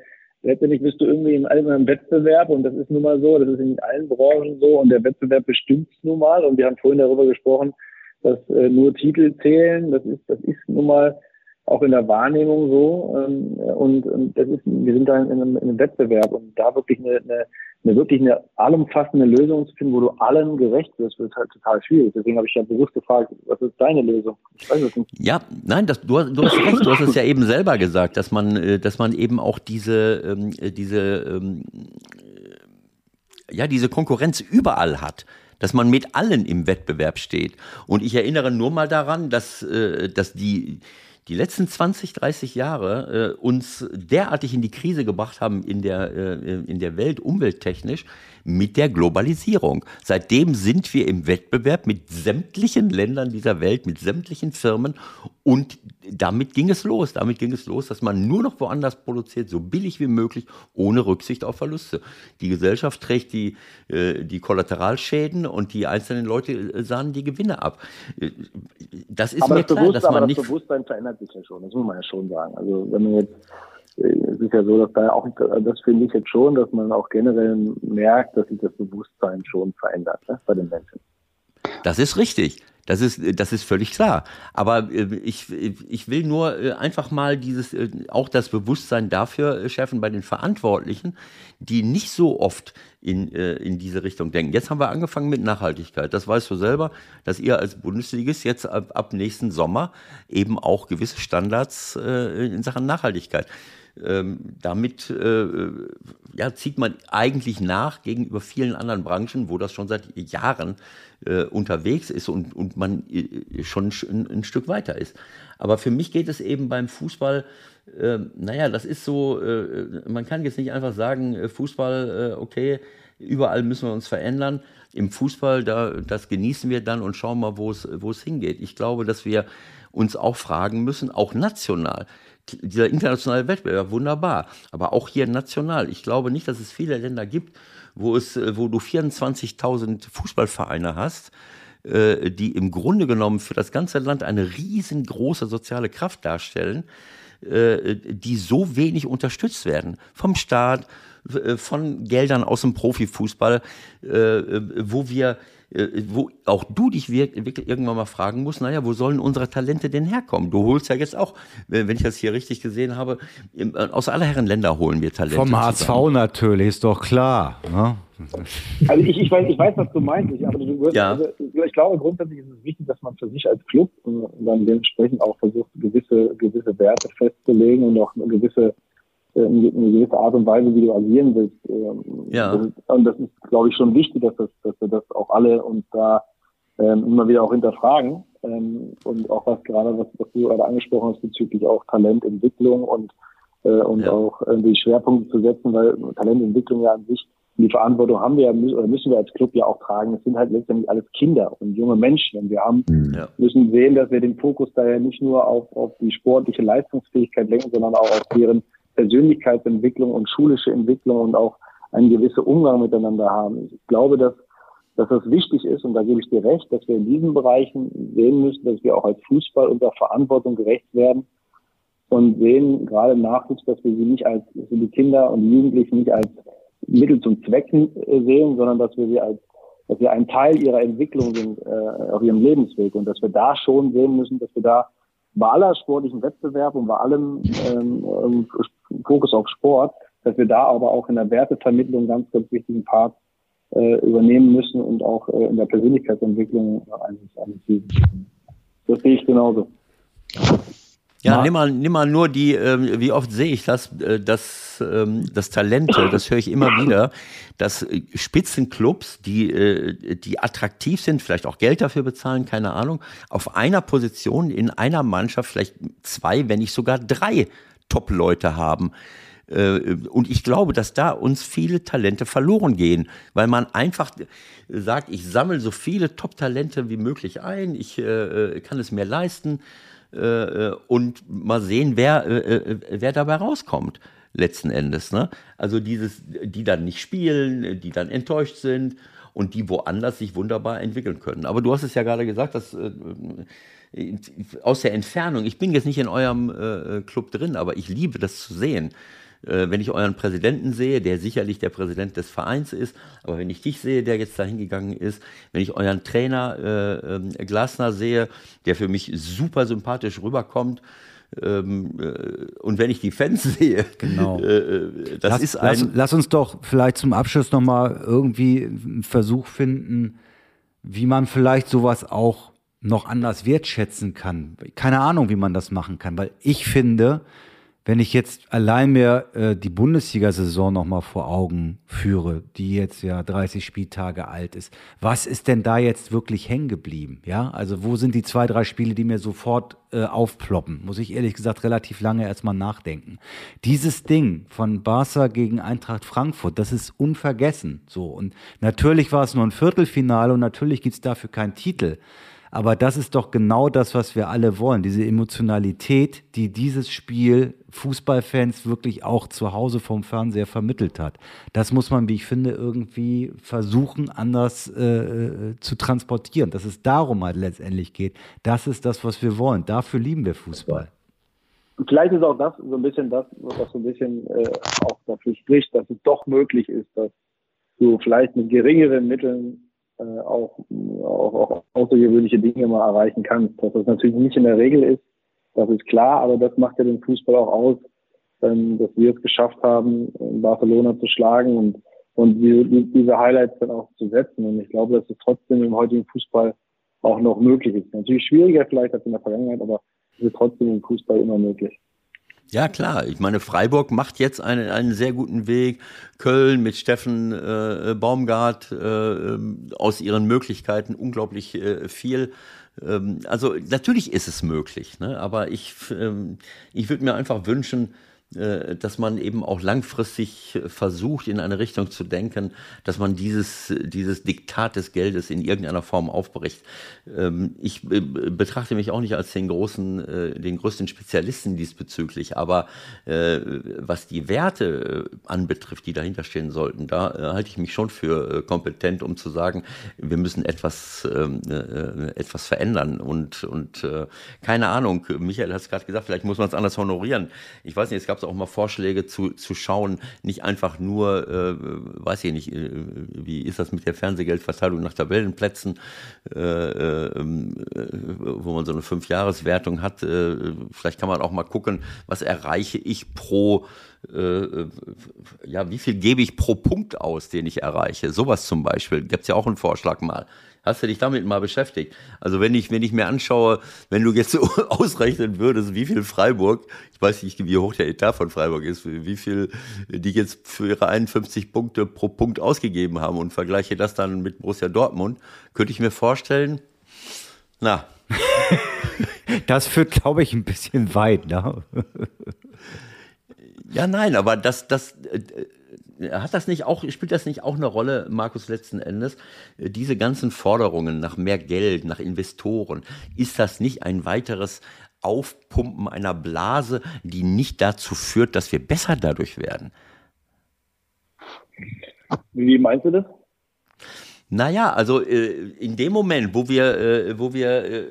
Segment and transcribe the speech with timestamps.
[0.43, 3.61] letztendlich bist du irgendwie in einem Wettbewerb und das ist nun mal so, das ist
[3.61, 6.99] in allen Branchen so und der Wettbewerb bestimmt es nun mal und wir haben vorhin
[6.99, 7.75] darüber gesprochen,
[8.23, 11.19] dass äh, nur Titel zählen, das ist, das ist nun mal
[11.67, 13.15] auch in der Wahrnehmung so.
[13.17, 16.75] Ähm, und, und das ist, wir sind da in einem, in einem Wettbewerb und da
[16.75, 17.47] wirklich eine, eine,
[17.85, 21.83] eine wirklich eine allumfassende Lösung zu finden, wo du allen gerecht wirst, wird halt total
[21.83, 22.13] schwierig.
[22.15, 24.37] Deswegen habe ich ja bewusst gefragt, was ist deine Lösung?
[24.57, 25.11] Ich weiß es nicht.
[25.19, 28.33] Ja, nein, das, du, du hast recht, du hast es ja eben selber gesagt, dass
[28.33, 31.65] man, äh, dass man eben auch diese, ähm, äh, diese, ähm,
[33.51, 35.27] ja, diese Konkurrenz überall hat
[35.61, 37.55] dass man mit allen im Wettbewerb steht.
[37.87, 40.81] Und ich erinnere nur mal daran, dass, äh, dass die,
[41.29, 46.13] die letzten 20, 30 Jahre äh, uns derartig in die Krise gebracht haben in der,
[46.15, 46.35] äh,
[46.67, 48.05] in der Welt umwelttechnisch,
[48.45, 49.85] mit der Globalisierung.
[50.05, 54.95] Seitdem sind wir im Wettbewerb mit sämtlichen Ländern dieser Welt, mit sämtlichen Firmen
[55.43, 55.79] und
[56.11, 57.13] damit ging es los.
[57.13, 61.07] Damit ging es los, dass man nur noch woanders produziert, so billig wie möglich, ohne
[61.07, 62.01] Rücksicht auf Verluste.
[62.41, 63.57] Die Gesellschaft trägt die,
[63.89, 67.79] äh, die Kollateralschäden und die einzelnen Leute äh, sahen die Gewinne ab.
[68.21, 68.31] Äh,
[69.09, 70.39] das ist aber mir das klar, dass man aber nicht.
[70.39, 72.55] Das Bewusstsein verändert sich ja schon, das muss man ja schon sagen.
[72.57, 73.35] Also wenn man jetzt
[73.97, 77.09] es ist ja so, dass da auch, das finde ich jetzt schon, dass man auch
[77.09, 81.01] generell merkt, dass sich das Bewusstsein schon verändert ne, bei den Menschen.
[81.85, 82.63] Das ist richtig.
[82.87, 84.25] Das ist, das ist völlig klar.
[84.53, 89.67] Aber äh, ich, ich will nur äh, einfach mal dieses, äh, auch das Bewusstsein dafür
[89.71, 91.17] schärfen bei den Verantwortlichen,
[91.61, 94.53] die nicht so oft in, in diese Richtung denken.
[94.53, 96.13] Jetzt haben wir angefangen mit Nachhaltigkeit.
[96.13, 96.91] Das weißt du selber,
[97.25, 99.93] dass ihr als Bundesligist jetzt ab, ab nächsten Sommer
[100.29, 103.47] eben auch gewisse Standards in Sachen Nachhaltigkeit
[104.03, 105.47] ähm, damit äh,
[106.37, 110.77] ja, zieht man eigentlich nach gegenüber vielen anderen Branchen, wo das schon seit Jahren
[111.25, 115.17] äh, unterwegs ist und, und man äh, schon ein, ein, Stück weiter ist.
[115.59, 117.45] Aber für mich geht es eben beim Fußball,
[117.99, 122.81] äh, naja, das ist so, äh, man kann jetzt nicht einfach sagen, äh, Fußball, okay,
[123.19, 124.61] überall müssen wir uns verändern.
[124.93, 128.61] Im Fußball, da, das genießen wir dann und schauen mal, wo es, wo es hingeht.
[128.61, 129.45] Ich glaube, dass wir
[129.93, 132.07] uns auch fragen müssen, auch national,
[132.53, 134.47] dieser internationale Wettbewerb, wunderbar.
[134.71, 135.89] Aber auch hier national.
[135.89, 137.57] Ich glaube nicht, dass es viele Länder gibt,
[137.95, 141.31] wo, es, äh, wo du 24.000 Fußballvereine hast,
[141.85, 146.85] äh, die im Grunde genommen für das ganze Land eine riesengroße soziale Kraft darstellen,
[147.43, 149.97] äh, die so wenig unterstützt werden.
[150.13, 150.87] Vom Staat,
[151.57, 153.63] von Geldern aus dem Profifußball,
[154.03, 155.39] wo wir
[156.09, 160.05] wo auch du dich wirklich irgendwann mal fragen musst, naja, wo sollen unsere Talente denn
[160.05, 160.51] herkommen?
[160.51, 161.35] Du holst ja jetzt auch,
[161.67, 163.19] wenn ich das hier richtig gesehen habe,
[163.57, 165.37] äh, aus aller Herren Länder holen wir Talente.
[165.37, 167.61] Vom HSV natürlich, ist doch klar.
[167.73, 167.97] Ne?
[168.87, 171.13] Also ich, ich, weiß, ich weiß, was du meinst, aber du wirst, ja.
[171.13, 174.65] also, ich glaube grundsätzlich ist es wichtig, dass man für sich als Club und dann
[174.67, 178.73] dementsprechend auch versucht, gewisse, gewisse Werte festzulegen und auch eine gewisse äh,
[179.35, 181.57] eine gewisse Art und Weise, wie du agieren willst.
[181.69, 182.53] Ähm, ja.
[182.87, 185.85] Und das ist, glaube ich, schon wichtig, dass, das, dass wir das auch alle uns
[185.93, 186.23] da
[186.79, 188.25] ähm, immer wieder auch hinterfragen.
[188.43, 193.13] Ähm, und auch was gerade, was, was du gerade angesprochen hast, bezüglich auch Talententwicklung und,
[193.65, 194.13] äh, und ja.
[194.13, 198.47] auch äh, die Schwerpunkte zu setzen, weil Talententwicklung ja an sich, die Verantwortung haben wir
[198.47, 200.15] ja, oder müssen wir als Club ja auch tragen.
[200.15, 202.41] Es sind halt letztendlich alles Kinder und junge Menschen.
[202.41, 202.85] Und wir haben,
[203.15, 203.29] ja.
[203.39, 207.49] müssen sehen, dass wir den Fokus da ja nicht nur auf, auf die sportliche Leistungsfähigkeit
[207.49, 211.57] lenken, sondern auch auf deren Persönlichkeitsentwicklung und schulische Entwicklung und auch
[211.93, 213.69] einen gewissen Umgang miteinander haben.
[213.73, 214.35] Ich glaube, dass,
[214.97, 217.91] dass das wichtig ist, und da gebe ich dir recht, dass wir in diesen Bereichen
[218.15, 221.27] sehen müssen, dass wir auch als Fußball unserer Verantwortung gerecht werden
[222.09, 225.99] und sehen gerade im Nachwuchs, dass wir sie nicht als, für die Kinder und Jugendlichen
[225.99, 226.29] nicht als
[226.87, 229.41] Mittel zum Zwecken äh, sehen, sondern dass wir sie als
[229.89, 233.55] dass wir ein Teil ihrer Entwicklung sind äh, auf ihrem Lebensweg und dass wir da
[233.55, 234.89] schon sehen müssen, dass wir da
[235.35, 238.47] bei aller sportlichen Wettbewerb und bei allem ähm,
[239.05, 243.15] Fokus auf Sport, dass wir da aber auch in der Wertevermittlung ganz, ganz wichtigen Part
[243.71, 247.59] äh, übernehmen müssen und auch äh, in der Persönlichkeitsentwicklung eines, eines
[248.87, 249.69] Das sehe ich genauso.
[251.25, 254.81] Ja, nimm mal, nimm mal nur die, äh, wie oft sehe ich das, äh, das,
[254.81, 257.11] ähm, das Talente, das höre ich immer wieder,
[257.57, 263.01] dass äh, Spitzenclubs, die, äh, die attraktiv sind, vielleicht auch Geld dafür bezahlen, keine Ahnung,
[263.31, 267.49] auf einer Position in einer Mannschaft vielleicht zwei, wenn nicht sogar drei
[267.89, 268.93] Top-Leute haben.
[269.47, 274.11] Äh, und ich glaube, dass da uns viele Talente verloren gehen, weil man einfach
[274.69, 279.61] sagt, ich sammle so viele Top-Talente wie möglich ein, ich äh, kann es mir leisten
[280.15, 284.01] äh, äh, und mal sehen, wer, äh, äh, wer dabei rauskommt
[284.33, 285.13] letzten Endes.
[285.13, 285.31] Ne?
[285.57, 288.97] Also dieses, die dann nicht spielen, die dann enttäuscht sind
[289.33, 291.47] und die woanders sich wunderbar entwickeln können.
[291.47, 292.91] Aber du hast es ja gerade gesagt, dass äh,
[294.63, 298.19] aus der Entfernung, ich bin jetzt nicht in eurem äh, Club drin, aber ich liebe
[298.19, 298.91] das zu sehen
[299.47, 303.51] äh, wenn ich euren Präsidenten sehe, der sicherlich der Präsident des Vereins ist, aber wenn
[303.51, 305.23] ich dich sehe, der jetzt dahin gegangen ist,
[305.53, 308.29] wenn ich euren Trainer äh, äh, Glasner sehe,
[308.67, 310.83] der für mich super sympathisch rüberkommt,
[311.43, 314.39] ähm, äh, und wenn ich die Fans sehe, genau.
[314.41, 315.79] Äh, äh, das lass, ist ein.
[315.79, 320.19] Lass, lass, uns doch vielleicht zum Abschluss nochmal irgendwie einen Versuch finden,
[320.83, 324.57] wie man vielleicht sowas auch noch anders wertschätzen kann.
[324.75, 327.23] Keine Ahnung, wie man das machen kann, weil ich finde,
[327.85, 333.23] wenn ich jetzt allein mir äh, die Bundesliga-Saison nochmal vor Augen führe, die jetzt ja
[333.23, 337.21] 30 Spieltage alt ist, was ist denn da jetzt wirklich hängen geblieben?
[337.27, 340.81] Ja, also wo sind die zwei, drei Spiele, die mir sofort äh, aufploppen?
[340.85, 343.19] Muss ich ehrlich gesagt relativ lange erstmal nachdenken.
[343.65, 347.83] Dieses Ding von Barca gegen Eintracht Frankfurt, das ist unvergessen.
[347.87, 351.99] So und natürlich war es nur ein Viertelfinale und natürlich gibt's dafür keinen Titel.
[352.55, 354.85] Aber das ist doch genau das, was wir alle wollen.
[354.85, 361.19] Diese Emotionalität, die dieses Spiel Fußballfans wirklich auch zu Hause vom Fernseher vermittelt hat.
[361.53, 366.51] Das muss man, wie ich finde, irgendwie versuchen, anders äh, äh, zu transportieren.
[366.51, 368.15] Dass es darum halt letztendlich geht.
[368.43, 369.65] Das ist das, was wir wollen.
[369.67, 370.89] Dafür lieben wir Fußball.
[371.89, 374.49] Vielleicht ist auch das so ein bisschen das, was so ein bisschen äh,
[374.85, 377.11] auch dafür spricht, dass es doch möglich ist, dass
[377.81, 380.59] du vielleicht mit geringeren Mitteln äh, auch,
[381.03, 383.61] auch, auch außergewöhnliche Dinge mal erreichen kannst.
[383.61, 385.03] Dass das natürlich nicht in der Regel ist,
[385.55, 387.79] das ist klar, aber das macht ja den Fußball auch aus,
[388.43, 391.83] ähm, dass wir es geschafft haben, in Barcelona zu schlagen und,
[392.15, 394.45] und die, die, diese Highlights dann auch zu setzen.
[394.45, 396.55] Und ich glaube, dass es trotzdem im heutigen Fußball
[397.03, 397.95] auch noch möglich ist.
[397.95, 399.81] Natürlich schwieriger vielleicht als in der Vergangenheit, aber
[400.19, 401.79] es ist trotzdem im Fußball immer möglich.
[402.51, 403.07] Ja, klar.
[403.07, 405.81] Ich meine, Freiburg macht jetzt einen, einen sehr guten Weg.
[406.19, 412.33] Köln mit Steffen äh, Baumgart äh, ähm, aus ihren Möglichkeiten unglaublich äh, viel.
[412.83, 415.19] Ähm, also natürlich ist es möglich, ne?
[415.19, 416.39] aber ich, ähm,
[416.73, 417.95] ich würde mir einfach wünschen,
[418.35, 422.53] dass man eben auch langfristig versucht, in eine Richtung zu denken,
[422.85, 426.63] dass man dieses, dieses Diktat des Geldes in irgendeiner Form aufbricht.
[427.17, 432.37] Ähm, ich äh, betrachte mich auch nicht als den großen, äh, den größten Spezialisten diesbezüglich,
[432.37, 432.67] aber
[433.07, 439.03] was die Werte anbetrifft, die dahinter stehen sollten, da halte ich mich schon für kompetent,
[439.03, 439.63] um zu sagen,
[439.99, 441.43] wir müssen etwas, ähm,
[442.15, 443.87] etwas verändern und, und
[444.41, 447.31] keine Ahnung, Michael hat es gerade gesagt, vielleicht muss man es anders honorieren.
[447.63, 451.55] Ich weiß nicht, es gab auch mal Vorschläge zu, zu schauen, nicht einfach nur, äh,
[451.59, 452.71] weiß ich nicht, äh,
[453.13, 455.79] wie ist das mit der Fernsehgeldverteilung nach Tabellenplätzen,
[456.35, 460.03] äh, ähm, äh, wo man so eine Fünfjahreswertung hat.
[460.03, 460.37] Äh,
[460.73, 463.67] vielleicht kann man auch mal gucken, was erreiche ich pro
[464.13, 464.67] äh,
[465.47, 468.13] ja, wie viel gebe ich pro Punkt aus, den ich erreiche?
[468.13, 469.03] Sowas zum Beispiel.
[469.03, 470.27] Gibt es ja auch einen Vorschlag mal.
[470.65, 471.95] Hast du dich damit mal beschäftigt?
[472.21, 473.61] Also wenn ich, wenn ich mir anschaue,
[473.91, 477.87] wenn du jetzt so ausrechnen würdest, wie viel Freiburg, ich weiß nicht, wie hoch der
[477.87, 479.51] Etat von Freiburg ist, wie viel
[479.89, 484.39] die jetzt für ihre 51 Punkte pro Punkt ausgegeben haben und vergleiche das dann mit
[484.39, 485.19] Borussia Dortmund,
[485.53, 486.63] könnte ich mir vorstellen,
[487.61, 487.87] na.
[489.47, 491.63] das führt, glaube ich, ein bisschen weit, ne?
[493.71, 495.21] ja, nein, aber das, das, äh,
[496.11, 499.17] hat das nicht auch, spielt das nicht auch eine Rolle, Markus, letzten Endes?
[499.59, 502.83] Diese ganzen Forderungen nach mehr Geld, nach Investoren,
[503.17, 504.61] ist das nicht ein weiteres
[505.01, 509.73] Aufpumpen einer Blase, die nicht dazu führt, dass wir besser dadurch werden?
[512.33, 513.05] Wie meinst du das?
[514.31, 517.87] Naja, also äh, in dem Moment, wo wir, äh, wo wir, äh,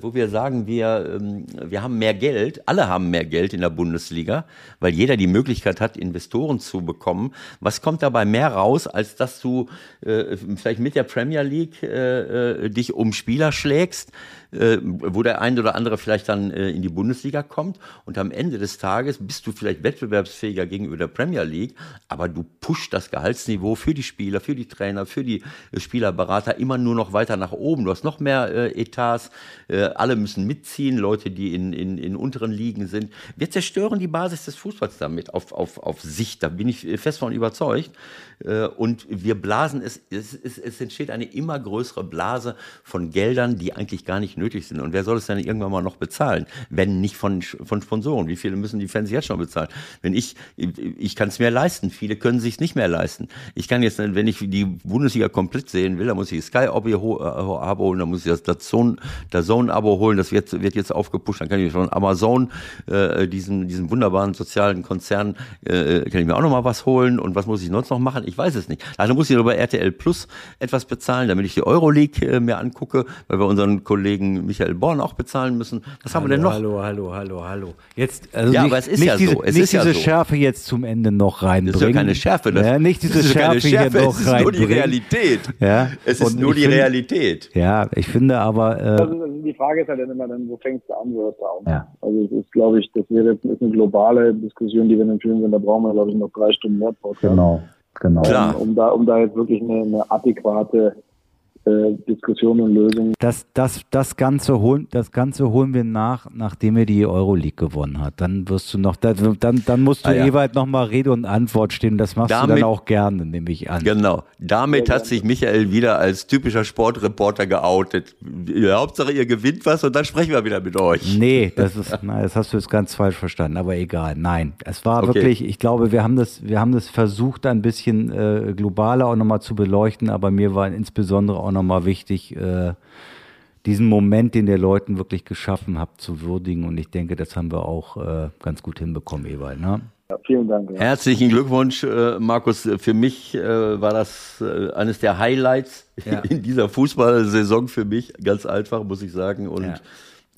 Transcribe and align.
wo 0.00 0.14
wir 0.14 0.28
sagen, 0.28 0.66
wir, 0.66 1.18
ähm, 1.20 1.46
wir 1.64 1.82
haben 1.82 1.98
mehr 1.98 2.14
Geld, 2.14 2.66
alle 2.68 2.88
haben 2.88 3.10
mehr 3.10 3.24
Geld 3.24 3.52
in 3.52 3.60
der 3.60 3.70
Bundesliga, 3.70 4.44
weil 4.80 4.92
jeder 4.92 5.16
die 5.16 5.26
Möglichkeit 5.26 5.80
hat, 5.80 5.96
Investoren 5.96 6.60
zu 6.60 6.82
bekommen. 6.82 7.34
Was 7.60 7.82
kommt 7.82 8.02
dabei 8.02 8.24
mehr 8.24 8.48
raus, 8.48 8.86
als 8.86 9.16
dass 9.16 9.40
du 9.40 9.68
äh, 10.00 10.36
vielleicht 10.56 10.80
mit 10.80 10.94
der 10.94 11.04
Premier 11.04 11.42
League 11.42 11.82
äh, 11.82 12.66
äh, 12.66 12.70
dich 12.70 12.94
um 12.94 13.12
Spieler 13.12 13.52
schlägst? 13.52 14.12
äh, 14.52 14.78
wo 14.82 15.22
der 15.22 15.40
eine 15.40 15.60
oder 15.60 15.74
andere 15.74 15.98
vielleicht 15.98 16.28
dann 16.28 16.50
äh, 16.50 16.70
in 16.70 16.82
die 16.82 16.88
Bundesliga 16.88 17.42
kommt 17.42 17.78
und 18.04 18.18
am 18.18 18.30
Ende 18.30 18.58
des 18.58 18.78
Tages 18.78 19.18
bist 19.20 19.46
du 19.46 19.52
vielleicht 19.52 19.82
wettbewerbsfähiger 19.82 20.66
gegenüber 20.66 20.96
der 20.96 21.06
Premier 21.08 21.42
League, 21.44 21.74
aber 22.08 22.28
du 22.28 22.44
pusht 22.60 22.92
das 22.92 23.10
Gehaltsniveau 23.10 23.74
für 23.74 23.94
die 23.94 24.02
Spieler, 24.02 24.40
für 24.40 24.54
die 24.54 24.66
Trainer, 24.66 25.06
für 25.06 25.24
die 25.24 25.42
Spielerberater 25.76 26.58
immer 26.58 26.78
nur 26.78 26.94
noch 26.94 27.12
weiter 27.12 27.36
nach 27.36 27.52
oben. 27.52 27.84
Du 27.84 27.90
hast 27.90 28.04
noch 28.04 28.20
mehr 28.20 28.50
äh, 28.52 28.80
Etats, 28.80 29.30
äh, 29.70 29.90
alle 29.94 30.16
müssen 30.16 30.46
mitziehen, 30.46 30.98
Leute, 30.98 31.30
die 31.30 31.54
in, 31.54 31.72
in, 31.72 31.98
in 31.98 32.16
unteren 32.16 32.52
Ligen 32.52 32.86
sind. 32.86 33.12
Wir 33.36 33.50
zerstören 33.50 33.98
die 33.98 34.08
Basis 34.08 34.44
des 34.44 34.56
Fußballs 34.56 34.98
damit 34.98 35.32
auf, 35.32 35.52
auf, 35.52 35.78
auf 35.78 36.00
Sicht, 36.00 36.42
da 36.42 36.48
bin 36.48 36.68
ich 36.68 36.86
fest 37.00 37.18
von 37.18 37.32
überzeugt. 37.32 37.92
Äh, 38.44 38.66
und 38.66 39.06
wir 39.08 39.34
blasen 39.34 39.82
es, 39.82 40.00
es, 40.10 40.34
es, 40.34 40.58
es 40.58 40.80
entsteht 40.80 41.10
eine 41.10 41.24
immer 41.24 41.58
größere 41.58 42.04
Blase 42.04 42.56
von 42.82 43.10
Geldern, 43.10 43.58
die 43.58 43.74
eigentlich 43.74 44.04
gar 44.04 44.20
nicht 44.20 44.36
nötig 44.36 44.66
sind. 44.66 44.80
Und 44.80 44.92
wer 44.92 45.04
soll 45.04 45.18
es 45.18 45.26
dann 45.26 45.38
irgendwann 45.38 45.70
mal 45.70 45.82
noch 45.82 45.96
bezahlen, 45.96 46.46
wenn 46.68 47.00
nicht 47.00 47.16
von, 47.16 47.42
von 47.42 47.82
Sponsoren? 47.82 48.28
Wie 48.28 48.36
viele 48.36 48.56
müssen 48.56 48.80
die 48.80 48.88
Fans 48.88 49.10
jetzt 49.10 49.26
schon 49.26 49.38
bezahlen? 49.38 49.68
Wenn 50.02 50.14
ich, 50.14 50.36
ich 50.56 51.16
kann 51.16 51.28
es 51.28 51.38
mir 51.38 51.50
leisten, 51.50 51.90
viele 51.90 52.16
können 52.16 52.40
sich 52.40 52.60
nicht 52.60 52.74
mehr 52.74 52.88
leisten. 52.88 53.28
Ich 53.54 53.68
kann 53.68 53.82
jetzt, 53.82 53.98
wenn 53.98 54.26
ich 54.26 54.38
die 54.38 54.64
Bundesliga 54.64 55.28
komplett 55.28 55.68
sehen 55.68 55.98
will, 55.98 56.06
dann 56.06 56.16
muss 56.16 56.32
ich 56.32 56.44
Sky-Abo 56.44 56.88
äh, 56.88 56.94
holen, 56.94 57.98
dann 57.98 58.08
muss 58.08 58.26
ich 58.26 58.30
das 58.30 58.42
Zone-Abo 59.60 59.98
holen, 59.98 60.16
das 60.16 60.32
wird, 60.32 60.60
wird 60.62 60.74
jetzt 60.74 60.92
aufgepusht, 60.94 61.40
dann 61.40 61.48
kann 61.48 61.60
ich 61.60 61.72
von 61.72 61.92
Amazon, 61.92 62.50
äh, 62.86 63.26
diesen, 63.28 63.68
diesen 63.68 63.90
wunderbaren 63.90 64.34
sozialen 64.34 64.82
Konzern, 64.82 65.36
äh, 65.66 66.00
kann 66.10 66.20
ich 66.20 66.26
mir 66.26 66.34
auch 66.36 66.40
noch 66.42 66.50
mal 66.50 66.64
was 66.64 66.86
holen 66.86 67.18
und 67.18 67.34
was 67.34 67.46
muss 67.46 67.62
ich 67.62 67.68
sonst 67.68 67.90
noch 67.90 67.98
machen? 67.98 68.22
Ich 68.26 68.36
weiß 68.38 68.54
es 68.54 68.68
nicht. 68.68 68.82
Also 68.96 69.14
muss 69.14 69.28
ich 69.30 69.36
über 69.36 69.54
RTL 69.56 69.92
Plus 69.92 70.28
etwas 70.58 70.84
bezahlen, 70.86 71.28
damit 71.28 71.44
ich 71.46 71.54
die 71.54 71.62
Euroleague 71.66 72.26
äh, 72.26 72.40
mir 72.40 72.58
angucke, 72.58 73.04
weil 73.28 73.38
wir 73.38 73.46
unseren 73.46 73.84
Kollegen 73.84 74.46
Michael 74.46 74.74
Born 74.74 75.00
auch 75.00 75.12
bezahlen 75.12 75.58
müssen. 75.58 75.82
Was 76.02 76.14
hallo, 76.14 76.22
haben 76.24 76.30
wir 76.30 76.36
denn 76.36 76.42
noch? 76.42 76.52
Hallo, 76.52 76.82
hallo, 76.82 77.12
hallo, 77.14 77.44
hallo. 77.44 77.74
Jetzt, 77.96 78.28
also 78.34 78.52
ja, 78.52 78.62
nicht, 78.62 78.70
aber 78.72 78.78
es 78.78 78.88
ist 78.88 79.02
ja 79.04 79.16
diese, 79.16 79.32
so. 79.34 79.42
Es 79.42 79.54
nicht 79.54 79.62
ist 79.64 79.72
ja 79.72 79.82
diese 79.82 79.94
so. 79.94 80.00
Schärfe 80.00 80.36
jetzt 80.36 80.66
zum 80.66 80.84
Ende 80.84 81.10
noch 81.12 81.42
reinbringen. 81.42 81.72
Das 81.72 81.82
ist 81.82 81.88
ja 81.88 81.92
keine 81.92 82.14
Schärfe. 82.14 82.52
Das, 82.52 82.66
ja, 82.66 82.78
nicht 82.78 83.02
diese 83.02 83.14
das 83.18 83.26
ist 83.26 83.32
Schärfe, 83.32 83.48
keine 83.48 83.60
Schärfe, 83.60 83.98
hier 83.98 84.06
noch 84.06 84.14
es 84.14 84.20
ist 84.20 84.26
nur 84.26 84.34
die 84.36 84.44
reinbringen. 84.44 84.72
Realität. 84.72 85.40
Ja, 85.60 85.90
Es 86.04 86.20
ist 86.20 86.26
und 86.32 86.40
nur 86.40 86.50
ich 86.50 86.56
die 86.56 86.62
finde- 86.62 86.76
Realität. 86.76 87.50
Ja, 87.54 87.88
ich 87.94 88.06
finde 88.06 88.38
aber, 88.38 88.80
äh, 88.80 88.84
also 89.00 89.26
die 89.50 89.56
Frage 89.56 89.82
ist 89.82 89.88
halt 89.88 90.00
dann 90.00 90.10
immer 90.10 90.28
dann, 90.28 90.48
wo 90.48 90.56
fängst 90.56 90.88
du 90.88 90.94
an, 90.94 91.12
wo 91.12 91.24
hörst 91.24 91.40
du 91.40 91.44
auf? 91.44 91.62
Ja. 91.66 91.86
Also 92.00 92.24
es 92.24 92.32
ist, 92.32 92.52
glaube 92.52 92.80
ich, 92.80 92.90
das 92.92 93.04
wäre 93.08 93.32
jetzt 93.32 93.44
ist 93.44 93.60
eine 93.60 93.70
globale 93.70 94.32
Diskussion, 94.34 94.88
die 94.88 94.96
wir 94.96 95.04
dann 95.04 95.20
führen 95.20 95.40
können. 95.40 95.52
Da 95.52 95.58
brauchen 95.58 95.84
wir, 95.84 95.92
glaube 95.92 96.10
ich, 96.10 96.16
noch 96.16 96.30
drei 96.30 96.52
Stunden 96.52 96.78
mehr 96.78 96.92
Podcast. 96.92 97.22
genau, 97.22 97.60
genau. 98.00 98.22
Klar. 98.22 98.54
Um, 98.56 98.68
um 98.68 98.74
da, 98.74 98.88
um 98.88 99.06
da 99.06 99.18
jetzt 99.18 99.34
wirklich 99.34 99.60
eine, 99.62 99.82
eine 99.82 100.10
adäquate 100.10 100.96
äh, 101.66 101.92
Diskussion 102.08 102.60
und 102.60 102.74
Lösung 102.74 103.12
Das, 103.18 103.46
das, 103.54 103.82
das, 103.90 104.16
Ganze 104.16 104.60
holen, 104.60 104.88
das 104.90 105.12
Ganze 105.12 105.50
holen 105.50 105.74
wir 105.74 105.84
nach, 105.84 106.26
nachdem 106.32 106.76
er 106.78 106.86
die 106.86 107.04
Euroleague 107.06 107.68
gewonnen 107.68 108.00
hat. 108.00 108.14
Dann 108.16 108.48
wirst 108.48 108.72
du 108.72 108.78
noch, 108.78 108.96
dann, 108.96 109.36
dann, 109.66 109.82
musst 109.82 110.04
du 110.06 110.08
Ah, 110.10 110.14
ja. 110.14 110.26
Ewald 110.26 110.54
noch 110.54 110.66
mal 110.66 110.84
Rede 110.86 111.12
und 111.12 111.24
Antwort 111.26 111.72
stehen. 111.72 111.98
Das 111.98 112.16
machst 112.16 112.30
du 112.30 112.34
Damit- 112.34 112.56
dann 112.58 112.64
auch 112.64 112.84
gerne, 112.86 113.26
nehme 113.26 113.50
ich 113.50 113.70
an. 113.70 113.84
Genau. 113.84 114.22
Damit 114.38 114.88
hat 114.90 115.06
sich 115.06 115.22
Michael 115.22 115.70
wieder 115.70 115.98
als 115.98 116.26
typischer 116.26 116.64
Sportreporter 116.64 117.46
geoutet. 117.46 118.16
Hauptsache, 118.70 119.12
ihr 119.12 119.26
gewinnt 119.26 119.66
was 119.66 119.84
und 119.84 119.94
dann 119.94 120.04
sprechen 120.04 120.30
wir 120.32 120.44
wieder 120.44 120.60
mit 120.60 120.80
euch. 120.80 121.18
Nee, 121.18 121.52
das 121.54 121.76
ist, 121.76 121.98
nein, 122.02 122.22
das 122.22 122.36
hast 122.36 122.52
du 122.52 122.56
jetzt 122.56 122.70
ganz 122.70 122.94
falsch 122.94 123.16
verstanden, 123.16 123.56
aber 123.58 123.76
egal. 123.76 124.14
Nein, 124.16 124.54
es 124.64 124.84
war 124.84 125.02
Okay. 125.02 125.14
wirklich, 125.14 125.44
ich 125.44 125.58
glaube, 125.58 125.92
wir 125.92 126.02
haben 126.02 126.16
das, 126.16 126.42
wir 126.46 126.58
haben 126.60 126.72
das 126.72 126.88
versucht, 126.88 127.44
ein 127.46 127.62
bisschen 127.62 128.10
äh, 128.10 128.54
globaler 128.56 129.06
auch 129.06 129.16
nochmal 129.16 129.40
zu 129.40 129.54
beleuchten, 129.54 130.08
aber 130.10 130.30
mir 130.30 130.54
war 130.54 130.66
insbesondere 130.68 131.38
auch 131.38 131.49
nochmal 131.52 131.84
wichtig, 131.84 132.36
äh, 132.36 132.74
diesen 133.66 133.86
Moment, 133.86 134.34
den 134.34 134.46
der 134.46 134.58
Leuten 134.58 134.98
wirklich 134.98 135.24
geschaffen 135.24 135.78
habt, 135.78 136.00
zu 136.00 136.22
würdigen. 136.22 136.64
Und 136.64 136.78
ich 136.78 136.90
denke, 136.90 137.16
das 137.16 137.36
haben 137.36 137.52
wir 137.52 137.66
auch 137.66 137.96
äh, 137.96 138.30
ganz 138.42 138.62
gut 138.62 138.78
hinbekommen, 138.78 139.26
Ewald. 139.26 139.60
Ne? 139.60 139.80
Ja, 140.08 140.16
vielen 140.26 140.48
Dank. 140.48 140.70
Ja. 140.70 140.80
Herzlichen 140.80 141.28
Glückwunsch, 141.28 141.84
äh, 141.84 142.18
Markus. 142.18 142.68
Für 142.78 142.94
mich 142.94 143.34
äh, 143.34 143.80
war 143.80 143.92
das 143.92 144.40
äh, 144.40 144.72
eines 144.72 144.98
der 144.98 145.18
Highlights 145.18 145.86
Ja. 146.04 146.20
in 146.28 146.42
dieser 146.42 146.68
Fußballsaison 146.68 147.68
für 147.68 147.84
mich. 147.84 148.12
Ganz 148.22 148.46
einfach, 148.46 148.82
muss 148.82 149.02
ich 149.02 149.12
sagen. 149.12 149.46
Und 149.46 149.64
Ja. 149.64 149.74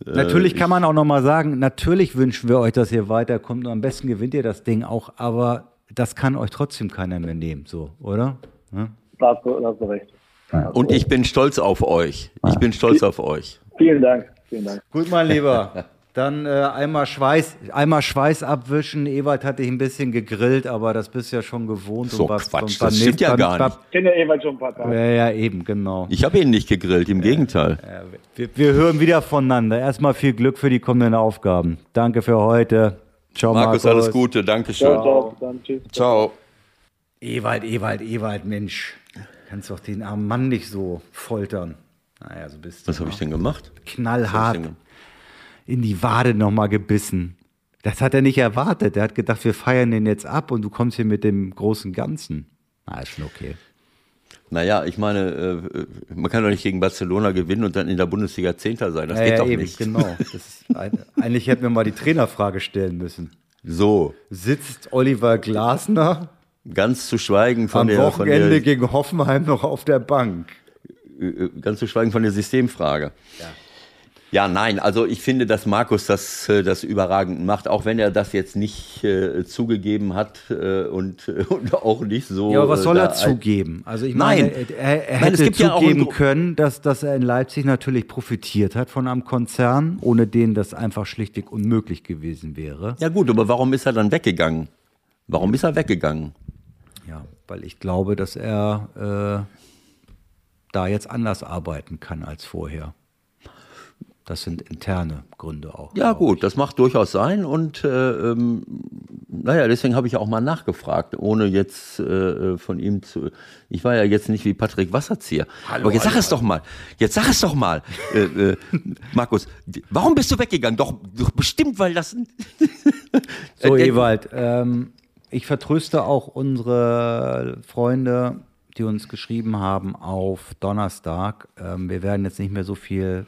Natürlich 0.05 0.57
kann 0.57 0.69
man 0.69 0.83
auch 0.83 0.93
nochmal 0.93 1.23
sagen, 1.23 1.61
natürlich 1.61 2.17
wünschen 2.17 2.49
wir 2.49 2.59
euch, 2.59 2.73
dass 2.73 2.91
ihr 2.91 3.09
weiterkommt 3.09 3.67
und 3.67 3.73
am 3.73 3.81
besten 3.81 4.09
gewinnt 4.09 4.35
ihr 4.35 4.43
das 4.43 4.65
Ding 4.65 4.83
auch, 4.83 5.13
aber 5.17 5.69
das 5.95 6.17
kann 6.17 6.35
euch 6.35 6.51
trotzdem 6.51 6.91
keiner 6.91 7.21
mehr 7.21 7.35
nehmen, 7.35 7.67
so, 7.67 7.91
oder? 8.01 8.37
Da 8.73 8.89
hast 9.21 9.45
du, 9.45 9.61
da 9.61 9.69
hast 9.69 9.81
du 9.81 9.85
recht. 9.85 10.12
Und 10.75 10.93
ich 10.93 11.07
bin 11.07 11.25
stolz 11.25 11.59
auf 11.59 11.83
euch. 11.83 12.31
Ich 12.49 12.57
bin 12.57 12.73
stolz 12.73 13.03
auf 13.03 13.19
euch. 13.19 13.61
Vielen 13.79 14.03
Dank. 14.03 14.31
Vielen 14.49 14.65
Dank. 14.65 14.83
Gut, 14.91 15.11
mein 15.11 15.29
Lieber. 15.29 15.85
Dann 16.15 16.45
äh, 16.45 16.51
einmal 16.51 17.07
Schweiß, 17.07 17.57
einmal 17.73 18.03
Schweiß 18.03 18.43
abwischen. 18.43 19.07
Ewald 19.07 19.45
hat 19.45 19.59
dich 19.59 19.67
ein 19.67 19.79
bisschen 19.79 20.13
gegrillt, 20.13 20.67
aber 20.67 20.93
das 20.93 21.09
bist 21.09 21.33
ja 21.33 21.41
schon 21.41 21.67
gewohnt. 21.67 22.11
So 22.11 22.25
Und 22.25 22.29
was- 22.29 22.51
Quatsch, 22.51 22.79
das 22.83 22.99
stimmt 23.01 23.23
ja 23.23 23.35
gar 23.35 23.57
beim- 23.57 23.69
nicht. 23.69 23.79
Ich 23.87 23.91
kenne 23.93 24.11
ja 24.15 24.23
Ewald 24.23 24.43
schon 24.43 24.57
ein 24.57 24.59
paar 24.59 24.77
Tage. 24.77 24.95
Ja, 24.95 25.07
ja, 25.07 25.31
eben, 25.33 25.65
genau. 25.65 26.07
Ich 26.11 26.23
habe 26.23 26.39
ihn 26.39 26.51
nicht 26.51 26.69
gegrillt, 26.69 27.09
im 27.09 27.23
Gegenteil. 27.23 27.79
Ja, 27.83 28.03
wir, 28.37 28.49
wir 28.55 28.73
hören 28.75 29.01
wieder 29.01 29.23
voneinander. 29.23 29.79
Erstmal 29.79 30.13
viel 30.13 30.35
Glück 30.35 30.59
für 30.59 30.69
die 30.69 30.81
kommenden 30.81 31.15
Aufgaben. 31.15 31.79
Danke 31.95 32.21
für 32.21 32.37
heute. 32.39 32.99
Ciao, 33.35 33.55
Markus, 33.55 33.83
Markus. 33.85 34.03
alles 34.05 34.11
Gute. 34.13 34.45
Dankeschön. 34.45 34.89
Ciao, 34.89 35.03
ciao. 35.03 35.37
Dann 35.41 35.63
tschüss. 35.63 35.81
Ciao. 35.93 36.33
Ewald, 37.23 37.65
Ewald, 37.65 38.03
Ewald, 38.03 38.45
Mensch. 38.45 38.99
Kannst 39.53 39.69
doch 39.69 39.81
den 39.81 40.03
armen 40.03 40.27
Mann 40.27 40.49
nicht 40.49 40.71
so 40.71 41.03
foltern. 41.13 41.75
Naja, 42.21 42.49
so 42.49 42.57
bist 42.57 42.87
du. 42.87 42.89
Was 42.89 43.01
habe 43.01 43.11
ich 43.11 43.19
denn 43.19 43.31
gemacht? 43.31 43.71
knallhart 43.85 44.57
denn 44.57 44.77
in 45.67 45.83
die 45.83 46.03
Wade 46.03 46.33
nochmal 46.33 46.71
gebissen. 46.71 47.37
Das 47.83 48.01
hat 48.01 48.15
er 48.15 48.23
nicht 48.23 48.39
erwartet. 48.39 48.97
Er 48.97 49.03
hat 49.03 49.15
gedacht, 49.15 49.45
wir 49.45 49.53
feiern 49.53 49.91
den 49.91 50.07
jetzt 50.07 50.25
ab 50.25 50.53
und 50.53 50.63
du 50.63 50.71
kommst 50.71 50.97
hier 50.97 51.05
mit 51.05 51.23
dem 51.23 51.55
großen 51.55 51.93
Ganzen. 51.93 52.47
Na, 52.87 53.03
ist 53.03 53.11
schon 53.11 53.27
okay. 53.27 53.57
Naja, 54.49 54.87
ich 54.87 54.97
meine, 54.97 55.61
äh, 55.75 55.87
man 56.15 56.31
kann 56.31 56.43
doch 56.43 56.49
nicht 56.49 56.63
gegen 56.63 56.81
Barcelona 56.81 57.33
gewinnen 57.33 57.65
und 57.65 57.77
dann 57.77 57.89
in 57.89 57.99
der 57.99 58.07
Bundesliga 58.07 58.57
Zehnter 58.57 58.91
sein. 58.91 59.11
Das 59.11 59.19
Ja, 59.19 59.25
geht 59.25 59.33
ja, 59.35 59.39
doch 59.41 59.51
eben, 59.51 59.61
nicht. 59.61 59.77
Genau. 59.77 60.17
Das 60.19 60.33
ist 60.33 60.65
ein, 60.75 60.93
eigentlich 61.21 61.47
hätten 61.47 61.61
wir 61.61 61.69
mal 61.69 61.85
die 61.85 61.93
Trainerfrage 61.93 62.61
stellen 62.61 62.97
müssen. 62.97 63.33
So, 63.63 64.15
Sitzt 64.31 64.95
Oliver 64.95 65.37
Glasner 65.37 66.31
ganz 66.73 67.09
zu 67.09 67.19
schweigen 67.19 67.69
von 67.69 67.83
am 67.83 67.87
der, 67.89 67.97
von 67.99 68.07
Wochenende 68.07 68.51
der 68.51 68.61
gegen 68.61 68.93
Hoffenheim 68.93 69.45
noch 69.45 69.65
auf 69.65 69.85
der 69.85 69.99
Bank? 69.99 70.49
äh, 71.21 71.49
ganz 71.61 71.79
zu 71.79 71.87
schweigen 71.87 72.13
von 72.13 72.23
der 72.23 72.33
Systemfrage. 72.33 73.13
Ja. 74.31 74.49
nein, 74.49 74.79
also 74.79 75.05
ich 75.05 75.21
finde, 75.21 75.45
dass 75.45 75.67
Markus 75.67 76.07
das, 76.07 76.49
äh, 76.49 76.63
das 76.63 76.85
überragend 76.85 77.45
macht, 77.45 77.69
auch 77.69 77.85
wenn 77.85 77.99
er 77.99 78.11
das 78.11 78.33
jetzt 78.33 78.57
nicht 78.57 79.05
äh, 79.05 79.45
zugegeben 79.45 80.15
hat 80.15 80.41
äh, 80.51 80.85
und, 80.85 81.29
und 81.49 81.75
auch 81.75 82.01
nicht 82.01 82.29
so. 82.29 82.53
Ja, 82.53 82.61
aber 82.61 82.71
was 82.71 82.81
äh, 82.81 82.85
soll 82.85 82.97
er 82.97 83.13
zugeben? 83.13 83.83
Also 83.85 84.07
ich 84.07 84.15
Nein. 84.15 84.53
meine, 84.53 84.69
er, 84.79 85.09
er 85.09 85.21
Nein, 85.21 85.35
es 85.35 85.41
hätte 85.41 85.63
ja 85.63 85.75
zugeben 85.79 86.05
Gru- 86.05 86.11
können, 86.11 86.57
dass, 86.57 86.81
dass 86.81 87.03
er 87.03 87.15
in 87.15 87.23
Leipzig 87.23 87.65
natürlich 87.65 88.09
profitiert 88.09 88.75
hat 88.75 88.89
von 88.89 89.07
einem 89.07 89.25
Konzern, 89.25 89.99
ohne 90.01 90.27
den 90.27 90.55
das 90.55 90.73
einfach 90.75 91.07
schlichtweg 91.07 91.53
unmöglich 91.53 92.03
gewesen 92.03 92.57
wäre. 92.57 92.97
Ja 93.01 93.09
gut, 93.11 93.29
aber 93.29 93.49
warum 93.49 93.73
ist 93.75 93.85
er 93.87 93.93
dann 93.93 94.11
weggegangen? 94.11 94.69
Warum 95.29 95.55
ist 95.55 95.63
er 95.63 95.77
weggegangen? 95.77 96.33
Ja, 97.09 97.25
weil 97.49 97.65
ich 97.65 97.81
glaube, 97.81 98.17
dass 98.17 98.37
er 98.37 99.47
äh, 99.49 99.57
da 100.73 100.87
jetzt 100.87 101.11
anders 101.11 101.43
arbeiten 101.43 102.01
kann 102.01 102.23
als 102.23 102.45
vorher. 102.45 102.95
Das 104.25 104.43
sind 104.43 104.63
interne 104.63 105.25
Gründe 105.37 105.75
auch. 105.75 105.97
Ja 105.97 106.13
gut, 106.13 106.45
das 106.45 106.55
macht 106.57 106.79
durchaus 106.79 107.11
sein 107.11 107.45
und 107.45 107.83
äh, 107.83 108.11
ähm, 108.31 108.63
naja, 109.29 109.67
deswegen 109.67 109.97
habe 109.97 110.07
ich 110.07 110.17
auch 110.17 110.29
mal 110.29 110.41
nachgefragt, 110.41 111.19
ohne 111.19 111.47
jetzt 111.47 111.99
äh, 111.99 112.57
von 112.57 112.79
ihm 112.79 113.03
zu. 113.03 113.31
Ich 113.69 113.83
war 113.83 113.97
ja 113.97 114.05
jetzt 114.05 114.29
nicht 114.29 114.45
wie 114.45 114.55
Patrick 114.55 114.93
Wasserzieher. 114.93 115.47
Aber 115.69 115.93
jetzt 115.93 116.05
sag 116.05 116.15
es 116.15 116.29
doch 116.29 116.41
mal. 116.41 116.63
Jetzt 116.99 117.15
sag 117.15 117.29
es 117.29 117.41
doch 117.41 117.55
mal, 117.55 117.83
äh, 118.15 118.21
äh, 118.21 118.57
Markus. 119.13 119.49
Warum 119.91 120.15
bist 120.15 120.31
du 120.31 120.39
weggegangen? 120.39 120.77
Doch, 120.77 120.95
doch 121.17 121.31
bestimmt, 121.33 121.81
weil 121.81 121.93
das. 121.93 122.17
So, 123.57 123.75
Äh, 123.77 123.89
Ewald, 123.89 124.29
ähm, 124.33 124.93
ich 125.33 125.47
vertröste 125.47 126.05
auch 126.05 126.29
unsere 126.29 127.59
Freunde, 127.67 128.37
die 128.77 128.85
uns 128.85 129.09
geschrieben 129.09 129.57
haben 129.57 129.97
auf 129.97 130.55
Donnerstag. 130.61 131.49
Ähm, 131.59 131.89
wir 131.89 132.03
werden 132.03 132.25
jetzt 132.25 132.39
nicht 132.39 132.53
mehr 132.53 132.65
so 132.65 132.75
viel 132.75 133.27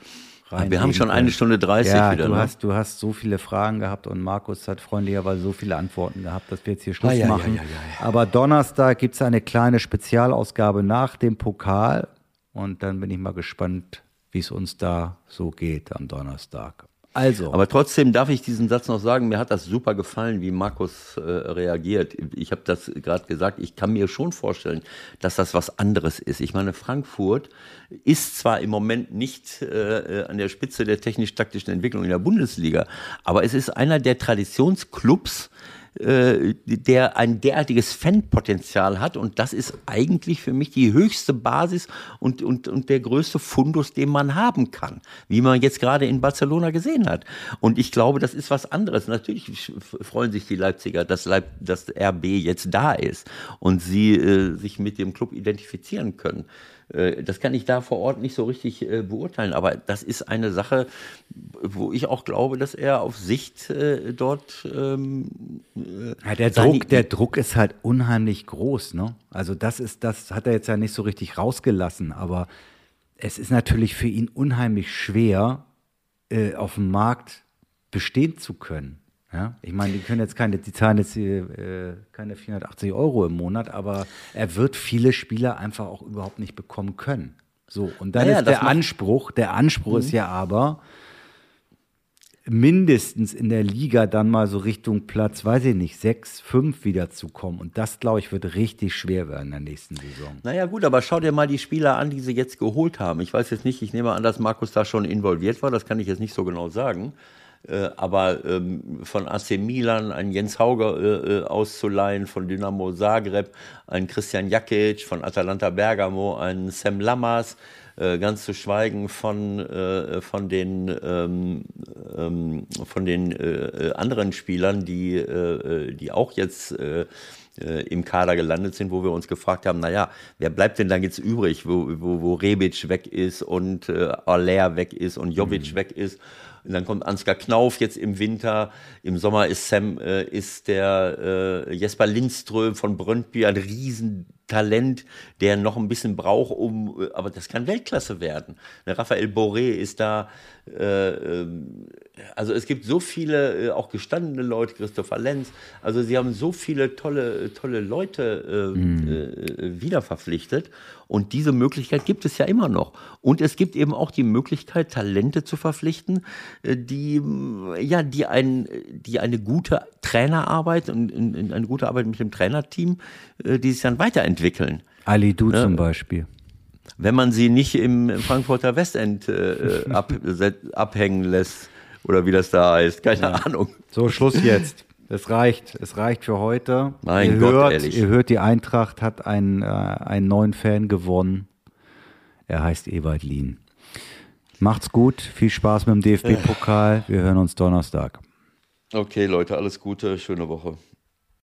rein. 0.48 0.70
Wir 0.70 0.80
haben 0.80 0.92
schon 0.92 1.10
eine 1.10 1.30
Stunde 1.30 1.58
30 1.58 1.92
ja, 1.92 2.12
wieder. 2.12 2.26
Du, 2.26 2.32
ne? 2.32 2.38
hast, 2.38 2.62
du 2.62 2.72
hast 2.72 3.00
so 3.00 3.12
viele 3.12 3.38
Fragen 3.38 3.80
gehabt 3.80 4.06
und 4.06 4.20
Markus 4.20 4.68
hat 4.68 4.80
freundlicherweise 4.80 5.40
so 5.40 5.52
viele 5.52 5.76
Antworten 5.76 6.22
gehabt, 6.22 6.50
dass 6.52 6.64
wir 6.64 6.74
jetzt 6.74 6.84
hier 6.84 6.94
Schluss 6.94 7.12
ah, 7.12 7.16
ja, 7.16 7.26
machen. 7.26 7.56
Ja, 7.56 7.62
ja, 7.62 8.06
Aber 8.06 8.26
Donnerstag 8.26 8.98
gibt 8.98 9.14
es 9.14 9.22
eine 9.22 9.40
kleine 9.40 9.80
Spezialausgabe 9.80 10.82
nach 10.82 11.16
dem 11.16 11.36
Pokal 11.36 12.08
und 12.52 12.82
dann 12.82 13.00
bin 13.00 13.10
ich 13.10 13.18
mal 13.18 13.34
gespannt, 13.34 14.02
wie 14.30 14.38
es 14.40 14.50
uns 14.50 14.76
da 14.76 15.16
so 15.26 15.50
geht 15.50 15.94
am 15.94 16.08
Donnerstag. 16.08 16.86
Also. 17.14 17.52
Aber 17.52 17.68
trotzdem 17.68 18.12
darf 18.12 18.28
ich 18.28 18.42
diesen 18.42 18.68
Satz 18.68 18.88
noch 18.88 18.98
sagen, 18.98 19.28
mir 19.28 19.38
hat 19.38 19.52
das 19.52 19.64
super 19.64 19.94
gefallen, 19.94 20.40
wie 20.40 20.50
Markus 20.50 21.16
äh, 21.16 21.20
reagiert. 21.20 22.16
Ich 22.34 22.50
habe 22.50 22.62
das 22.64 22.90
gerade 22.92 23.24
gesagt, 23.26 23.60
ich 23.60 23.76
kann 23.76 23.92
mir 23.92 24.08
schon 24.08 24.32
vorstellen, 24.32 24.82
dass 25.20 25.36
das 25.36 25.54
was 25.54 25.78
anderes 25.78 26.18
ist. 26.18 26.40
Ich 26.40 26.54
meine, 26.54 26.72
Frankfurt 26.72 27.50
ist 28.04 28.38
zwar 28.38 28.60
im 28.60 28.70
Moment 28.70 29.12
nicht 29.14 29.62
äh, 29.62 30.24
an 30.28 30.38
der 30.38 30.48
Spitze 30.48 30.84
der 30.84 31.00
technisch-taktischen 31.00 31.72
Entwicklung 31.72 32.04
in 32.04 32.10
der 32.10 32.18
Bundesliga, 32.18 32.86
aber 33.22 33.44
es 33.44 33.54
ist 33.54 33.70
einer 33.70 33.98
der 33.98 34.18
Traditionsclubs, 34.18 35.50
äh, 36.00 36.54
der 36.66 37.16
ein 37.16 37.40
derartiges 37.40 37.92
Fanpotenzial 37.92 38.98
hat. 38.98 39.16
Und 39.16 39.38
das 39.38 39.52
ist 39.52 39.74
eigentlich 39.86 40.42
für 40.42 40.52
mich 40.52 40.70
die 40.70 40.92
höchste 40.92 41.32
Basis 41.32 41.86
und, 42.18 42.42
und, 42.42 42.66
und 42.66 42.88
der 42.88 42.98
größte 42.98 43.38
Fundus, 43.38 43.92
den 43.92 44.08
man 44.08 44.34
haben 44.34 44.72
kann, 44.72 45.00
wie 45.28 45.40
man 45.40 45.62
jetzt 45.62 45.78
gerade 45.78 46.06
in 46.06 46.20
Barcelona 46.20 46.70
gesehen 46.72 47.08
hat. 47.08 47.24
Und 47.60 47.78
ich 47.78 47.92
glaube, 47.92 48.18
das 48.18 48.34
ist 48.34 48.50
was 48.50 48.72
anderes. 48.72 49.06
Natürlich 49.06 49.72
freuen 50.00 50.32
sich 50.32 50.48
die 50.48 50.56
Leipziger, 50.56 51.04
dass, 51.04 51.26
Leip 51.26 51.52
dass 51.60 51.86
RB 51.96 52.24
jetzt 52.24 52.68
da 52.72 52.92
ist 52.92 53.30
und 53.60 53.80
sie 53.80 54.16
äh, 54.16 54.56
sich 54.56 54.80
mit 54.80 54.98
dem 54.98 55.12
Club 55.12 55.32
identifizieren 55.32 56.16
können. 56.16 56.46
Äh, 56.94 57.22
das 57.22 57.40
kann 57.40 57.54
ich 57.54 57.64
da 57.64 57.80
vor 57.80 57.98
Ort 57.98 58.20
nicht 58.20 58.34
so 58.34 58.44
richtig 58.44 58.82
äh, 58.82 59.02
beurteilen, 59.02 59.52
aber 59.52 59.76
das 59.76 60.02
ist 60.02 60.22
eine 60.22 60.52
Sache, 60.52 60.86
wo 61.62 61.92
ich 61.92 62.06
auch 62.06 62.24
glaube, 62.24 62.56
dass 62.58 62.74
er 62.74 63.00
auf 63.00 63.16
Sicht 63.16 63.70
äh, 63.70 64.12
dort. 64.12 64.66
Ähm, 64.72 65.62
ja, 66.24 66.34
der, 66.34 66.50
Druck, 66.50 66.88
der 66.88 67.04
Druck 67.04 67.36
ist 67.36 67.56
halt 67.56 67.74
unheimlich 67.82 68.46
groß, 68.46 68.94
ne? 68.94 69.14
Also, 69.30 69.54
das 69.54 69.80
ist, 69.80 70.04
das 70.04 70.30
hat 70.30 70.46
er 70.46 70.52
jetzt 70.52 70.68
ja 70.68 70.76
nicht 70.76 70.92
so 70.92 71.02
richtig 71.02 71.36
rausgelassen, 71.38 72.12
aber 72.12 72.46
es 73.16 73.38
ist 73.38 73.50
natürlich 73.50 73.94
für 73.94 74.08
ihn 74.08 74.28
unheimlich 74.28 74.92
schwer, 74.92 75.64
auf 76.56 76.74
dem 76.74 76.90
Markt 76.90 77.44
bestehen 77.92 78.38
zu 78.38 78.54
können. 78.54 79.03
Ja, 79.34 79.56
ich 79.62 79.72
meine, 79.72 79.92
die 79.92 79.98
können 79.98 80.20
jetzt 80.20 80.36
keine, 80.36 80.58
die 80.58 80.72
zahlen 80.72 80.98
jetzt 80.98 81.16
äh, 81.16 81.94
keine 82.12 82.36
480 82.36 82.92
Euro 82.92 83.26
im 83.26 83.32
Monat, 83.32 83.68
aber 83.68 84.06
er 84.32 84.54
wird 84.54 84.76
viele 84.76 85.12
Spieler 85.12 85.58
einfach 85.58 85.86
auch 85.86 86.02
überhaupt 86.02 86.38
nicht 86.38 86.54
bekommen 86.54 86.96
können. 86.96 87.34
So, 87.66 87.90
und 87.98 88.14
dann 88.14 88.26
naja, 88.26 88.38
ist 88.38 88.46
der 88.46 88.62
Anspruch, 88.62 89.32
der 89.32 89.52
Anspruch 89.54 89.94
mhm. 89.94 89.98
ist 89.98 90.12
ja 90.12 90.28
aber, 90.28 90.80
mindestens 92.46 93.32
in 93.32 93.48
der 93.48 93.64
Liga 93.64 94.06
dann 94.06 94.30
mal 94.30 94.46
so 94.46 94.58
Richtung 94.58 95.06
Platz, 95.06 95.44
weiß 95.44 95.64
ich 95.64 95.74
nicht, 95.74 95.98
sechs, 95.98 96.40
fünf 96.40 96.84
wiederzukommen. 96.84 97.58
Und 97.58 97.78
das, 97.78 98.00
glaube 98.00 98.18
ich, 98.18 98.32
wird 98.32 98.54
richtig 98.54 98.94
schwer 98.94 99.28
werden 99.28 99.46
in 99.46 99.50
der 99.50 99.60
nächsten 99.60 99.96
Saison. 99.96 100.36
Naja, 100.42 100.66
gut, 100.66 100.84
aber 100.84 101.00
schau 101.00 101.20
dir 101.20 101.32
mal 101.32 101.46
die 101.46 101.58
Spieler 101.58 101.96
an, 101.96 102.10
die 102.10 102.20
sie 102.20 102.32
jetzt 102.32 102.58
geholt 102.58 103.00
haben. 103.00 103.20
Ich 103.20 103.32
weiß 103.32 103.50
jetzt 103.50 103.64
nicht, 103.64 103.80
ich 103.82 103.92
nehme 103.92 104.12
an, 104.12 104.22
dass 104.22 104.38
Markus 104.38 104.72
da 104.72 104.84
schon 104.84 105.04
involviert 105.04 105.62
war, 105.62 105.70
das 105.70 105.86
kann 105.86 105.98
ich 105.98 106.06
jetzt 106.06 106.20
nicht 106.20 106.34
so 106.34 106.44
genau 106.44 106.68
sagen. 106.68 107.14
Äh, 107.66 107.90
aber 107.96 108.44
ähm, 108.44 109.00
von 109.04 109.26
AC 109.26 109.52
Milan 109.58 110.12
einen 110.12 110.32
Jens 110.32 110.58
Hauger 110.58 111.00
äh, 111.00 111.38
äh, 111.38 111.44
auszuleihen, 111.44 112.26
von 112.26 112.46
Dynamo 112.46 112.92
Zagreb 112.92 113.52
einen 113.86 114.06
Christian 114.06 114.48
Jakic, 114.48 115.02
von 115.02 115.24
Atalanta 115.24 115.70
Bergamo 115.70 116.36
einen 116.36 116.70
Sam 116.70 117.00
Lammers, 117.00 117.56
ganz 117.96 118.44
zu 118.44 118.54
schweigen 118.54 119.08
von, 119.08 119.64
von 120.20 120.48
den, 120.48 120.92
ähm, 121.00 121.64
ähm, 122.18 122.66
von 122.84 123.04
den 123.04 123.94
anderen 123.94 124.32
Spielern, 124.32 124.84
die, 124.84 125.24
die 125.94 126.10
auch 126.10 126.32
jetzt 126.32 126.74
im 127.56 128.04
Kader 128.04 128.34
gelandet 128.34 128.74
sind, 128.74 128.90
wo 128.90 129.04
wir 129.04 129.12
uns 129.12 129.28
gefragt 129.28 129.64
haben, 129.64 129.78
naja, 129.78 130.10
wer 130.40 130.50
bleibt 130.50 130.80
denn 130.80 130.88
dann 130.88 131.04
jetzt 131.04 131.18
übrig, 131.18 131.66
wo, 131.66 131.86
wo, 132.00 132.20
wo 132.20 132.34
Rebic 132.34 132.88
weg 132.88 133.06
ist 133.06 133.42
und 133.42 133.88
äh, 133.88 134.10
Aller 134.26 134.74
weg 134.74 134.92
ist 134.92 135.16
und 135.16 135.30
Jovic 135.30 135.70
mhm. 135.70 135.76
weg 135.76 135.92
ist 135.92 136.18
und 136.64 136.72
dann 136.72 136.84
kommt 136.84 137.04
Ansgar 137.04 137.34
Knauf 137.34 137.80
jetzt 137.80 137.96
im 137.96 138.18
Winter. 138.18 138.72
Im 139.02 139.18
Sommer 139.18 139.46
ist 139.46 139.68
Sam, 139.68 139.98
äh, 139.98 140.24
ist 140.24 140.68
der 140.68 141.66
äh, 141.68 141.74
Jesper 141.74 142.06
Lindström 142.06 142.74
von 142.74 142.96
Brøndby 142.96 143.46
ein 143.46 143.56
Riesentalent, 144.44 145.04
der 145.40 145.56
noch 145.56 145.76
ein 145.76 145.88
bisschen 145.88 146.16
braucht, 146.16 146.52
um, 146.52 147.00
äh, 147.00 147.12
aber 147.14 147.30
das 147.30 147.48
kann 147.48 147.66
Weltklasse 147.66 148.20
werden. 148.20 148.56
Der 148.86 148.98
Raphael 148.98 149.26
Boré 149.26 149.70
ist 149.70 150.00
da, 150.00 150.28
äh, 150.66 151.08
ähm, 151.08 151.86
also 152.36 152.52
es 152.52 152.66
gibt 152.66 152.84
so 152.84 153.00
viele, 153.00 153.66
äh, 153.66 153.70
auch 153.70 153.88
gestandene 153.90 154.42
Leute, 154.42 154.74
Christopher 154.74 155.18
Lenz, 155.18 155.50
also 155.82 156.02
sie 156.02 156.16
haben 156.16 156.32
so 156.32 156.52
viele 156.52 156.96
tolle, 156.96 157.52
tolle 157.54 157.80
Leute 157.80 158.72
äh, 158.74 158.78
mhm. 158.78 159.08
äh, 159.08 159.80
wieder 159.80 160.02
verpflichtet 160.02 160.70
und 161.06 161.32
diese 161.32 161.52
Möglichkeit 161.52 162.06
gibt 162.06 162.24
es 162.24 162.38
ja 162.38 162.46
immer 162.46 162.68
noch. 162.68 162.92
Und 163.20 163.40
es 163.40 163.56
gibt 163.56 163.76
eben 163.76 163.92
auch 163.92 164.10
die 164.10 164.22
Möglichkeit, 164.22 164.90
Talente 164.90 165.44
zu 165.44 165.56
verpflichten, 165.56 166.24
die, 166.64 167.20
ja, 167.78 168.02
die, 168.02 168.24
ein, 168.24 168.66
die 168.90 169.20
eine 169.20 169.38
gute 169.38 169.82
Trainerarbeit 170.00 170.88
und 170.88 171.12
eine 171.14 171.66
gute 171.66 171.88
Arbeit 171.88 172.06
mit 172.06 172.18
dem 172.18 172.30
Trainerteam, 172.30 172.98
die 173.44 173.72
sich 173.72 173.82
dann 173.82 173.98
weiterentwickeln. 173.98 174.33
Ali 175.04 175.34
Du 175.34 175.50
ja. 175.50 175.62
zum 175.62 175.76
Beispiel 175.76 176.26
wenn 176.98 177.14
man 177.14 177.32
sie 177.32 177.48
nicht 177.48 177.74
im 177.74 178.10
Frankfurter 178.20 178.76
Westend 178.76 179.28
äh, 179.28 179.84
ab, 179.90 180.12
abhängen 180.72 181.24
lässt 181.24 181.68
oder 182.04 182.26
wie 182.26 182.30
das 182.30 182.50
da 182.50 182.74
heißt, 182.74 183.02
keine 183.02 183.22
ja. 183.22 183.32
Ahnung. 183.32 183.68
So, 183.90 184.08
Schluss 184.08 184.42
jetzt. 184.42 184.84
Es 185.08 185.28
reicht, 185.28 185.74
es 185.80 185.96
reicht 185.96 186.24
für 186.24 186.38
heute. 186.38 186.94
Mein 187.02 187.32
ihr 187.32 187.38
Gott, 187.38 187.52
hört, 187.52 187.72
ehrlich. 187.72 187.96
Ihr 187.96 188.06
hört, 188.06 188.30
die 188.30 188.38
Eintracht 188.38 189.02
hat 189.02 189.26
einen, 189.26 189.62
äh, 189.62 189.66
einen 189.66 190.28
neuen 190.28 190.54
Fan 190.54 190.88
gewonnen. 190.88 191.48
Er 192.46 192.62
heißt 192.62 192.88
Ewald 192.88 193.22
Lien. 193.22 193.58
Macht's 194.60 194.90
gut, 194.90 195.20
viel 195.20 195.50
Spaß 195.50 195.86
mit 195.86 195.96
dem 195.96 196.02
DFB-Pokal. 196.02 197.04
Wir 197.08 197.20
hören 197.20 197.36
uns 197.36 197.54
Donnerstag. 197.54 198.20
Okay, 198.92 199.26
Leute, 199.26 199.56
alles 199.56 199.80
Gute, 199.80 200.18
schöne 200.18 200.48
Woche. 200.48 200.78